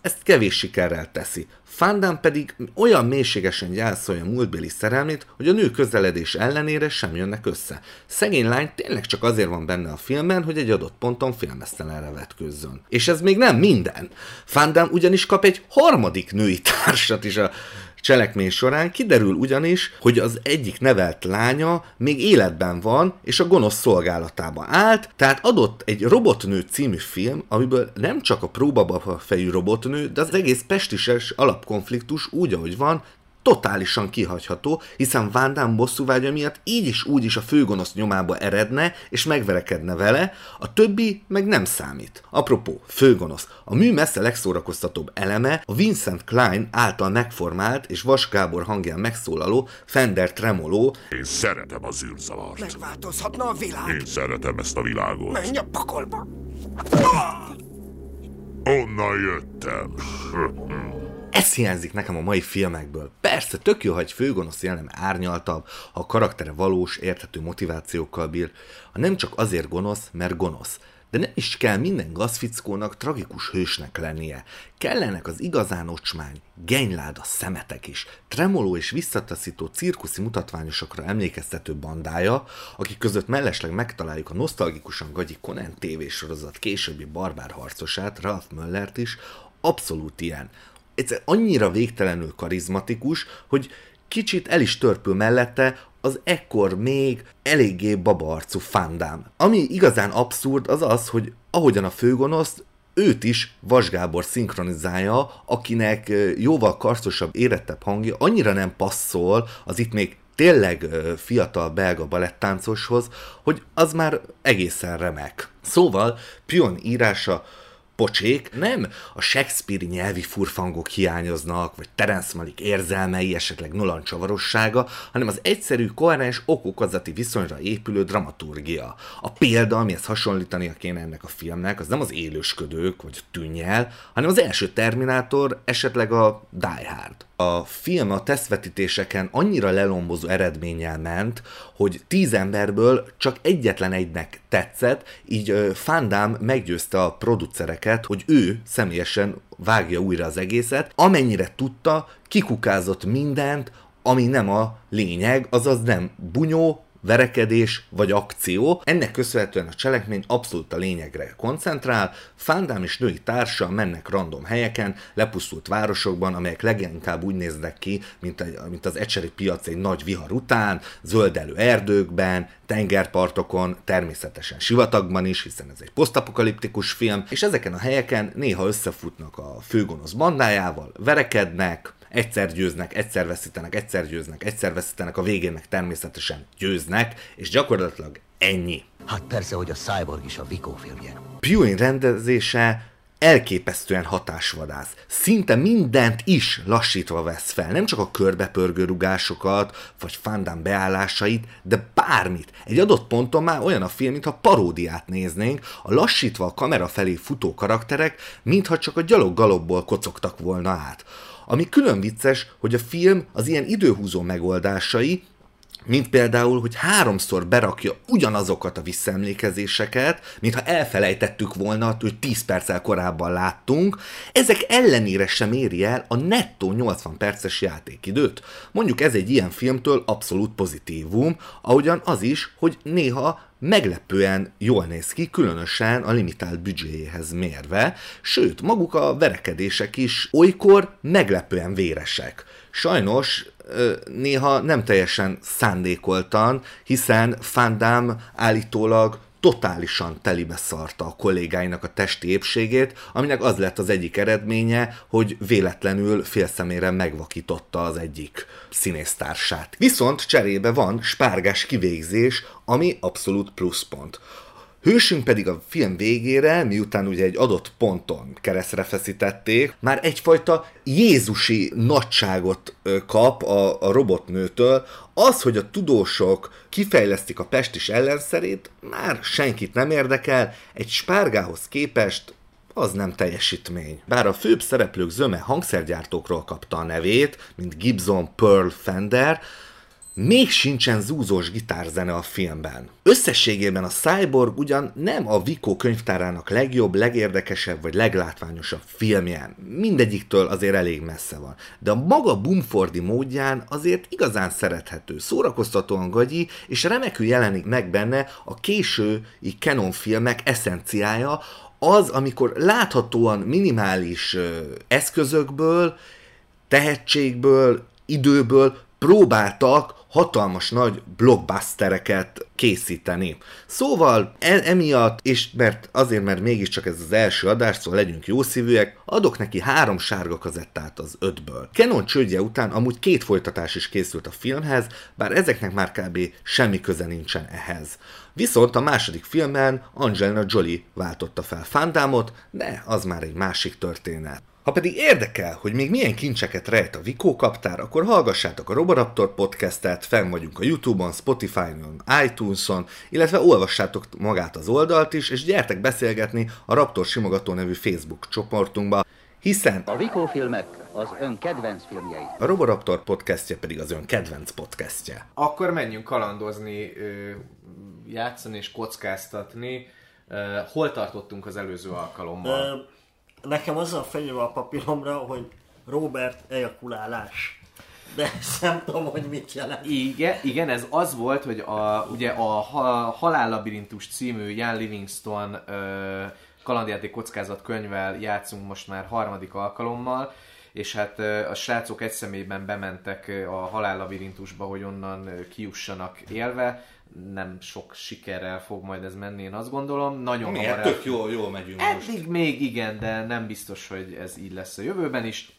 ezt 0.00 0.22
kevés 0.22 0.58
sikerrel 0.58 1.10
teszi. 1.12 1.46
Fandán 1.64 2.20
pedig 2.20 2.54
olyan 2.74 3.06
mélységesen 3.06 3.72
gyászolja 3.72 4.24
múltbéli 4.24 4.68
szerelmét, 4.68 5.26
hogy 5.36 5.48
a 5.48 5.52
nő 5.52 5.70
közeledés 5.70 6.34
ellenére 6.34 6.88
sem 6.88 7.16
jönnek 7.16 7.46
össze. 7.46 7.80
Szegény 8.06 8.48
lány 8.48 8.70
tényleg 8.74 9.06
csak 9.06 9.22
azért 9.22 9.48
van 9.48 9.66
benne 9.66 9.90
a 9.90 9.96
filmben, 9.96 10.42
hogy 10.42 10.58
egy 10.58 10.70
adott 10.70 10.94
ponton 10.98 11.32
filmesztelenre 11.32 12.10
vetkőzzön. 12.10 12.80
És 12.88 13.08
ez 13.08 13.20
még 13.20 13.36
nem 13.36 13.56
minden. 13.56 14.08
Fandán 14.44 14.88
ugyanis 14.92 15.26
kap 15.26 15.44
egy 15.44 15.64
harmadik 15.68 16.32
női 16.32 16.60
társat 16.60 17.24
is 17.24 17.36
a 17.36 17.50
cselekmény 18.00 18.50
során 18.50 18.90
kiderül 18.90 19.34
ugyanis, 19.34 19.92
hogy 20.00 20.18
az 20.18 20.40
egyik 20.42 20.80
nevelt 20.80 21.24
lánya 21.24 21.84
még 21.96 22.20
életben 22.20 22.80
van, 22.80 23.14
és 23.24 23.40
a 23.40 23.46
gonosz 23.46 23.80
szolgálatába 23.80 24.66
állt, 24.68 25.10
tehát 25.16 25.38
adott 25.42 25.82
egy 25.84 26.02
Robotnő 26.02 26.64
című 26.70 26.96
film, 26.96 27.44
amiből 27.48 27.90
nem 27.94 28.20
csak 28.22 28.42
a 28.42 28.48
próbaba 28.48 29.18
fejű 29.18 29.50
robotnő, 29.50 30.08
de 30.08 30.20
az 30.20 30.34
egész 30.34 30.64
pestises 30.66 31.30
alapkonfliktus 31.30 32.32
úgy, 32.32 32.52
ahogy 32.52 32.76
van, 32.76 33.02
totálisan 33.48 34.10
kihagyható, 34.10 34.82
hiszen 34.96 35.30
Van 35.30 35.52
Damme 35.52 35.76
bosszúvágya 35.76 36.32
miatt 36.32 36.60
így 36.64 36.86
is 36.86 37.04
úgy 37.04 37.24
is 37.24 37.36
a 37.36 37.40
főgonosz 37.40 37.94
nyomába 37.94 38.36
eredne, 38.36 38.94
és 39.08 39.24
megverekedne 39.24 39.94
vele, 39.94 40.32
a 40.58 40.72
többi 40.72 41.22
meg 41.26 41.46
nem 41.46 41.64
számít. 41.64 42.22
Apropó, 42.30 42.80
főgonosz. 42.86 43.48
A 43.64 43.74
mű 43.74 43.92
messze 43.92 44.20
legszórakoztatóbb 44.20 45.10
eleme 45.14 45.62
a 45.64 45.74
Vincent 45.74 46.24
Klein 46.24 46.68
által 46.70 47.10
megformált 47.10 47.86
és 47.90 48.02
Vas 48.02 48.28
Gábor 48.28 48.62
hangján 48.62 49.00
megszólaló 49.00 49.68
Fender 49.84 50.32
Tremolo. 50.32 50.90
Én 51.10 51.24
szeretem 51.24 51.84
az 51.84 52.04
űrzavart. 52.04 52.60
Megváltozhatna 52.60 53.48
a 53.48 53.52
világ. 53.52 53.88
Én 53.88 54.06
szeretem 54.06 54.58
ezt 54.58 54.76
a 54.76 54.82
világot. 54.82 55.32
Menj 55.32 55.56
a 55.56 55.64
pakolba! 55.72 56.26
Onnan 58.64 59.20
jöttem. 59.20 59.94
Ez 61.38 61.54
hiányzik 61.54 61.92
nekem 61.92 62.16
a 62.16 62.20
mai 62.20 62.40
filmekből. 62.40 63.10
Persze, 63.20 63.58
tök 63.58 63.84
jó, 63.84 63.92
ha 63.92 64.00
egy 64.00 64.12
főgonosz 64.12 64.62
jelenem 64.62 64.88
árnyaltabb, 64.90 65.66
ha 65.92 66.00
a 66.00 66.06
karaktere 66.06 66.52
valós, 66.52 66.96
érthető 66.96 67.40
motivációkkal 67.40 68.28
bír, 68.28 68.50
ha 68.92 68.98
nem 68.98 69.16
csak 69.16 69.32
azért 69.36 69.68
gonosz, 69.68 70.08
mert 70.12 70.36
gonosz. 70.36 70.80
De 71.10 71.18
nem 71.18 71.30
is 71.34 71.56
kell 71.56 71.76
minden 71.76 72.12
gazfickónak 72.12 72.96
tragikus 72.96 73.50
hősnek 73.50 73.98
lennie. 73.98 74.44
Kellenek 74.78 75.26
az 75.26 75.40
igazán 75.40 75.88
ocsmány, 75.88 76.40
genyláda 76.64 77.20
szemetek 77.24 77.86
is, 77.86 78.06
tremoló 78.28 78.76
és 78.76 78.90
visszataszító 78.90 79.66
cirkuszi 79.66 80.22
mutatványosokra 80.22 81.04
emlékeztető 81.04 81.74
bandája, 81.74 82.44
akik 82.76 82.98
között 82.98 83.28
mellesleg 83.28 83.70
megtaláljuk 83.70 84.30
a 84.30 84.34
nosztalgikusan 84.34 85.12
gagyi 85.12 85.36
Conan 85.40 85.74
tévésorozat 85.78 86.58
későbbi 86.58 87.04
barbár 87.04 87.50
harcosát, 87.50 88.20
Ralph 88.20 88.52
Möllert 88.52 88.96
is, 88.96 89.16
abszolút 89.60 90.20
ilyen 90.20 90.50
egyszer 90.98 91.22
annyira 91.24 91.70
végtelenül 91.70 92.32
karizmatikus, 92.36 93.26
hogy 93.48 93.68
kicsit 94.08 94.48
el 94.48 94.60
is 94.60 94.78
törpül 94.78 95.14
mellette 95.14 95.78
az 96.00 96.20
ekkor 96.24 96.78
még 96.78 97.24
eléggé 97.42 97.94
babarcú 97.94 98.58
fandám. 98.58 99.24
Ami 99.36 99.58
igazán 99.58 100.10
abszurd 100.10 100.68
az 100.68 100.82
az, 100.82 101.08
hogy 101.08 101.32
ahogyan 101.50 101.84
a 101.84 101.90
főgonosz, 101.90 102.62
őt 102.94 103.24
is 103.24 103.54
Vas 103.60 103.90
Gábor 103.90 104.24
szinkronizálja, 104.24 105.42
akinek 105.46 106.12
jóval 106.36 106.76
karcosabb, 106.76 107.36
érettebb 107.36 107.82
hangja 107.82 108.16
annyira 108.18 108.52
nem 108.52 108.74
passzol 108.76 109.48
az 109.64 109.78
itt 109.78 109.92
még 109.92 110.16
tényleg 110.34 110.86
fiatal 111.16 111.70
belga 111.70 112.06
balettáncoshoz, 112.06 113.08
hogy 113.42 113.62
az 113.74 113.92
már 113.92 114.20
egészen 114.42 114.98
remek. 114.98 115.48
Szóval 115.62 116.18
Pion 116.46 116.78
írása 116.82 117.44
pocsék, 117.98 118.50
nem 118.54 118.86
a 119.14 119.20
Shakespeare 119.20 119.86
nyelvi 119.86 120.22
furfangok 120.22 120.88
hiányoznak, 120.88 121.76
vagy 121.76 121.88
Terence 121.94 122.36
Malik 122.36 122.60
érzelmei, 122.60 123.34
esetleg 123.34 123.72
Nolan 123.72 124.04
csavarossága, 124.04 124.88
hanem 125.12 125.28
az 125.28 125.38
egyszerű, 125.42 125.86
koherens 125.86 126.42
okokozati 126.44 127.12
viszonyra 127.12 127.60
épülő 127.60 128.04
dramaturgia. 128.04 128.94
A 129.20 129.32
példa, 129.32 129.78
amihez 129.78 130.04
hasonlítania 130.04 130.72
kéne 130.72 131.00
ennek 131.00 131.24
a 131.24 131.28
filmnek, 131.28 131.80
az 131.80 131.86
nem 131.86 132.00
az 132.00 132.12
élősködők, 132.12 133.02
vagy 133.02 133.16
a 133.20 133.26
tűnnyel, 133.30 133.92
hanem 134.14 134.30
az 134.30 134.40
első 134.40 134.68
Terminátor, 134.68 135.60
esetleg 135.64 136.12
a 136.12 136.42
Die 136.50 136.94
Hard. 136.96 137.27
A 137.40 137.64
film 137.64 138.10
a 138.10 138.22
tesztvetítéseken 138.22 139.28
annyira 139.32 139.70
lelombozó 139.70 140.28
eredménnyel 140.28 140.98
ment, 140.98 141.42
hogy 141.76 142.00
tíz 142.08 142.32
emberből 142.34 143.06
csak 143.16 143.36
egyetlen 143.42 143.92
egynek 143.92 144.40
tetszett, 144.48 145.02
így 145.24 145.70
Fandám 145.74 146.36
meggyőzte 146.40 147.02
a 147.02 147.12
producereket, 147.12 148.06
hogy 148.06 148.24
ő 148.26 148.60
személyesen 148.66 149.34
vágja 149.56 149.98
újra 149.98 150.26
az 150.26 150.36
egészet, 150.36 150.92
amennyire 150.94 151.52
tudta, 151.56 152.08
kikukázott 152.28 153.04
mindent, 153.04 153.72
ami 154.02 154.26
nem 154.26 154.50
a 154.50 154.78
lényeg, 154.90 155.46
azaz 155.50 155.82
nem 155.82 156.10
bunyó, 156.32 156.84
verekedés 157.00 157.86
vagy 157.88 158.10
akció. 158.10 158.82
Ennek 158.84 159.10
köszönhetően 159.10 159.66
a 159.66 159.74
cselekmény 159.74 160.24
abszolút 160.26 160.72
a 160.72 160.76
lényegre 160.76 161.34
koncentrál, 161.36 162.12
Fándám 162.34 162.82
és 162.82 162.98
női 162.98 163.20
társa 163.20 163.70
mennek 163.70 164.08
random 164.08 164.44
helyeken, 164.44 164.94
lepusztult 165.14 165.68
városokban, 165.68 166.34
amelyek 166.34 166.62
leginkább 166.62 167.22
úgy 167.22 167.34
néznek 167.34 167.78
ki, 167.78 168.02
mint, 168.18 168.40
egy, 168.40 168.58
mint 168.70 168.86
az 168.86 168.96
ecseri 168.96 169.30
piac 169.30 169.66
egy 169.66 169.76
nagy 169.76 170.04
vihar 170.04 170.32
után, 170.32 170.80
zöldelő 171.02 171.56
erdőkben, 171.56 172.48
tengerpartokon, 172.66 173.76
természetesen 173.84 174.58
sivatagban 174.58 175.26
is, 175.26 175.42
hiszen 175.42 175.70
ez 175.70 175.78
egy 175.80 175.90
posztapokaliptikus 175.90 176.90
film, 176.90 177.24
és 177.30 177.42
ezeken 177.42 177.72
a 177.72 177.78
helyeken 177.78 178.32
néha 178.34 178.66
összefutnak 178.66 179.38
a 179.38 179.56
főgonosz 179.60 180.12
bandájával, 180.12 180.92
verekednek, 180.96 181.92
egyszer 182.08 182.52
győznek, 182.52 182.96
egyszer 182.96 183.26
veszítenek, 183.26 183.74
egyszer 183.74 184.06
győznek, 184.06 184.44
egyszer 184.44 184.74
veszítenek, 184.74 185.16
a 185.16 185.22
végén 185.22 185.52
meg 185.52 185.68
természetesen 185.68 186.46
győznek, 186.58 187.32
és 187.36 187.50
gyakorlatilag 187.50 188.20
ennyi. 188.38 188.82
Hát 189.06 189.22
persze, 189.28 189.56
hogy 189.56 189.70
a 189.70 189.74
Cyborg 189.74 190.24
is 190.24 190.38
a 190.38 190.44
Vico 190.48 190.74
filmje. 190.76 191.20
Pewin 191.40 191.76
rendezése 191.76 192.96
elképesztően 193.18 194.04
hatásvadász. 194.04 194.94
Szinte 195.06 195.54
mindent 195.54 196.20
is 196.24 196.62
lassítva 196.66 197.22
vesz 197.22 197.50
fel, 197.52 197.72
nem 197.72 197.86
csak 197.86 197.98
a 197.98 198.10
körbepörgő 198.10 198.84
rugásokat, 198.84 199.92
vagy 200.00 200.18
fandán 200.22 200.62
beállásait, 200.62 201.46
de 201.62 201.88
bármit. 201.94 202.52
Egy 202.64 202.78
adott 202.78 203.06
ponton 203.06 203.42
már 203.42 203.60
olyan 203.60 203.82
a 203.82 203.88
film, 203.88 204.12
mintha 204.12 204.32
paródiát 204.32 205.06
néznénk, 205.06 205.60
a 205.82 205.94
lassítva 205.94 206.44
a 206.44 206.54
kamera 206.54 206.88
felé 206.88 207.14
futó 207.14 207.54
karakterek, 207.54 208.20
mintha 208.42 208.78
csak 208.78 208.96
a 208.96 209.00
gyalog 209.00 209.34
galobból 209.34 209.84
kocogtak 209.84 210.38
volna 210.38 210.70
át. 210.70 211.04
Ami 211.50 211.68
külön 211.68 212.00
vicces, 212.00 212.46
hogy 212.58 212.74
a 212.74 212.78
film 212.78 213.24
az 213.32 213.46
ilyen 213.46 213.64
időhúzó 213.64 214.20
megoldásai 214.20 215.22
mint 215.88 216.08
például, 216.08 216.60
hogy 216.60 216.74
háromszor 216.74 217.46
berakja 217.46 217.92
ugyanazokat 218.08 218.78
a 218.78 218.82
visszaemlékezéseket, 218.82 220.36
mintha 220.40 220.60
elfelejtettük 220.60 221.54
volna, 221.54 221.96
hogy 222.00 222.18
10 222.18 222.44
perccel 222.44 222.82
korábban 222.82 223.32
láttunk, 223.32 223.96
ezek 224.32 224.64
ellenére 224.68 225.26
sem 225.26 225.52
éri 225.52 225.84
el 225.84 226.04
a 226.08 226.16
nettó 226.16 226.72
80 226.72 227.16
perces 227.16 227.62
játékidőt. 227.62 228.42
Mondjuk 228.72 229.00
ez 229.00 229.14
egy 229.14 229.30
ilyen 229.30 229.50
filmtől 229.50 230.02
abszolút 230.06 230.54
pozitívum, 230.54 231.36
ahogyan 231.62 232.02
az 232.04 232.22
is, 232.22 232.54
hogy 232.58 232.78
néha 232.82 233.46
meglepően 233.58 234.52
jól 234.58 234.84
néz 234.84 235.12
ki, 235.12 235.30
különösen 235.30 236.02
a 236.02 236.12
limitált 236.12 236.60
büdzséjéhez 236.60 237.32
mérve, 237.32 237.96
sőt, 238.20 238.62
maguk 238.62 238.94
a 238.94 239.16
verekedések 239.16 239.96
is 239.96 240.28
olykor 240.32 240.96
meglepően 241.00 241.74
véresek. 241.74 242.44
Sajnos 242.70 243.46
néha 244.06 244.58
nem 244.58 244.84
teljesen 244.84 245.38
szándékoltan, 245.42 246.62
hiszen 246.84 247.36
Fandám 247.40 248.20
állítólag 248.34 249.18
totálisan 249.40 250.18
telibe 250.22 250.56
szarta 250.56 251.04
a 251.04 251.14
kollégáinak 251.18 251.84
a 251.84 251.92
testi 251.92 252.28
épségét, 252.28 252.98
aminek 253.12 253.42
az 253.42 253.56
lett 253.56 253.78
az 253.78 253.88
egyik 253.88 254.16
eredménye, 254.16 254.98
hogy 255.08 255.36
véletlenül 255.46 256.24
félszemére 256.24 256.90
megvakította 256.90 257.84
az 257.84 257.96
egyik 257.96 258.46
színésztársát. 258.70 259.74
Viszont 259.78 260.26
cserébe 260.26 260.72
van 260.72 261.02
spárgás 261.02 261.66
kivégzés, 261.66 262.44
ami 262.64 262.96
abszolút 263.00 263.50
pluszpont. 263.50 264.20
Hősünk 264.82 265.24
pedig 265.24 265.48
a 265.48 265.62
film 265.68 265.96
végére, 265.96 266.64
miután 266.64 267.06
ugye 267.06 267.24
egy 267.24 267.36
adott 267.36 267.72
ponton 267.78 268.38
keresztre 268.40 268.82
feszítették, 268.82 269.76
már 269.80 269.98
egyfajta 270.02 270.70
jézusi 270.84 271.72
nagyságot 271.74 272.74
kap 273.06 273.42
a, 273.42 273.82
a 273.82 273.92
robotnőtől. 273.92 274.86
Az, 275.14 275.42
hogy 275.42 275.56
a 275.56 275.70
tudósok 275.70 276.52
kifejlesztik 276.68 277.38
a 277.38 277.44
pestis 277.44 277.88
ellenszerét, 277.88 278.70
már 278.90 279.18
senkit 279.22 279.74
nem 279.74 279.90
érdekel, 279.90 280.54
egy 280.74 280.88
spárgához 280.88 281.60
képest 281.68 282.34
az 282.74 282.92
nem 282.92 283.14
teljesítmény. 283.14 284.02
Bár 284.06 284.26
a 284.26 284.32
főbb 284.32 284.62
szereplők 284.62 285.10
zöme 285.10 285.38
hangszergyártókról 285.38 286.44
kapta 286.44 286.76
a 286.76 286.84
nevét, 286.84 287.52
mint 287.56 287.78
Gibson, 287.78 288.34
Pearl, 288.34 288.68
Fender, 288.68 289.40
még 290.26 290.50
sincsen 290.50 291.00
zúzós 291.00 291.50
gitárzene 291.50 292.14
a 292.14 292.22
filmben. 292.22 292.88
Összességében 293.02 293.84
a 293.84 293.88
Cyborg 293.88 294.58
ugyan 294.58 294.92
nem 294.94 295.28
a 295.28 295.42
Vico 295.42 295.76
könyvtárának 295.76 296.50
legjobb, 296.50 296.94
legérdekesebb 296.94 297.82
vagy 297.82 297.94
leglátványosabb 297.94 298.80
filmje. 298.84 299.54
Mindegyiktől 299.76 300.46
azért 300.46 300.74
elég 300.74 301.00
messze 301.00 301.38
van. 301.38 301.54
De 301.78 301.90
a 301.90 301.94
maga 301.94 302.40
Bumfordi 302.40 303.00
módján 303.00 303.64
azért 303.68 304.06
igazán 304.08 304.50
szerethető, 304.50 305.18
szórakoztatóan 305.18 306.10
gagyi, 306.10 306.48
és 306.66 306.82
remekül 306.82 307.26
jelenik 307.26 307.64
meg 307.64 307.90
benne 307.90 308.26
a 308.44 308.54
késői 308.54 309.56
Canon 309.58 309.92
filmek 309.92 310.40
eszenciája, 310.44 311.40
az, 311.78 312.08
amikor 312.08 312.52
láthatóan 312.56 313.38
minimális 313.38 314.34
ö, 314.34 314.58
eszközökből, 314.88 315.96
tehetségből, 316.68 317.86
időből 318.06 318.76
próbáltak 318.98 319.97
hatalmas 320.08 320.70
nagy 320.70 321.02
blockbustereket 321.16 322.46
készíteni. 322.54 323.36
Szóval 323.66 324.34
e- 324.38 324.62
emiatt, 324.64 325.18
és 325.22 325.50
mert 325.50 325.88
azért, 325.92 326.24
mert 326.24 326.40
mégiscsak 326.40 326.86
ez 326.86 327.00
az 327.00 327.12
első 327.12 327.48
adás, 327.48 327.76
szóval 327.76 328.00
legyünk 328.00 328.26
jó 328.26 328.42
szívűek, 328.42 328.98
adok 329.04 329.38
neki 329.38 329.60
három 329.60 329.98
sárga 329.98 330.38
kazettát 330.38 330.98
az 330.98 331.16
ötből. 331.18 331.68
Canon 331.72 332.06
csődje 332.06 332.42
után 332.42 332.70
amúgy 332.70 332.98
két 332.98 333.24
folytatás 333.24 333.74
is 333.74 333.88
készült 333.88 334.26
a 334.26 334.30
filmhez, 334.30 334.86
bár 335.14 335.32
ezeknek 335.32 335.72
már 335.72 335.92
kb. 335.92 336.18
semmi 336.42 336.80
köze 336.80 337.06
nincsen 337.06 337.46
ehhez. 337.50 337.88
Viszont 338.32 338.76
a 338.76 338.80
második 338.80 339.24
filmben 339.24 339.82
Angelina 339.94 340.44
Jolie 340.46 340.82
váltotta 340.94 341.42
fel 341.42 341.64
Fandámot, 341.64 342.32
de 342.50 342.82
az 342.86 343.04
már 343.04 343.22
egy 343.22 343.34
másik 343.34 343.78
történet. 343.78 344.42
Ha 344.68 344.74
pedig 344.74 344.96
érdekel, 344.96 345.58
hogy 345.60 345.72
még 345.72 345.90
milyen 345.90 346.14
kincseket 346.14 346.68
rejt 346.68 346.96
a 346.96 347.00
Vikó 347.00 347.36
kaptár, 347.36 347.80
akkor 347.80 348.04
hallgassátok 348.04 348.70
a 348.70 348.72
Roboraptor 348.72 349.34
podcastet, 349.34 350.04
fenn 350.04 350.30
vagyunk 350.30 350.58
a 350.58 350.64
Youtube-on, 350.64 351.12
Spotify-on, 351.12 352.02
iTunes-on, 352.24 352.86
illetve 353.10 353.40
olvassátok 353.40 354.04
magát 354.18 354.56
az 354.56 354.68
oldalt 354.68 355.12
is, 355.12 355.30
és 355.30 355.44
gyertek 355.44 355.80
beszélgetni 355.80 356.50
a 356.64 356.74
Raptor 356.74 357.04
Simogató 357.04 357.52
nevű 357.52 357.72
Facebook 357.72 358.28
csoportunkba, 358.28 359.04
hiszen 359.40 359.82
A 359.86 359.96
Vikó 359.96 360.26
filmek 360.26 360.66
az 360.92 361.08
ön 361.20 361.38
kedvenc 361.38 361.84
filmjei. 361.86 362.24
a 362.38 362.44
Roboraptor 362.44 363.02
podcastje 363.04 363.56
pedig 363.56 363.80
az 363.80 363.90
ön 363.90 364.04
kedvenc 364.04 364.50
podcastje. 364.50 365.26
Akkor 365.34 365.72
menjünk 365.72 366.04
kalandozni, 366.04 366.92
játszani 368.06 368.56
és 368.56 368.70
kockáztatni. 368.70 369.86
Hol 370.72 370.92
tartottunk 370.92 371.46
az 371.46 371.56
előző 371.56 371.90
alkalommal? 371.90 372.96
Nekem 373.42 373.76
az 373.76 373.92
a 373.92 374.02
fenyő 374.02 374.36
a 374.36 374.52
papíromra, 374.52 375.16
hogy 375.16 375.48
Robert 375.86 376.52
ejakulálás. 376.52 377.60
De 378.14 378.30
ezt 378.38 378.62
nem 378.62 378.82
tudom, 378.84 379.04
hogy 379.04 379.22
mit 379.22 379.52
jelent. 379.52 379.86
Igen, 379.86 380.36
igen, 380.42 380.68
ez 380.68 380.86
az 380.90 381.16
volt, 381.16 381.44
hogy 381.44 381.58
a, 381.60 382.08
ugye 382.12 382.30
a 382.30 382.42
ha- 382.44 383.10
Halállabirintus 383.10 384.08
című 384.08 384.48
Jan 384.48 384.76
Livingston 384.76 385.58
ö, 385.66 386.24
kalandjáték 386.62 387.10
kockázat 387.10 387.62
könyvvel 387.62 388.20
játszunk 388.20 388.66
most 388.66 388.88
már 388.88 389.06
harmadik 389.06 389.54
alkalommal, 389.54 390.32
és 390.72 390.94
hát 390.94 391.18
a 391.50 391.54
srácok 391.54 392.02
egy 392.02 392.10
személyben 392.10 392.66
bementek 392.66 393.46
a 393.48 393.56
halállabirintusba, 393.66 394.64
hogy 394.64 394.82
onnan 394.82 395.26
ö, 395.26 395.48
kijussanak 395.48 396.20
élve. 396.20 396.84
Nem 397.32 397.56
sok 397.60 397.94
sikerrel 397.94 398.62
fog 398.62 398.84
majd 398.84 399.04
ez 399.04 399.14
menni, 399.14 399.42
én 399.42 399.54
azt 399.54 399.70
gondolom. 399.70 400.22
Nagyon 400.22 400.52
Miért? 400.52 400.66
hamar 400.70 400.86
el- 400.86 400.92
Tök 400.92 401.04
jól, 401.04 401.30
jól 401.32 401.50
megyünk 401.50 401.80
most. 401.80 402.08
Eddig 402.08 402.26
még 402.26 402.62
igen, 402.62 402.98
de 402.98 403.24
nem 403.26 403.46
biztos, 403.46 403.88
hogy 403.88 404.16
ez 404.20 404.38
így 404.38 404.52
lesz 404.52 404.78
a 404.78 404.82
jövőben 404.82 405.24
is. 405.26 405.52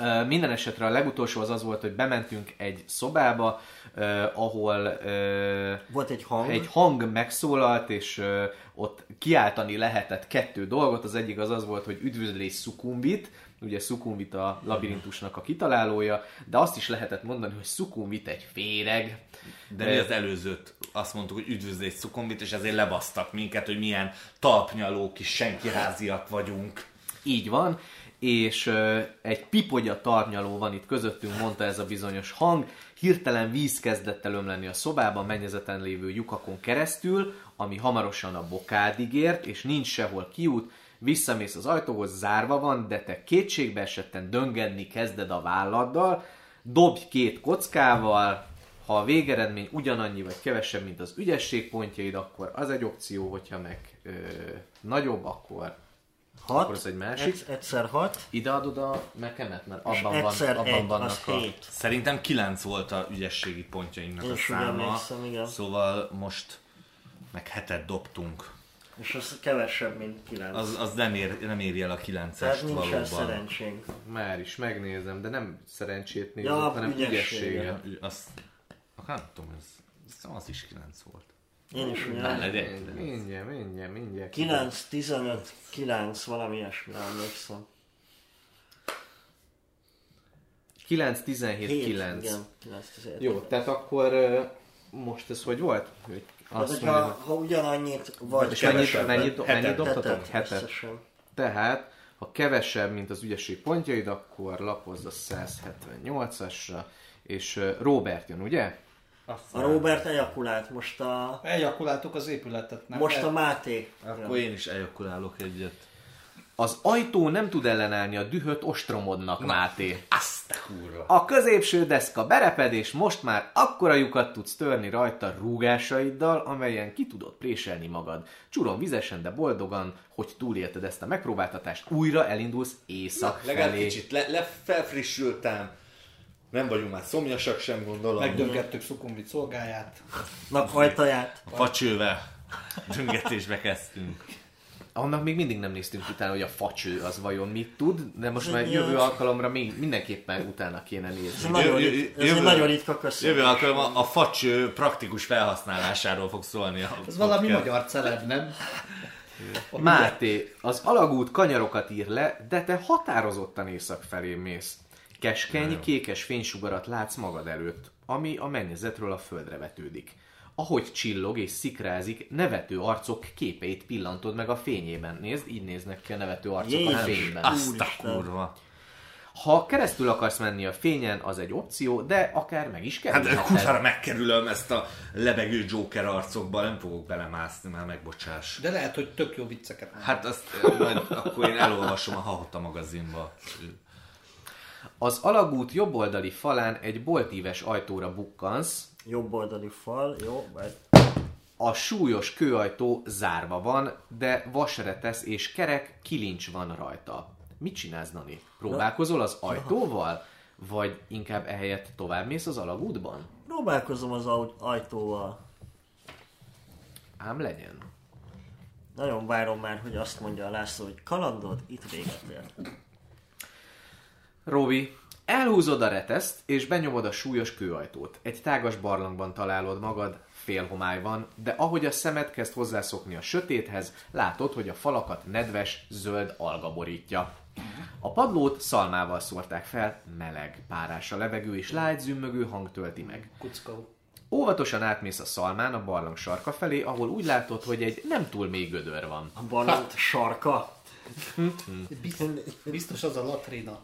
Ö, 0.00 0.24
Minden 0.24 0.50
esetre 0.50 0.86
a 0.86 0.90
legutolsó 0.90 1.40
az 1.40 1.50
az 1.50 1.62
volt, 1.62 1.80
hogy 1.80 1.92
bementünk 1.92 2.54
egy 2.56 2.82
szobába, 2.86 3.60
uh, 3.96 4.04
ahol 4.34 4.98
uh, 5.04 5.92
volt 5.92 6.10
egy 6.10 6.22
hang, 6.24 6.50
egy 6.50 6.66
hang 6.66 7.12
megszólalt, 7.12 7.90
és 7.90 8.18
uh, 8.18 8.42
ott 8.74 9.04
kiáltani 9.18 9.76
lehetett 9.76 10.26
kettő 10.26 10.66
dolgot. 10.66 11.04
Az 11.04 11.14
egyik 11.14 11.38
az 11.38 11.50
az 11.50 11.66
volt, 11.66 11.84
hogy 11.84 11.98
üdvözlés 12.02 12.54
Sukumbit, 12.54 13.30
ugye 13.60 13.78
Sukumbit 13.78 14.34
a 14.34 14.60
labirintusnak 14.64 15.36
a 15.36 15.40
kitalálója, 15.40 16.24
de 16.46 16.58
azt 16.58 16.76
is 16.76 16.88
lehetett 16.88 17.22
mondani, 17.22 17.54
hogy 17.54 17.64
Sukumbit 17.64 18.28
egy 18.28 18.46
féreg. 18.52 19.18
De 19.68 19.84
mi 19.84 19.96
az 19.96 20.10
előzőt 20.10 20.74
azt 20.92 21.14
mondtuk, 21.14 21.36
hogy 21.36 21.48
üdvözlés 21.48 21.92
Szukombit, 21.92 22.40
és 22.40 22.52
ezért 22.52 22.74
lebasztak 22.74 23.32
minket, 23.32 23.66
hogy 23.66 23.78
milyen 23.78 24.12
talpnyaló 24.38 25.12
kis 25.12 25.28
senkiháziak 25.28 26.28
vagyunk. 26.28 26.86
Így 27.22 27.48
van, 27.48 27.78
és 28.18 28.72
egy 29.22 29.44
pipogya 29.44 30.00
tarnyaló 30.00 30.58
van 30.58 30.74
itt 30.74 30.86
közöttünk, 30.86 31.38
mondta 31.38 31.64
ez 31.64 31.78
a 31.78 31.86
bizonyos 31.86 32.30
hang. 32.30 32.66
Hirtelen 32.98 33.50
víz 33.50 33.80
kezdett 33.80 34.24
el 34.24 34.34
ömleni 34.34 34.66
a 34.66 34.72
szobában, 34.72 35.26
mennyezeten 35.26 35.80
lévő 35.80 36.10
lyukakon 36.10 36.60
keresztül, 36.60 37.34
ami 37.56 37.76
hamarosan 37.76 38.34
a 38.34 38.48
bokádig 38.48 39.14
ért, 39.14 39.46
és 39.46 39.62
nincs 39.62 39.86
sehol 39.86 40.28
kiút. 40.32 40.72
Visszamész 41.02 41.54
az 41.54 41.66
ajtóhoz, 41.66 42.18
zárva 42.18 42.60
van, 42.60 42.88
de 42.88 43.02
te 43.02 43.24
kétségbe 43.24 43.80
esetten 43.80 44.30
döngedni 44.30 44.86
kezded 44.86 45.30
a 45.30 45.40
válladdal, 45.40 46.24
dobj 46.62 47.00
két 47.10 47.40
kockával, 47.40 48.46
ha 48.86 48.98
a 48.98 49.04
végeredmény 49.04 49.68
ugyanannyi 49.72 50.22
vagy 50.22 50.40
kevesebb, 50.40 50.84
mint 50.84 51.00
az 51.00 51.14
ügyességpontjaid, 51.16 52.14
akkor 52.14 52.52
az 52.54 52.70
egy 52.70 52.84
opció, 52.84 53.30
hogyha 53.30 53.58
meg 53.58 53.78
ö, 54.02 54.10
nagyobb, 54.80 55.24
akkor 55.24 55.76
Hat, 56.40 56.62
akkor 56.62 56.74
az 56.74 56.86
egy 56.86 56.96
másik. 56.96 57.34
Egy, 57.34 57.44
egyszer 57.48 57.86
hat. 57.86 58.26
Ide 58.30 58.50
adod 58.52 58.78
a 58.78 59.02
mekemet, 59.12 59.66
mert 59.66 59.88
És 59.92 60.00
abban, 60.00 60.22
van, 60.22 60.56
abban 60.56 60.66
egy, 60.66 60.86
vannak 60.86 61.10
az 61.10 61.22
a... 61.26 61.32
hét. 61.32 61.66
Szerintem 61.70 62.20
9 62.20 62.62
volt 62.62 62.92
a 62.92 63.06
ügyességi 63.10 63.64
pontjainknak 63.64 64.24
Én 64.24 64.30
a 64.30 64.36
száma. 64.36 64.96
Szóval 65.46 66.10
most 66.18 66.58
meg 67.32 67.48
hetet 67.48 67.84
dobtunk. 67.84 68.50
És 69.00 69.14
az 69.14 69.38
kevesebb, 69.40 69.98
mint 69.98 70.18
kilenc. 70.28 70.56
Az, 70.56 70.76
az 70.78 70.94
nem, 70.94 71.14
ér, 71.14 71.40
nem 71.40 71.60
éri 71.60 71.82
el 71.82 71.90
a 71.90 71.98
9-est 71.98 72.38
Tehát 72.38 72.62
nincsen 72.62 72.74
valóban. 72.74 73.04
szerencsénk. 73.04 73.84
Már 74.06 74.40
is 74.40 74.56
megnézem, 74.56 75.20
de 75.22 75.28
nem 75.28 75.60
szerencsét 75.66 76.34
nézek, 76.34 76.50
Ja, 76.50 76.58
hanem 76.58 76.90
ügyességet. 76.90 77.12
ügyességet. 77.12 77.84
Ügy- 77.84 77.98
Azt, 78.02 78.28
akár 78.94 79.16
nem 79.16 79.26
tudom, 79.34 79.50
ez, 79.58 79.64
az 80.34 80.48
is 80.48 80.66
9 80.66 81.02
volt. 81.12 81.24
Én 81.74 81.88
is 81.90 82.06
legyen. 82.38 82.72
Mindjárt, 82.94 83.48
mindjárt, 83.50 83.92
mindjárt. 83.92 84.30
9, 84.30 84.84
15, 84.84 85.52
9, 85.70 86.24
valami 86.24 86.56
ilyesmire 86.56 86.98
emlékszem. 86.98 87.66
9, 90.86 91.20
17, 91.22 91.68
Hét, 91.68 91.84
9. 91.84 92.24
igen, 92.24 92.44
9, 92.58 92.88
17. 92.94 93.22
Jó, 93.22 93.40
tehát 93.40 93.68
akkor 93.68 94.12
most 94.90 95.30
ez 95.30 95.42
hogy 95.42 95.58
volt? 95.58 95.88
Hogy 96.00 96.22
azt 96.52 96.70
hogyha, 96.70 96.92
mondja, 96.92 97.16
ha 97.24 97.34
ugyanannyit, 97.34 98.16
vagy 98.20 98.50
és 98.50 98.60
mennyit, 98.60 99.06
mennyit, 99.06 99.46
mennyit 99.46 99.74
dobtatok? 99.74 100.26
hetet. 100.26 100.70
Tehát, 101.34 101.92
ha 102.18 102.32
kevesebb, 102.32 102.92
mint 102.92 103.10
az 103.10 103.22
ügyesség 103.22 103.62
pontjaid, 103.62 104.06
akkor 104.06 104.58
lapozz 104.58 105.04
a 105.04 105.10
178-asra, 105.10 106.82
és 107.22 107.60
Robert 107.80 108.28
jön, 108.28 108.40
ugye? 108.40 108.76
A 109.52 109.60
Robert 109.60 110.06
ejakulált, 110.06 110.70
most 110.70 111.00
a... 111.00 111.40
Ejakuláltuk 111.42 112.14
az 112.14 112.28
épületet, 112.28 112.88
nem? 112.88 112.98
Most 112.98 113.22
a 113.22 113.30
Máté. 113.30 113.92
Akkor 114.04 114.36
én 114.36 114.52
is 114.52 114.66
ejakulálok 114.66 115.34
egyet. 115.42 115.88
Az 116.60 116.78
ajtó 116.82 117.28
nem 117.28 117.48
tud 117.48 117.66
ellenállni 117.66 118.16
a 118.16 118.22
dühött 118.22 118.64
ostromodnak, 118.64 119.46
Máté. 119.46 120.02
Azt 120.08 120.50
a 120.50 120.66
kurva. 120.66 121.04
A 121.06 121.24
középső 121.24 121.86
deszka 121.86 122.26
bereped, 122.26 122.72
és 122.72 122.92
most 122.92 123.22
már 123.22 123.50
akkora 123.54 123.94
lyukat 123.94 124.32
tudsz 124.32 124.56
törni 124.56 124.90
rajta 124.90 125.34
rúgásaiddal, 125.38 126.38
amelyen 126.38 126.94
ki 126.94 127.06
tudod 127.06 127.32
préselni 127.32 127.86
magad. 127.86 128.26
Csuron 128.50 128.78
vizesen, 128.78 129.22
de 129.22 129.30
boldogan, 129.30 129.94
hogy 130.14 130.34
túlélted 130.38 130.84
ezt 130.84 131.02
a 131.02 131.06
megpróbáltatást, 131.06 131.90
újra 131.90 132.28
elindulsz 132.28 132.72
észak 132.86 133.44
Legalább 133.44 133.70
felé. 133.70 133.84
kicsit 133.84 134.10
le, 134.10 134.28
le, 134.28 134.48
felfrissültem. 134.64 135.70
Nem 136.50 136.68
vagyunk 136.68 136.90
már 136.90 137.02
szomjasak 137.04 137.58
sem, 137.60 137.84
gondolom. 137.84 138.20
Megdöngettük 138.20 138.82
Szukumbit 138.82 139.26
szolgáját. 139.26 140.02
Naphajtaját. 140.48 141.42
A 141.52 141.56
facsővel 141.56 142.22
döngetésbe 142.96 143.60
kezdtünk. 143.60 144.38
Annak 145.00 145.22
még 145.22 145.36
mindig 145.36 145.58
nem 145.58 145.72
néztünk 145.72 146.08
utána, 146.08 146.32
hogy 146.32 146.42
a 146.42 146.48
facső 146.48 147.00
az 147.00 147.20
vajon 147.20 147.48
mit 147.48 147.76
tud, 147.76 148.00
de 148.14 148.30
most 148.30 148.52
már 148.52 148.62
egy 148.62 148.72
jövő 148.72 148.96
alkalomra 148.96 149.48
még 149.48 149.78
mindenképpen 149.78 150.46
utána 150.46 150.82
kéne 150.82 151.08
nézni. 151.08 151.50
nagyon 151.50 151.76
rit- 151.76 152.18
ez 152.18 152.36
egy 152.36 152.42
nagyon 152.42 152.66
ritka 152.66 152.98
köszönés. 152.98 153.36
Jövő 153.36 153.46
alkalommal 153.48 153.90
a 153.94 154.04
facső 154.04 154.72
praktikus 154.72 155.24
felhasználásáról 155.24 156.28
fog 156.28 156.42
szólni. 156.42 156.82
A 156.82 156.98
Ez 157.06 157.16
valami 157.16 157.48
magyar 157.48 157.84
celeb, 157.84 158.26
nem? 158.26 158.54
Máté, 159.70 160.54
az 160.60 160.80
alagút 160.84 161.30
kanyarokat 161.30 161.90
ír 161.90 162.06
le, 162.08 162.46
de 162.48 162.64
te 162.64 162.80
határozottan 162.86 163.68
észak 163.68 164.02
felé 164.02 164.34
mész. 164.34 164.74
Keskeny, 165.20 165.80
kékes 165.80 166.22
fénysugarat 166.22 166.86
látsz 166.86 167.14
magad 167.14 167.46
előtt, 167.46 167.90
ami 168.06 168.36
a 168.36 168.46
mennyezetről 168.46 169.12
a 169.12 169.18
földre 169.18 169.58
vetődik. 169.58 170.12
Ahogy 170.54 170.92
csillog 170.92 171.38
és 171.38 171.50
szikrázik, 171.50 172.30
nevető 172.30 172.80
arcok 172.80 173.26
képeit 173.34 173.84
pillantod 173.84 174.34
meg 174.34 174.48
a 174.48 174.56
fényében. 174.56 175.18
Nézd, 175.20 175.48
így 175.48 175.64
néznek 175.64 176.00
ki 176.00 176.12
a 176.12 176.16
nevető 176.16 176.50
arcok 176.50 176.72
a 176.72 176.90
Jézus, 176.90 177.02
fényben. 177.02 177.44
azt 177.44 177.80
a 177.80 177.86
kurva. 177.98 178.56
Ha 179.42 179.66
keresztül 179.66 180.08
akarsz 180.08 180.38
menni 180.38 180.66
a 180.66 180.72
fényen, 180.72 181.20
az 181.20 181.38
egy 181.38 181.52
opció, 181.52 182.02
de 182.02 182.30
akár 182.34 182.70
meg 182.70 182.84
is 182.84 183.00
Hát 183.02 183.12
kerülheted. 183.12 183.44
kurvára 183.44 183.80
megkerülöm 183.80 184.48
ezt 184.48 184.70
a 184.70 184.86
lebegő 185.14 185.64
Joker 185.68 186.04
arcokba, 186.06 186.62
nem 186.62 186.78
fogok 186.78 187.06
belemászni, 187.06 187.70
már 187.70 187.84
megbocsás. 187.86 188.58
De 188.62 188.70
lehet, 188.70 188.94
hogy 188.94 189.10
tök 189.14 189.36
jó 189.36 189.46
vicceket. 189.46 189.92
Hát 190.00 190.24
azt 190.24 190.44
majd 190.78 190.96
akkor 191.08 191.48
én 191.48 191.56
elolvasom 191.58 192.16
a 192.16 192.20
Hahota 192.20 192.60
magazinba. 192.60 193.34
Az 194.98 195.18
alagút 195.22 195.72
jobboldali 195.72 196.30
falán 196.30 196.76
egy 196.76 197.04
boltíves 197.04 197.60
ajtóra 197.62 198.14
bukkansz. 198.14 198.84
Jobboldali 199.06 199.68
fal, 199.68 200.16
jó, 200.24 200.46
vagy... 200.52 200.76
A 201.56 201.72
súlyos 201.72 202.34
kőajtó 202.34 203.02
zárva 203.06 203.62
van, 203.62 203.92
de 204.18 204.48
vasretesz 204.52 205.22
és 205.22 205.52
kerek 205.52 205.98
kilincs 206.02 206.50
van 206.50 206.74
rajta. 206.76 207.28
Mit 207.58 207.74
csinálsz, 207.74 208.10
Nani? 208.10 208.40
Próbálkozol 208.58 209.20
az 209.20 209.36
ajtóval? 209.40 210.24
Vagy 210.56 211.00
inkább 211.08 211.46
ehelyett 211.46 211.88
tovább 211.96 212.26
mész 212.26 212.46
az 212.46 212.58
alagútban? 212.58 213.26
Próbálkozom 213.46 214.12
az 214.12 214.26
ajtóval. 214.58 215.38
Ám 217.16 217.40
legyen. 217.40 217.78
Nagyon 218.96 219.26
várom 219.26 219.60
már, 219.60 219.78
hogy 219.78 219.96
azt 219.96 220.20
mondja 220.20 220.46
a 220.46 220.50
László, 220.50 220.84
hogy 220.84 221.02
kalandod 221.02 221.60
itt 221.66 221.90
véget 221.90 222.22
ér. 222.30 222.72
Robi, 224.44 224.96
elhúzod 225.30 225.82
a 225.82 225.88
reteszt, 225.88 226.40
és 226.46 226.66
benyomod 226.66 227.04
a 227.04 227.12
súlyos 227.12 227.54
kőajtót. 227.54 228.18
Egy 228.22 228.42
tágas 228.42 228.76
barlangban 228.76 229.34
találod 229.34 229.80
magad, 229.80 230.18
félhomály 230.30 231.00
van, 231.00 231.26
de 231.34 231.54
ahogy 231.58 231.86
a 231.86 231.90
szemed 231.90 232.30
kezd 232.30 232.52
hozzászokni 232.52 233.16
a 233.16 233.20
sötéthez, 233.20 233.94
látod, 234.10 234.52
hogy 234.52 234.68
a 234.68 234.74
falakat 234.74 235.26
nedves, 235.26 235.86
zöld 235.88 236.34
alga 236.38 236.72
borítja. 236.72 237.34
A 238.00 238.12
padlót 238.12 238.60
szalmával 238.60 239.20
szórták 239.20 239.64
fel, 239.64 240.00
meleg, 240.18 240.62
párás 240.68 241.12
a 241.12 241.16
levegő, 241.16 241.56
és 241.56 241.72
lágy 241.72 242.00
zümmögő 242.00 242.44
hang 242.44 242.70
tölti 242.70 243.02
meg. 243.02 243.30
Kuckó. 243.38 243.88
Óvatosan 244.30 244.82
átmész 244.82 245.20
a 245.20 245.24
szalmán 245.24 245.74
a 245.74 245.84
barlang 245.84 246.16
sarka 246.16 246.52
felé, 246.52 246.82
ahol 246.82 247.08
úgy 247.08 247.24
látod, 247.24 247.62
hogy 247.62 247.82
egy 247.82 248.02
nem 248.08 248.28
túl 248.28 248.48
mély 248.48 248.66
gödör 248.66 249.08
van. 249.08 249.30
A 249.34 249.42
barlang 249.42 249.90
sarka? 249.90 250.79
Biztos, 252.64 253.02
az 253.02 253.16
a 253.16 253.24
latrina. 253.24 253.80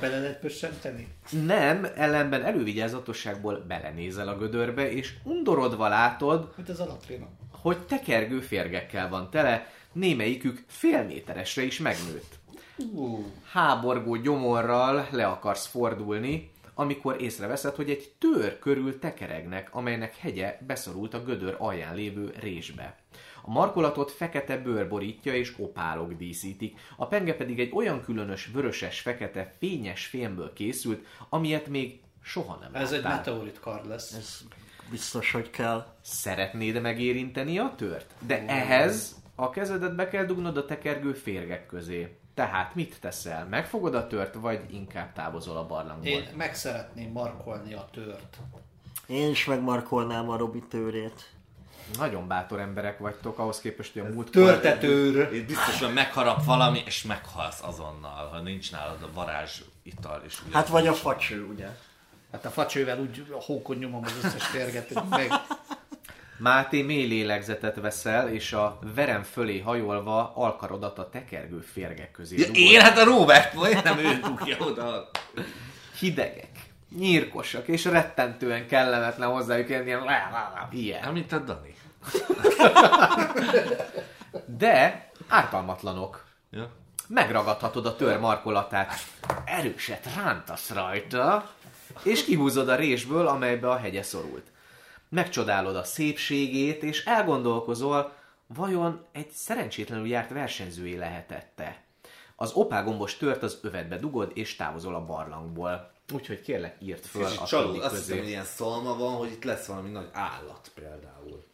Bele 0.00 0.20
lehet 0.20 0.40
pössenteni? 0.40 1.08
Nem, 1.30 1.86
ellenben 1.94 2.44
elővigyázatosságból 2.44 3.64
belenézel 3.68 4.28
a 4.28 4.36
gödörbe, 4.36 4.90
és 4.90 5.14
undorodva 5.24 5.88
látod, 5.88 6.52
Mit 6.56 6.68
ez 6.68 6.80
a 6.80 6.86
latrina? 6.86 7.26
hogy 7.50 7.78
tekergő 7.78 8.40
férgekkel 8.40 9.08
van 9.08 9.30
tele, 9.30 9.72
némelyikük 9.92 10.64
fél 10.66 11.02
méteresre 11.04 11.62
is 11.62 11.78
megnőtt. 11.78 12.34
Uh, 12.92 13.24
Háborgó 13.52 14.14
gyomorral 14.16 15.08
le 15.10 15.26
akarsz 15.26 15.66
fordulni, 15.66 16.50
amikor 16.74 17.22
észreveszed, 17.22 17.74
hogy 17.74 17.90
egy 17.90 18.12
tör 18.18 18.58
körül 18.58 18.98
tekeregnek, 18.98 19.68
amelynek 19.74 20.16
hegye 20.16 20.58
beszorult 20.66 21.14
a 21.14 21.22
gödör 21.22 21.56
alján 21.58 21.94
lévő 21.94 22.34
résbe. 22.40 22.96
A 23.46 23.50
markolatot 23.50 24.10
fekete 24.10 24.56
bőr 24.58 24.88
borítja 24.88 25.34
és 25.34 25.54
opálok 25.58 26.12
díszítik, 26.12 26.80
a 26.96 27.06
penge 27.06 27.34
pedig 27.34 27.60
egy 27.60 27.70
olyan 27.74 28.02
különös 28.02 28.46
vöröses-fekete 28.46 29.54
fényes 29.58 30.06
fémből 30.06 30.52
készült, 30.52 31.06
amilyet 31.28 31.68
még 31.68 32.00
soha 32.22 32.58
nem 32.60 32.74
ez 32.74 32.92
egy 32.92 33.02
láttál. 33.02 33.16
meteorit 33.16 33.60
kard 33.60 33.88
lesz. 33.88 34.12
Ez 34.12 34.44
biztos, 34.90 35.32
hogy 35.32 35.50
kell. 35.50 35.86
Szeretnéd 36.00 36.80
megérinteni 36.80 37.58
a 37.58 37.72
tört? 37.76 38.14
De 38.26 38.46
ehhez 38.46 39.16
a 39.34 39.50
kezedet 39.50 39.94
be 39.94 40.08
kell 40.08 40.24
dugnod 40.24 40.56
a 40.56 40.64
tekergő 40.64 41.12
férgek 41.12 41.66
közé. 41.66 42.16
Tehát 42.34 42.74
mit 42.74 43.00
teszel? 43.00 43.46
Megfogod 43.46 43.94
a 43.94 44.06
tört, 44.06 44.34
vagy 44.34 44.60
inkább 44.70 45.12
távozol 45.12 45.56
a 45.56 45.66
barlangból? 45.66 46.08
Én 46.08 46.28
meg 46.36 46.54
szeretném 46.54 47.12
markolni 47.12 47.74
a 47.74 47.88
tört. 47.92 48.38
Én 49.06 49.30
is 49.30 49.44
megmarkolnám 49.44 50.28
a 50.28 50.36
Robi 50.36 50.62
tőrét. 50.68 51.35
Nagyon 51.98 52.28
bátor 52.28 52.60
emberek 52.60 52.98
vagytok, 52.98 53.38
ahhoz 53.38 53.60
képest, 53.60 53.92
hogy 53.92 54.02
a 54.02 54.12
múlt 54.12 54.30
Törtetőr. 54.30 55.34
Itt 55.34 55.46
biztosan 55.46 55.92
megharap 55.92 56.44
valami, 56.44 56.82
és 56.86 57.02
meghalsz 57.02 57.62
azonnal, 57.62 58.28
ha 58.28 58.40
nincs 58.40 58.72
nálad 58.72 59.02
a 59.02 59.08
varázs 59.14 59.60
ital. 59.82 60.22
És 60.26 60.42
ugye 60.46 60.56
Hát 60.56 60.68
vagy 60.68 60.86
a 60.86 60.92
facső, 60.92 61.44
ugye? 61.44 61.68
Hát 62.32 62.44
a 62.44 62.50
facsővel 62.50 62.98
úgy 63.00 63.26
a 63.30 63.42
hókon 63.42 63.76
nyomom 63.76 64.04
az 64.04 64.24
összes 64.24 64.46
férget, 64.46 64.92
hogy 64.92 65.08
meg... 65.08 65.32
Máté 66.38 66.82
mély 66.82 67.06
lélegzetet 67.06 67.80
veszel, 67.80 68.28
és 68.28 68.52
a 68.52 68.78
verem 68.94 69.22
fölé 69.22 69.58
hajolva 69.60 70.32
alkarodat 70.34 70.98
a 70.98 71.08
tekergő 71.08 71.60
férgek 71.60 72.10
közé 72.10 72.36
Ja, 72.38 72.46
én 72.52 72.80
hát 72.80 72.98
a 72.98 73.04
Robert, 73.04 73.52
vagy 73.52 73.78
nem 73.84 73.98
ő 73.98 74.18
dugja 74.20 74.56
oda. 74.58 75.10
Hidegek, 75.98 76.55
nyírkosak, 76.96 77.68
és 77.68 77.84
rettentően 77.84 78.66
kellemetlen 78.66 79.28
hozzájuk 79.28 79.68
ilyen, 79.68 79.86
ilyen, 79.86 80.02
ilyen. 80.70 81.00
Nem, 81.00 81.12
mint 81.12 81.32
a 81.32 81.38
Dani. 81.38 81.74
De 84.44 85.08
ártalmatlanok. 85.28 86.24
Ja. 86.50 86.70
Megragadhatod 87.08 87.86
a 87.86 87.96
tör 87.96 88.18
markolatát, 88.18 88.92
erőset 89.44 90.14
rántasz 90.14 90.70
rajta, 90.70 91.50
és 92.02 92.24
kihúzod 92.24 92.68
a 92.68 92.76
résből, 92.76 93.26
amelybe 93.26 93.70
a 93.70 93.76
hegye 93.76 94.02
szorult. 94.02 94.46
Megcsodálod 95.08 95.76
a 95.76 95.84
szépségét, 95.84 96.82
és 96.82 97.04
elgondolkozol, 97.04 98.12
vajon 98.46 99.06
egy 99.12 99.30
szerencsétlenül 99.30 100.06
járt 100.06 100.30
versenyzői 100.30 100.96
lehetette. 100.96 101.84
Az 102.36 102.52
opálgombos 102.52 103.16
tört 103.16 103.42
az 103.42 103.58
övedbe 103.62 103.96
dugod, 103.96 104.30
és 104.34 104.56
távozol 104.56 104.94
a 104.94 105.04
barlangból. 105.04 105.94
Úgyhogy 106.12 106.40
kérlek, 106.40 106.76
írd 106.82 107.04
föl 107.04 107.24
Kicsit 107.24 107.40
a 107.40 107.46
többi 107.46 107.78
azt 107.78 107.96
hiszem, 107.96 108.18
hogy 108.18 108.28
ilyen 108.28 108.44
szalma 108.44 108.96
van, 108.96 109.14
hogy 109.14 109.30
itt 109.30 109.44
lesz 109.44 109.66
valami 109.66 109.90
nagy 109.90 110.08
állat 110.12 110.70
például. 110.74 111.44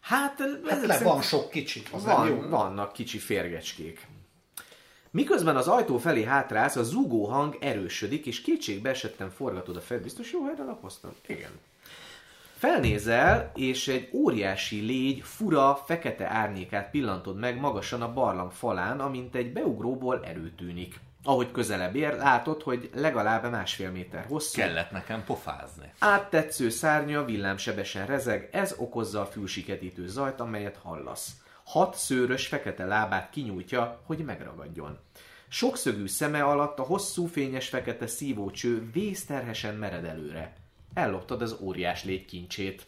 Hát, 0.00 0.38
Hát 0.66 0.86
le, 0.86 0.98
van 0.98 1.22
sok 1.22 1.50
kicsi. 1.50 1.82
Van, 1.90 2.28
jó. 2.28 2.48
vannak 2.48 2.92
kicsi 2.92 3.18
férgecskék. 3.18 4.06
Miközben 5.10 5.56
az 5.56 5.68
ajtó 5.68 5.98
felé 5.98 6.24
hátrálsz, 6.24 6.76
a 6.76 6.82
zúgó 6.82 7.24
hang 7.24 7.56
erősödik, 7.60 8.26
és 8.26 8.40
kétségbe 8.40 8.90
esetten 8.90 9.30
forgatod 9.30 9.76
a 9.76 9.80
fejed. 9.80 10.02
Biztos 10.02 10.32
jó 10.32 10.44
helyre 10.44 10.64
lapoztam? 10.64 11.10
Igen. 11.26 11.50
Felnézel, 12.56 13.52
és 13.54 13.88
egy 13.88 14.08
óriási 14.12 14.80
légy 14.80 15.20
fura, 15.20 15.82
fekete 15.86 16.26
árnyékát 16.26 16.90
pillantod 16.90 17.38
meg 17.38 17.60
magasan 17.60 18.02
a 18.02 18.12
barlang 18.12 18.52
falán, 18.52 19.00
amint 19.00 19.34
egy 19.34 19.52
beugróból 19.52 20.24
erőtűnik. 20.24 21.00
Ahogy 21.26 21.50
közelebb 21.50 21.94
ér, 21.94 22.16
látod, 22.16 22.62
hogy 22.62 22.90
legalább 22.94 23.50
másfél 23.50 23.90
méter 23.90 24.24
hosszú. 24.24 24.60
Kellett 24.60 24.90
nekem 24.90 25.24
pofázni. 25.24 25.92
Áttetsző 25.98 26.68
szárnya 26.68 27.24
villámsebesen 27.24 28.06
rezeg, 28.06 28.48
ez 28.52 28.74
okozza 28.78 29.20
a 29.20 29.26
fülsiketítő 29.26 30.08
zajt, 30.08 30.40
amelyet 30.40 30.78
hallasz. 30.82 31.30
Hat 31.64 31.96
szőrös 31.96 32.46
fekete 32.46 32.84
lábát 32.84 33.30
kinyújtja, 33.30 34.00
hogy 34.04 34.18
megragadjon. 34.18 34.98
Sokszögű 35.48 36.06
szeme 36.06 36.44
alatt 36.44 36.78
a 36.78 36.82
hosszú 36.82 37.26
fényes 37.26 37.68
fekete 37.68 38.06
szívócső 38.06 38.90
vészterhesen 38.92 39.74
mered 39.74 40.04
előre. 40.04 40.52
elloptad 40.94 41.42
az 41.42 41.56
óriás 41.60 42.04
légykincsét. 42.04 42.86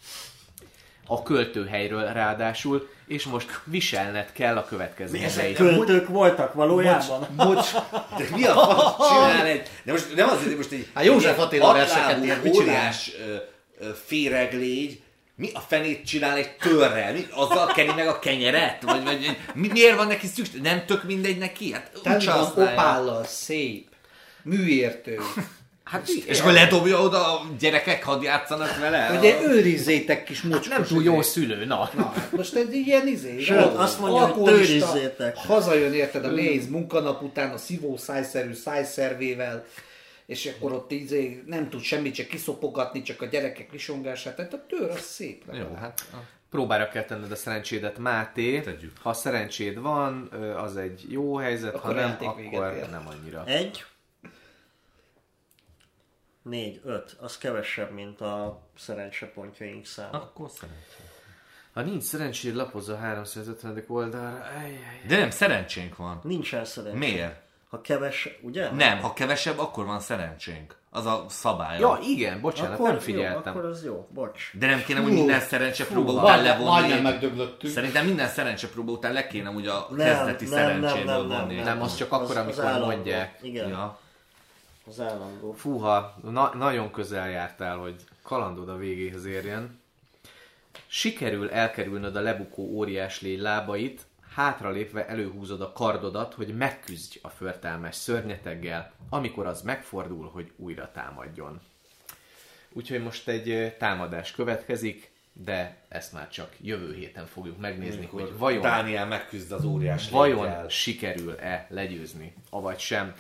A 1.10 1.22
költőhelyről 1.22 2.12
ráadásul, 2.12 2.89
és 3.06 3.24
most 3.24 3.60
viselned 3.64 4.32
kell 4.32 4.56
a 4.56 4.64
következményeit. 4.64 5.56
Költők 5.56 6.09
voltak 6.09 6.52
valójában? 6.55 7.26
Bocs, 7.36 7.72
De 8.18 8.24
mi 8.35 8.44
a 8.44 8.55
fasz 8.55 9.09
csinál 9.09 9.47
egy... 9.47 9.70
De 9.85 9.93
most 9.93 10.14
nem 10.14 10.28
azért, 10.28 10.47
hogy 10.47 10.56
most 10.56 10.72
egy... 10.72 10.89
Hát 10.94 11.05
József 11.05 11.39
Attila 11.39 11.72
verseket 11.72 12.24
írt, 12.24 12.43
mit 12.43 12.56
óriás 12.56 13.10
féreglégy, 14.05 15.01
mi 15.35 15.51
a 15.55 15.60
fenét 15.60 16.06
csinál 16.06 16.36
egy 16.36 16.56
törrel? 16.56 17.12
Mi, 17.12 17.26
azzal 17.30 17.66
keni 17.66 17.93
meg 17.93 18.09
a 18.09 18.18
kenyeret? 18.18 18.82
Vagy, 18.82 19.05
vagy 19.05 19.36
mi, 19.55 19.68
miért 19.68 19.97
van 19.97 20.06
neki 20.06 20.26
szükség? 20.26 20.60
Nem 20.60 20.86
tök 20.86 21.05
mindegy 21.05 21.39
neki? 21.39 21.72
Hát 21.72 21.90
Tele 22.02 22.35
van 22.35 22.66
opállal, 22.66 23.24
szép, 23.24 23.89
műértő. 24.43 25.20
Hát, 25.90 26.09
és 26.09 26.40
akkor 26.40 26.52
ledobja 26.52 27.01
oda 27.01 27.39
a 27.39 27.47
gyerekek, 27.59 28.05
hadd 28.05 28.23
játszanak 28.23 28.78
vele? 28.78 29.19
Ugye 29.19 29.43
őrizzétek 29.43 30.24
kis 30.24 30.43
mocskos. 30.43 30.69
Nem 30.69 30.85
túl 30.85 31.02
jó 31.02 31.23
szülő, 31.23 31.65
na. 31.65 31.90
Na, 31.97 32.12
most 32.31 32.55
egy 32.55 32.74
ilyen 32.74 33.06
izé. 33.06 33.40
Sőt, 33.40 33.74
azt 33.74 34.01
mondja, 34.01 34.27
hogy 34.27 34.43
tőrizzétek. 34.52 35.36
Hazajön 35.36 35.93
érted 35.93 36.24
a 36.24 36.31
néz 36.31 36.69
munkanap 36.69 37.23
után 37.23 37.51
a 37.51 37.56
szívó 37.56 37.97
szájszerű 37.97 38.52
szájszervével, 38.52 39.65
és 40.27 40.47
akkor 40.56 40.73
ott 40.73 40.90
izé 40.90 41.43
nem 41.47 41.69
tud 41.69 41.81
semmit 41.81 42.15
csak 42.15 42.27
kiszopogatni, 42.27 43.02
csak 43.02 43.23
a 43.23 43.27
gyerekek 43.27 43.73
lisongását. 43.73 44.36
Tehát 44.36 44.52
a 44.52 44.65
tőr 44.69 44.90
az 44.90 45.01
szép. 45.01 45.43
Jó, 45.52 45.74
hát 45.81 46.05
próbára 46.51 46.89
kell 46.89 47.05
tenned 47.05 47.32
a 47.32 47.36
szerencsédet, 47.36 47.98
Máté. 47.98 48.60
Tegyük. 48.60 48.93
Ha 49.02 49.12
szerencséd 49.12 49.81
van, 49.81 50.31
az 50.65 50.77
egy 50.77 51.05
jó 51.09 51.36
helyzet, 51.36 51.74
Akkor 51.74 51.94
ha 51.94 52.01
nem, 52.01 52.16
véget 52.20 52.55
akkor 52.55 52.74
ér. 52.77 52.90
nem 52.90 53.09
annyira. 53.09 53.44
Egy, 53.47 53.85
négy, 56.43 56.81
öt. 56.85 57.16
Az 57.20 57.39
kevesebb, 57.39 57.90
mint 57.93 58.20
a 58.20 58.60
szerencsepontjaink 58.78 59.86
száma. 59.86 60.10
Akkor 60.19 60.51
szerencsé. 60.51 61.02
Ha 61.73 61.81
nincs 61.81 62.02
szerencséd, 62.02 62.55
lapozz 62.55 62.89
a 62.89 62.97
350. 62.97 63.85
oldalra. 63.89 64.43
De 65.06 65.19
nem, 65.19 65.31
szerencsénk 65.31 65.97
van. 65.97 66.20
Nincsen 66.23 66.65
szerencsé. 66.65 66.98
Miért? 66.98 67.40
Ha 67.70 67.81
keves, 67.81 68.28
ugye? 68.43 68.70
Nem, 68.70 68.98
ha 68.98 69.12
kevesebb, 69.12 69.59
akkor 69.59 69.85
van 69.86 70.01
szerencsénk. 70.01 70.77
Az 70.90 71.06
a 71.06 71.24
szabály. 71.28 71.78
Ja, 71.81 71.98
igen, 72.02 72.40
bocsánat, 72.40 72.73
akkor 72.78 72.89
nem 72.89 72.98
figyeltem. 72.98 73.43
Jó, 73.55 73.59
akkor 73.60 73.70
az 73.70 73.85
jó, 73.85 74.09
bocs. 74.15 74.51
De 74.59 74.66
nem 74.66 74.82
kéne, 74.85 75.01
hogy 75.01 75.12
minden 75.12 75.40
szerencse 75.40 75.86
próba 75.86 76.12
után 76.12 76.43
levonni. 76.43 76.65
majdnem 76.70 77.02
megdöglöttünk. 77.02 77.73
Szerintem 77.73 78.05
minden 78.06 78.28
szerencse 78.28 78.69
próba 78.69 78.93
után 78.93 79.12
le 79.12 79.27
kéne 79.27 79.51
úgy 79.51 79.66
a 79.66 79.86
Nem, 79.90 80.06
kezdeti 80.06 80.44
nem, 80.44 80.52
szerencséből 80.55 81.05
nem, 81.05 81.27
nem, 81.27 81.40
vonni. 81.40 81.55
nem, 81.55 81.65
Nem, 81.65 81.82
az 81.82 81.97
csak 81.97 82.12
akkor, 82.12 82.24
Az- 82.24 82.31
az 82.31 82.36
amikor 82.36 82.65
állandó. 82.65 82.86
mondják. 82.86 83.39
Igen. 83.43 83.69
Ja. 83.69 83.98
Az 84.89 85.01
állandó. 85.01 85.52
Fúha, 85.52 86.15
na- 86.23 86.55
nagyon 86.55 86.90
közel 86.90 87.31
jártál, 87.31 87.77
hogy 87.77 87.94
kalandod 88.23 88.69
a 88.69 88.77
végéhez 88.77 89.24
érjen. 89.24 89.81
Sikerül 90.86 91.51
elkerülnöd 91.51 92.16
a 92.16 92.20
lebukó 92.20 92.62
óriás 92.62 93.20
légy 93.20 93.40
lábait, 93.40 94.06
hátralépve 94.35 95.06
előhúzod 95.06 95.60
a 95.60 95.73
kardodat, 95.73 96.35
hogy 96.35 96.56
megküzdj 96.56 97.19
a 97.23 97.28
förtelmes 97.28 97.94
szörnyeteggel, 97.94 98.93
amikor 99.09 99.47
az 99.47 99.62
megfordul, 99.62 100.31
hogy 100.32 100.52
újra 100.56 100.90
támadjon. 100.93 101.60
Úgyhogy 102.73 103.02
most 103.02 103.28
egy 103.28 103.77
támadás 103.78 104.32
következik, 104.32 105.10
de 105.32 105.77
ezt 105.89 106.12
már 106.12 106.28
csak 106.28 106.56
jövő 106.60 106.94
héten 106.94 107.27
fogjuk 107.27 107.59
megnézni, 107.59 108.06
hogy 108.06 108.39
vajon 108.39 108.62
Dániel 108.62 109.06
megküzd 109.06 109.52
az 109.52 109.65
óriás 109.65 110.10
vajon 110.10 110.43
légyel. 110.44 110.69
sikerül-e 110.69 111.66
legyőzni, 111.70 112.35
avagy 112.51 112.78
sem. 112.78 113.15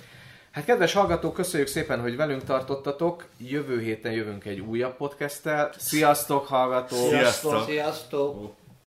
Hát 0.58 0.66
kedves 0.66 0.92
hallgatók, 0.92 1.34
köszönjük 1.34 1.68
szépen, 1.68 2.00
hogy 2.00 2.16
velünk 2.16 2.44
tartottatok. 2.44 3.26
Jövő 3.38 3.80
héten 3.80 4.12
jövünk 4.12 4.44
egy 4.44 4.60
újabb 4.60 4.96
podcasttel. 4.96 5.70
Sziasztok, 5.76 6.46
hallgatók! 6.46 7.08
Sziasztok! 7.08 7.64
Sziasztok! 7.64 8.54